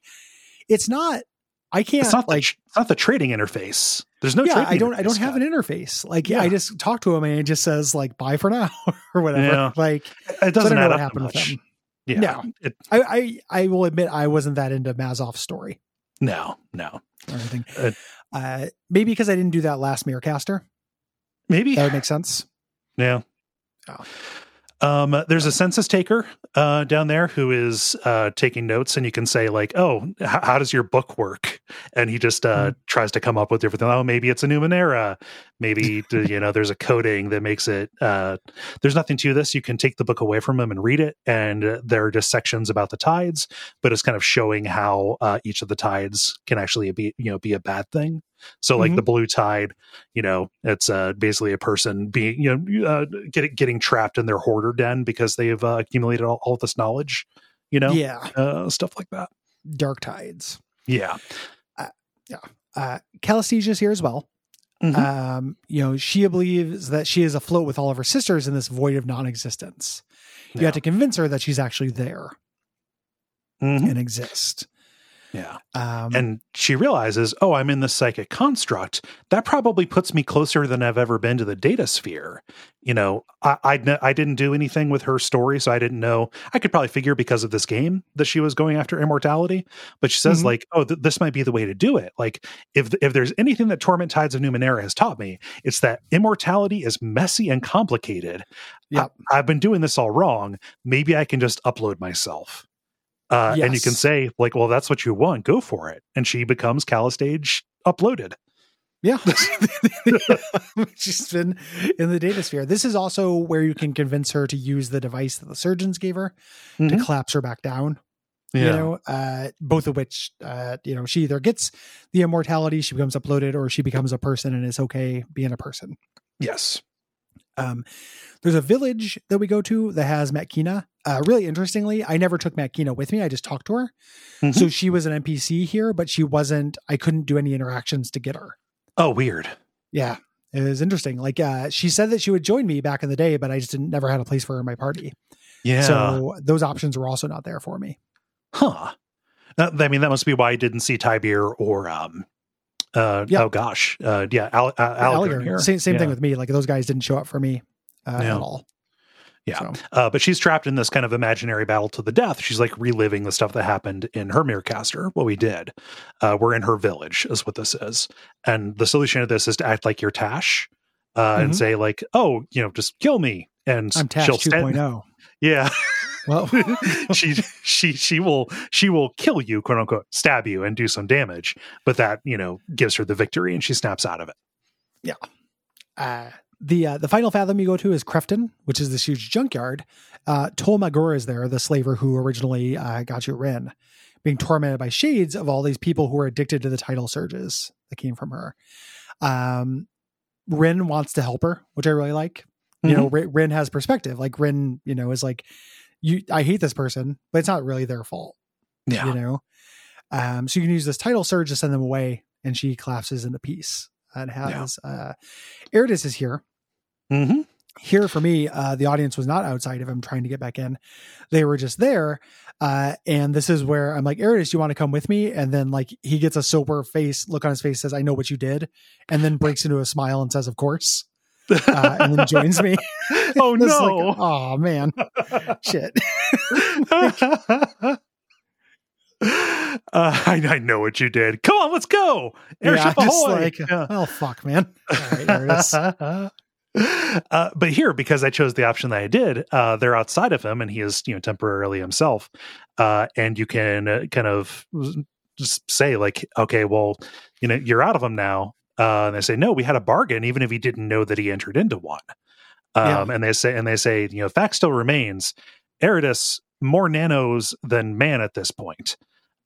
it's 0.69 0.87
not, 0.87 1.23
I 1.71 1.81
can't, 1.83 2.03
It's 2.03 2.13
not 2.13 2.27
like, 2.27 2.43
the, 2.43 2.55
it's 2.67 2.75
not 2.77 2.87
the 2.87 2.93
trading 2.95 3.31
interface. 3.31 4.05
There's 4.21 4.35
no. 4.35 4.43
yeah, 4.43 4.53
trading 4.53 4.73
I 4.73 4.77
don't, 4.77 4.93
I 4.93 5.01
don't 5.01 5.17
have 5.17 5.35
an 5.35 5.41
interface. 5.41 6.05
Like, 6.07 6.29
Yeah. 6.29 6.41
I 6.41 6.49
just 6.49 6.77
talk 6.77 7.01
to 7.01 7.15
him 7.15 7.23
and 7.23 7.39
it 7.39 7.43
just 7.43 7.63
says, 7.63 7.95
like, 7.95 8.15
bye 8.19 8.37
for 8.37 8.51
now 8.51 8.69
or 9.15 9.21
whatever. 9.23 9.43
Yeah. 9.47 9.71
Like, 9.75 10.05
It 10.29 10.35
so 10.39 10.45
I 10.45 10.49
doesn't 10.51 10.71
don't 10.77 10.81
know 10.83 10.89
what 10.89 10.99
happened 10.99 11.25
with 11.25 11.35
him. 11.35 11.59
Yeah. 12.13 12.19
No. 12.19 12.43
It, 12.61 12.75
I, 12.91 13.01
I, 13.01 13.39
I 13.63 13.67
will 13.67 13.85
admit 13.85 14.09
I 14.11 14.27
wasn't 14.27 14.55
that 14.55 14.71
into 14.71 14.93
Mazov's 14.93 15.39
story 15.39 15.79
no. 16.19 16.57
No. 16.73 17.01
or 17.29 17.33
anything. 17.33 17.65
Uh, 17.77 17.91
Uh, 18.33 18.67
maybe 18.89 19.11
because 19.11 19.29
I 19.29 19.35
didn't 19.35 19.51
do 19.51 19.59
that 19.61 19.77
last 19.79 20.05
Merecaster. 20.07 20.61
Maybe. 21.49 21.75
That 21.75 21.83
would 21.83 21.93
make 21.93 22.05
sense. 22.05 22.45
Yeah. 22.95 23.23
Oh. 23.89 24.05
Um, 24.79 25.23
there's 25.27 25.45
a 25.45 25.51
census 25.51 25.87
taker 25.87 26.25
uh, 26.55 26.85
down 26.85 27.07
there 27.07 27.27
who 27.27 27.51
is 27.51 27.95
uh, 28.05 28.31
taking 28.35 28.65
notes, 28.67 28.95
and 28.97 29.05
you 29.05 29.11
can 29.11 29.25
say 29.27 29.49
like, 29.49 29.73
"Oh, 29.75 30.07
h- 30.19 30.27
how 30.27 30.57
does 30.57 30.71
your 30.73 30.81
book 30.83 31.17
work?" 31.17 31.59
And 31.93 32.09
he 32.09 32.17
just 32.17 32.45
uh, 32.45 32.71
tries 32.87 33.11
to 33.11 33.19
come 33.19 33.37
up 33.37 33.51
with 33.51 33.61
different. 33.61 33.83
Oh, 33.83 34.03
maybe 34.03 34.29
it's 34.29 34.43
a 34.43 34.47
Numenera. 34.47 35.21
Maybe 35.61 36.03
you 36.11 36.39
know, 36.39 36.51
there's 36.51 36.71
a 36.71 36.75
coding 36.75 37.29
that 37.29 37.41
makes 37.41 37.67
it. 37.67 37.91
Uh, 38.01 38.37
there's 38.81 38.95
nothing 38.95 39.15
to 39.17 39.33
this. 39.33 39.53
You 39.55 39.61
can 39.61 39.77
take 39.77 39.97
the 39.97 40.03
book 40.03 40.19
away 40.19 40.39
from 40.39 40.57
them 40.57 40.71
and 40.71 40.83
read 40.83 40.99
it, 40.99 41.15
and 41.25 41.63
uh, 41.63 41.81
there 41.85 42.03
are 42.03 42.11
just 42.11 42.29
sections 42.31 42.69
about 42.69 42.89
the 42.89 42.97
tides, 42.97 43.47
but 43.83 43.93
it's 43.93 44.01
kind 44.01 44.15
of 44.15 44.23
showing 44.23 44.65
how 44.65 45.17
uh, 45.21 45.39
each 45.45 45.61
of 45.61 45.67
the 45.67 45.75
tides 45.75 46.39
can 46.47 46.57
actually 46.57 46.91
be 46.91 47.13
you 47.17 47.31
know 47.31 47.39
be 47.39 47.53
a 47.53 47.59
bad 47.59 47.85
thing. 47.91 48.21
So 48.59 48.75
like 48.79 48.91
Mhm. 48.91 48.95
the 48.95 49.01
blue 49.03 49.27
tide, 49.27 49.73
you 50.15 50.23
know, 50.23 50.49
it's 50.63 50.89
uh, 50.89 51.13
basically 51.13 51.53
a 51.53 51.59
person 51.59 52.07
being, 52.07 52.41
you 52.41 52.57
know, 52.57 52.87
uh, 52.87 53.05
getting 53.31 53.53
getting 53.53 53.79
trapped 53.79 54.17
in 54.17 54.25
their 54.25 54.39
hoarder 54.39 54.73
den 54.73 55.03
because 55.03 55.35
they've 55.35 55.63
uh, 55.63 55.77
accumulated 55.81 56.25
all, 56.25 56.39
all 56.41 56.57
this 56.57 56.75
knowledge, 56.75 57.27
you 57.69 57.79
know, 57.79 57.93
Yeah, 57.93 58.17
uh, 58.35 58.67
stuff 58.71 58.93
like 58.97 59.11
that. 59.11 59.29
dark 59.77 59.99
tides. 59.99 60.59
Yeah, 60.87 61.17
yeah 62.29 62.37
Uh, 62.75 62.99
Callistege's 63.21 63.79
here 63.79 63.91
as 63.91 64.01
well. 64.01 64.27
Mhm. 64.81 64.95
Um, 64.97 65.57
you 65.67 65.83
know, 65.83 65.95
she 65.97 66.25
believes 66.27 66.89
that 66.89 67.05
she 67.07 67.21
is 67.23 67.35
afloat 67.35 67.67
with 67.67 67.77
all 67.77 67.89
of 67.91 67.97
her 67.97 68.03
sisters 68.03 68.47
in 68.47 68.53
this 68.53 68.67
void 68.67 68.95
of 68.95 69.05
non-existence. 69.05 70.01
You 70.53 70.61
Yeah. 70.61 70.65
have 70.67 70.73
to 70.73 70.81
convince 70.81 71.17
her 71.17 71.27
that 71.27 71.41
she's 71.41 71.59
actually 71.59 71.91
there 71.91 72.31
Mhm. 73.61 73.89
and 73.89 73.97
exist. 73.99 74.67
Yeah. 75.33 75.57
Um, 75.73 76.13
And 76.13 76.41
she 76.53 76.75
realizes, 76.75 77.33
oh, 77.41 77.53
I'm 77.53 77.69
in 77.69 77.79
the 77.79 77.87
psychic 77.89 78.29
construct. 78.29 79.05
That 79.29 79.45
probably 79.45 79.85
puts 79.85 80.13
me 80.13 80.23
closer 80.23 80.67
than 80.67 80.81
I've 80.83 80.97
ever 80.97 81.17
been 81.17 81.37
to 81.37 81.45
the 81.45 81.55
data 81.55 81.87
sphere. 81.87 82.43
You 82.81 82.93
know, 82.93 83.25
I 83.43 83.57
I, 83.63 83.97
I 84.01 84.13
didn't 84.13 84.35
do 84.35 84.53
anything 84.53 84.89
with 84.89 85.03
her 85.03 85.19
story, 85.19 85.59
so 85.59 85.71
I 85.71 85.79
didn't 85.79 85.99
know. 85.99 86.31
I 86.53 86.59
could 86.59 86.71
probably 86.71 86.87
figure 86.87 87.13
because 87.15 87.43
of 87.43 87.51
this 87.51 87.65
game 87.65 88.03
that 88.15 88.25
she 88.25 88.39
was 88.39 88.55
going 88.55 88.75
after 88.75 88.99
immortality. 88.99 89.65
But 90.01 90.11
she 90.11 90.19
says, 90.19 90.41
Mhm. 90.41 90.45
like, 90.45 90.65
oh, 90.73 90.83
th- 90.83 90.99
this 91.01 91.19
might 91.19 91.33
be 91.33 91.43
the 91.43 91.51
way 91.51 91.65
to 91.65 91.75
do 91.75 91.95
it. 91.97 92.11
Like, 92.17 92.45
if 92.73 92.89
if 93.01 93.13
there's 93.13 93.33
anything 93.37 93.67
that 93.69 93.79
Torment 93.79 94.11
Tides 94.11 94.33
of 94.35 94.41
Numenera 94.41 94.81
has 94.81 94.93
taught 94.95 95.19
me, 95.19 95.39
it's 95.63 95.79
that 95.81 96.01
immortality 96.11 96.79
is 96.83 97.01
messy 97.01 97.49
and 97.49 97.61
complicated. 97.61 98.43
Yep. 98.89 99.11
I, 99.31 99.35
have 99.37 99.45
been 99.45 99.59
doing 99.59 99.81
this 99.81 99.97
all 99.97 100.11
wrong. 100.11 100.57
Maybe 100.83 101.15
I 101.15 101.23
can 101.23 101.39
just 101.39 101.63
upload 101.63 101.99
myself. 102.01 102.67
Uh, 103.31 103.55
And 103.61 103.73
you 103.73 103.79
can 103.79 103.93
say, 103.93 104.29
like, 104.37 104.53
well, 104.55 104.67
that's 104.67 104.89
what 104.89 105.05
you 105.05 105.13
want. 105.13 105.45
Go 105.45 105.61
for 105.61 105.89
it. 105.89 106.03
And 106.15 106.27
she 106.27 106.43
becomes 106.43 106.83
Callistege 106.85 107.63
uploaded. 107.87 108.33
Yeah. 109.01 109.17
She's 110.95 111.31
been 111.31 111.57
in 111.97 112.09
the 112.09 112.19
data 112.19 112.43
sphere. 112.43 112.65
This 112.65 112.85
is 112.85 112.95
also 112.95 113.35
where 113.35 113.63
you 113.63 113.73
can 113.73 113.93
convince 113.93 114.31
her 114.31 114.47
to 114.47 114.55
use 114.55 114.89
the 114.89 114.99
device 114.99 115.37
that 115.37 115.47
the 115.49 115.55
surgeons 115.55 115.97
gave 115.97 116.15
her 116.15 116.33
to 116.77 116.83
Mhm. 116.83 117.05
collapse 117.05 117.33
her 117.33 117.41
back 117.41 117.61
down. 117.61 117.99
Yeah. 118.53 118.65
You 118.65 118.71
know, 118.71 118.99
uh, 119.07 119.47
both 119.61 119.87
of 119.87 119.95
which, 119.95 120.31
uh, 120.43 120.77
you 120.83 120.93
know, 120.93 121.05
she 121.05 121.21
either 121.23 121.39
gets 121.39 121.71
the 122.11 122.21
immortality, 122.21 122.81
she 122.81 122.95
becomes 122.95 123.15
uploaded, 123.15 123.55
or 123.55 123.69
she 123.69 123.81
becomes 123.81 124.11
a 124.11 124.17
person 124.17 124.53
and 124.53 124.65
it's 124.65 124.79
okay 124.79 125.23
being 125.33 125.51
a 125.53 125.57
person. 125.57 125.95
yes. 126.39 126.81
Um, 127.57 127.83
there's 128.41 128.55
a 128.55 128.61
village 128.61 129.19
that 129.29 129.37
we 129.37 129.45
go 129.45 129.61
to 129.63 129.91
that 129.91 130.05
has 130.05 130.31
Matkina. 130.31 130.85
Uh, 131.05 131.21
really 131.25 131.45
interestingly, 131.47 132.03
I 132.05 132.17
never 132.17 132.37
took 132.37 132.55
Matkina 132.55 132.95
with 132.95 133.11
me. 133.11 133.21
I 133.21 133.27
just 133.27 133.43
talked 133.43 133.65
to 133.67 133.73
her. 133.73 133.93
Mhm. 134.41 134.53
So 134.55 134.69
she 134.69 134.89
was 134.89 135.05
an 135.05 135.13
NPC 135.13 135.65
here, 135.65 135.93
but 135.93 136.09
she 136.09 136.23
wasn't, 136.23 136.77
I 136.87 136.97
couldn't 136.97 137.23
do 137.25 137.37
any 137.37 137.53
interactions 137.53 138.11
to 138.11 138.19
get 138.19 138.35
her. 138.35 138.57
Oh, 138.97 139.09
weird. 139.09 139.47
Yeah. 139.91 140.17
It 140.53 140.61
was 140.61 140.81
interesting. 140.81 141.17
Like 141.17 141.39
uh, 141.39 141.69
she 141.69 141.89
said 141.89 142.09
that 142.11 142.21
she 142.21 142.29
would 142.29 142.43
join 142.43 142.67
me 142.67 142.81
back 142.81 143.03
in 143.03 143.09
the 143.09 143.15
day, 143.15 143.37
but 143.37 143.49
I 143.51 143.59
just 143.59 143.71
didn't, 143.71 143.89
never 143.89 144.09
had 144.09 144.19
a 144.19 144.25
place 144.25 144.43
for 144.43 144.53
her 144.55 144.59
in 144.59 144.65
my 144.65 144.75
party. 144.75 145.13
Yeah. 145.63 145.81
So 145.83 146.35
those 146.41 146.61
options 146.61 146.97
were 146.97 147.07
also 147.07 147.27
not 147.27 147.43
there 147.45 147.59
for 147.59 147.79
me. 147.79 147.99
huh. 148.53 148.91
Uh, 149.57 149.71
I 149.79 149.87
mean, 149.87 150.01
that 150.01 150.09
must 150.09 150.25
be 150.25 150.33
why 150.33 150.51
I 150.51 150.55
didn't 150.55 150.79
see 150.81 150.97
Tybir 150.97 151.53
or, 151.57 151.89
um, 151.89 152.25
uh, 152.93 153.25
Yeah. 153.27 153.43
oh 153.43 153.49
gosh. 153.49 153.97
Uh, 154.03 154.27
yeah. 154.29 154.49
Al- 154.53 154.67
uh, 154.67 154.71
Algar 154.77 155.01
Alligator, 155.15 155.41
here. 155.41 155.59
Same, 155.59 155.79
same 155.79 155.97
thing 155.97 156.09
with 156.09 156.21
me. 156.21 156.35
Like 156.35 156.49
those 156.49 156.65
guys 156.65 156.85
didn't 156.85 157.03
show 157.03 157.17
up 157.17 157.27
for 157.27 157.39
me 157.39 157.61
uh, 158.05 158.19
Yeah. 158.21 158.35
at 158.35 158.41
all. 158.41 158.65
Yeah. 159.45 159.57
So, 159.59 159.73
Uh, 159.91 160.09
but 160.09 160.21
she's 160.21 160.37
trapped 160.37 160.67
in 160.67 160.75
this 160.75 160.89
kind 160.89 161.05
of 161.05 161.13
imaginary 161.13 161.65
battle 161.65 161.89
to 161.89 162.01
the 162.01 162.11
death. 162.11 162.41
She's 162.41 162.59
like 162.59 162.77
reliving 162.77 163.23
the 163.23 163.31
stuff 163.31 163.53
that 163.53 163.63
happened 163.63 164.07
in 164.13 164.29
her 164.29 164.43
Merecaster, 164.43 165.09
what 165.15 165.25
we 165.25 165.35
did. 165.35 165.71
Uh, 166.21 166.37
we're 166.39 166.53
in 166.53 166.61
her 166.61 166.77
village, 166.77 167.25
is 167.29 167.45
what 167.45 167.55
this 167.55 167.73
is. 167.75 168.07
And 168.45 168.77
the 168.77 168.85
solution 168.85 169.21
to 169.21 169.27
this 169.27 169.47
is 169.47 169.57
to 169.57 169.65
act 169.65 169.83
like 169.85 170.01
you're 170.01 170.11
Tash 170.11 170.69
uh, 171.15 171.37
and 171.39 171.51
Mhm. 171.51 171.55
say, 171.55 171.75
like, 171.75 172.03
oh, 172.13 172.43
you 172.51 172.61
know, 172.61 172.69
just 172.71 172.97
kill 172.99 173.17
me. 173.19 173.49
And 173.65 173.91
I'm 173.95 174.07
Tash 174.07 174.25
she'll 174.27 174.37
2.0. 174.37 175.03
Yeah. 175.41 175.69
Well, 176.27 176.45
she 177.13 177.33
she 177.63 177.93
she 177.93 178.19
will 178.19 178.47
she 178.71 178.89
will 178.89 179.09
kill 179.17 179.41
you, 179.41 179.59
quote 179.63 179.79
unquote, 179.79 180.05
stab 180.11 180.45
you 180.45 180.63
and 180.63 180.75
do 180.77 180.87
some 180.87 181.07
damage. 181.07 181.55
But 181.83 181.97
that, 181.97 182.19
you 182.23 182.37
know, 182.37 182.59
gives 182.75 182.95
her 182.97 183.05
the 183.05 183.15
victory 183.15 183.55
and 183.55 183.63
she 183.63 183.73
snaps 183.73 184.05
out 184.05 184.21
of 184.21 184.29
it. 184.29 184.35
Yeah, 185.01 185.15
uh, 185.97 186.29
the 186.61 186.87
uh, 186.87 186.97
the 186.97 187.07
final 187.07 187.31
fathom 187.31 187.59
you 187.59 187.65
go 187.65 187.77
to 187.77 187.91
is 187.91 188.03
Crefton, 188.03 188.51
which 188.65 188.79
is 188.79 188.91
this 188.91 189.07
huge 189.07 189.29
junkyard. 189.29 189.83
Uh, 190.27 190.51
Tol 190.55 190.77
Magor 190.77 191.15
is 191.15 191.25
there, 191.25 191.47
the 191.47 191.59
slaver 191.59 191.95
who 191.95 192.15
originally 192.15 192.77
uh, 192.77 193.03
got 193.03 193.25
you 193.25 193.33
Rhin, 193.33 193.71
being 194.23 194.37
tormented 194.37 194.79
by 194.79 194.89
shades 194.89 195.35
of 195.35 195.49
all 195.49 195.63
these 195.63 195.79
people 195.79 196.07
who 196.07 196.19
are 196.19 196.27
addicted 196.27 196.61
to 196.61 196.69
the 196.69 196.77
tidal 196.77 197.07
surges 197.07 197.71
that 197.89 197.95
came 197.95 198.15
from 198.15 198.29
her. 198.29 198.55
Um, 199.19 199.87
Rhin 200.47 200.87
wants 200.87 201.13
to 201.13 201.21
help 201.21 201.41
her, 201.41 201.65
which 201.73 201.87
I 201.87 201.91
really 201.91 202.11
like. 202.11 202.45
You 202.83 202.95
know, 202.95 203.09
Rhin, 203.09 203.31
Rhin 203.31 203.51
has 203.51 203.69
perspective. 203.69 204.19
Like 204.19 204.39
Rhin, 204.39 204.81
you 204.85 204.95
know, 204.95 205.11
is 205.11 205.23
like, 205.23 205.45
you. 206.01 206.21
I 206.31 206.43
hate 206.43 206.61
this 206.61 206.73
person, 206.73 207.19
but 207.31 207.39
it's 207.39 207.47
not 207.47 207.63
really 207.63 207.85
their 207.85 208.03
fault. 208.03 208.35
Yeah. 208.87 209.05
You 209.05 209.13
know, 209.13 209.43
um, 210.11 210.47
so 210.47 210.59
you 210.59 210.65
can 210.65 210.73
use 210.73 210.85
this 210.85 210.97
tidal 210.97 211.23
surge 211.23 211.49
to 211.49 211.55
send 211.55 211.73
them 211.73 211.81
away, 211.81 212.23
and 212.43 212.57
she 212.57 212.75
collapses 212.75 213.25
into 213.25 213.39
peace. 213.39 213.89
And 214.13 214.29
has 214.29 214.77
uh, 214.83 215.13
Erritis 215.73 216.05
is 216.05 216.15
here 216.15 216.43
hmm 217.11 217.41
here 217.79 218.07
for 218.07 218.21
me, 218.21 218.47
uh, 218.47 218.75
the 218.75 218.85
audience 218.85 219.17
was 219.17 219.27
not 219.27 219.45
outside 219.45 219.81
of 219.81 219.89
him 219.89 220.01
trying 220.01 220.23
to 220.23 220.29
get 220.29 220.39
back 220.39 220.59
in. 220.59 220.77
They 221.31 221.45
were 221.45 221.57
just 221.57 221.79
there. 221.79 222.19
Uh, 222.59 222.93
and 223.07 223.33
this 223.33 223.49
is 223.49 223.63
where 223.63 223.95
I'm 223.95 224.03
like, 224.03 224.19
Erritis, 224.19 224.53
you 224.53 224.59
want 224.59 224.69
to 224.69 224.75
come 224.75 224.91
with 224.91 225.09
me? 225.09 225.31
And 225.31 225.51
then 225.51 225.71
like 225.71 225.89
he 226.03 226.19
gets 226.19 226.35
a 226.35 226.43
sober 226.43 226.83
face 226.83 227.27
look 227.27 227.43
on 227.45 227.49
his 227.49 227.61
face, 227.61 227.81
says, 227.81 227.93
I 227.93 228.01
know 228.01 228.13
what 228.13 228.29
you 228.29 228.37
did, 228.37 228.69
and 229.09 229.23
then 229.23 229.37
breaks 229.37 229.65
into 229.65 229.79
a 229.79 229.85
smile 229.85 230.21
and 230.21 230.31
says, 230.31 230.47
Of 230.47 230.55
course. 230.57 231.05
Uh, 231.49 231.97
and 231.99 232.17
then 232.17 232.27
joins 232.27 232.61
me. 232.61 232.75
oh 233.39 233.55
no. 233.55 233.65
like, 233.65 234.15
oh 234.19 234.57
man. 234.57 234.91
Shit. 235.63 235.97
uh, 236.91 237.97
I, 239.91 240.41
I 240.49 240.59
know 240.59 240.79
what 240.79 240.99
you 240.99 241.09
did. 241.09 241.41
Come 241.43 241.57
on, 241.57 241.71
let's 241.71 241.87
go. 241.87 242.33
Airship 242.61 242.93
yeah, 242.97 243.05
just 243.05 243.25
ahoy. 243.25 243.41
like, 243.41 243.59
Yeah. 243.59 243.87
oh 243.89 244.05
fuck, 244.05 244.45
man. 244.45 244.73
All 244.89 244.97
right. 245.11 246.29
Uh, 246.75 247.49
but 247.55 247.69
here, 247.69 247.93
because 247.93 248.23
I 248.23 248.29
chose 248.29 248.53
the 248.53 248.65
option 248.65 248.89
that 248.91 249.01
I 249.01 249.07
did, 249.07 249.45
uh, 249.51 249.75
they're 249.75 249.95
outside 249.95 250.31
of 250.31 250.43
him, 250.43 250.61
and 250.61 250.71
he 250.71 250.79
is, 250.79 251.03
you 251.05 251.13
know, 251.13 251.19
temporarily 251.19 251.79
himself. 251.79 252.29
Uh, 252.77 253.07
and 253.17 253.37
you 253.37 253.45
can 253.45 253.87
uh, 253.87 254.05
kind 254.11 254.27
of 254.27 254.65
just 255.37 255.69
say, 255.69 255.97
like, 255.97 256.25
okay, 256.37 256.65
well, 256.65 256.95
you 257.41 257.47
know, 257.47 257.55
you're 257.55 257.83
out 257.83 257.95
of 257.95 258.03
him 258.03 258.15
now. 258.15 258.53
Uh, 258.79 259.07
and 259.07 259.15
they 259.15 259.21
say, 259.21 259.35
no, 259.35 259.51
we 259.51 259.63
had 259.63 259.75
a 259.75 259.81
bargain, 259.81 260.23
even 260.23 260.41
if 260.41 260.49
he 260.49 260.57
didn't 260.57 260.87
know 260.87 261.03
that 261.03 261.17
he 261.17 261.29
entered 261.29 261.57
into 261.57 261.77
one. 261.77 261.99
Um, 262.73 263.09
And 263.09 263.23
they 263.23 263.33
say, 263.33 263.57
and 263.57 263.67
they 263.67 263.75
say, 263.75 264.07
you 264.09 264.19
know, 264.19 264.29
fact 264.29 264.55
still 264.55 264.71
remains. 264.71 265.33
Erritis 265.83 266.39
more 266.61 266.87
nanos 266.87 267.53
than 267.63 267.97
man 267.97 268.21
at 268.21 268.33
this 268.33 268.51
point. 268.51 268.95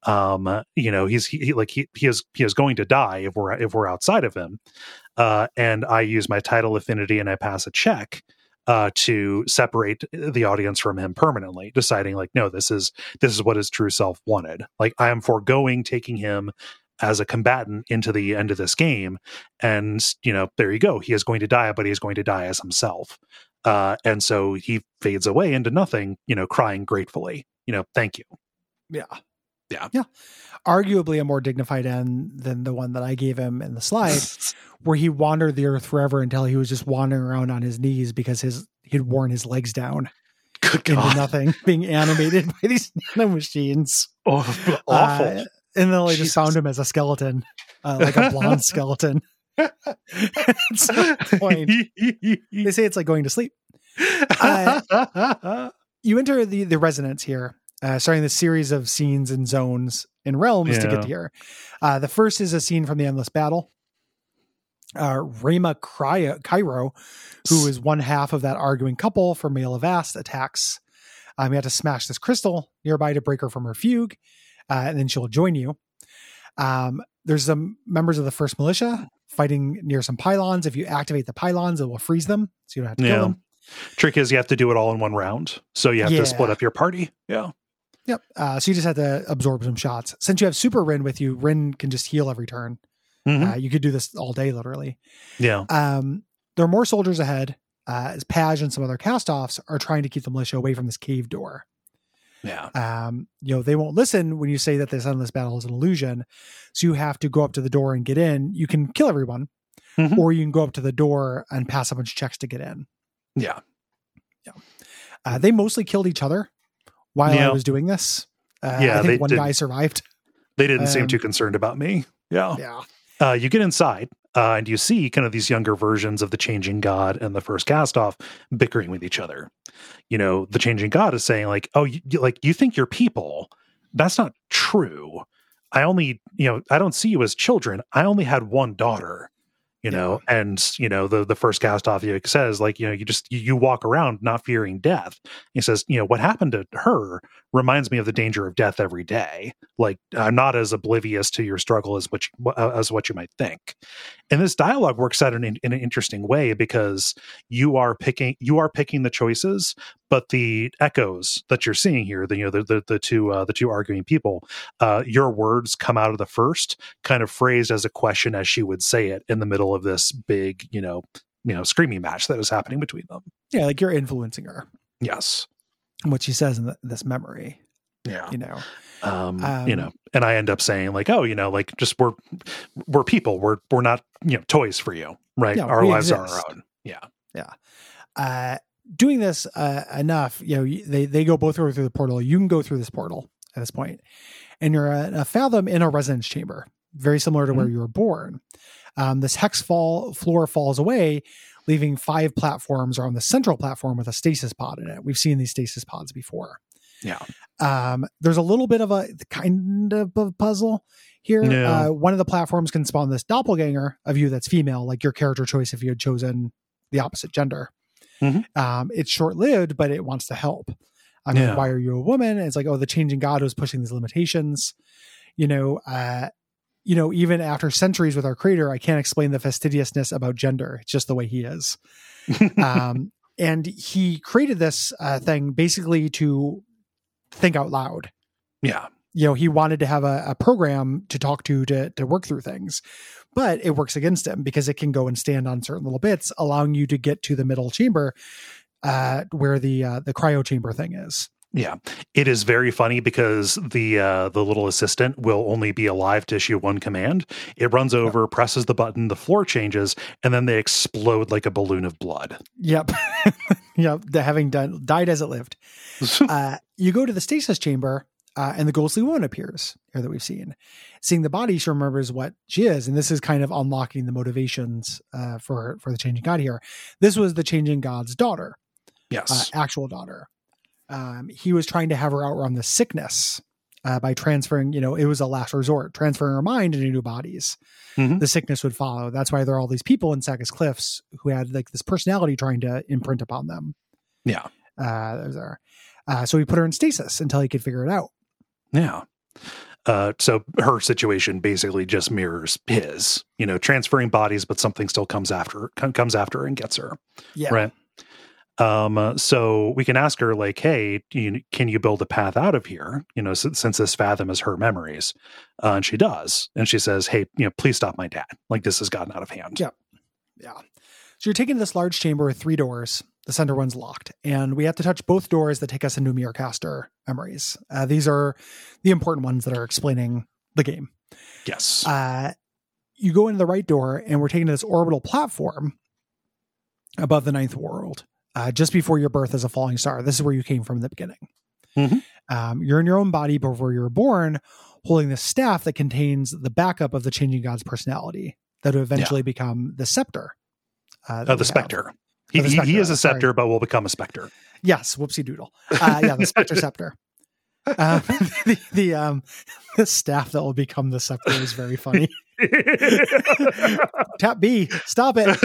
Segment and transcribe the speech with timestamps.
[0.05, 3.35] Um, you know, he's he, like he he is he is going to die if
[3.35, 4.59] we're if we're outside of him
[5.17, 8.23] uh, and I use my tidal affinity and I pass a check
[8.67, 13.43] uh, to separate the audience from him permanently, deciding like, no, this is this is
[13.43, 14.63] what his true self wanted.
[14.79, 16.51] Like I am foregoing taking him
[17.01, 19.17] as a combatant into the end of this game,
[19.61, 20.99] and you know, there you go.
[20.99, 23.17] He is going to die, but he is going to die as himself.
[23.63, 27.45] Uh, and so he fades away into nothing, you know, crying gratefully.
[27.65, 28.25] You know, thank you.
[28.89, 29.05] Yeah.
[29.69, 29.87] Yeah.
[29.91, 30.03] Yeah.
[30.67, 34.19] Arguably a more dignified end than the one that I gave him in the slide.
[34.85, 38.13] where he wandered the earth forever until he was just wandering around on his knees
[38.13, 40.09] because his he'd worn his legs down
[40.61, 41.15] Good into God.
[41.15, 44.09] nothing, being animated by these nano machines.
[44.25, 44.37] Oh,
[44.87, 45.25] awful.
[45.25, 45.43] Uh,
[45.75, 47.43] and then they just found him as a skeleton,
[47.83, 49.21] uh, like a blonde skeleton.
[49.57, 49.73] At
[50.75, 51.69] some point,
[52.51, 53.53] they say it's like going to sleep.
[54.39, 55.69] Uh,
[56.03, 60.39] you enter the the resonance here, uh, starting the series of scenes and zones and
[60.39, 60.95] realms to Yeah.
[60.95, 61.31] get here.
[61.81, 63.71] Uh, the first is a scene from the Endless Battle.
[64.95, 66.93] Uh, Rama Cairo,
[67.49, 70.79] who is one half of that arguing couple for Miel Avest, attacks.
[71.37, 74.15] Um, you have to smash this crystal nearby to break her from her fugue,
[74.69, 75.77] uh, and then she'll join you.
[76.57, 80.65] Um, there's some members of the first militia fighting near some pylons.
[80.65, 83.15] If you activate the pylons, it will freeze them, so you don't have to Yeah.
[83.15, 83.41] kill them.
[83.97, 85.59] Trick is you have to do it all in one round.
[85.73, 86.19] So you have Yeah.
[86.21, 87.11] to split up your party.
[87.27, 87.51] Yeah.
[88.07, 88.21] Yep.
[88.35, 90.15] Uh, so you just have to absorb some shots.
[90.19, 92.77] Since you have Super Rhin with you, Rhin can just heal every turn.
[93.27, 93.53] Mhm.
[93.53, 94.97] Uh, you could do this all day, literally.
[95.39, 95.65] yeah.
[95.69, 96.23] Um,
[96.55, 97.55] there are more soldiers ahead.
[97.87, 100.85] Uh, as Paj and some other castoffs are trying to keep the militia away from
[100.87, 101.65] this cave door.
[102.43, 102.65] Yeah.
[102.75, 105.71] Um, you know, they won't listen when you say that this endless battle is an
[105.73, 106.25] illusion.
[106.73, 108.53] So you have to go up to the door and get in.
[108.53, 109.49] You can kill everyone,
[109.97, 110.17] Mhm.
[110.17, 112.47] or you can go up to the door and pass a bunch of checks to
[112.47, 112.85] get in.
[113.35, 113.59] Yeah.
[115.25, 116.49] Uh, they mostly killed each other
[117.15, 118.27] while I was doing this.
[118.61, 120.03] Uh, Yeah, I think one guy survived.
[120.57, 122.05] They didn't seem Um, too concerned about me.
[122.29, 122.55] Yeah.
[122.59, 122.81] Yeah.
[123.19, 126.37] Uh, you get inside uh, and you see kind of these younger versions of the
[126.37, 128.17] changing god and the first cast off
[128.55, 129.49] bickering with each other.
[130.09, 132.85] You know, the changing god is saying like, "Oh, you, you- like you think you're
[132.85, 133.49] people?
[133.93, 135.21] That's not true.
[135.71, 137.81] I only, you know, I don't see you as children.
[137.93, 139.29] I only had one daughter."
[139.85, 142.91] You know, and you know the the first cast off you says like you know
[142.91, 145.19] you just you, you walk around not fearing death.
[145.53, 147.21] He says you know what happened to her
[147.53, 149.53] reminds me of the danger of death every day.
[149.77, 153.13] Like I'm not as oblivious to your struggle as what you, uh, as what you
[153.13, 153.75] might think.
[154.31, 157.13] And this dialogue works out in, in an interesting way because
[157.49, 159.75] you are picking you are picking the choices,
[160.09, 163.45] but the echoes that you're seeing here, the you know the the, the two uh,
[163.45, 164.47] the two arguing people,
[164.79, 168.47] uh, your words come out of the first kind of phrased as a question as
[168.47, 171.03] she would say it in the middle of this big you know
[171.43, 173.21] you know screaming match that was happening between them.
[173.51, 173.67] Yeah.
[173.67, 174.67] Like you're influencing her.
[174.99, 175.47] Yes.
[176.03, 177.59] What she says in the, this memory,
[178.05, 178.29] Yeah.
[178.31, 178.57] you know.
[179.03, 181.99] um, Um, you know and i end up saying like oh you know like just
[181.99, 182.13] we're
[182.87, 186.25] we're people we're we're not you know toys for you right Yeah, our lives are
[186.27, 186.99] our own yeah
[187.33, 187.49] Yeah.
[188.15, 188.57] uh,
[188.95, 192.21] doing this uh, enough, you know, they they go both through through the portal.
[192.21, 193.99] You can go through this portal at this point,
[194.61, 197.87] and you're a, a fathom in a resonance chamber, very similar to where you were
[197.87, 198.41] born.
[198.95, 201.23] Um, this hex fall floor falls away,
[201.67, 205.03] leaving five platforms on the central platform with a stasis pod in it.
[205.03, 206.59] We've seen these stasis pods before.
[207.03, 207.19] Yeah.
[207.59, 210.83] Um, there's a little bit of a kind of a puzzle
[211.21, 211.43] here.
[211.43, 211.87] Yeah.
[211.87, 215.13] Uh, one of the platforms can spawn this doppelganger of you that's female, like your
[215.13, 216.51] character choice if you had chosen
[216.91, 217.69] the opposite gender.
[218.21, 218.45] Mhm.
[218.57, 220.71] Um, it's short lived, but it wants to help.
[221.25, 221.55] I mean, Yeah.
[221.55, 222.37] why are you a woman?
[222.37, 224.73] And it's like, oh, the changing God was pushing these limitations.
[225.35, 226.29] You know, uh,
[226.83, 230.77] you know, even after centuries with our creator, I can't explain the fastidiousness about gender.
[230.81, 231.77] It's just the way he is.
[232.57, 236.61] um, and he created this uh, thing basically to
[237.35, 238.11] think out loud.
[238.61, 238.87] yeah.
[239.17, 242.25] You know, he wanted to have a, a program to talk to to to work
[242.25, 242.81] through things,
[243.33, 246.33] but it works against him because it can go and stand on certain little bits,
[246.37, 248.13] allowing you to get to the middle chamber,
[248.83, 251.29] uh, where the uh, the cryo chamber thing is.
[251.53, 251.75] yeah.
[252.13, 256.35] It is very funny because the uh the little assistant will only be alive to
[256.35, 257.25] issue one command.
[257.55, 261.51] It runs over presses the button the floor changes and then they explode like a
[261.51, 262.37] balloon of blood.
[262.59, 262.91] Yep,
[263.77, 264.01] yep.
[264.05, 265.57] The, having done died as it lived.
[266.21, 268.05] uh, you go to the stasis chamber,
[268.35, 270.55] uh, and the ghostly woman appears here that we've seen.
[271.01, 274.11] Seeing the body, she remembers what she is, and this is kind of unlocking the
[274.11, 276.61] motivations uh, for for the changing god here.
[276.99, 278.55] This was the changing god's daughter,
[278.87, 280.27] uh, yes actual daughter.
[280.89, 283.41] Um, he was trying to have her outrun the sickness
[283.85, 284.73] uh, by transferring.
[284.73, 287.57] You know, it was a last resort, transferring her mind into new bodies.
[287.95, 288.19] Mhm.
[288.19, 289.09] The sickness would follow.
[289.09, 292.35] That's why there are all these people in Sagus Cliffs who had like this personality
[292.35, 293.75] trying to imprint upon them
[294.25, 294.47] yeah
[294.77, 295.59] uh, those are.
[296.07, 298.09] Uh, so he put her in stasis until he could figure it out.
[298.73, 299.03] Yeah.
[299.85, 305.05] Uh, so her situation basically just mirrors his, you know, transferring bodies, but something still
[305.05, 306.97] comes after comes after and gets her.
[307.35, 307.53] Yeah.
[307.53, 307.71] Right.
[308.57, 312.37] Um, uh, so we can ask her like, Hey, you, can you build a path
[312.37, 313.05] out of here?
[313.15, 315.13] You know, since, since this fathom is her memories.
[315.61, 316.49] Uh, and she does.
[316.55, 318.25] And she says, Hey, you know, please stop my dad.
[318.49, 319.59] Like this has gotten out of hand.
[319.59, 319.71] Yeah.
[320.41, 320.53] Yeah.
[321.17, 323.03] So you're taking this large chamber with three doors.
[323.25, 326.13] The center one's locked, and we have to touch both doors that take us into
[326.13, 327.57] Merecaster memories.
[327.71, 328.35] Uh, these are
[328.83, 330.89] the important ones that are explaining the game.
[331.47, 331.87] Yes.
[331.87, 332.33] Uh,
[332.95, 335.77] you go into the right door, and we're taken to this orbital platform
[336.99, 340.01] above the ninth world, uh, just before your birth as a falling star.
[340.03, 341.27] This is where you came from in the beginning.
[341.77, 342.03] Mhm.
[342.29, 344.39] Um, you're in your own body before you were born,
[344.85, 349.21] holding the staff that contains the backup of the changing god's personality that would eventually
[349.21, 350.35] become the scepter.
[351.07, 351.93] Uh, uh, the specter.
[352.31, 353.13] He, the he, he is a sorry.
[353.15, 354.31] scepter, but will become a specter.
[354.63, 355.51] Yes, whoopsie doodle.
[355.69, 356.95] Uh, yeah, the Spectre Scepter.
[357.67, 358.01] Um,
[358.45, 359.23] the the um
[359.77, 362.09] the staff that will become the scepter is very funny.
[364.19, 365.37] Tap B, stop it.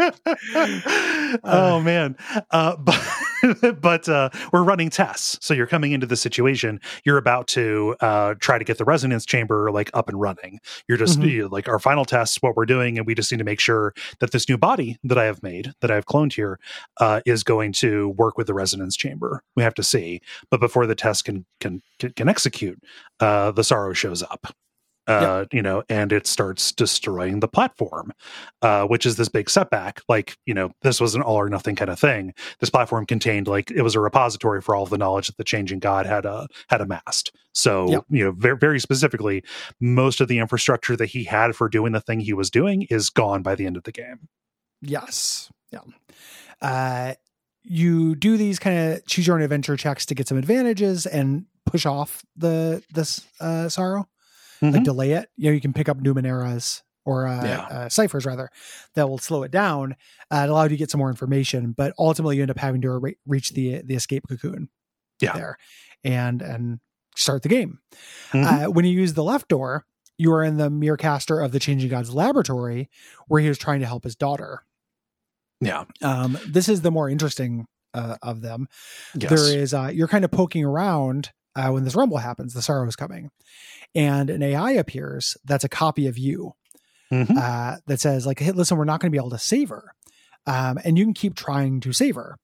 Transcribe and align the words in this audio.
oh 1.44 1.80
man. 1.80 2.16
Uh, 2.50 2.76
but 2.76 3.80
but 3.80 4.08
uh, 4.08 4.30
we're 4.52 4.62
running 4.62 4.90
tests. 4.90 5.38
So 5.44 5.54
you're 5.54 5.66
coming 5.66 5.92
into 5.92 6.06
the 6.06 6.16
situation. 6.16 6.80
You're 7.04 7.18
about 7.18 7.46
to 7.48 7.96
uh, 8.00 8.34
try 8.40 8.58
to 8.58 8.64
get 8.64 8.78
the 8.78 8.84
resonance 8.84 9.24
chamber 9.24 9.70
like 9.70 9.90
up 9.94 10.08
and 10.08 10.20
running. 10.20 10.60
You're 10.88 10.98
just 10.98 11.18
Mhm. 11.18 11.30
you- 11.30 11.48
like 11.48 11.68
our 11.68 11.78
final 11.78 12.04
tests 12.04 12.38
what 12.42 12.54
we're 12.56 12.66
doing 12.66 12.98
and 12.98 13.06
we 13.06 13.14
just 13.14 13.32
need 13.32 13.38
to 13.38 13.44
make 13.44 13.60
sure 13.60 13.92
that 14.20 14.30
this 14.30 14.48
new 14.48 14.56
body 14.58 14.96
that 15.02 15.18
i 15.18 15.24
have 15.24 15.42
made 15.42 15.72
that 15.80 15.90
i've 15.90 16.06
cloned 16.06 16.32
here 16.34 16.58
uh, 16.98 17.20
is 17.26 17.42
going 17.42 17.72
to 17.72 18.10
work 18.10 18.36
with 18.36 18.46
the 18.46 18.54
resonance 18.54 18.96
chamber. 18.96 19.42
We 19.56 19.62
have 19.62 19.74
to 19.74 19.82
see. 19.82 20.20
But 20.50 20.60
before 20.60 20.86
the 20.86 20.94
test 20.94 21.24
can 21.24 21.44
can 21.60 21.82
can, 21.98 22.12
can 22.12 22.28
execute 22.28 22.78
uh, 23.20 23.52
the 23.52 23.64
sorrow 23.64 23.92
shows 23.92 24.22
up 24.22 24.52
uh, 25.10 25.44
you 25.52 25.62
know, 25.62 25.82
and 25.88 26.12
it 26.12 26.26
starts 26.26 26.72
destroying 26.72 27.40
the 27.40 27.48
platform, 27.48 28.12
uh, 28.62 28.84
which 28.86 29.04
is 29.04 29.16
this 29.16 29.28
big 29.28 29.50
setback. 29.50 30.00
Like, 30.08 30.36
you 30.46 30.54
know, 30.54 30.70
this 30.82 31.00
was 31.00 31.14
an 31.14 31.22
all 31.22 31.36
or 31.36 31.48
nothing 31.48 31.74
kind 31.74 31.90
of 31.90 31.98
thing. 31.98 32.32
This 32.60 32.70
platform 32.70 33.06
contained 33.06 33.48
like 33.48 33.70
it 33.70 33.82
was 33.82 33.94
a 33.94 34.00
repository 34.00 34.60
for 34.60 34.74
all 34.74 34.84
of 34.84 34.90
the 34.90 34.98
knowledge 34.98 35.26
that 35.26 35.36
the 35.36 35.44
changing 35.44 35.80
god 35.80 36.06
had 36.06 36.26
uh, 36.26 36.46
had 36.68 36.80
amassed. 36.80 37.32
So, 37.52 37.90
Yep. 37.90 38.04
you 38.10 38.24
know, 38.24 38.32
very 38.32 38.56
very 38.56 38.78
specifically, 38.78 39.42
most 39.80 40.20
of 40.20 40.28
the 40.28 40.38
infrastructure 40.38 40.96
that 40.96 41.06
he 41.06 41.24
had 41.24 41.56
for 41.56 41.68
doing 41.68 41.92
the 41.92 42.00
thing 42.00 42.20
he 42.20 42.32
was 42.32 42.50
doing 42.50 42.82
is 42.90 43.10
gone 43.10 43.42
by 43.42 43.54
the 43.54 43.66
end 43.66 43.76
of 43.76 43.82
the 43.84 43.92
game. 43.92 44.28
Yes. 44.80 45.50
Yeah. 45.72 45.80
Uh, 46.62 47.14
you 47.62 48.14
do 48.14 48.36
these 48.36 48.58
kind 48.58 48.92
of 48.94 49.06
choose 49.06 49.26
your 49.26 49.36
own 49.36 49.42
adventure 49.42 49.76
checks 49.76 50.06
to 50.06 50.14
get 50.14 50.28
some 50.28 50.38
advantages 50.38 51.04
and 51.06 51.46
push 51.70 51.86
off 51.86 52.22
the 52.36 52.82
this 52.92 53.26
uh, 53.40 53.68
sorrow, 53.68 54.08
like 54.62 54.74
Mhm. 54.74 54.84
delay 54.84 55.12
it. 55.12 55.28
You 55.36 55.50
know, 55.50 55.54
you 55.54 55.60
can 55.60 55.72
pick 55.72 55.88
up 55.88 55.98
numeneras 56.00 56.82
or 57.06 57.26
uh, 57.26 57.44
Yeah. 57.44 57.60
uh, 57.62 57.88
ciphers 57.88 58.26
rather 58.26 58.50
that 58.94 59.08
will 59.08 59.18
slow 59.18 59.42
it 59.42 59.50
down. 59.50 59.96
Uh, 60.30 60.42
it 60.44 60.50
allowed 60.50 60.64
you 60.64 60.68
to 60.70 60.76
get 60.76 60.90
some 60.90 60.98
more 60.98 61.08
information, 61.10 61.72
but 61.72 61.94
ultimately 61.98 62.36
you 62.36 62.42
end 62.42 62.50
up 62.50 62.58
having 62.58 62.80
to 62.82 62.90
re- 62.98 63.16
reach 63.26 63.50
the 63.50 63.82
the 63.82 63.94
escape 63.94 64.24
cocoon. 64.28 64.68
Yeah. 65.20 65.32
there 65.34 65.58
and 66.02 66.40
and 66.40 66.80
start 67.14 67.42
the 67.42 67.48
game. 67.50 67.78
Mhm. 68.32 68.66
Uh, 68.66 68.70
when 68.70 68.84
you 68.86 68.98
use 68.98 69.12
the 69.14 69.22
left 69.24 69.48
door, 69.48 69.84
you 70.16 70.32
are 70.32 70.42
in 70.42 70.56
the 70.56 70.70
Merecaster 70.70 71.44
of 71.44 71.52
the 71.52 71.58
Changing 71.60 71.90
Gods 71.90 72.14
laboratory, 72.14 72.88
where 73.28 73.40
he 73.42 73.48
was 73.48 73.58
trying 73.58 73.80
to 73.80 73.86
help 73.86 74.04
his 74.04 74.16
daughter. 74.16 74.64
yeah. 75.60 75.84
Um, 76.02 76.38
this 76.48 76.68
is 76.70 76.80
the 76.80 76.90
more 76.90 77.10
interesting 77.10 77.66
uh, 77.92 78.16
of 78.22 78.40
them. 78.40 78.66
Yes. 79.14 79.28
There 79.30 79.58
is 79.58 79.74
uh, 79.74 79.90
you're 79.92 80.08
kind 80.08 80.24
of 80.24 80.30
poking 80.30 80.64
around 80.64 81.32
uh, 81.56 81.70
when 81.70 81.84
this 81.84 81.94
rumble 81.94 82.18
happens. 82.18 82.54
The 82.54 82.62
sorrow 82.62 82.86
is 82.88 82.96
coming, 82.96 83.30
and 83.94 84.30
an 84.30 84.42
AI 84.42 84.72
appears 84.72 85.36
that's 85.44 85.64
a 85.64 85.68
copy 85.68 86.06
of 86.06 86.16
you 86.18 86.54
Mhm. 87.12 87.36
uh, 87.36 87.78
that 87.86 88.00
says 88.00 88.26
like, 88.26 88.38
"Hey, 88.38 88.52
listen, 88.52 88.76
we're 88.78 88.84
not 88.84 89.00
going 89.00 89.10
to 89.10 89.16
be 89.16 89.18
able 89.20 89.30
to 89.30 89.38
save 89.38 89.68
her, 89.70 89.94
um, 90.46 90.78
and 90.84 90.96
you 90.98 91.04
can 91.04 91.14
keep 91.14 91.34
trying 91.34 91.80
to 91.80 91.92
save 91.92 92.14
her. 92.14 92.36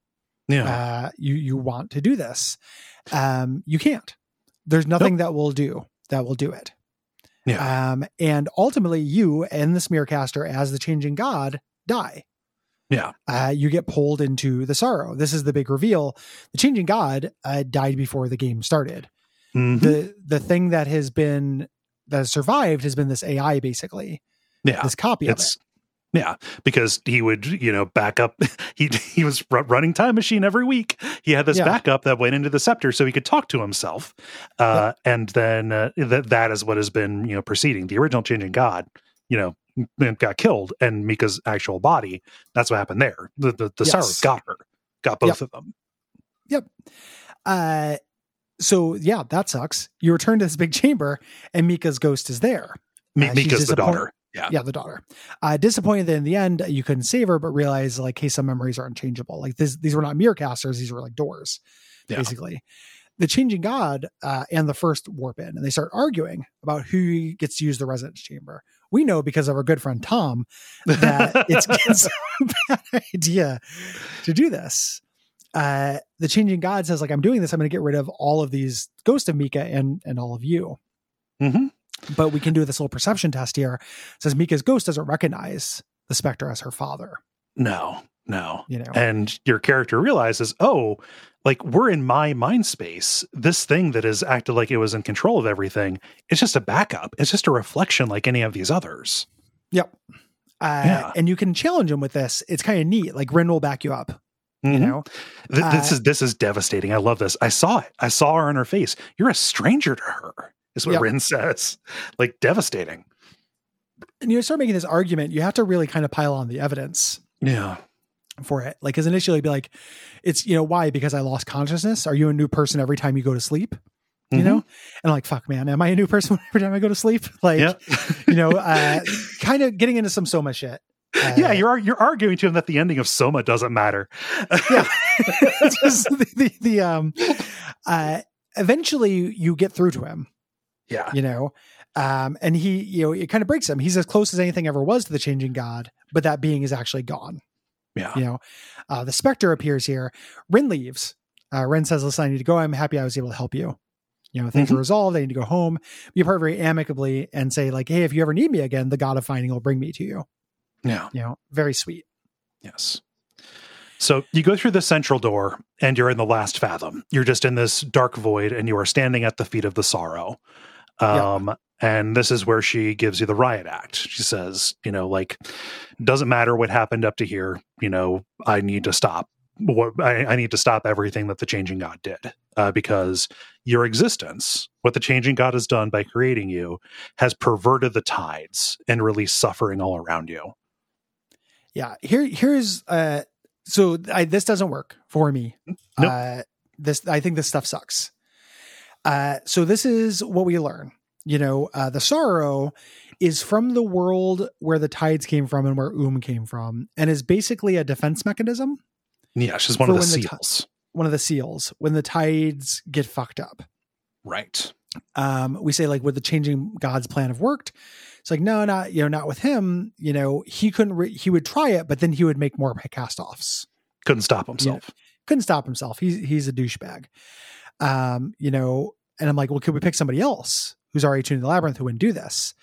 yeah. 0.49 0.65
Uh, 0.65 1.10
you 1.18 1.35
you 1.35 1.57
want 1.57 1.91
to 1.93 2.01
do 2.01 2.15
this, 2.17 2.57
um, 3.12 3.62
you 3.67 3.78
can't. 3.78 4.15
There's 4.67 4.86
nothing 4.86 5.17
that 5.18 5.35
will 5.35 5.51
do 5.52 5.86
that 6.10 6.25
will 6.25 6.35
do 6.36 6.51
it. 6.52 6.73
yeah. 7.44 7.93
Um, 7.93 8.05
and 8.18 8.49
ultimately, 8.59 9.01
you 9.01 9.44
and 9.44 9.75
the 9.75 9.81
Smearcaster, 9.81 10.49
as 10.49 10.73
the 10.73 10.78
changing 10.78 11.15
god, 11.15 11.60
die. 11.86 12.25
Yeah. 12.90 13.12
Uh, 13.26 13.52
you 13.55 13.68
get 13.70 13.86
pulled 13.86 14.20
into 14.20 14.65
the 14.65 14.74
sorrow. 14.74 15.15
This 15.15 15.32
is 15.32 15.44
the 15.44 15.52
big 15.52 15.68
reveal. 15.70 16.16
The 16.52 16.58
changing 16.58 16.86
god 16.86 17.32
uh, 17.44 17.65
died 17.68 17.97
before 17.97 18.28
the 18.28 18.36
game 18.36 18.62
started. 18.62 19.08
Mhm. 19.55 19.81
The 19.81 20.15
the 20.24 20.39
thing 20.39 20.68
that 20.70 20.86
has 20.86 21.10
been 21.10 21.68
that 22.08 22.18
has 22.18 22.31
survived 22.32 22.82
has 22.84 22.94
been 22.94 23.08
this 23.08 23.23
AI, 23.24 23.58
basically 23.60 24.23
yeah. 24.65 24.82
this 24.82 24.94
copy 24.94 25.26
of 25.26 25.31
it. 25.31 25.32
it's 25.32 25.58
yeah 26.12 26.36
because 26.62 27.02
he 27.05 27.20
would 27.20 27.44
you 27.47 27.73
know 27.73 27.84
back 27.86 28.20
up 28.20 28.36
he 28.76 28.86
he 28.89 29.24
was 29.24 29.44
running 29.50 29.92
time 29.92 30.15
machine 30.15 30.44
every 30.44 30.65
week 30.65 31.00
he 31.23 31.32
had 31.32 31.47
this 31.47 31.58
Yeah. 31.58 31.65
backup 31.65 32.05
that 32.05 32.18
went 32.18 32.34
into 32.34 32.48
the 32.48 32.60
scepter 32.60 32.92
so 32.92 33.05
he 33.05 33.10
could 33.12 33.24
talk 33.24 33.48
to 33.48 33.60
himself 33.60 34.15
uh 34.58 34.92
and 35.05 35.28
then 35.31 35.73
uh, 35.73 35.90
that 35.97 36.31
that 36.31 36.50
is 36.52 36.65
what 36.65 36.76
has 36.76 36.90
been 36.90 37.26
you 37.26 37.34
know 37.34 37.42
preceding 37.42 37.89
the 37.89 37.98
original 37.98 38.23
changing 38.23 38.52
god 38.52 38.86
you 39.28 39.36
know 39.36 39.56
got 40.18 40.36
killed 40.36 40.72
and 40.80 41.06
mika's 41.06 41.40
actual 41.46 41.78
body 41.80 42.22
that's 42.55 42.70
what 42.70 42.76
happened 42.76 43.00
there 43.02 43.30
the 43.36 43.52
the, 43.52 43.72
the 43.76 43.84
Yes. 43.92 44.20
got 44.20 44.42
her 44.46 44.56
got 45.02 45.20
both 45.20 45.42
of 45.42 45.50
them 45.50 45.74
Uh, 47.44 47.96
so 48.60 48.94
yeah, 48.94 49.22
that 49.28 49.48
sucks. 49.48 49.88
You 50.00 50.12
return 50.12 50.38
to 50.38 50.44
this 50.46 50.56
big 50.56 50.72
chamber, 50.72 51.18
and 51.52 51.66
Mika's 51.68 51.98
ghost 51.98 52.30
is 52.30 52.40
there. 52.40 52.74
Mi- 53.14 53.28
Uh, 53.28 53.34
mika's 53.34 53.66
the 53.66 53.76
daughter 53.76 54.12
yeah 54.34 54.48
yeah, 54.50 54.62
the 54.62 54.72
daughter. 54.72 55.02
Uh, 55.42 55.56
disappointed 55.56 56.06
that 56.06 56.16
in 56.16 56.24
the 56.24 56.36
end 56.36 56.62
you 56.68 56.82
couldn't 56.82 57.05
save 57.05 57.28
her, 57.28 57.38
but 57.38 57.48
realized 57.50 57.98
like, 57.98 58.18
hey, 58.18 58.28
some 58.28 58.46
memories 58.46 58.78
are 58.78 58.86
unchangeable. 58.86 59.40
Like 59.40 59.56
this, 59.56 59.76
these 59.76 59.94
were 59.94 60.02
not 60.02 60.16
merecasters; 60.16 60.78
these 60.78 60.90
were 60.92 61.00
like 61.02 61.14
doors, 61.14 61.60
Yeah. 62.08 62.16
basically. 62.16 62.62
The 63.18 63.26
changing 63.26 63.60
god 63.62 64.06
uh, 64.22 64.44
and 64.50 64.68
the 64.68 64.74
first 64.74 65.08
warp 65.08 65.38
in, 65.38 65.48
and 65.48 65.64
they 65.64 65.70
start 65.70 65.90
arguing 65.92 66.44
about 66.62 66.82
who 66.86 67.32
gets 67.34 67.58
to 67.58 67.64
use 67.64 67.78
the 67.78 67.86
resonance 67.86 68.20
chamber. 68.20 68.62
We 68.92 69.05
know 69.05 69.23
because 69.23 69.48
of 69.48 69.56
our 69.56 69.62
good 69.62 69.81
friend 69.82 70.02
Tom 70.02 70.47
that 70.86 71.47
it's, 71.48 71.66
it's 71.86 72.06
a 72.06 72.44
bad 72.68 73.02
idea 73.15 73.58
to 74.24 74.32
do 74.32 74.50
this. 74.50 75.00
Uh, 75.55 75.98
the 76.18 76.28
changing 76.28 76.60
god 76.60 76.86
says, 76.86 77.00
like, 77.00 77.10
I'm 77.10 77.20
doing 77.23 77.40
this. 77.40 77.52
I'm 77.52 77.58
going 77.58 77.68
to 77.70 77.74
get 77.74 77.81
rid 77.81 77.94
of 77.94 78.08
all 78.10 78.42
of 78.42 78.50
these 78.50 78.89
ghosts 79.05 79.28
of 79.28 79.36
Mika 79.36 79.62
and 79.62 80.02
and 80.05 80.18
all 80.18 80.34
of 80.34 80.44
you 80.44 80.78
Mhm. 81.42 81.70
but 82.16 82.28
we 82.31 82.40
can 82.40 82.52
do 82.55 82.65
this 82.65 82.78
little 82.81 82.89
perception 82.90 83.31
test 83.31 83.56
here. 83.56 83.74
It 83.81 84.23
says 84.23 84.34
Mika's 84.36 84.62
ghost 84.62 84.86
doesn't 84.86 85.05
recognize 85.06 85.82
the 86.08 86.15
specter 86.15 86.50
as 86.50 86.60
her 86.60 86.70
father. 86.70 87.15
no 87.56 88.02
no 88.26 88.65
You 88.68 88.81
know, 88.81 88.90
and 88.94 89.39
your 89.44 89.58
character 89.58 90.00
realizes, 90.00 90.55
oh, 90.60 90.97
like 91.47 91.65
we're 91.65 91.89
in 91.89 92.05
my 92.05 92.34
mind 92.34 92.66
space. 92.66 93.25
This 93.33 93.65
thing 93.65 93.92
that 93.92 94.05
has 94.05 94.23
acted 94.23 94.52
like 94.52 94.70
it 94.70 94.76
was 94.76 94.92
in 94.92 95.02
control 95.02 95.39
of 95.39 95.47
everything, 95.47 95.99
it's 96.28 96.41
just 96.41 96.57
a 96.57 96.60
backup. 96.60 97.15
It's 97.18 97.31
just 97.31 97.47
a 97.47 97.50
reflection 97.50 98.08
like 98.10 98.26
any 98.28 98.42
of 98.42 98.52
these 98.52 98.70
others. 98.70 99.26
yep. 99.73 99.97
Uh, 100.60 100.83
Yeah. 100.84 101.12
And 101.16 101.28
you 101.28 101.36
can 101.36 101.55
challenge 101.55 101.91
him 101.91 102.00
with 102.00 102.12
this. 102.12 102.42
It's 102.49 102.62
kind 102.62 102.81
of 102.81 102.86
neat. 102.86 103.15
Like 103.15 103.33
Rhin 103.33 103.49
will 103.49 103.60
back 103.60 103.84
you 103.84 103.92
up. 103.94 104.20
You 104.62 104.70
Mhm. 104.73 104.81
know, 104.81 105.02
Th- 105.52 105.65
this 105.73 105.92
uh, 105.92 105.94
is 105.97 106.02
this 106.02 106.23
is 106.23 106.34
devastating. 106.34 106.92
I 106.92 106.97
love 106.97 107.18
this. 107.18 107.36
I 107.41 107.49
saw 107.50 107.78
it. 107.81 107.92
I 108.00 108.08
saw 108.08 108.34
her 108.36 108.49
on 108.49 108.57
her 108.57 108.65
face. 108.65 108.97
You're 109.18 109.28
a 109.28 109.34
stranger 109.34 109.94
to 109.94 110.02
her, 110.02 110.55
is 110.75 110.86
what 110.86 110.92
Yep. 110.94 111.02
Rhin 111.02 111.20
says. 111.20 111.78
Like 112.18 112.36
devastating. 112.41 113.05
and 114.20 114.33
you 114.33 114.42
start 114.42 114.58
making 114.58 114.75
this 114.75 114.84
argument. 114.84 115.33
You 115.33 115.42
have 115.42 115.55
to 115.55 115.62
really 115.65 115.86
kind 115.86 116.05
of 116.05 116.10
pile 116.10 116.34
on 116.34 116.49
the 116.49 116.58
evidence 116.60 117.20
Yeah. 117.41 117.76
For 118.42 118.62
it. 118.62 118.76
Like, 118.82 118.94
because 118.94 119.06
initially, 119.06 119.36
it'd 119.36 119.44
be 119.44 119.50
like, 119.50 119.70
it's 120.23 120.47
you 120.47 120.55
know 120.55 120.62
why? 120.65 120.90
Because 120.90 121.15
I 121.15 121.20
lost 121.20 121.47
consciousness. 121.47 122.06
Are 122.06 122.15
you 122.15 122.28
a 122.28 122.32
new 122.32 122.48
person 122.48 122.81
every 122.81 122.97
time 122.97 123.16
you 123.16 123.23
go 123.23 123.34
to 123.34 123.40
sleep? 123.40 123.74
You 124.32 124.39
Mhm. 124.40 124.44
know, 124.44 124.55
and 124.56 124.65
I'm 125.05 125.10
like, 125.12 125.24
fuck, 125.26 125.48
man, 125.48 125.68
am 125.68 125.81
I 125.81 125.89
a 125.89 125.94
new 125.97 126.06
person 126.08 126.39
every 126.48 126.60
time 126.60 126.73
I 126.74 126.78
go 126.81 126.89
to 126.89 126.94
sleep? 126.97 127.23
Like, 127.42 127.60
Yeah. 127.60 127.74
you 128.26 128.34
know, 128.34 128.50
uh, 128.50 129.00
kind 129.40 129.62
of 129.62 129.78
getting 129.78 129.97
into 129.98 130.10
some 130.10 130.26
Soma 130.26 130.52
shit. 130.52 130.81
Uh, 131.15 131.32
yeah, 131.36 131.52
you're 131.52 131.78
you're 131.78 132.00
arguing 132.00 132.36
to 132.39 132.47
him 132.48 132.52
that 132.55 132.66
the 132.66 132.78
ending 132.78 132.98
of 132.98 133.06
Soma 133.08 133.42
doesn't 133.42 133.73
matter. 133.73 134.08
yeah 134.70 134.86
just 135.82 136.08
the, 136.10 136.26
the, 136.36 136.52
the 136.60 136.81
um 136.81 137.15
uh 137.86 138.20
eventually 138.56 139.32
you 139.34 139.56
get 139.56 139.73
through 139.73 139.90
to 139.92 140.05
him 140.05 140.26
yeah. 140.89 141.10
you 141.15 141.23
know 141.23 141.52
um 141.94 142.36
and 142.42 142.56
he 142.56 142.82
you 142.82 143.02
know 143.02 143.12
it 143.12 143.28
kind 143.28 143.40
of 143.42 143.48
breaks 143.48 143.68
him 143.70 143.78
he's 143.78 143.97
as 143.97 144.05
close 144.06 144.34
as 144.34 144.40
anything 144.40 144.66
ever 144.66 144.82
was 144.82 145.05
to 145.06 145.12
the 145.12 145.18
changing 145.18 145.52
god 145.55 145.90
but 146.12 146.24
that 146.24 146.40
being 146.40 146.62
is 146.62 146.73
actually 146.73 147.02
gone 147.02 147.40
Yeah. 147.97 148.12
you 148.15 148.25
know 148.25 148.39
uh 148.89 149.05
the 149.05 149.12
specter 149.12 149.52
appears 149.52 149.86
here 149.86 150.12
Rhin 150.50 150.68
leaves 150.68 151.15
uh 151.52 151.65
Rhin 151.66 151.84
says 151.84 152.05
listen 152.05 152.25
i 152.25 152.28
need 152.28 152.39
to 152.39 152.44
go 152.44 152.58
i'm 152.58 152.73
happy 152.73 152.99
i 152.99 153.05
was 153.05 153.16
able 153.16 153.31
to 153.31 153.34
help 153.36 153.55
you 153.55 153.78
you 154.33 154.42
know 154.42 154.50
things 154.50 154.70
are 154.70 154.76
resolved 154.76 155.16
i 155.16 155.20
need 155.20 155.31
to 155.31 155.34
go 155.34 155.44
home 155.44 155.78
be 156.15 156.23
part 156.23 156.41
very 156.41 156.58
amicably 156.58 157.28
and 157.33 157.52
say 157.52 157.70
like 157.70 157.89
hey 157.89 158.02
if 158.02 158.12
you 158.12 158.20
ever 158.23 158.34
need 158.34 158.50
me 158.50 158.60
again 158.60 158.91
the 158.91 158.97
god 158.97 159.16
of 159.16 159.25
finding 159.25 159.50
will 159.50 159.60
bring 159.60 159.78
me 159.81 159.92
to 159.92 160.05
you 160.05 160.25
Yeah. 160.84 161.08
you 161.12 161.20
know 161.20 161.39
very 161.50 161.73
sweet 161.75 162.05
Yes. 162.62 163.00
So 163.99 164.25
you 164.33 164.42
go 164.42 164.57
through 164.57 164.73
the 164.73 164.83
central 164.83 165.18
door 165.18 165.60
and 165.81 165.97
you're 165.97 166.10
in 166.10 166.16
the 166.18 166.25
last 166.26 166.58
fathom. 166.58 167.05
You're 167.10 167.25
just 167.25 167.44
in 167.44 167.55
this 167.55 167.81
dark 167.81 168.16
void 168.16 168.52
and 168.52 168.66
you 168.68 168.76
are 168.76 168.84
standing 168.84 169.25
at 169.25 169.36
the 169.36 169.44
feet 169.44 169.65
of 169.65 169.75
the 169.75 169.83
sorrow. 169.84 170.39
Um, 171.00 171.55
And 171.81 172.16
this 172.16 172.31
is 172.31 172.47
where 172.47 172.62
she 172.62 172.94
gives 172.94 173.20
you 173.20 173.26
the 173.26 173.34
riot 173.34 173.66
act. 173.66 173.97
She 173.97 174.23
says, 174.23 174.75
you 174.83 174.91
know, 174.91 175.08
like, 175.08 175.36
doesn't 176.02 176.28
matter 176.28 176.57
what 176.57 176.70
happened 176.70 177.05
up 177.05 177.16
to 177.16 177.26
here. 177.26 177.60
You 177.83 177.91
know, 177.91 178.25
I 178.47 178.62
need 178.62 178.84
to 178.84 178.94
stop. 178.94 179.28
What 179.58 179.92
I, 180.00 180.25
I 180.25 180.36
need 180.36 180.50
to 180.52 180.58
stop 180.58 180.86
everything 180.86 181.26
that 181.26 181.39
the 181.39 181.47
changing 181.47 181.78
God 181.78 181.99
did 182.02 182.33
uh, 182.57 182.73
because 182.73 183.28
your 183.65 183.84
existence, 183.84 184.68
what 184.83 184.94
the 184.94 185.00
changing 185.00 185.34
God 185.34 185.55
has 185.55 185.66
done 185.66 185.91
by 185.91 186.02
creating 186.02 186.49
you, 186.49 186.78
has 187.18 187.34
perverted 187.34 187.92
the 187.92 188.02
tides 188.02 188.78
and 188.89 189.02
released 189.02 189.39
suffering 189.39 189.81
all 189.81 189.97
around 189.97 190.31
you. 190.31 190.52
Yeah. 191.75 191.97
Here 192.00 192.26
here's 192.26 192.84
uh 192.89 193.23
so 193.65 193.99
I, 194.12 194.25
this 194.25 194.44
doesn't 194.44 194.70
work 194.70 194.97
for 195.08 195.31
me. 195.33 195.57
Nope. 195.66 195.76
Uh 195.99 196.42
this 196.78 197.07
I 197.07 197.20
think 197.20 197.36
this 197.36 197.47
stuff 197.49 197.66
sucks. 197.66 198.12
Uh 199.07 199.39
so 199.47 199.65
this 199.65 199.86
is 199.86 200.23
what 200.23 200.44
we 200.44 200.59
learn. 200.59 200.93
You 201.25 201.39
know, 201.39 201.70
uh 201.75 201.91
the 201.91 202.01
sorrow 202.01 202.73
is 203.20 203.43
from 203.43 203.73
the 203.75 203.83
world 203.83 204.49
where 204.59 204.78
the 204.78 204.89
tides 204.89 205.25
came 205.26 205.47
from 205.47 205.65
and 205.65 205.76
where 205.76 205.89
Oom 205.91 206.20
came 206.20 206.44
from 206.44 206.89
and 206.97 207.09
is 207.09 207.23
basically 207.23 207.76
a 207.76 207.85
defense 207.85 208.26
mechanism, 208.26 208.76
Yeah, 209.35 209.57
she's 209.59 209.78
one 209.78 209.89
of 209.89 209.94
the 209.97 210.01
when 210.01 210.09
the 210.20 210.28
seals. 210.28 210.67
one 210.93 211.07
of 211.07 211.12
the 211.12 211.18
seals 211.18 211.73
when 211.78 211.93
the 211.94 212.02
tides 212.02 212.83
get 212.91 213.07
fucked 213.07 213.41
up. 213.41 213.62
right. 214.25 214.73
um, 215.15 215.59
we 215.62 215.73
say 215.73 215.86
like 215.86 216.02
would 216.02 216.15
the 216.15 216.20
changing 216.20 216.75
god's 216.81 217.07
plan 217.07 217.28
have 217.28 217.41
worked 217.41 217.73
it's 218.20 218.31
like 218.31 218.41
no 218.41 218.65
not 218.65 218.93
you 218.93 219.02
know 219.02 219.09
not 219.09 219.26
with 219.28 219.39
him 219.39 219.93
you 219.99 220.12
know 220.12 220.43
he 220.47 220.70
couldn't 220.70 220.94
re- 220.94 221.12
he 221.12 221.28
would 221.31 221.44
try 221.47 221.68
it 221.70 221.86
but 221.89 222.01
then 222.01 222.12
he 222.12 222.25
would 222.25 222.39
make 222.39 222.59
more 222.59 222.75
cast 222.91 223.20
offs 223.20 223.67
Couldn't 224.07 224.23
stop 224.23 224.47
himself. 224.47 224.91
couldn't 225.26 225.43
stop 225.43 225.65
himself 225.67 225.99
he's 226.01 226.17
he's 226.26 226.49
a 226.49 226.52
douchebag 226.52 227.05
um 227.80 228.32
you 228.38 228.50
know 228.50 228.92
and 229.20 229.28
i'm 229.28 229.36
like 229.36 229.50
well 229.50 229.60
could 229.60 229.74
we 229.74 229.80
pick 229.80 229.94
somebody 229.94 230.20
else 230.20 230.76
who's 230.92 231.05
already 231.05 231.22
tuned 231.22 231.38
in 231.38 231.42
the 231.42 231.48
labyrinth 231.48 231.76
who 231.76 231.84
wouldn't 231.84 232.00
do 232.00 232.12
this 232.12 232.55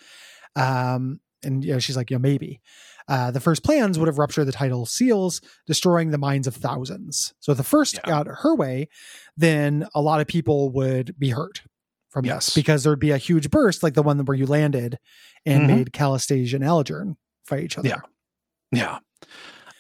um 0.56 1.20
and 1.44 1.64
you 1.64 1.74
know 1.74 1.80
she's 1.80 1.98
like 1.98 2.10
yeah 2.12 2.18
maybe 2.18 2.62
uh, 3.10 3.32
the 3.32 3.42
first 3.42 3.66
plans 3.66 4.00
would 4.00 4.08
have 4.08 4.18
ruptured 4.18 4.48
the 4.48 4.54
tidal 4.54 4.86
seals, 4.86 5.42
destroying 5.68 6.12
the 6.12 6.18
minds 6.18 6.48
of 6.48 6.56
thousands. 6.56 7.34
So 7.42 7.52
if 7.52 7.58
the 7.58 7.64
first 7.66 7.96
Yeah. 7.96 8.00
got 8.06 8.28
her 8.28 8.56
way, 8.56 8.88
then 9.36 9.86
a 9.94 10.00
lot 10.02 10.22
of 10.22 10.28
people 10.28 10.70
would 10.70 11.14
be 11.20 11.32
hurt 11.32 11.64
from 12.10 12.24
Yes. 12.24 12.46
this 12.46 12.56
because 12.56 12.86
there'd 12.86 13.02
be 13.02 13.12
a 13.12 13.18
huge 13.18 13.50
burst 13.52 13.84
like 13.84 13.94
the 13.96 14.04
one 14.04 14.24
where 14.24 14.38
you 14.38 14.46
landed 14.46 15.00
and 15.46 15.64
Mhm. 15.64 15.68
made 15.68 15.92
Callistege 15.92 16.54
and 16.54 16.64
Aligern 16.64 17.18
fight 17.44 17.66
each 17.66 17.78
other. 17.78 17.90
Yeah. 17.90 18.00
Yeah. 18.72 19.00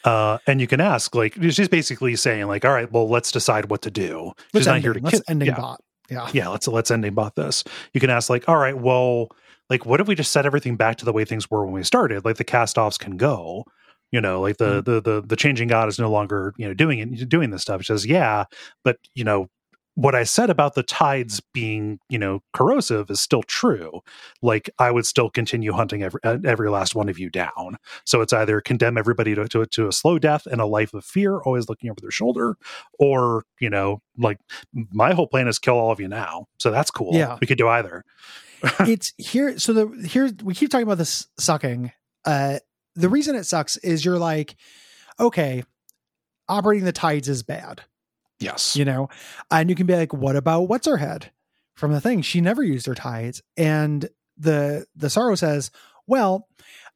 Uh, 0.04 0.38
and 0.48 0.60
you 0.60 0.68
can 0.68 0.82
ask, 0.82 1.16
like, 1.16 1.36
she's 1.42 1.70
basically 1.70 2.16
saying, 2.16 2.46
like, 2.48 2.66
all 2.66 2.74
right, 2.74 2.92
well, 2.92 3.10
let's 3.10 3.32
decide 3.32 3.70
what 3.70 3.82
to 3.84 3.92
do. 3.92 4.34
Let's 4.54 4.66
she's 4.66 4.68
not 4.68 4.76
end 4.76 4.84
here 4.84 4.94
to 4.94 5.00
Let's 5.00 5.18
kill. 5.18 5.24
ending 5.30 5.48
yeah. 5.50 5.56
bot. 5.60 5.82
Yeah. 6.10 6.30
yeah, 6.34 6.50
let's 6.50 6.68
let's 6.68 6.92
ending 6.92 7.14
bot 7.14 7.36
this. 7.36 7.64
You 7.94 8.02
can 8.02 8.10
ask, 8.10 8.30
like, 8.30 8.48
all 8.50 8.58
right, 8.58 8.78
well, 8.78 9.30
like, 9.70 9.86
what 9.86 10.02
if 10.02 10.08
we 10.08 10.16
just 10.16 10.32
set 10.34 10.46
everything 10.46 10.76
back 10.76 10.98
to 10.98 11.06
the 11.06 11.14
way 11.14 11.24
things 11.26 11.50
were 11.50 11.64
when 11.66 11.74
we 11.74 11.84
started? 11.84 12.26
Like, 12.26 12.36
the 12.38 12.44
cast 12.44 12.78
offs 12.78 12.98
can 12.98 13.16
go. 13.18 13.64
You 14.12 14.22
know, 14.22 14.42
like 14.42 14.58
the, 14.58 14.84
Mm-hmm. 14.84 14.92
the 14.92 15.02
the 15.02 15.22
the 15.26 15.36
changing 15.36 15.70
god 15.70 15.90
is 15.90 15.98
no 15.98 16.12
longer 16.12 16.54
you 16.58 16.68
know 16.68 16.76
doing 16.76 17.00
it 17.00 17.28
doing 17.30 17.50
this 17.50 17.64
stuff. 17.64 17.82
She 17.82 17.86
says, 17.88 18.06
yeah, 18.06 18.44
but 18.84 18.98
you 19.16 19.24
know 19.24 19.48
what 19.96 20.16
I 20.16 20.24
said 20.24 20.50
about 20.50 20.76
the 20.76 20.84
tides 20.84 21.40
being 21.54 22.00
you 22.10 22.18
know 22.18 22.42
corrosive 22.54 23.10
is 23.10 23.22
still 23.22 23.44
true. 23.44 24.02
Like 24.42 24.70
I 24.80 24.92
would 24.92 25.06
still 25.06 25.30
continue 25.30 25.74
hunting 25.74 26.04
every 26.04 26.20
uh, 26.24 26.38
every 26.44 26.70
last 26.70 26.96
one 26.96 27.10
of 27.10 27.20
you 27.20 27.30
down. 27.30 27.78
So 28.06 28.22
it's 28.22 28.34
either 28.34 28.62
condemn 28.62 28.98
everybody 28.98 29.36
to, 29.36 29.48
to 29.50 29.66
to 29.66 29.88
a 29.88 29.92
slow 29.92 30.20
death 30.20 30.46
and 30.46 30.60
a 30.60 30.66
life 30.66 30.94
of 30.94 31.06
fear, 31.06 31.40
always 31.40 31.70
looking 31.70 31.90
over 31.90 32.00
their 32.02 32.12
shoulder, 32.12 32.58
or 33.00 33.44
you 33.60 33.70
know, 33.70 34.02
like 34.18 34.40
my 34.74 35.14
whole 35.14 35.28
plan 35.28 35.48
is 35.48 35.60
kill 35.60 35.76
all 35.76 35.92
of 35.92 36.00
you 36.00 36.08
now. 36.08 36.48
So 36.60 36.72
that's 36.72 36.92
cool. 36.92 37.16
Yeah. 37.16 37.38
we 37.40 37.48
could 37.48 37.58
do 37.58 37.68
either. 37.68 38.04
it's 38.82 39.14
here. 39.18 39.60
So 39.60 39.74
the 39.74 40.08
here 40.08 40.32
we 40.44 40.54
keep 40.54 40.70
talking 40.70 40.88
about 40.88 40.98
this 40.98 41.28
sucking. 41.38 41.92
Uh, 42.26 42.60
the 42.96 43.10
reason 43.10 43.36
it 43.36 43.44
sucks 43.44 43.78
is 43.78 44.06
you're 44.06 44.20
like, 44.20 44.56
okay, 45.20 45.64
operating 46.48 46.86
the 46.86 46.92
tides 46.92 47.28
is 47.28 47.44
bad. 47.44 47.82
Yes. 48.44 48.76
you 48.76 48.86
know 48.86 49.10
and 49.50 49.70
you 49.70 49.76
can 49.76 49.88
be 49.88 49.96
like 49.96 50.14
what 50.14 50.36
about 50.36 50.64
what's 50.70 50.88
her 50.88 50.98
head 50.98 51.32
from 51.76 51.92
the 51.92 52.02
thing 52.02 52.22
she 52.22 52.42
never 52.42 52.62
used 52.64 52.86
her 52.86 52.96
tides 52.96 53.42
and 53.58 54.08
the 54.38 54.86
the 54.96 55.10
sorrow 55.10 55.36
says 55.36 55.72
well 56.08 56.48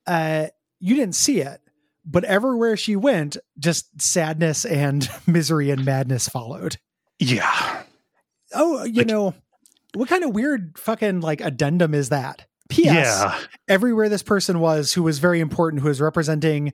uh 0.06 0.48
you 0.80 0.96
didn't 0.96 1.16
see 1.16 1.40
it 1.42 1.62
but 2.06 2.24
everywhere 2.24 2.78
she 2.78 2.96
went 2.96 3.38
just 3.60 4.00
sadness 4.02 4.64
and 4.66 5.10
misery 5.28 5.70
and 5.72 5.84
madness 5.86 6.28
followed 6.30 6.78
Yeah. 7.20 7.84
oh 8.54 8.84
you 8.84 8.94
Like- 9.00 9.08
know 9.08 9.34
what 9.94 10.10
kind 10.10 10.24
of 10.24 10.36
weird 10.36 10.78
fucking 10.78 11.22
like 11.22 11.42
addendum 11.42 11.94
is 11.94 12.10
that 12.10 12.46
ps 12.70 12.80
Yeah. 12.80 13.38
everywhere 13.68 14.10
this 14.10 14.24
person 14.24 14.60
was 14.60 14.94
who 14.94 15.02
was 15.04 15.20
very 15.20 15.40
important 15.40 15.82
who 15.82 15.88
was 15.88 16.02
representing 16.02 16.74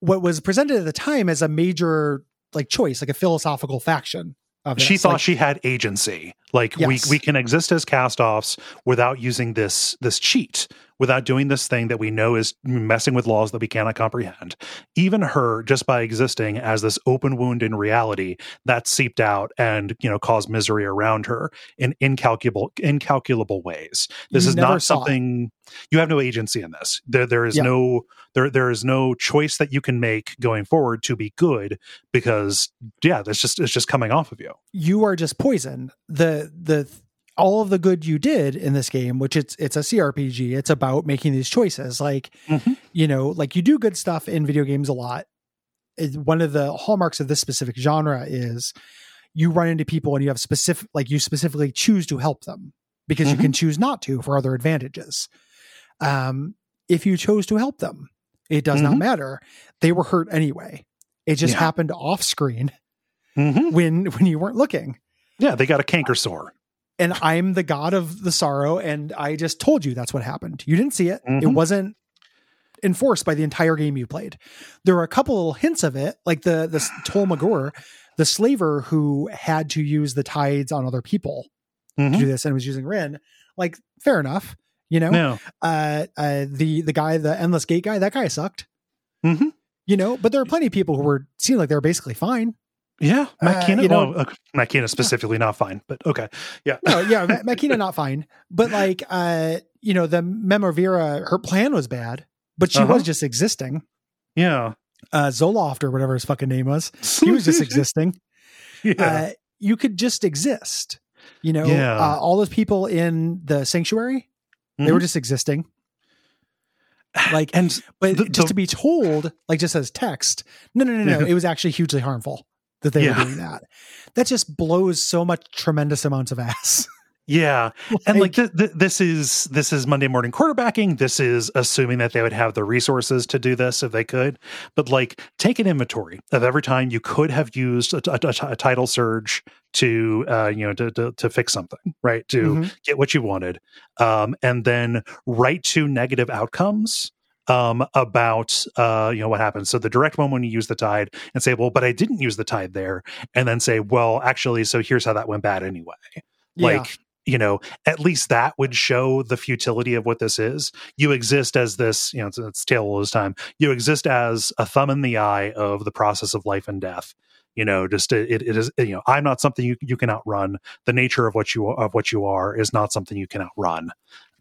what 0.00 0.22
was 0.22 0.40
presented 0.40 0.76
at 0.78 0.84
the 0.84 0.92
time 0.92 1.28
as 1.28 1.42
a 1.42 1.48
major 1.48 2.24
like 2.54 2.68
choice 2.68 3.00
like 3.00 3.08
a 3.08 3.14
philosophical 3.14 3.80
faction 3.80 4.36
of 4.64 4.80
She 4.80 4.98
thought 4.98 5.12
Like, 5.12 5.20
she 5.20 5.36
had 5.36 5.60
agency. 5.64 6.34
Like 6.52 6.76
Yes. 6.76 7.06
we 7.08 7.16
we 7.16 7.18
can 7.18 7.36
exist 7.36 7.72
as 7.72 7.84
cast-offs 7.84 8.56
without 8.84 9.20
using 9.20 9.54
this 9.54 9.96
this 10.00 10.18
cheat, 10.18 10.68
without 10.98 11.24
doing 11.24 11.48
this 11.48 11.66
thing 11.68 11.88
that 11.88 11.98
we 11.98 12.10
know 12.10 12.34
is 12.34 12.54
messing 12.64 13.14
with 13.14 13.26
laws 13.26 13.52
that 13.52 13.60
we 13.60 13.68
cannot 13.68 13.94
comprehend. 13.94 14.56
Even 14.96 15.22
her, 15.22 15.62
just 15.62 15.86
by 15.86 16.02
existing 16.02 16.58
as 16.58 16.82
this 16.82 16.98
open 17.06 17.36
wound 17.36 17.62
in 17.62 17.74
reality, 17.74 18.36
that 18.66 18.86
seeped 18.86 19.20
out 19.20 19.50
and 19.58 19.94
you 20.00 20.10
know 20.10 20.18
caused 20.18 20.48
misery 20.48 20.84
around 20.84 21.26
her 21.26 21.50
in 21.78 21.94
incalculable 22.00 22.72
incalculable 22.82 23.62
ways. 23.62 24.08
This 24.30 24.44
You 24.44 24.50
is 24.50 24.56
not 24.56 24.82
something 24.82 25.50
you 25.92 25.98
have 26.00 26.08
no 26.08 26.20
agency 26.20 26.62
in 26.62 26.72
this. 26.72 27.00
There 27.06 27.26
there 27.26 27.44
is 27.46 27.56
Yeah. 27.56 27.62
no 27.62 28.02
there 28.34 28.48
there 28.50 28.70
is 28.70 28.84
no 28.84 29.14
choice 29.14 29.56
that 29.58 29.72
you 29.72 29.80
can 29.80 29.98
make 30.00 30.34
going 30.40 30.64
forward 30.64 31.02
to 31.04 31.16
be 31.16 31.32
good 31.36 31.78
because 32.12 32.68
yeah, 33.02 33.22
that's 33.22 33.40
just 33.40 33.58
it's 33.60 33.72
just 33.72 33.88
coming 33.88 34.10
off 34.12 34.32
of 34.32 34.40
you. 34.40 34.52
you 34.72 35.02
are 35.04 35.16
just 35.16 35.38
poison. 35.38 35.90
The 36.08 36.39
the 36.46 36.88
all 37.36 37.62
of 37.62 37.70
the 37.70 37.78
good 37.78 38.04
you 38.04 38.18
did 38.18 38.54
in 38.54 38.72
this 38.74 38.90
game, 38.90 39.18
which 39.18 39.36
it's 39.36 39.56
it's 39.58 39.76
a 39.76 39.80
CRPG, 39.80 40.56
it's 40.56 40.70
about 40.70 41.06
making 41.06 41.32
these 41.32 41.48
choices. 41.48 42.00
Like 42.00 42.30
Mhm. 42.48 42.76
you 42.92 43.06
know, 43.08 43.28
like 43.28 43.56
you 43.56 43.62
do 43.62 43.78
good 43.78 43.96
stuff 43.96 44.28
in 44.28 44.46
video 44.46 44.64
games 44.64 44.88
a 44.88 44.92
lot. 44.92 45.26
It, 45.96 46.16
one 46.16 46.40
of 46.40 46.52
the 46.52 46.72
hallmarks 46.72 47.20
of 47.20 47.28
this 47.28 47.40
specific 47.40 47.76
genre 47.76 48.24
is 48.26 48.72
you 49.34 49.50
run 49.50 49.68
into 49.68 49.84
people 49.84 50.14
and 50.16 50.22
you 50.24 50.30
have 50.30 50.40
specific 50.40 50.88
like 50.94 51.10
you 51.10 51.18
specifically 51.18 51.72
choose 51.72 52.06
to 52.06 52.18
help 52.18 52.44
them 52.44 52.72
because 53.08 53.30
you 53.30 53.36
Mhm. 53.36 53.40
can 53.40 53.52
choose 53.52 53.78
not 53.78 54.02
to 54.02 54.22
for 54.22 54.36
other 54.36 54.54
advantages. 54.54 55.28
Um, 56.00 56.54
if 56.88 57.06
you 57.06 57.16
chose 57.16 57.46
to 57.46 57.56
help 57.56 57.78
them, 57.78 58.08
it 58.48 58.64
does 58.64 58.80
not 58.82 58.94
Mhm. 58.94 58.98
matter. 58.98 59.40
They 59.80 59.92
were 59.92 60.04
hurt 60.04 60.28
anyway. 60.30 60.84
It 61.26 61.36
just 61.36 61.54
Yeah. 61.54 61.60
happened 61.60 61.92
off 61.92 62.22
screen 62.22 62.72
Mhm. 63.36 63.72
when 63.72 64.06
when 64.06 64.26
you 64.26 64.38
weren't 64.38 64.56
looking 64.56 64.98
Yeah, 65.40 65.54
they 65.56 65.66
got 65.66 65.80
a 65.80 65.84
canker 65.84 66.14
sore. 66.14 66.52
and 66.98 67.14
I'm 67.22 67.54
the 67.54 67.62
god 67.62 67.94
of 67.94 68.22
the 68.22 68.30
sorrow, 68.32 68.78
and 68.78 69.12
I 69.14 69.34
just 69.34 69.58
told 69.58 69.86
you 69.86 69.94
that's 69.94 70.12
what 70.12 70.22
happened. 70.22 70.62
You 70.66 70.76
didn't 70.76 70.92
see 70.92 71.08
it. 71.08 71.22
It 71.24 71.44
Mhm. 71.44 71.54
wasn't 71.54 71.96
enforced 72.82 73.24
by 73.24 73.34
the 73.34 73.42
entire 73.42 73.74
game 73.76 73.96
you 73.96 74.06
played. 74.06 74.36
There 74.84 74.94
were 74.94 75.02
a 75.02 75.08
couple 75.08 75.34
little 75.34 75.52
hints 75.54 75.82
of 75.82 75.96
it, 75.96 76.16
like 76.26 76.42
the 76.42 76.66
the 76.66 76.86
Tol 77.04 77.24
Magor, 77.26 77.72
the 78.18 78.24
slaver 78.26 78.82
who 78.82 79.28
had 79.32 79.70
to 79.70 79.82
use 79.82 80.12
the 80.14 80.22
tides 80.22 80.72
on 80.72 80.84
other 80.86 81.02
people 81.02 81.46
Mhm. 81.98 82.12
to 82.12 82.18
do 82.18 82.26
this 82.26 82.44
and 82.44 82.52
was 82.54 82.66
using 82.66 82.84
Rhin. 82.84 83.18
Like, 83.56 83.78
fair 84.02 84.20
enough, 84.20 84.56
you 84.90 85.00
know. 85.00 85.10
No. 85.10 85.38
Uh, 85.62 86.06
uh, 86.18 86.44
the 86.50 86.82
the 86.82 86.92
guy, 86.92 87.16
the 87.18 87.38
endless 87.38 87.64
gate 87.64 87.84
guy, 87.84 87.98
that 87.98 88.12
guy 88.12 88.28
sucked, 88.28 88.66
Mhm. 89.24 89.52
you 89.86 89.96
know. 89.96 90.16
But 90.18 90.32
there 90.32 90.40
are 90.42 90.46
plenty 90.46 90.66
of 90.66 90.72
people 90.72 90.96
who 90.96 91.02
were 91.02 91.26
seemed 91.38 91.58
like 91.58 91.68
they 91.70 91.74
were 91.74 91.80
basically 91.80 92.14
fine. 92.14 92.54
Yeah, 93.00 93.26
Uh, 93.40 93.46
Matkina. 93.46 93.82
you 93.82 93.88
know- 93.88 94.14
okay, 94.14 94.34
Matkina 94.54 94.88
specifically 94.88 95.38
not 95.38 95.56
fine, 95.56 95.80
but 95.88 96.04
okay. 96.06 96.28
Yeah. 96.66 96.76
no, 96.86 97.00
yeah, 97.00 97.24
Ma- 97.26 97.36
Matkina 97.54 97.78
not 97.78 97.94
fine, 97.94 98.26
but 98.50 98.70
like, 98.70 99.02
uh, 99.08 99.56
you 99.80 99.94
know, 99.94 100.06
the 100.06 100.18
Memovira, 100.22 101.26
her 101.30 101.38
plan 101.38 101.72
was 101.72 101.88
bad, 101.88 102.26
but 102.58 102.70
she 102.70 102.80
Uh-huh. 102.80 102.92
was 102.94 103.02
just 103.02 103.22
existing. 103.22 103.82
Yeah. 104.36 104.74
Uh, 105.12 105.28
Zoloft 105.28 105.82
or 105.82 105.90
whatever 105.90 106.12
his 106.12 106.26
fucking 106.26 106.48
name 106.50 106.66
was, 106.66 106.92
he 107.24 107.30
was 107.30 107.44
just 107.46 107.60
existing. 107.62 108.20
yeah. 108.84 108.92
Uh, 109.02 109.30
you 109.58 109.76
could 109.76 109.96
just 109.96 110.22
exist. 110.24 111.00
You 111.42 111.52
know, 111.54 111.64
Yeah. 111.66 111.96
uh, 111.98 112.18
all 112.18 112.36
those 112.36 112.48
people 112.50 112.84
in 112.86 113.40
the 113.44 113.64
sanctuary, 113.64 114.28
they 114.78 114.92
were 114.92 114.98
Mhm. 114.98 115.02
just 115.02 115.16
existing. 115.16 115.64
Like, 117.32 117.50
and 117.54 117.76
but 117.98 118.16
the- 118.16 118.24
just 118.26 118.46
the- 118.46 118.48
to 118.48 118.54
be 118.54 118.66
told, 118.66 119.32
like, 119.48 119.58
just 119.58 119.74
as 119.74 119.90
text, 119.90 120.44
no, 120.74 120.84
no, 120.84 120.92
no, 120.96 121.04
no, 121.04 121.20
Yeah. 121.20 121.26
it 121.26 121.34
was 121.34 121.44
actually 121.44 121.72
hugely 121.72 122.00
harmful 122.00 122.46
that 122.82 122.92
they 122.92 123.04
Yeah. 123.04 123.18
were 123.18 123.24
doing 123.24 123.36
that. 123.38 123.64
That 124.14 124.26
just 124.26 124.56
blows 124.56 125.02
so 125.02 125.24
much 125.24 125.44
tremendous 125.52 126.04
amounts 126.04 126.32
of 126.32 126.38
ass. 126.38 126.86
yeah, 127.26 127.70
and 128.06 128.18
like 128.18 128.32
th- 128.32 128.50
th- 128.58 128.72
this 128.74 129.00
is 129.00 129.44
this 129.44 129.72
is 129.72 129.86
Monday 129.86 130.08
morning 130.08 130.32
quarterbacking. 130.32 130.98
This 130.98 131.20
is 131.20 131.50
assuming 131.54 131.98
that 131.98 132.12
they 132.12 132.22
would 132.22 132.32
have 132.32 132.54
the 132.54 132.64
resources 132.64 133.26
to 133.28 133.38
do 133.38 133.54
this 133.54 133.82
if 133.84 133.92
they 133.92 134.02
could. 134.04 134.38
But 134.74 134.88
like, 134.88 135.20
take 135.38 135.58
an 135.60 135.66
inventory 135.68 136.18
of 136.32 136.42
every 136.42 136.62
time 136.62 136.90
you 136.90 136.98
could 137.00 137.30
have 137.30 137.54
used 137.54 137.94
a, 137.94 138.00
a- 138.10 138.50
a 138.50 138.56
tidal 138.56 138.86
surge 138.88 139.44
to 139.74 140.24
uh, 140.28 140.48
you 140.48 140.66
know 140.66 140.72
to, 140.74 140.90
to 140.92 141.12
to 141.12 141.30
fix 141.30 141.52
something, 141.52 141.94
right? 142.02 142.26
To 142.28 142.54
Mhm. 142.54 142.74
get 142.84 142.98
what 142.98 143.14
you 143.14 143.22
wanted, 143.22 143.60
um, 143.98 144.34
and 144.42 144.64
then 144.64 145.02
write 145.26 145.62
to 145.64 145.86
negative 145.86 146.30
outcomes 146.30 147.12
um, 147.48 147.84
about 147.94 148.64
uh, 148.76 149.10
you 149.14 149.20
know 149.20 149.28
what 149.28 149.40
happens. 149.40 149.70
So 149.70 149.78
the 149.78 149.90
direct 149.90 150.18
one 150.18 150.30
when 150.30 150.42
you 150.42 150.50
use 150.50 150.66
the 150.66 150.74
tide 150.74 151.10
and 151.34 151.42
say, 151.42 151.54
well, 151.54 151.70
but 151.70 151.84
I 151.84 151.92
didn't 151.92 152.20
use 152.20 152.36
the 152.36 152.44
tide 152.44 152.74
there, 152.74 153.02
and 153.34 153.46
then 153.48 153.60
say, 153.60 153.80
well, 153.80 154.20
actually, 154.22 154.64
so 154.64 154.82
here's 154.82 155.04
how 155.04 155.12
that 155.14 155.28
went 155.28 155.42
bad 155.42 155.62
anyway. 155.62 155.94
Yeah. 156.56 156.66
Like 156.66 156.98
you 157.26 157.38
know, 157.38 157.60
at 157.86 158.00
least 158.00 158.28
that 158.30 158.54
would 158.58 158.74
show 158.74 159.22
the 159.22 159.36
futility 159.36 159.94
of 159.94 160.06
what 160.06 160.18
this 160.18 160.38
is. 160.38 160.72
You 160.96 161.12
exist 161.12 161.56
as 161.56 161.76
this, 161.76 162.12
you 162.12 162.20
know, 162.20 162.28
it's, 162.28 162.38
it's 162.38 162.64
tale 162.64 162.82
all 162.82 162.98
this 162.98 163.10
time. 163.10 163.34
You 163.58 163.70
exist 163.70 164.06
as 164.06 164.52
a 164.58 164.66
thumb 164.66 164.90
in 164.90 165.02
the 165.02 165.18
eye 165.18 165.50
of 165.52 165.84
the 165.84 165.92
process 165.92 166.34
of 166.34 166.46
life 166.46 166.66
and 166.66 166.80
death. 166.80 167.14
You 167.54 167.64
know, 167.64 167.86
just 167.88 168.12
it, 168.12 168.42
it 168.42 168.56
is. 168.56 168.70
You 168.78 168.92
know, 168.92 169.02
I'm 169.06 169.24
not 169.24 169.40
something 169.40 169.64
you 169.64 169.76
you 169.80 169.96
can 169.96 170.08
outrun. 170.08 170.58
The 170.86 170.92
nature 170.92 171.26
of 171.26 171.34
what 171.34 171.54
you 171.54 171.68
of 171.68 171.94
what 171.94 172.12
you 172.12 172.24
are 172.24 172.56
is 172.56 172.72
not 172.72 172.92
something 172.92 173.18
you 173.18 173.26
can 173.26 173.42
outrun. 173.42 173.90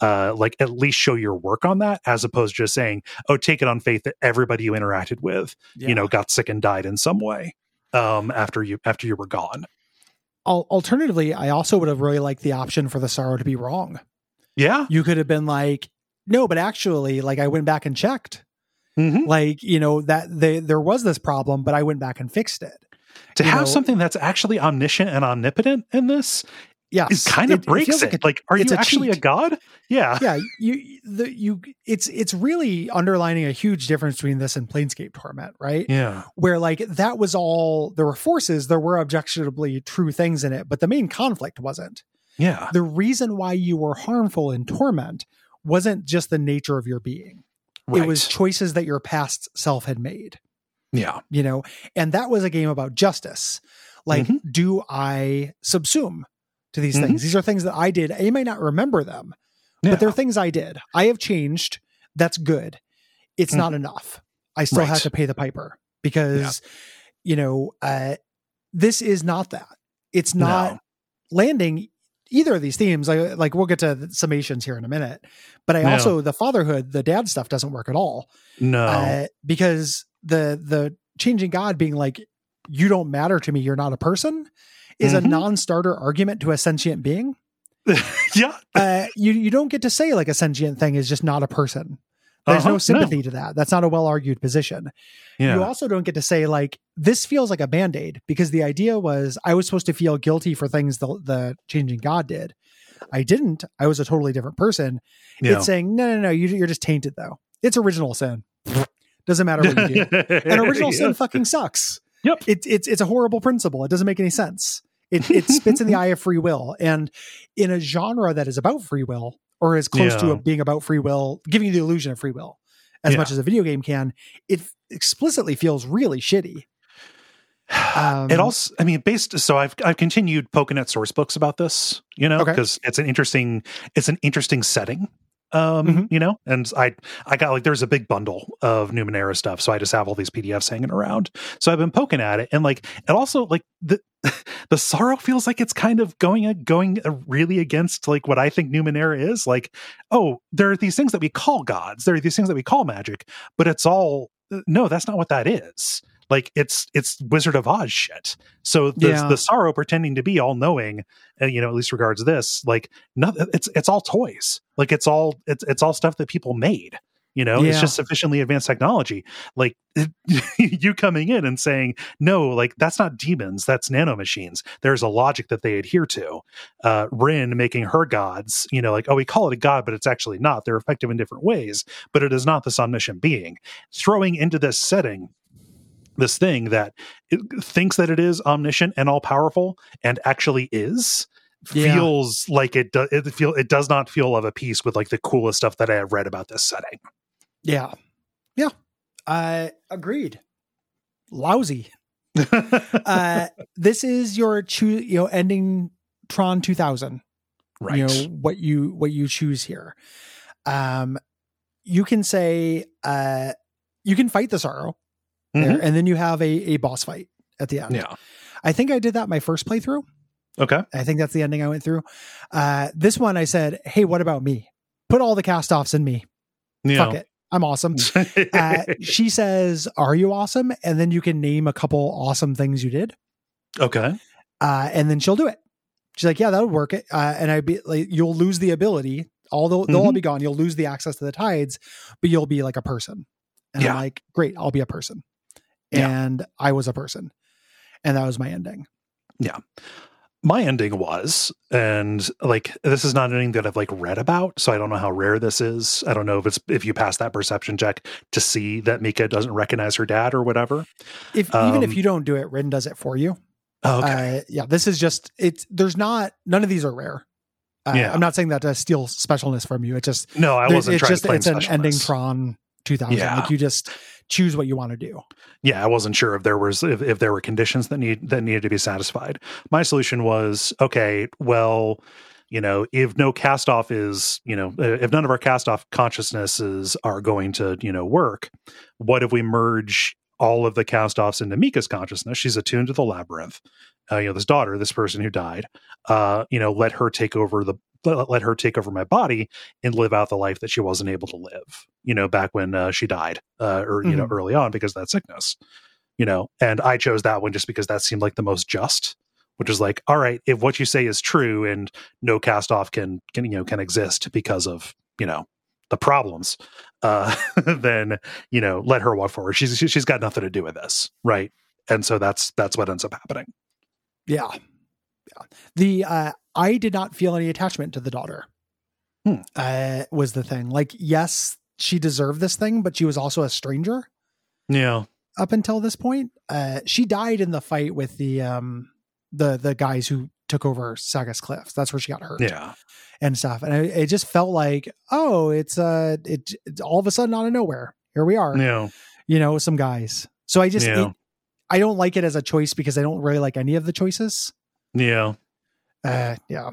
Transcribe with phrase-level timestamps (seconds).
[0.01, 3.37] Uh, like at least show your work on that, as opposed to just saying, "Oh,
[3.37, 5.89] take it on faith that everybody you interacted with, Yeah.
[5.89, 7.55] you know, got sick and died in some way
[7.93, 9.65] um, after you after you were gone."
[10.45, 13.99] Alternatively, I also would have really liked the option for the sorrow to be wrong.
[14.55, 15.89] Yeah, You could have been like,
[16.27, 18.43] no, but actually, like I went back and checked.
[18.97, 19.27] Mhm.
[19.27, 22.63] Like, you know, that they, there was this problem, but I went back and fixed
[22.63, 22.73] it.
[23.35, 26.43] to you have know- something that's actually omniscient and omnipotent in this
[26.92, 27.27] Yes.
[27.27, 28.11] it kind of breaks it.
[28.14, 29.58] like Like, a- are you a actually a god?
[29.90, 30.18] Yeah.
[30.22, 35.14] yeah, you the you it's it's really underlining a huge difference between this and Planescape
[35.14, 35.85] Torment, right?
[35.88, 36.24] Yeah.
[36.35, 40.68] Where like that was all there were forces, there were objectionably true things in it,
[40.68, 42.03] but the main conflict wasn't.
[42.38, 42.69] Yeah.
[42.74, 45.26] The reason why you were harmful in Torment
[45.64, 47.43] wasn't just the nature of your being.
[47.88, 48.03] Right.
[48.03, 50.40] It was choices that your past self had made.
[50.92, 51.19] yeah.
[51.30, 51.61] you know
[51.95, 53.61] and that was a game about justice
[54.08, 54.40] like Mhm.
[54.51, 56.24] do i subsume
[56.73, 57.07] to these Mhm.
[57.07, 59.33] things these are things that i did you may not remember them
[59.83, 59.91] Yeah.
[59.91, 61.80] but they're things i did i have changed
[62.15, 62.80] that's good
[63.38, 64.22] it's not enough
[64.56, 64.81] i still Mm-hmm.
[64.81, 64.93] Right.
[64.93, 66.61] have to pay the piper because
[67.23, 68.15] you know uh
[68.73, 69.67] this is not that
[70.14, 70.80] it's not No.
[71.31, 71.88] landing
[72.31, 75.23] either of these themes like, like we'll get to the summations here in a minute
[75.65, 75.93] but i Yeah.
[75.93, 78.85] also the fatherhood the dad stuff doesn't work at all no.
[78.85, 82.22] uh, because the the changing God being like,
[82.69, 84.48] you don't matter to me, you're not a person,
[84.99, 85.17] is Mhm.
[85.25, 87.35] a non-starter argument to a sentient being.
[88.35, 88.56] yeah.
[88.75, 91.48] Uh, you you don't get to say like a sentient thing is just not a
[91.48, 91.98] person.
[92.45, 92.73] There's Uh-huh.
[92.73, 93.56] no sympathy to that.
[93.56, 94.91] That's not a well argued position.
[95.39, 95.56] Yeah.
[95.56, 98.64] You also don't get to say like this feels like a band aid because the
[98.64, 102.53] idea was I was supposed to feel guilty for things the the changing God did.
[103.14, 103.64] I didn't.
[103.80, 104.99] I was a totally different person.
[105.41, 105.53] yeah.
[105.57, 106.30] It's saying no, no, no.
[106.30, 107.39] You, you're just tainted though.
[107.64, 108.43] It's original sin.
[109.25, 110.17] Doesn't matter what you do.
[110.30, 111.99] and original sin fucking sucks.
[112.23, 112.43] Yep.
[112.48, 113.83] It's it's it's a horrible principle.
[113.85, 114.81] It doesn't make any sense.
[115.11, 117.09] It it spits in the eye of free will, and
[117.56, 120.33] in a genre that is about free will or is close to Yeah.
[120.33, 122.57] it being about free will, giving you the illusion of free will
[123.03, 123.17] as Yeah.
[123.19, 124.14] much as a video game can,
[124.48, 126.64] it explicitly feels really shitty.
[127.95, 129.38] Um, it also, I mean, based.
[129.39, 132.51] So I've I've continued poking at source books about this, you know, Okay.
[132.51, 133.64] because it's an interesting
[133.95, 135.07] it's an interesting setting,
[135.51, 136.07] um, Mhm.
[136.11, 136.37] you know.
[136.45, 136.95] And I
[137.25, 140.15] I got like there's a big bundle of Numenera stuff, so I just have all
[140.15, 141.29] these PDFs hanging around.
[141.59, 143.99] So I've been poking at it, and like it also like the
[144.69, 148.71] the sorrow feels like it's kind of going going really against like what I think
[148.71, 149.47] Numenera is.
[149.47, 149.73] Like,
[150.11, 152.63] oh, there are these things that we call gods, there are these things that we
[152.63, 154.29] call magic, but it's all
[154.67, 158.35] no, that's not what that is like it's it's wizard of oz shit.
[158.64, 159.27] So the, Yeah.
[159.27, 161.03] the sorrow pretending to be all knowing
[161.41, 164.61] uh, you know at least regards this like no, it's it's all toys.
[164.77, 166.98] Like it's all it's it's all stuff that people made
[167.35, 167.64] you know?
[167.64, 169.24] It's just sufficiently advanced technology.
[169.56, 169.77] Like
[170.58, 174.61] you coming in and saying no like that's not demons that's nanomachines.
[174.82, 176.41] There's a logic that they adhere to.
[176.83, 179.93] Uh Rhin making her gods you know like oh we call it a god but
[179.93, 180.66] it's actually not.
[180.66, 183.58] They're effective in different ways but it is not this omniscient being.
[183.93, 185.30] Throwing into this setting
[186.19, 186.93] this thing that
[187.31, 191.27] it thinks that it is omniscient and all powerful and actually is
[191.73, 191.93] Yeah.
[191.95, 195.09] feels like it does it feel it does not feel of a piece with like
[195.09, 196.99] the coolest stuff that I have read about this setting.
[197.64, 197.91] Yeah,
[198.56, 198.69] yeah.
[199.27, 200.39] Uh, agreed.
[201.31, 201.91] Lousy.
[203.06, 205.03] Uh, this is your choose.
[205.03, 205.91] You know, ending
[206.30, 207.22] Tron 2000.
[207.81, 207.98] right.
[207.98, 209.95] you know what you what you choose here
[210.65, 211.17] um
[211.85, 213.51] you can say uh
[214.03, 214.95] you can fight the sorrow
[215.53, 215.79] there, Mhm.
[215.83, 217.27] and then you have a a boss fight
[217.59, 218.15] at the end Yeah.
[218.63, 220.03] i think i did that my first playthrough
[220.59, 220.81] Okay.
[220.93, 222.01] i think that's the ending i went through
[222.51, 224.67] uh this one i said hey what about me
[225.09, 226.25] put all the cast offs in me
[226.83, 226.97] Yeah.
[227.05, 227.95] fuck it i'm awesome
[228.53, 232.83] uh, she says are you awesome and then you can name a couple awesome things
[232.83, 233.13] you did
[233.79, 234.15] okay.
[234.61, 235.57] uh, and then she'll do it.
[236.17, 236.91] She's like, yeah, that'll work.
[236.91, 239.29] It, uh, and I'd be like, you'll lose the ability.
[239.53, 240.05] Although they'll Mm-hmm.
[240.07, 241.79] all be gone, you'll lose the access to the tides,
[242.19, 243.25] but you'll be like a person.
[243.73, 243.91] And Yeah.
[243.91, 245.23] I'm like, great, I'll be a person.
[245.92, 246.09] Yeah.
[246.09, 247.32] And I was a person,
[248.03, 248.85] and that was my ending.
[249.40, 249.58] Yeah.
[250.42, 254.72] My ending was, and like this is not anything that I've like read about, so
[254.72, 256.01] I don't know how rare this is.
[256.08, 259.27] I don't know if it's if you pass that perception check to see that Mika
[259.27, 260.85] doesn't recognize her dad or whatever.
[261.34, 263.35] If even if Um, you don't do it, Rhin does it for you.
[263.84, 264.38] Oh, okay.
[264.38, 265.66] Uh, yeah, this is just it's.
[265.69, 267.26] There's not none of these are rare.
[267.85, 268.14] Uh, Yeah.
[268.14, 269.98] I'm not saying that to steal specialness from you.
[269.98, 271.98] It just no, I wasn't it's trying just it's an ending.
[272.00, 272.58] Tron
[272.90, 273.18] 2000.
[273.18, 273.40] Yeah.
[273.40, 273.90] Like you just
[274.27, 275.22] choose what you want to do.
[275.64, 278.43] yeah i wasn't sure if there was if, if there were conditions that need that
[278.43, 279.40] needed to be satisfied
[279.72, 282.00] my solution was okay well
[282.50, 285.85] you know, if no cast off is, you know, if none of our cast off
[285.92, 288.50] consciousnesses are going to, you know, work,
[288.98, 292.38] what if we merge all of the cast offs into Mika's consciousness?
[292.38, 293.61] She's attuned to the labyrinth.
[294.11, 295.66] Uh, you know, this daughter, this person who died,
[296.08, 299.49] uh, you know, let her take over the let her take over my body
[299.83, 302.73] and live out the life that she wasn't able to live, you know, back when
[302.75, 304.31] uh, she died, uh, or you know, Mhm.
[304.31, 305.57] early on because of that sickness,
[306.17, 306.49] you know.
[306.61, 309.15] And I chose that one just because that seemed like the most just,
[309.57, 312.91] which is like, all right, if what you say is true and no cast off
[312.91, 315.45] can can you know can exist because of you know
[315.89, 316.55] the problems,
[317.01, 318.17] uh, then
[318.51, 319.53] you know let her walk forward.
[319.53, 321.51] She's she's got nothing to do with this, right?
[321.89, 323.51] And so that's that's what ends up happening.
[324.27, 324.47] Yeah.
[324.53, 325.45] Yeah.
[325.75, 328.45] The uh I did not feel any attachment to the daughter.
[329.25, 329.41] Hmm.
[329.55, 330.69] Uh was the thing.
[330.69, 334.09] Like yes, she deserved this thing, but she was also a stranger
[334.67, 335.03] Yeah,
[335.38, 336.31] up until this point.
[336.49, 338.89] Uh she died in the fight with the um
[339.31, 341.73] the the guys who took over Sagus Cliffs.
[341.73, 342.73] That's where she got hurt yeah,
[343.21, 343.61] and stuff.
[343.61, 347.35] And it, it just felt like, oh, it's uh it it's all of a sudden
[347.35, 347.95] out of nowhere.
[348.15, 348.57] Here we are.
[348.57, 348.89] yeah,
[349.27, 350.27] You know, some guys.
[350.47, 351.09] So I just Yeah.
[351.09, 351.15] it-
[351.71, 353.93] I don't like it as a choice because I don't really like any of the
[353.93, 354.51] choices.
[354.95, 355.33] yeah.
[356.03, 356.69] Uh yeah.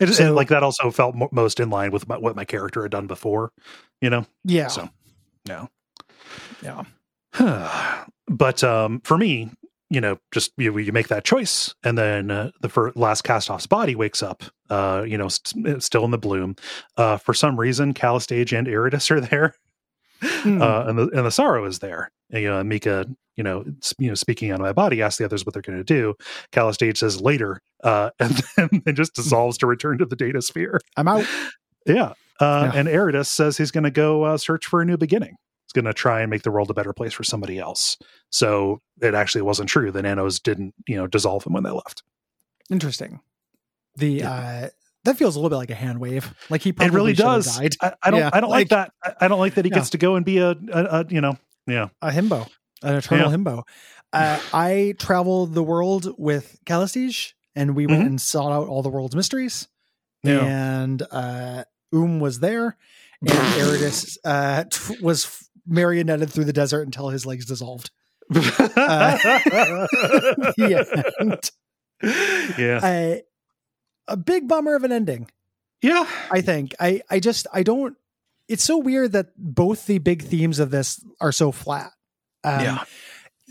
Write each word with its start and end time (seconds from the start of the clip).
It, 0.00 0.18
it- 0.18 0.30
like 0.32 0.48
that 0.48 0.62
also 0.62 0.90
felt 0.90 1.14
mo- 1.14 1.28
most 1.32 1.60
in 1.60 1.70
line 1.70 1.90
with 1.92 2.08
my, 2.08 2.16
what 2.18 2.34
my 2.36 2.44
character 2.44 2.82
had 2.82 2.90
done 2.90 3.06
before, 3.06 3.52
you 4.00 4.10
know. 4.10 4.26
Yeah. 4.44 4.66
So, 4.68 4.88
yeah. 5.44 5.66
yeah. 6.62 6.82
but 8.28 8.64
um, 8.64 9.00
for 9.04 9.16
me, 9.16 9.50
you 9.90 10.00
know, 10.00 10.18
just 10.32 10.52
you, 10.56 10.76
you 10.78 10.90
make 10.92 11.08
that 11.08 11.24
choice, 11.24 11.74
and 11.84 11.96
then 11.98 12.30
uh, 12.30 12.50
the 12.62 12.68
fir- 12.68 12.92
last 12.96 13.22
cast 13.22 13.50
off's 13.50 13.66
body 13.66 13.94
wakes 13.94 14.22
up, 14.22 14.42
uh, 14.70 15.04
you 15.06 15.18
know, 15.18 15.28
st- 15.28 15.82
still 15.82 16.04
in 16.04 16.10
the 16.10 16.18
bloom. 16.18 16.56
Uh, 16.96 17.18
for 17.18 17.34
some 17.34 17.60
reason, 17.60 17.92
Callistege 17.94 18.56
and 18.58 18.66
Erritis 18.66 19.10
are 19.10 19.20
there, 19.20 19.54
Hmm. 20.22 20.62
uh, 20.62 20.84
and 20.86 20.98
the 20.98 21.08
and 21.14 21.26
the 21.26 21.30
sorrow 21.30 21.64
is 21.66 21.80
there. 21.80 22.10
You 22.32 22.48
know, 22.48 22.64
Mika, 22.64 23.06
you 23.36 23.44
know, 23.44 23.64
you 23.98 24.08
know, 24.08 24.14
speaking 24.14 24.52
on 24.52 24.60
my 24.60 24.72
body, 24.72 25.02
asks 25.02 25.18
the 25.18 25.24
others 25.24 25.44
what 25.44 25.52
they're 25.52 25.62
going 25.62 25.78
to 25.78 25.84
do. 25.84 26.14
Callistege 26.52 26.96
says 26.98 27.20
later, 27.20 27.60
uh, 27.84 28.10
and 28.18 28.42
then 28.56 28.82
it 28.86 28.92
just 28.94 29.14
dissolves 29.14 29.58
to 29.58 29.66
return 29.66 29.98
to 29.98 30.04
the 30.06 30.16
data 30.16 30.40
sphere. 30.42 30.80
I'm 30.96 31.08
out. 31.08 31.26
Yeah. 31.86 32.14
Uh, 32.40 32.70
Yeah. 32.72 32.72
And 32.74 32.88
Erritis 32.88 33.26
says 33.26 33.56
he's 33.58 33.70
going 33.70 33.84
to 33.84 33.90
go 33.90 34.24
uh, 34.24 34.36
search 34.38 34.66
for 34.66 34.80
a 34.80 34.84
new 34.84 34.96
beginning. 34.96 35.36
He's 35.66 35.72
going 35.72 35.84
to 35.84 35.94
try 35.94 36.20
and 36.22 36.30
make 36.30 36.42
the 36.42 36.50
world 36.50 36.70
a 36.70 36.74
better 36.74 36.92
place 36.92 37.12
for 37.12 37.24
somebody 37.24 37.58
else. 37.58 37.96
So 38.30 38.80
it 39.00 39.14
actually 39.14 39.42
wasn't 39.42 39.68
true. 39.68 39.90
The 39.90 40.02
nanos 40.02 40.40
didn't, 40.40 40.74
you 40.88 40.96
know, 40.96 41.06
dissolve 41.06 41.44
him 41.46 41.52
when 41.52 41.62
they 41.64 41.70
left. 41.70 42.02
Interesting. 42.70 43.20
The 43.96 44.22
uh 44.24 44.68
that 45.04 45.16
feels 45.18 45.34
a 45.36 45.38
little 45.40 45.50
bit 45.50 45.56
like 45.56 45.70
a 45.70 45.74
hand 45.74 45.98
wave. 45.98 46.32
Like 46.48 46.62
he 46.62 46.70
It 46.70 46.76
probably 46.76 46.94
really 46.94 47.14
should 47.14 47.26
have 47.26 47.44
does. 47.44 47.58
died. 47.58 47.74
I, 47.82 47.92
I 48.02 48.10
don't. 48.10 48.20
Yeah, 48.20 48.30
I 48.32 48.40
don't 48.40 48.50
like, 48.50 48.70
like- 48.70 48.90
that. 49.02 49.16
I, 49.20 49.28
don't 49.28 49.40
like 49.40 49.54
that 49.56 49.64
he 49.64 49.70
Yeah. 49.70 49.78
gets 49.78 49.90
to 49.90 49.98
go 49.98 50.14
and 50.14 50.24
be 50.24 50.38
a, 50.38 50.50
a, 50.50 50.56
a 50.72 51.06
you 51.08 51.20
know. 51.20 51.36
Yeah. 51.66 51.88
A 52.00 52.10
himbo. 52.10 52.48
An 52.82 52.96
eternal 52.96 53.30
Yeah. 53.30 53.36
himbo. 53.36 53.62
Uh 54.12 54.40
I 54.52 54.94
traveled 54.98 55.54
the 55.54 55.62
world 55.62 56.14
with 56.18 56.58
Callistege 56.66 57.32
and 57.54 57.76
we 57.76 57.86
went 57.86 58.02
Mhm. 58.02 58.06
and 58.06 58.20
sought 58.20 58.52
out 58.52 58.68
all 58.68 58.82
the 58.82 58.88
world's 58.90 59.14
mysteries. 59.16 59.68
Yeah. 60.24 60.44
And 60.44 61.02
uh 61.10 61.64
Um 61.94 62.20
was 62.20 62.40
there 62.40 62.76
and 63.20 63.30
Erritis 63.30 64.18
uh 64.24 64.64
t- 64.64 64.96
was 65.02 65.48
marionetted 65.70 66.30
through 66.30 66.44
the 66.46 66.52
desert 66.52 66.82
until 66.82 67.08
his 67.10 67.24
legs 67.24 67.46
dissolved. 67.46 67.90
end. 68.34 68.44
yeah. 72.58 72.80
Uh, 72.82 73.16
a 74.08 74.16
big 74.16 74.48
bummer 74.48 74.74
of 74.74 74.84
an 74.84 74.92
ending. 74.92 75.28
Yeah. 75.80 76.06
I 76.30 76.40
think. 76.40 76.74
I 76.80 77.02
I 77.10 77.20
just 77.20 77.46
I 77.52 77.62
don't. 77.62 77.96
It's 78.52 78.64
so 78.64 78.76
weird 78.76 79.12
that 79.12 79.28
both 79.36 79.86
the 79.86 79.98
big 79.98 80.22
themes 80.22 80.58
of 80.58 80.70
this 80.70 81.02
are 81.20 81.32
so 81.32 81.52
flat. 81.52 81.90
Um, 82.44 82.60
Yeah. 82.60 82.84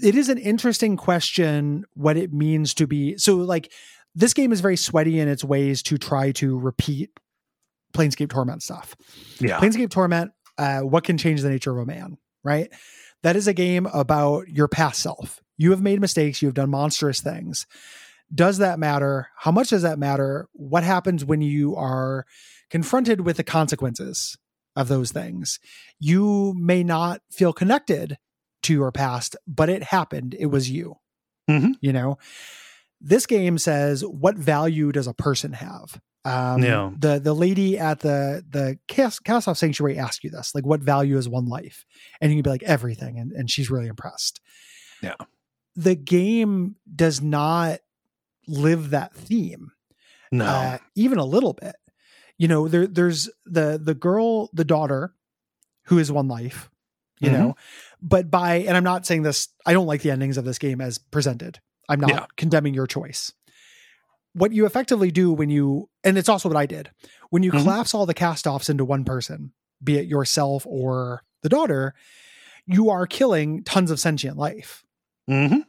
It 0.03 0.15
is 0.15 0.30
an 0.30 0.38
interesting 0.38 0.95
question 0.95 1.85
what 1.93 2.17
it 2.17 2.33
means 2.33 2.73
to 2.75 2.88
be 2.88 3.17
so 3.17 3.35
like 3.35 3.71
this 4.15 4.33
game 4.33 4.51
is 4.51 4.61
very 4.61 4.77
sweaty 4.77 5.19
in 5.19 5.27
its 5.27 5.43
ways 5.43 5.83
to 5.83 5.97
try 5.97 6.31
to 6.33 6.57
repeat 6.57 7.09
Planescape 7.93 8.30
Torment 8.30 8.63
stuff. 8.63 8.95
Yeah. 9.39 9.59
Planescape 9.59 9.89
Torment, 9.89 10.31
uh, 10.57 10.80
what 10.81 11.03
can 11.03 11.17
change 11.17 11.41
the 11.41 11.49
nature 11.49 11.71
of 11.71 11.77
a 11.77 11.85
man, 11.85 12.17
right? 12.43 12.71
That 13.23 13.35
is 13.35 13.47
a 13.47 13.53
game 13.53 13.85
about 13.88 14.47
your 14.47 14.67
past 14.67 15.01
self. 15.01 15.39
You 15.57 15.71
have 15.71 15.81
made 15.81 16.01
mistakes, 16.01 16.41
you 16.41 16.47
have 16.47 16.55
done 16.55 16.69
monstrous 16.69 17.21
things. 17.21 17.67
Does 18.33 18.59
that 18.59 18.80
matter? 18.80 19.27
How 19.38 19.51
much 19.51 19.69
does 19.69 19.81
that 19.81 19.99
matter? 19.99 20.47
What 20.53 20.83
happens 20.83 21.23
when 21.25 21.41
you 21.41 21.75
are 21.75 22.25
confronted 22.69 23.21
with 23.21 23.38
the 23.38 23.43
consequences 23.43 24.38
of 24.75 24.88
those 24.88 25.11
things? 25.11 25.59
You 26.00 26.53
may 26.58 26.83
not 26.83 27.22
feel 27.32 27.53
connected 27.53 28.17
to 28.64 28.74
your 28.74 28.91
past, 28.91 29.35
but 29.48 29.69
it 29.69 29.83
happened. 29.83 30.35
It 30.40 30.48
was 30.48 30.69
you. 30.69 30.95
Mhm. 31.50 31.74
You 31.82 31.93
know, 31.93 32.17
this 33.00 33.25
game 33.25 33.58
says, 33.58 34.06
what 34.06 34.38
value 34.38 34.91
does 34.91 35.08
a 35.08 35.14
person 35.14 35.53
have? 35.53 36.00
Um, 36.24 36.61
Yeah. 36.61 36.91
The 36.95 37.19
the 37.19 37.33
lady 37.33 37.80
at 37.80 38.01
the 38.01 38.45
the 38.48 38.77
off 39.48 39.58
sanctuary 39.58 39.98
asks 39.98 40.24
you 40.24 40.30
this, 40.30 40.53
like, 40.53 40.66
what 40.66 40.82
value 40.82 41.17
is 41.17 41.27
one 41.27 41.48
life? 41.48 41.83
And 42.22 42.32
you 42.32 42.38
can 42.38 42.43
be 42.43 42.50
like 42.51 42.64
everything, 42.64 43.17
and, 43.17 43.32
and 43.32 43.50
she's 43.50 43.72
really 43.72 43.88
impressed. 43.88 44.40
Yeah. 45.01 45.16
The 45.75 45.95
game 45.95 46.75
does 46.95 47.22
not 47.22 47.80
live 48.48 48.91
that 48.91 49.16
theme, 49.16 49.72
No. 50.32 50.45
uh, 50.45 50.77
even 50.95 51.17
a 51.17 51.25
little 51.25 51.53
bit. 51.53 51.75
You 52.42 52.48
know, 52.48 52.68
there 52.68 52.88
there's 52.88 53.30
the 53.45 53.80
the 53.80 53.94
girl, 53.94 54.50
the 54.52 54.66
daughter, 54.66 55.14
who 55.86 56.00
is 56.00 56.11
one 56.11 56.28
life. 56.28 56.72
You 57.20 57.30
Mhm. 57.30 57.34
know, 57.34 57.56
but 58.02 58.32
by 58.32 58.56
and 58.68 58.76
I'm 58.76 58.84
not 58.84 59.06
saying 59.06 59.22
this. 59.22 59.50
I 59.64 59.74
don't 59.74 59.86
like 59.86 60.02
the 60.02 60.10
endings 60.10 60.38
of 60.38 60.44
this 60.45 60.58
game 60.58 60.82
as 60.82 60.98
presented. 60.98 61.60
I'm 61.88 62.00
not 62.00 62.10
Yeah. 62.10 62.26
condemning 62.38 62.74
your 62.74 62.88
choice. 62.88 63.32
What 64.34 64.53
you 64.53 64.66
effectively 64.66 65.11
do 65.11 65.32
when 65.32 65.52
you, 65.52 65.88
and 66.03 66.18
it's 66.18 66.30
also 66.30 66.50
what 66.50 66.58
I 66.58 66.66
did, 66.66 66.90
when 67.30 67.44
you 67.44 67.52
Mhm. 67.52 67.61
collapse 67.61 67.94
all 67.94 68.08
the 68.08 68.16
cast 68.16 68.48
offs 68.48 68.70
into 68.70 68.86
one 68.86 69.06
person, 69.06 69.53
be 69.84 69.98
it 70.00 70.08
yourself 70.08 70.66
or 70.66 71.22
the 71.44 71.50
daughter, 71.50 71.94
you 72.66 72.90
are 72.90 73.06
killing 73.06 73.64
tons 73.64 73.92
of 73.92 74.00
sentient 74.00 74.36
life. 74.38 74.84
hmm 75.28 75.60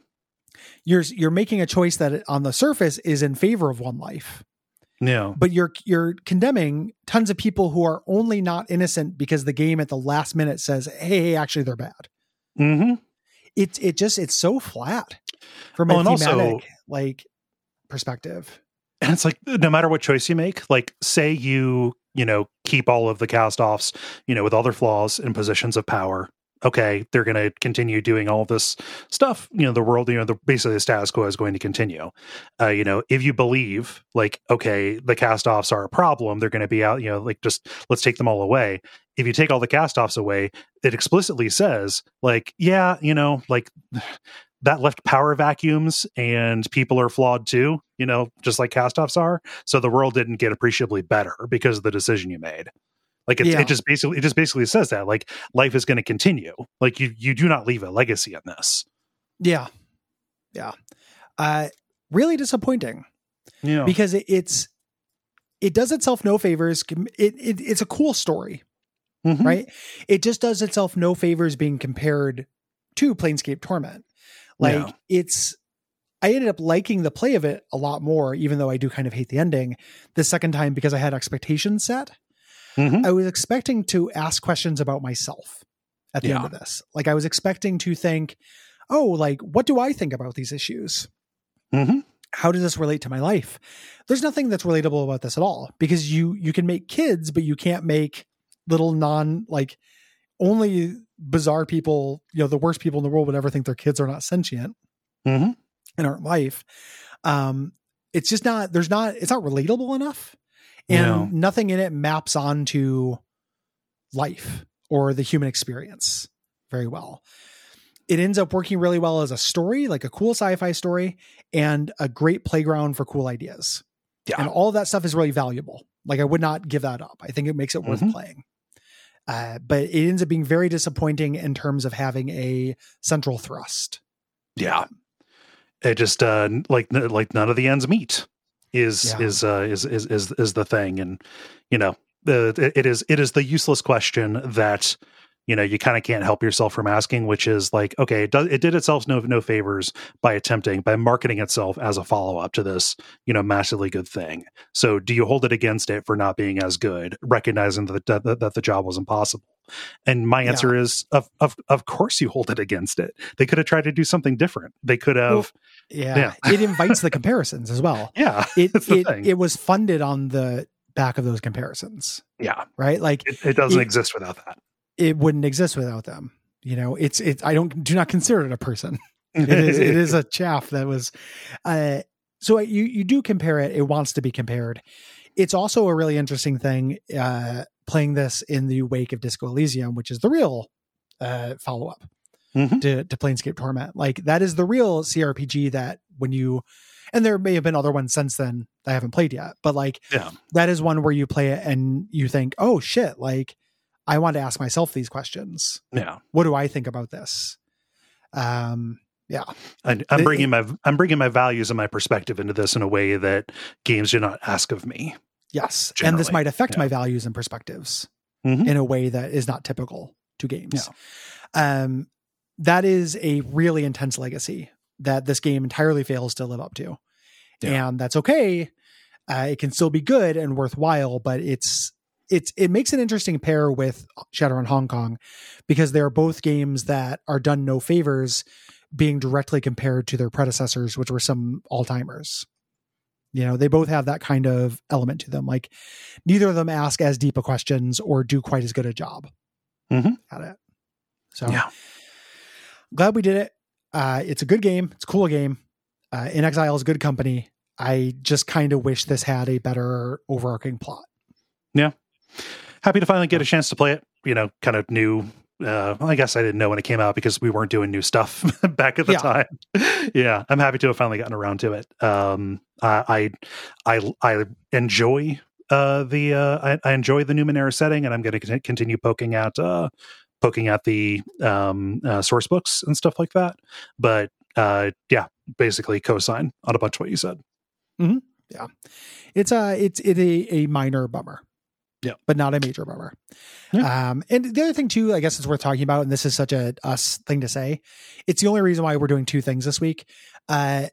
You're 0.85 1.01
you're 1.01 1.29
making 1.29 1.61
a 1.61 1.67
choice 1.67 1.97
that 1.97 2.23
on 2.27 2.41
the 2.41 2.51
surface 2.53 2.97
is 2.99 3.21
in 3.21 3.35
favor 3.35 3.69
of 3.69 3.79
one 3.79 3.99
life, 3.99 4.43
Yeah. 5.07 5.33
but 5.37 5.51
you're 5.51 5.71
you're 5.85 6.15
condemning 6.25 6.93
tons 7.05 7.29
of 7.29 7.37
people 7.37 7.69
who 7.71 7.83
are 7.83 8.03
only 8.07 8.41
not 8.41 8.69
innocent 8.69 9.17
because 9.17 9.45
the 9.45 9.53
game 9.53 9.79
at 9.79 9.89
the 9.89 9.97
last 9.97 10.35
minute 10.35 10.59
says, 10.59 10.87
"Hey, 10.99 11.35
actually, 11.35 11.63
they're 11.63 11.75
bad." 11.75 12.07
hmm 12.57 12.93
It 13.55 13.77
it 13.81 13.97
just 13.97 14.17
it's 14.19 14.35
so 14.35 14.59
flat 14.59 15.19
from 15.75 15.87
Well, 15.89 15.97
a 15.97 15.99
and 16.01 16.09
also- 16.09 16.25
thematic 16.25 16.67
like 16.87 17.25
perspective. 17.89 18.59
and 19.01 19.11
it's 19.13 19.25
like 19.25 19.37
no 19.45 19.69
matter 19.69 19.89
what 19.89 20.01
choice 20.01 20.29
you 20.29 20.35
make 20.35 20.69
like 20.69 20.93
say 21.01 21.31
you 21.31 21.93
you 22.15 22.25
know 22.25 22.47
keep 22.65 22.87
all 22.87 23.09
of 23.09 23.19
the 23.19 23.27
cast 23.27 23.59
offs 23.59 23.91
you 24.27 24.33
know 24.35 24.43
with 24.43 24.53
all 24.53 24.63
their 24.63 24.71
flaws 24.73 25.19
in 25.19 25.33
positions 25.33 25.75
of 25.77 25.85
power 25.85 26.29
okay 26.63 27.05
they're 27.11 27.23
going 27.23 27.35
to 27.35 27.51
continue 27.61 28.01
doing 28.01 28.27
all 28.27 28.45
this 28.45 28.75
stuff 29.09 29.49
you 29.51 29.65
know 29.65 29.71
the 29.71 29.81
world 29.81 30.09
you 30.09 30.15
know 30.15 30.25
the 30.25 30.35
basically 30.45 30.73
the 30.73 30.79
status 30.79 31.11
quo 31.11 31.25
is 31.25 31.35
going 31.35 31.53
to 31.53 31.59
continue 31.59 32.09
uh 32.61 32.67
you 32.67 32.83
know 32.83 33.03
if 33.09 33.23
you 33.23 33.33
believe 33.33 34.03
like 34.13 34.39
okay 34.49 34.99
the 34.99 35.15
cast 35.15 35.47
offs 35.47 35.71
are 35.71 35.83
a 35.83 35.89
problem 35.89 36.39
they're 36.39 36.49
going 36.49 36.61
to 36.61 36.67
be 36.67 36.83
out 36.83 37.01
you 37.01 37.09
know 37.09 37.19
like 37.19 37.39
just 37.41 37.67
let's 37.89 38.01
take 38.01 38.17
them 38.17 38.27
all 38.27 38.41
away 38.41 38.81
if 39.17 39.27
you 39.27 39.33
take 39.33 39.51
all 39.51 39.59
the 39.59 39.67
cast 39.67 39.97
offs 39.97 40.17
away 40.17 40.49
it 40.83 40.93
explicitly 40.93 41.49
says 41.49 42.03
like 42.21 42.53
yeah 42.57 42.97
you 43.01 43.13
know 43.13 43.41
like 43.49 43.69
that 44.63 44.79
left 44.79 45.03
power 45.03 45.35
vacuums 45.35 46.05
and 46.15 46.69
people 46.71 46.99
are 46.99 47.09
flawed 47.09 47.45
too, 47.45 47.79
you 47.97 48.05
know, 48.05 48.29
just 48.41 48.59
like 48.59 48.71
cast 48.71 48.97
offs 48.97 49.17
are. 49.17 49.41
So 49.65 49.79
the 49.79 49.89
world 49.89 50.13
didn't 50.13 50.37
get 50.37 50.53
appreciably 50.53 51.01
better 51.01 51.35
because 51.49 51.77
of 51.77 51.83
the 51.83 51.91
decision 51.91 52.31
you 52.31 52.39
made. 52.39 52.69
Like 53.27 53.39
it, 53.39 53.47
Yeah. 53.47 53.61
it 53.61 53.67
just 53.67 53.83
basically 53.85 54.17
it 54.17 54.21
just 54.21 54.35
basically 54.35 54.65
says 54.65 54.89
that 54.89 55.07
like 55.07 55.29
life 55.53 55.75
is 55.75 55.85
going 55.85 55.95
to 55.97 56.03
continue. 56.03 56.53
Like 56.81 56.99
you 56.99 57.13
you 57.17 57.33
do 57.33 57.47
not 57.47 57.65
leave 57.65 57.83
a 57.83 57.89
legacy 57.89 58.33
in 58.33 58.41
this. 58.45 58.85
Yeah, 59.39 59.67
yeah. 60.53 60.71
Uh, 61.37 61.69
really 62.11 62.37
disappointing 62.37 63.05
Yeah. 63.61 63.83
because 63.85 64.13
it, 64.13 64.25
it's 64.27 64.67
it 65.61 65.73
does 65.73 65.91
itself 65.91 66.23
no 66.25 66.37
favors. 66.37 66.83
It, 67.17 67.35
it 67.39 67.61
it's 67.61 67.81
a 67.81 67.85
cool 67.85 68.13
story, 68.13 68.63
Mhm. 69.25 69.43
right? 69.43 69.71
It 70.07 70.21
just 70.21 70.41
does 70.41 70.61
itself 70.61 70.97
no 70.97 71.15
favors 71.15 71.55
being 71.55 71.79
compared 71.79 72.45
to 72.97 73.15
Planescape 73.15 73.61
Torment. 73.61 74.03
Like 74.59 74.73
Yeah. 74.75 74.91
it's 75.09 75.55
I 76.21 76.33
ended 76.33 76.47
up 76.49 76.59
liking 76.59 77.03
the 77.03 77.11
play 77.11 77.35
of 77.35 77.43
it 77.43 77.63
a 77.73 77.77
lot 77.77 78.01
more, 78.01 78.33
even 78.35 78.57
though 78.57 78.69
I 78.69 78.77
do 78.77 78.89
kind 78.89 79.07
of 79.07 79.13
hate 79.13 79.27
the 79.29 79.39
ending 79.39 79.75
the 80.15 80.23
second 80.23 80.51
time 80.53 80.73
because 80.73 80.93
I 80.93 80.97
had 80.97 81.13
expectations 81.13 81.85
set. 81.85 82.11
Mhm. 82.77 83.05
I 83.05 83.11
was 83.11 83.25
expecting 83.27 83.83
to 83.85 84.11
ask 84.11 84.41
questions 84.41 84.79
about 84.81 85.01
myself 85.01 85.63
at 86.13 86.21
the 86.23 86.31
end 86.31 86.45
of 86.45 86.51
this. 86.51 86.81
Like 86.93 87.07
I 87.07 87.13
was 87.13 87.25
expecting 87.25 87.77
to 87.79 87.95
think, 87.95 88.37
oh, 88.89 89.05
like 89.05 89.41
what 89.41 89.65
do 89.65 89.79
I 89.79 89.93
think 89.93 90.13
about 90.13 90.35
these 90.35 90.51
issues? 90.51 91.07
Mhm. 91.73 92.03
How 92.35 92.51
does 92.51 92.61
this 92.63 92.77
relate 92.77 93.01
to 93.01 93.09
my 93.09 93.19
life? 93.19 93.59
There's 94.07 94.23
nothing 94.23 94.49
that's 94.49 94.63
relatable 94.63 95.03
about 95.03 95.21
this 95.21 95.37
at 95.37 95.43
all 95.43 95.71
because 95.79 96.11
you 96.11 96.33
you 96.33 96.51
can 96.53 96.65
make 96.65 96.87
kids, 96.87 97.31
but 97.31 97.43
you 97.43 97.55
can't 97.55 97.83
make 97.85 98.25
little 98.67 98.93
non 98.93 99.45
like 99.49 99.77
only 100.39 100.95
bizarre 101.19 101.65
people, 101.65 102.23
you 102.33 102.39
know, 102.43 102.47
the 102.47 102.57
worst 102.57 102.79
people 102.79 102.99
in 102.99 103.03
the 103.03 103.09
world 103.09 103.27
would 103.27 103.35
ever 103.35 103.49
think 103.49 103.65
their 103.65 103.75
kids 103.75 103.99
are 103.99 104.07
not 104.07 104.23
sentient 104.23 104.75
Mhm. 105.27 105.55
and 105.97 106.07
aren't 106.07 106.23
life. 106.23 106.63
Um, 107.23 107.73
it's 108.13 108.29
just 108.29 108.45
not 108.45 108.73
there's 108.73 108.89
not 108.89 109.15
it's 109.15 109.31
not 109.31 109.43
relatable 109.43 109.95
enough, 109.95 110.35
and 110.89 111.05
No. 111.07 111.29
nothing 111.31 111.69
in 111.69 111.79
it 111.79 111.91
maps 111.91 112.35
onto 112.35 113.17
life 114.13 114.65
or 114.89 115.13
the 115.13 115.21
human 115.23 115.47
experience 115.49 116.27
very 116.71 116.87
well. 116.87 117.21
It 118.07 118.19
ends 118.19 118.37
up 118.37 118.53
working 118.53 118.79
really 118.79 118.99
well 118.99 119.21
as 119.21 119.31
a 119.31 119.37
story, 119.37 119.87
like 119.87 120.03
a 120.03 120.09
cool 120.09 120.31
sci-fi 120.31 120.71
story, 120.73 121.17
and 121.53 121.91
a 121.99 122.09
great 122.09 122.43
playground 122.45 122.95
for 122.97 123.05
cool 123.05 123.27
ideas. 123.27 123.83
Yeah. 124.27 124.35
And 124.39 124.49
all 124.49 124.71
that 124.73 124.87
stuff 124.87 125.05
is 125.05 125.15
really 125.15 125.31
valuable. 125.31 125.85
Like 126.05 126.19
I 126.19 126.25
would 126.25 126.41
not 126.41 126.67
give 126.67 126.81
that 126.81 127.01
up. 127.01 127.21
I 127.21 127.27
think 127.27 127.47
it 127.47 127.55
makes 127.55 127.75
it 127.75 127.83
worth 127.83 128.01
Mhm. 128.01 128.11
playing. 128.11 128.43
Uh, 129.25 129.57
but 129.59 129.83
it 129.83 130.07
ends 130.09 130.21
up 130.21 130.27
being 130.27 130.43
very 130.43 130.67
disappointing 130.67 131.35
in 131.35 131.53
terms 131.53 131.85
of 131.85 131.93
having 131.93 132.27
a 132.29 132.75
central 133.01 133.37
thrust. 133.37 134.01
Yeah. 134.57 134.85
It 135.81 135.95
just 135.95 136.21
uh 136.21 136.49
like 136.69 136.87
like 136.91 137.33
none 137.33 137.49
of 137.49 137.55
the 137.55 137.67
ends 137.69 137.87
meet 137.87 138.27
is 138.73 139.15
Yeah. 139.19 139.25
is 139.27 139.43
uh 139.43 139.67
is 139.69 139.85
is 139.85 140.05
is 140.07 140.31
is 140.33 140.53
the 140.53 140.65
thing 140.65 140.99
and 140.99 141.21
you 141.71 141.77
know 141.77 141.95
it- 142.25 142.59
it 142.75 142.85
is 142.85 143.03
it 143.09 143.19
is 143.19 143.31
the 143.33 143.43
useless 143.43 143.81
question 143.81 144.41
that 144.43 144.97
you 145.47 145.55
know 145.55 145.63
you 145.63 145.77
kind 145.77 145.97
of 145.97 146.03
can't 146.03 146.23
help 146.23 146.41
yourself 146.41 146.73
from 146.73 146.87
asking 146.87 147.27
which 147.27 147.47
is 147.47 147.73
like 147.73 147.93
okay 147.99 148.23
it 148.23 148.31
does 148.31 148.47
it 148.47 148.61
did 148.61 148.73
itself 148.75 149.07
no 149.07 149.19
no 149.19 149.41
favors 149.41 149.91
by 150.21 150.33
attempting 150.33 150.81
by 150.81 150.95
marketing 150.95 151.39
itself 151.39 151.77
as 151.77 151.97
a 151.97 152.03
follow-up 152.03 152.51
to 152.53 152.63
this 152.63 152.95
you 153.25 153.33
know 153.33 153.43
massively 153.43 153.89
good 153.89 154.07
thing 154.07 154.45
so 154.73 154.99
do 154.99 155.13
you 155.13 155.25
hold 155.25 155.43
it 155.45 155.51
against 155.51 155.89
it 155.89 156.05
for 156.05 156.15
not 156.15 156.37
being 156.37 156.59
as 156.59 156.77
good 156.77 157.17
recognizing 157.21 157.85
that 157.85 158.05
that, 158.05 158.23
that 158.39 158.53
the 158.53 158.61
job 158.61 158.85
was 158.85 158.97
impossible 158.97 159.43
and 160.05 160.27
my 160.27 160.43
Yeah. 160.43 160.49
answer 160.51 160.75
is 160.75 161.05
of, 161.11 161.29
of 161.39 161.55
of 161.69 161.85
course 161.85 162.19
you 162.21 162.29
hold 162.29 162.49
it 162.49 162.59
against 162.59 162.99
it 162.99 163.13
they 163.37 163.45
could 163.45 163.57
have 163.57 163.65
tried 163.67 163.83
to 163.85 163.91
do 163.91 164.03
something 164.03 164.37
different 164.37 164.73
they 164.83 164.97
could 164.97 165.15
have 165.15 165.31
Well, 165.31 165.45
Yeah. 165.89 166.33
Yeah. 166.43 166.51
it 166.53 166.61
invites 166.61 167.01
the 167.01 167.09
comparisons 167.09 167.69
as 167.69 167.81
well. 167.81 168.11
yeah 168.15 168.45
It 168.57 168.71
it, 168.89 169.07
it 169.27 169.37
was 169.37 169.55
funded 169.55 170.01
on 170.01 170.29
the 170.29 170.67
back 170.95 171.17
of 171.17 171.25
those 171.25 171.41
comparisons, 171.41 172.23
yeah 172.39 172.65
right? 172.77 173.01
Like 173.01 173.23
it, 173.27 173.43
it 173.45 173.55
doesn't 173.55 173.79
It- 173.79 173.83
exist 173.83 174.13
without 174.13 174.35
that 174.45 174.57
it 174.97 175.17
wouldn't 175.17 175.45
exist 175.45 175.75
without 175.77 176.03
them. 176.05 176.31
You 176.61 176.75
know, 176.75 176.95
it's 176.95 177.19
it's 177.19 177.43
I 177.43 177.53
don't 177.53 177.83
do 177.83 177.95
not 177.95 178.07
consider 178.07 178.45
it 178.45 178.51
a 178.51 178.57
person. 178.57 178.97
It 179.35 179.49
is 179.49 179.79
it 179.79 179.95
is 179.95 180.13
a 180.13 180.23
chaff 180.23 180.69
that 180.69 180.85
was 180.85 181.11
uh 181.65 182.01
so 182.39 182.59
you 182.59 182.83
you 182.83 183.03
do 183.03 183.23
compare 183.23 183.57
it, 183.59 183.75
it 183.75 183.81
wants 183.81 184.13
to 184.13 184.21
be 184.21 184.29
compared. 184.31 184.79
It's 185.35 185.55
also 185.55 185.87
a 185.87 185.95
really 185.95 186.17
interesting 186.17 186.59
thing 186.59 186.99
uh 187.17 187.63
playing 187.87 188.13
this 188.13 188.43
in 188.43 188.67
the 188.67 188.83
wake 188.83 189.11
of 189.11 189.21
Disco 189.21 189.47
Elysium, 189.47 189.95
which 189.95 190.11
is 190.11 190.19
the 190.19 190.29
real 190.29 190.67
uh 191.19 191.55
follow 191.59 191.87
up. 191.87 192.03
Mhm. 192.55 192.81
to, 192.81 193.03
to 193.05 193.17
Planescape 193.17 193.55
Torment. 193.55 193.95
Like 193.95 194.23
that 194.25 194.43
is 194.43 194.53
the 194.53 194.63
real 194.65 195.01
CRPG 195.03 195.71
that 195.71 195.97
when 196.19 196.31
you, 196.31 196.61
and 197.11 197.25
there 197.25 197.39
may 197.39 197.55
have 197.55 197.63
been 197.63 197.75
other 197.75 197.91
ones 197.91 198.13
since 198.13 198.37
then 198.37 198.67
that 198.85 198.91
I 198.91 198.93
haven't 198.93 199.09
played 199.09 199.33
yet, 199.33 199.53
but 199.63 199.73
like 199.73 199.99
Yeah. 200.11 200.29
that 200.51 200.69
is 200.69 200.79
one 200.79 201.01
where 201.01 201.11
you 201.11 201.25
play 201.25 201.47
it 201.47 201.65
and 201.65 202.05
you 202.11 202.27
think, 202.27 202.53
oh 202.59 202.79
shit, 202.79 203.17
like 203.17 203.55
I 204.05 204.17
want 204.19 204.33
to 204.35 204.39
ask 204.41 204.59
myself 204.59 204.93
these 204.93 205.09
questions. 205.09 205.81
yeah 205.93 206.19
What 206.31 206.43
do 206.43 206.55
I 206.55 206.67
think 206.67 206.87
about 206.87 207.09
this? 207.11 207.57
Um, 208.33 208.99
yeah, 209.29 209.43
I, 209.85 209.99
I'm 210.09 210.23
bringing 210.23 210.49
my 210.49 210.65
I'm 210.83 210.97
bringing 210.97 211.17
my 211.17 211.29
values 211.29 211.69
and 211.69 211.77
my 211.77 211.87
perspective 211.87 212.39
into 212.39 212.53
this 212.53 212.75
in 212.75 212.81
a 212.81 212.87
way 212.87 213.15
that 213.15 213.51
games 213.85 214.11
do 214.11 214.19
not 214.19 214.39
ask 214.45 214.71
of 214.71 214.85
me. 214.85 215.15
yes, 215.53 215.93
and 216.03 216.17
this 216.19 216.31
might 216.31 216.47
affect 216.47 216.73
yeah. 216.73 216.79
my 216.79 216.87
values 216.87 217.25
and 217.25 217.33
perspectives 217.33 218.07
Mhm. 218.45 218.67
in 218.67 218.75
a 218.75 218.83
way 218.83 219.07
that 219.09 219.31
is 219.31 219.47
not 219.47 219.63
typical 219.63 220.15
to 220.39 220.47
games. 220.47 220.89
Um, 221.53 222.07
that 222.57 222.83
is 222.85 223.17
a 223.21 223.39
really 223.41 223.85
intense 223.85 224.17
legacy 224.17 224.69
that 224.99 225.25
this 225.25 225.39
game 225.39 225.63
entirely 225.63 226.03
fails 226.03 226.33
to 226.35 226.45
live 226.45 226.59
up 226.59 226.73
to. 226.75 226.97
Yeah. 227.61 227.87
And 227.87 227.97
that's 227.99 228.15
okay. 228.17 228.69
Uh, 229.29 229.47
it 229.51 229.59
can 229.59 229.71
still 229.71 229.89
be 229.89 230.01
good 230.01 230.35
and 230.35 230.57
worthwhile, 230.57 231.19
but 231.19 231.39
it's 231.39 231.93
it's 232.29 232.51
it 232.57 232.71
makes 232.71 232.93
an 232.93 232.99
interesting 232.99 233.39
pair 233.39 233.71
with 233.71 234.05
Shadow 234.31 234.55
Shadowrun 234.55 234.67
Hong 234.67 234.87
Kong 234.87 235.17
because 235.67 235.91
they're 235.91 236.09
both 236.09 236.41
games 236.41 236.85
that 236.85 237.19
are 237.27 237.39
done 237.39 237.65
no 237.65 237.79
favors 237.79 238.43
being 238.95 239.19
directly 239.19 239.59
compared 239.59 240.07
to 240.07 240.17
their 240.17 240.29
predecessors, 240.29 240.97
which 240.97 241.09
were 241.11 241.19
some 241.19 241.61
all 241.69 241.83
timers. 241.85 242.45
You 243.33 243.45
know, 243.45 243.57
they 243.57 243.67
both 243.67 243.87
have 243.89 244.05
that 244.05 244.21
kind 244.21 244.45
of 244.45 244.79
element 244.91 245.21
to 245.21 245.31
them. 245.31 245.45
Like 245.47 245.71
neither 246.25 246.47
of 246.49 246.55
them 246.55 246.69
ask 246.69 247.01
as 247.01 247.17
deep 247.17 247.37
a 247.37 247.41
questions 247.41 247.99
or 247.99 248.23
do 248.23 248.41
quite 248.41 248.63
as 248.63 248.73
good 248.73 248.85
a 248.85 248.93
job 248.93 249.27
Mhm. 249.91 250.17
at 250.31 250.41
it. 250.41 250.55
So 251.33 251.49
Yeah. 251.49 251.69
glad 252.95 253.15
we 253.15 253.21
did 253.23 253.35
it. 253.37 253.51
Uh, 253.91 254.21
it's 254.25 254.41
a 254.41 254.45
good 254.45 254.61
game. 254.61 254.89
It's 254.93 255.03
a 255.03 255.07
cool 255.07 255.27
game. 255.27 255.57
Uh, 256.11 256.29
In 256.31 256.45
Exile 256.45 256.75
is 256.75 256.83
good 256.83 256.99
company. 256.99 257.49
I 257.79 258.13
just 258.21 258.45
kind 258.45 258.71
of 258.71 258.85
wish 258.85 259.05
this 259.05 259.23
had 259.23 259.49
a 259.49 259.57
better 259.57 260.19
overarching 260.29 260.77
plot. 260.77 261.03
Happy 262.83 262.99
to 262.99 263.05
finally 263.05 263.27
get 263.27 263.41
a 263.41 263.45
chance 263.45 263.69
to 263.69 263.75
play 263.75 263.93
it. 263.93 264.03
You 264.25 264.33
know, 264.35 264.49
kind 264.61 264.75
of 264.77 264.89
new. 264.91 265.21
Uh, 265.63 265.95
well, 265.99 266.09
I 266.09 266.15
guess 266.15 266.35
I 266.35 266.41
didn't 266.41 266.57
know 266.57 266.69
when 266.69 266.79
it 266.79 266.83
came 266.83 266.99
out 266.99 267.15
because 267.15 267.39
we 267.39 267.49
weren't 267.49 267.71
doing 267.71 267.91
new 267.91 268.01
stuff 268.01 268.43
back 268.75 268.99
at 268.99 269.05
the 269.05 269.13
Yeah. 269.13 269.19
time. 269.19 270.11
yeah, 270.13 270.43
I'm 270.49 270.59
happy 270.59 270.77
to 270.79 270.87
have 270.87 270.97
finally 270.97 271.17
gotten 271.19 271.33
around 271.33 271.59
to 271.61 271.73
it. 271.73 271.85
Um, 272.03 272.59
I 272.81 273.31
I 273.85 273.99
I, 274.21 274.39
I 274.39 274.45
enjoy 274.75 275.39
uh, 275.69 276.03
the 276.03 276.33
uh, 276.33 276.59
I, 276.83 276.89
I 276.89 276.93
enjoy 276.93 277.23
the 277.23 277.33
Numenera 277.33 277.73
setting, 277.73 278.03
and 278.05 278.13
I'm 278.13 278.21
going 278.21 278.37
to 278.37 278.59
continue 278.59 278.97
poking 278.97 279.35
at 279.35 279.57
uh, 279.57 279.89
poking 280.41 280.67
at 280.67 280.83
the 280.83 281.21
um, 281.41 282.01
uh, 282.05 282.21
source 282.21 282.47
books 282.47 282.83
and 282.85 282.97
stuff 282.97 283.17
like 283.17 283.31
that. 283.33 283.55
But 283.97 284.31
uh, 284.57 284.91
yeah, 285.09 285.27
basically 285.57 286.01
cosign 286.01 286.49
on 286.65 286.75
a 286.75 286.79
bunch 286.79 286.97
of 286.97 286.99
what 287.01 287.09
you 287.09 287.15
said. 287.17 287.39
Yeah. 287.99 288.67
It's 289.33 289.51
a 289.51 289.81
it's 289.81 289.99
it 290.01 290.17
a, 290.17 290.53
a 290.53 290.67
minor 290.67 291.07
bummer. 291.07 291.41
Yeah. 292.03 292.13
But 292.27 292.37
not 292.37 292.53
a 292.53 292.59
major 292.59 292.85
bummer. 292.85 293.13
Yeah. 293.71 294.11
Um, 294.11 294.23
and 294.29 294.53
the 294.53 294.61
other 294.61 294.73
thing 294.73 294.87
too, 294.89 295.13
I 295.13 295.19
guess 295.21 295.39
it's 295.39 295.47
worth 295.47 295.61
talking 295.61 295.81
about, 295.83 296.01
and 296.03 296.11
this 296.11 296.25
is 296.25 296.35
such 296.35 296.51
a 296.51 296.73
us 296.83 297.17
thing 297.25 297.41
to 297.41 297.47
say. 297.47 297.81
It's 298.27 298.41
the 298.41 298.47
only 298.49 298.61
reason 298.61 298.83
why 298.83 298.95
we're 298.97 299.07
doing 299.07 299.25
two 299.25 299.41
things 299.41 299.65
this 299.65 299.79
week. 299.81 300.05
Uh, 300.49 300.87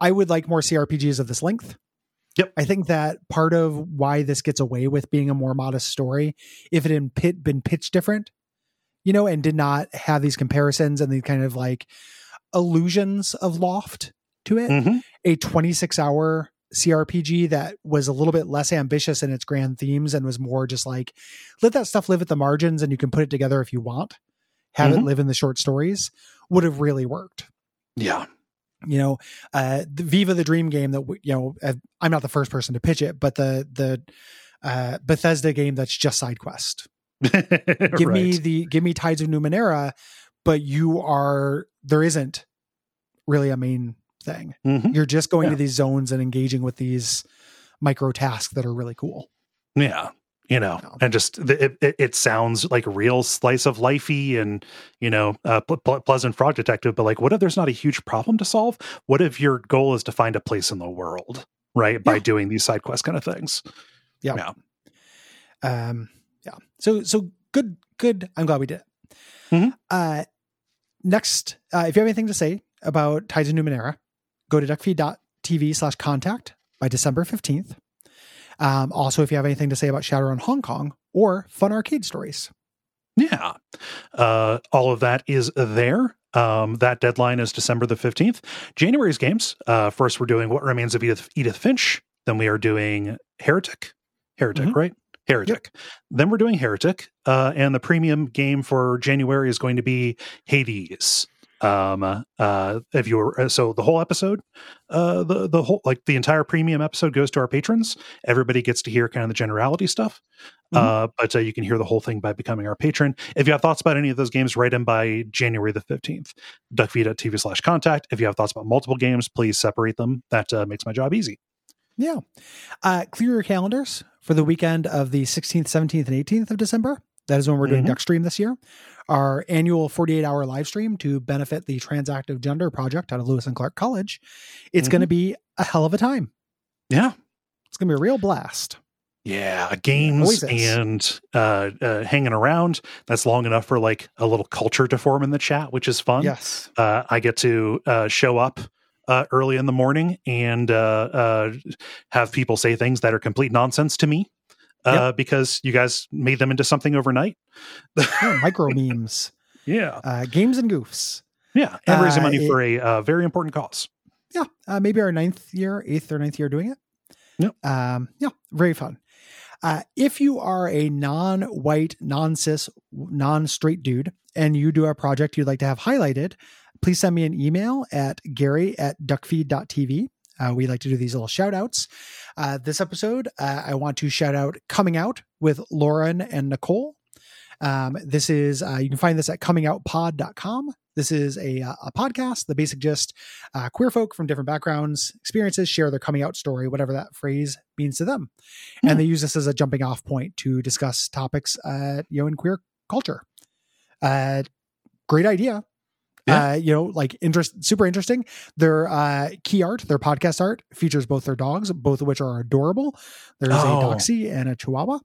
I 0.00 0.10
would 0.10 0.30
like 0.30 0.48
more 0.48 0.60
CRPGs 0.60 1.20
of 1.20 1.28
this 1.28 1.42
length. 1.42 1.76
Yep. 2.36 2.52
I 2.56 2.64
think 2.64 2.86
that 2.88 3.18
part 3.28 3.52
of 3.54 3.76
why 3.76 4.22
this 4.24 4.42
gets 4.42 4.58
away 4.58 4.88
with 4.88 5.10
being 5.10 5.30
a 5.30 5.34
more 5.34 5.54
modest 5.54 5.88
story, 5.88 6.34
if 6.72 6.84
it 6.84 6.90
had 6.90 7.14
pit, 7.14 7.44
been 7.44 7.62
pitched 7.62 7.92
different, 7.92 8.30
you 9.04 9.12
know, 9.12 9.26
and 9.28 9.42
did 9.42 9.54
not 9.54 9.94
have 9.94 10.20
these 10.22 10.34
comparisons 10.36 11.00
and 11.00 11.12
these 11.12 11.22
kind 11.22 11.44
of 11.44 11.54
like 11.54 11.86
illusions 12.54 13.34
of 13.34 13.58
loft 13.58 14.12
to 14.46 14.58
it, 14.58 14.70
Mhm. 14.70 15.02
a 15.24 15.36
26 15.36 15.98
hour 15.98 16.50
CRPG 16.74 17.48
that 17.50 17.76
was 17.84 18.08
a 18.08 18.12
little 18.12 18.32
bit 18.32 18.46
less 18.46 18.72
ambitious 18.72 19.22
in 19.22 19.32
its 19.32 19.44
grand 19.44 19.78
themes 19.78 20.12
and 20.14 20.24
was 20.26 20.38
more 20.38 20.66
just 20.66 20.86
like 20.86 21.12
let 21.62 21.72
that 21.72 21.86
stuff 21.86 22.08
live 22.08 22.20
at 22.22 22.28
the 22.28 22.36
margins 22.36 22.82
and 22.82 22.90
you 22.92 22.98
can 22.98 23.10
put 23.10 23.22
it 23.22 23.30
together 23.30 23.60
if 23.60 23.72
you 23.72 23.80
want. 23.80 24.14
Have 24.74 24.92
it 24.92 24.98
Mhm. 24.98 25.04
live 25.04 25.18
in 25.20 25.26
the 25.28 25.34
short 25.34 25.58
stories 25.58 26.10
would 26.50 26.64
have 26.64 26.80
really 26.80 27.06
worked. 27.06 27.44
Yeah, 27.96 28.26
You 28.86 28.98
know, 28.98 29.18
uh, 29.52 29.84
the 29.90 30.02
Viva 30.02 30.34
the 30.34 30.44
Dream 30.44 30.68
game 30.68 30.90
that 30.90 31.00
w- 31.00 31.20
you 31.22 31.32
know 31.32 31.54
uh, 31.62 31.74
I'm 32.00 32.10
not 32.10 32.22
the 32.22 32.28
first 32.28 32.50
person 32.50 32.74
to 32.74 32.80
pitch 32.80 33.00
it, 33.02 33.18
but 33.20 33.36
the 33.36 33.66
the 33.72 34.02
uh, 34.62 34.98
Bethesda 35.04 35.52
game 35.52 35.74
that's 35.74 35.96
just 35.96 36.18
side 36.18 36.38
quest. 36.38 36.88
Give 37.22 38.10
me 38.10 38.36
the 38.38 38.66
give 38.66 38.82
me 38.82 38.92
Tides 38.94 39.20
of 39.22 39.28
Numenera, 39.28 39.92
but 40.44 40.60
you 40.60 41.00
are 41.00 41.66
there 41.82 42.02
isn't 42.02 42.44
really 43.26 43.48
a 43.50 43.56
main 43.56 43.94
thing. 44.24 44.54
Mhm. 44.66 44.94
You're 44.94 45.06
just 45.06 45.30
going 45.30 45.44
Yeah. 45.46 45.50
to 45.50 45.56
these 45.56 45.72
zones 45.74 46.10
and 46.12 46.20
engaging 46.22 46.62
with 46.62 46.76
these 46.76 47.24
micro 47.80 48.10
tasks 48.12 48.52
that 48.54 48.64
are 48.66 48.74
really 48.74 48.94
cool. 48.94 49.30
Yeah. 49.76 50.10
You 50.50 50.60
know, 50.60 50.78
No. 50.82 50.96
and 51.00 51.10
just 51.12 51.38
it, 51.38 51.78
it, 51.80 51.94
it 51.98 52.14
sounds 52.14 52.70
like 52.70 52.86
a 52.86 52.90
real 52.90 53.22
slice 53.22 53.64
of 53.64 53.78
lifey 53.78 54.38
and, 54.38 54.62
you 55.00 55.08
know, 55.08 55.36
uh, 55.44 55.60
ple- 55.62 56.00
pleasant 56.00 56.34
fraud 56.36 56.54
detective. 56.54 56.94
But 56.94 57.04
like, 57.04 57.18
what 57.20 57.32
if 57.32 57.40
there's 57.40 57.56
not 57.56 57.68
a 57.68 57.72
huge 57.72 58.04
problem 58.04 58.36
to 58.38 58.44
solve? 58.44 58.76
What 59.06 59.22
if 59.22 59.40
your 59.40 59.60
goal 59.68 59.94
is 59.94 60.02
to 60.04 60.12
find 60.12 60.36
a 60.36 60.40
place 60.40 60.70
in 60.70 60.78
the 60.78 60.88
world, 60.88 61.46
right? 61.74 62.02
By 62.04 62.14
Yeah. 62.14 62.20
doing 62.20 62.48
these 62.48 62.62
side 62.62 62.82
quest 62.82 63.04
kind 63.04 63.16
of 63.16 63.24
things. 63.24 63.62
Yeah. 64.20 64.52
Yeah. 65.62 65.88
Um, 65.90 66.10
yeah. 66.44 66.56
So 66.78 67.02
so 67.02 67.30
good, 67.52 67.76
good. 67.98 68.28
I'm 68.36 68.44
glad 68.46 68.60
we 68.60 68.66
did 68.66 68.80
it. 68.82 69.16
Mhm. 69.50 69.72
Uh, 69.90 70.24
next, 71.02 71.56
uh, 71.72 71.86
if 71.88 71.96
you 71.96 72.00
have 72.00 72.06
anything 72.06 72.26
to 72.26 72.34
say 72.34 72.62
about 72.82 73.28
Tides 73.30 73.48
of 73.48 73.54
Numenera, 73.54 73.96
go 74.50 74.60
to 74.60 74.66
duckfeed.tv 74.66 75.74
slash 75.76 75.94
contact 75.96 76.54
by 76.80 76.88
December 76.88 77.24
15th. 77.24 77.76
Um, 78.58 78.92
also, 78.92 79.22
if 79.22 79.30
you 79.30 79.36
have 79.36 79.46
anything 79.46 79.70
to 79.70 79.76
say 79.76 79.88
about 79.88 80.02
Shadowrun 80.02 80.40
Hong 80.40 80.62
Kong 80.62 80.94
or 81.12 81.46
fun 81.48 81.72
arcade 81.72 82.04
stories. 82.04 82.50
Yeah. 83.16 83.54
Uh, 84.12 84.58
all 84.72 84.92
of 84.92 85.00
that 85.00 85.22
is 85.26 85.50
there. 85.56 86.16
Um, 86.34 86.76
that 86.76 87.00
deadline 87.00 87.38
is 87.40 87.52
December 87.52 87.86
the 87.86 87.94
15th. 87.94 88.40
January's 88.74 89.18
games. 89.18 89.54
Uh, 89.66 89.90
first, 89.90 90.18
we're 90.18 90.26
doing 90.26 90.48
What 90.48 90.62
Remains 90.64 90.94
of 90.94 91.02
Edith, 91.04 91.28
Edith 91.36 91.56
Finch. 91.56 92.02
Then 92.26 92.38
we 92.38 92.48
are 92.48 92.58
doing 92.58 93.16
Heretic. 93.40 93.92
Heretic, 94.38 94.66
Mhm. 94.70 94.74
right? 94.74 94.92
Heretic. 95.28 95.70
Then 96.10 96.28
we're 96.30 96.38
doing 96.38 96.54
Heretic. 96.58 97.08
Uh, 97.24 97.52
and 97.54 97.74
the 97.74 97.80
premium 97.80 98.26
game 98.26 98.62
for 98.62 98.98
January 98.98 99.48
is 99.48 99.58
going 99.58 99.76
to 99.76 99.82
be 99.82 100.16
Hades. 100.44 101.26
Um, 101.64 102.24
uh, 102.38 102.80
if 102.92 103.08
you 103.08 103.16
were, 103.16 103.40
uh, 103.40 103.48
so 103.48 103.72
the 103.72 103.82
whole 103.82 104.00
episode, 104.00 104.40
uh, 104.90 105.24
the, 105.24 105.48
the 105.48 105.62
whole, 105.62 105.80
like 105.84 106.04
the 106.04 106.14
entire 106.16 106.44
premium 106.44 106.80
episode 106.82 107.12
goes 107.14 107.30
to 107.32 107.40
our 107.40 107.48
patrons. 107.48 107.96
Everybody 108.26 108.60
gets 108.62 108.82
to 108.82 108.90
hear 108.90 109.08
kind 109.08 109.24
of 109.24 109.28
the 109.30 109.34
generality 109.34 109.86
stuff. 109.86 110.20
Uh, 110.72 111.06
but 111.16 111.36
uh, 111.36 111.38
you 111.38 111.52
can 111.52 111.62
hear 111.62 111.78
the 111.78 111.84
whole 111.84 112.00
thing 112.00 112.18
by 112.18 112.32
becoming 112.32 112.66
our 112.66 112.74
patron. 112.74 113.14
If 113.36 113.46
you 113.46 113.52
have 113.52 113.60
thoughts 113.62 113.80
about 113.80 113.96
any 113.96 114.10
of 114.10 114.16
those 114.16 114.30
games, 114.30 114.56
write 114.56 114.72
them 114.72 114.84
by 114.84 115.24
January 115.30 115.70
the 115.70 115.82
15th. 115.82 116.32
Duckfeed.tv 116.74 117.38
slash 117.38 117.60
contact. 117.60 118.08
If 118.10 118.18
you 118.18 118.26
have 118.26 118.34
thoughts 118.34 118.50
about 118.50 118.66
multiple 118.66 118.96
games, 118.96 119.28
please 119.28 119.56
separate 119.56 119.96
them. 119.96 120.24
That 120.30 120.52
uh, 120.52 120.66
makes 120.66 120.84
my 120.84 120.92
job 120.92 121.14
easy. 121.14 121.38
Yeah. 121.96 122.20
Uh, 122.82 123.04
clear 123.12 123.30
your 123.30 123.42
calendars 123.44 124.02
for 124.20 124.34
the 124.34 124.42
weekend 124.42 124.88
of 124.88 125.12
the 125.12 125.22
16th, 125.22 125.66
17th, 125.66 126.08
and 126.08 126.26
18th 126.26 126.50
of 126.50 126.56
December. 126.56 127.02
That 127.28 127.38
is 127.38 127.48
when 127.48 127.58
we're 127.58 127.68
doing 127.68 127.84
Mhm. 127.84 127.88
Duck 127.88 128.00
Stream 128.00 128.22
this 128.22 128.38
year. 128.40 128.56
Our 129.08 129.44
annual 129.48 129.88
48 129.88 130.24
hour 130.24 130.46
live 130.46 130.66
stream 130.66 130.96
to 130.98 131.20
benefit 131.20 131.66
the 131.66 131.78
Transactive 131.80 132.40
Gender 132.40 132.70
Project 132.70 133.12
out 133.12 133.20
of 133.20 133.28
Lewis 133.28 133.46
and 133.46 133.54
Clark 133.54 133.74
College. 133.74 134.20
It's 134.72 134.88
Mhm. 134.88 134.92
going 134.92 135.00
to 135.02 135.06
be 135.06 135.36
a 135.58 135.64
hell 135.64 135.84
of 135.84 135.92
a 135.94 135.98
time. 135.98 136.30
Yeah. 136.88 137.12
It's 137.66 137.76
going 137.76 137.88
to 137.88 137.94
be 137.94 137.98
a 137.98 138.00
real 138.00 138.18
blast. 138.18 138.78
Yeah, 139.26 139.74
games 139.76 140.20
always 140.22 140.44
and 140.44 141.20
uh, 141.32 141.70
uh, 141.80 142.04
hanging 142.04 142.34
around. 142.34 142.82
That's 143.06 143.24
long 143.24 143.46
enough 143.46 143.64
for 143.64 143.78
like 143.78 144.10
a 144.18 144.26
little 144.26 144.44
culture 144.44 144.86
to 144.86 144.98
form 144.98 145.22
in 145.22 145.30
the 145.30 145.38
chat, 145.38 145.72
which 145.72 145.88
is 145.88 145.98
fun. 145.98 146.24
Yes. 146.24 146.68
uh, 146.76 147.04
I 147.08 147.20
get 147.20 147.38
to 147.38 147.80
uh, 147.86 148.08
show 148.08 148.36
up 148.36 148.60
uh, 149.08 149.24
early 149.32 149.56
in 149.56 149.64
the 149.64 149.72
morning 149.72 150.18
and 150.26 150.70
uh, 150.70 150.74
uh, 150.74 151.52
have 152.12 152.32
people 152.32 152.58
say 152.58 152.76
things 152.76 153.00
that 153.00 153.14
are 153.14 153.18
complete 153.18 153.50
nonsense 153.50 153.96
to 153.98 154.06
me 154.06 154.30
uh, 154.84 155.12
because 155.12 155.60
you 155.62 155.72
guys 155.72 156.08
made 156.12 156.38
them 156.38 156.50
into 156.50 156.64
something 156.64 156.94
overnight. 156.94 157.36
Yeah, 157.96 158.38
micro 158.42 158.68
memes, 158.70 159.32
Yeah, 159.66 160.00
uh, 160.04 160.24
games 160.26 160.58
and 160.58 160.70
goofs. 160.70 161.22
yeah, 161.54 161.78
and 161.86 162.02
raising 162.02 162.22
Uh, 162.22 162.26
money 162.26 162.44
it- 162.44 162.48
for 162.48 162.60
a 162.60 162.78
uh, 162.78 163.02
very 163.02 163.24
important 163.24 163.54
cause. 163.54 163.88
Yeah. 164.34 164.44
Uh, 164.66 164.80
maybe 164.80 165.00
our 165.00 165.12
ninth 165.12 165.54
year, 165.54 165.84
eighth 165.86 166.10
or 166.10 166.18
ninth 166.18 166.38
year 166.40 166.48
doing 166.48 166.70
it. 166.72 166.78
Yep. 167.38 167.54
Um, 167.64 168.08
yeah. 168.18 168.30
Very 168.50 168.74
fun. 168.74 168.98
Uh, 169.62 169.82
if 169.96 170.20
you 170.20 170.40
are 170.40 170.68
a 170.68 170.90
non-white, 170.90 171.94
non-cis, 172.00 172.68
non-straight 172.92 173.82
dude 173.82 174.12
and 174.34 174.56
you 174.56 174.72
do 174.72 174.86
a 174.86 174.94
project 174.94 175.36
you'd 175.36 175.46
like 175.46 175.60
to 175.60 175.64
have 175.66 175.78
highlighted, 175.80 176.34
please 176.82 176.98
send 176.98 177.14
me 177.14 177.24
an 177.24 177.40
email 177.40 177.84
at 177.92 178.20
gary 178.34 178.76
at 178.78 179.00
duckfeed.tv. 179.00 180.08
Uh, 180.38 180.52
we 180.54 180.66
like 180.66 180.80
to 180.80 180.88
do 180.88 180.96
these 180.96 181.14
little 181.14 181.28
shout 181.28 181.54
outs. 181.54 181.88
Uh, 182.36 182.58
this 182.58 182.80
episode, 182.80 183.28
uh, 183.38 183.62
I 183.66 183.74
want 183.74 183.96
to 183.98 184.08
shout 184.08 184.34
out 184.34 184.56
Coming 184.68 184.96
Out 184.96 185.22
with 185.40 185.60
Lauren 185.70 186.20
and 186.20 186.48
Nicole. 186.48 186.96
Um, 187.60 187.96
this 188.04 188.28
is, 188.28 188.62
uh, 188.62 188.78
you 188.80 188.88
can 188.88 188.98
find 188.98 189.18
this 189.18 189.28
at 189.28 189.40
comingoutpod.com. 189.40 190.72
This 190.96 191.10
is 191.10 191.36
a, 191.38 191.62
uh, 191.62 191.74
a 191.84 191.92
podcast, 191.92 192.46
the 192.46 192.54
basic 192.54 192.78
gist. 192.78 193.14
Uh, 193.52 193.68
queer 193.68 193.90
folk 193.90 194.14
from 194.14 194.26
different 194.26 194.46
backgrounds, 194.46 195.12
experiences 195.20 195.68
share 195.68 195.90
their 195.90 195.98
coming 195.98 196.22
out 196.22 196.36
story, 196.36 196.68
whatever 196.68 196.92
that 196.92 197.14
phrase 197.14 197.58
means 197.76 197.96
to 197.96 198.04
them. 198.04 198.30
Hmm. 198.82 198.90
And 198.90 199.00
they 199.00 199.04
use 199.04 199.20
this 199.20 199.36
as 199.36 199.46
a 199.46 199.54
jumping 199.54 199.82
off 199.82 200.04
point 200.04 200.36
to 200.38 200.62
discuss 200.62 201.08
topics, 201.08 201.58
uh, 201.64 202.02
you 202.08 202.22
know, 202.22 202.26
in 202.26 202.34
queer 202.34 202.60
culture. 202.88 203.22
Uh, 204.02 204.44
great 205.08 205.26
idea. 205.26 205.64
Yeah. 206.26 206.50
Uh, 206.50 206.54
you 206.54 206.72
know, 206.72 206.84
like 206.84 207.16
interest, 207.20 207.62
super 207.64 207.86
interesting. 207.86 208.24
Their 208.56 208.88
uh, 208.88 209.30
key 209.44 209.62
art, 209.62 209.82
their 209.82 209.98
podcast 209.98 210.40
art 210.40 210.62
features 210.72 211.04
both 211.04 211.24
their 211.26 211.36
dogs, 211.36 211.70
both 211.72 212.00
of 212.00 212.06
which 212.06 212.20
are 212.22 212.40
adorable. 212.40 212.96
There's 213.40 213.52
Oh. 213.54 213.80
a 213.80 213.94
Doxy 213.94 214.32
and 214.32 214.48
a 214.48 214.56
Chihuahua, 214.56 215.00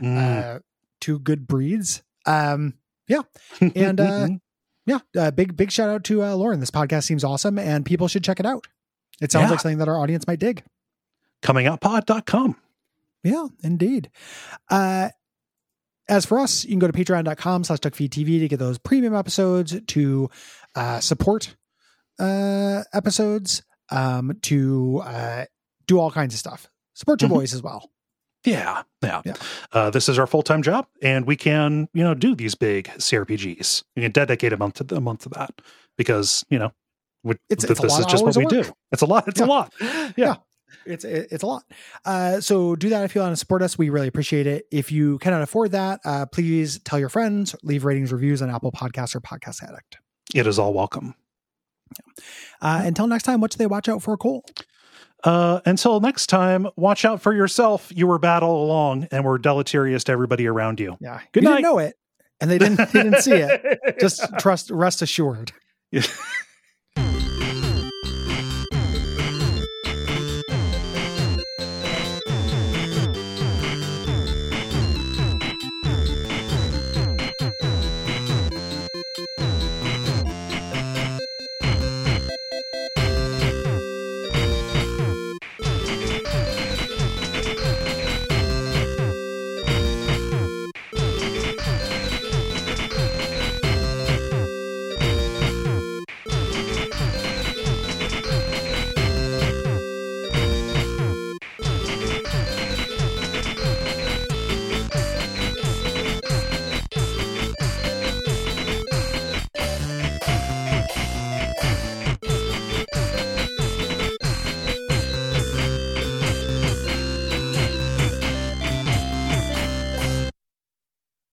Mm. 0.00 0.56
uh, 0.56 0.58
two 1.00 1.18
good 1.18 1.46
breeds. 1.46 2.02
Um, 2.24 2.74
yeah, 3.06 3.22
and, 3.60 4.00
uh, 4.00 4.28
yeah, 4.86 4.98
uh, 5.16 5.30
big 5.30 5.56
big 5.56 5.70
shout 5.70 5.90
out 5.90 6.04
to 6.04 6.22
uh, 6.24 6.34
Lauren. 6.34 6.60
This 6.60 6.70
podcast 6.70 7.04
seems 7.04 7.22
awesome, 7.22 7.58
and 7.58 7.84
people 7.84 8.08
should 8.08 8.24
check 8.24 8.40
it 8.40 8.46
out. 8.46 8.66
It 9.20 9.32
sounds 9.32 9.44
Yeah. 9.44 9.50
like 9.50 9.60
something 9.60 9.78
that 9.78 9.88
our 9.88 9.98
audience 10.00 10.26
might 10.26 10.38
dig. 10.40 10.62
comingoutpod.com. 11.42 12.56
Yeah, 13.22 13.46
indeed. 13.62 14.10
Uh, 14.70 15.10
as 16.08 16.24
for 16.26 16.38
us, 16.38 16.64
you 16.64 16.70
can 16.70 16.78
go 16.78 16.86
to 16.86 16.92
patreon.com 16.92 17.64
slash 17.64 17.78
duckfeedtv 17.80 18.38
to 18.40 18.48
get 18.48 18.58
those 18.58 18.78
premium 18.78 19.14
episodes, 19.14 19.76
to 19.88 20.30
uh, 20.74 21.00
support 21.00 21.56
uh, 22.18 22.82
episodes, 22.92 23.62
um, 23.90 24.36
to 24.42 25.02
uh, 25.04 25.44
do 25.86 25.98
all 25.98 26.10
kinds 26.10 26.34
of 26.34 26.38
stuff. 26.40 26.68
Support 26.94 27.22
your 27.22 27.30
Mhm. 27.30 27.34
boys 27.34 27.54
as 27.54 27.62
well. 27.62 27.90
Yeah, 28.44 28.82
yeah. 29.02 29.22
Yeah. 29.24 29.34
Uh, 29.72 29.90
this 29.90 30.08
is 30.08 30.18
our 30.18 30.26
full 30.26 30.42
time 30.42 30.62
job, 30.62 30.86
and 31.02 31.26
we 31.26 31.36
can, 31.36 31.88
you 31.92 32.04
know, 32.04 32.14
do 32.14 32.34
these 32.36 32.54
big 32.54 32.88
CRPGs. 32.98 33.82
We 33.96 34.02
can 34.02 34.12
dedicate 34.12 34.52
a 34.52 34.56
month 34.56 34.86
to 34.86 34.96
a 34.96 35.00
month 35.00 35.20
to 35.24 35.28
that 35.30 35.60
because, 35.98 36.44
you 36.48 36.58
know, 36.58 36.72
we, 37.24 37.32
It's- 37.50 37.66
th- 37.66 37.70
it's 37.72 37.80
this 37.80 37.98
is 37.98 38.06
just 38.06 38.24
what 38.24 38.36
we 38.36 38.46
do. 38.46 38.64
It's 38.92 39.02
a 39.02 39.06
lot. 39.06 39.26
It's 39.28 39.40
a 39.40 39.44
Yeah. 39.44 39.48
lot. 39.48 39.74
Yeah. 40.16 40.36
It's 40.84 41.04
it's 41.04 41.42
a 41.42 41.46
lot. 41.46 41.62
Uh, 42.04 42.40
so 42.40 42.76
do 42.76 42.88
that 42.90 43.04
if 43.04 43.14
you 43.14 43.20
want 43.20 43.32
to 43.32 43.36
support 43.36 43.62
us. 43.62 43.78
We 43.78 43.88
really 43.90 44.08
appreciate 44.08 44.46
it. 44.46 44.66
If 44.70 44.92
you 44.92 45.18
cannot 45.18 45.42
afford 45.42 45.72
that, 45.72 46.00
uh, 46.04 46.26
please 46.26 46.78
tell 46.80 46.98
your 46.98 47.08
friends. 47.08 47.56
Leave 47.62 47.84
ratings, 47.84 48.12
reviews 48.12 48.42
on 48.42 48.50
Apple 48.50 48.72
Podcasts 48.72 49.14
or 49.14 49.20
Podcast 49.20 49.62
Addict. 49.62 49.98
It 50.34 50.46
is 50.46 50.58
all 50.58 50.74
welcome. 50.74 51.14
Uh, 52.60 52.82
until 52.84 53.06
next 53.06 53.22
time, 53.24 53.40
what 53.40 53.52
should 53.52 53.58
they 53.60 53.66
watch 53.66 53.88
out 53.88 54.02
for, 54.02 54.16
Cole? 54.16 54.44
Uh, 55.24 55.60
until 55.64 56.00
next 56.00 56.26
time, 56.26 56.68
watch 56.76 57.04
out 57.04 57.20
for 57.20 57.32
yourself. 57.32 57.90
You 57.94 58.06
were 58.06 58.18
bad 58.18 58.42
all 58.42 58.64
along 58.64 59.08
and 59.10 59.24
were 59.24 59.38
deleterious 59.38 60.04
to 60.04 60.12
everybody 60.12 60.46
around 60.46 60.78
you. 60.80 60.96
Yeah, 61.00 61.20
Good 61.32 61.42
you 61.42 61.48
night. 61.48 61.56
didn't 61.56 61.70
know 61.70 61.78
it, 61.78 61.96
and 62.40 62.50
they 62.50 62.58
didn't 62.58 62.76
they 62.92 63.02
didn't 63.02 63.22
see 63.22 63.32
it. 63.34 63.80
Just 64.00 64.22
trust, 64.38 64.70
rest 64.70 65.02
assured. 65.02 65.52
Yeah. 65.90 66.02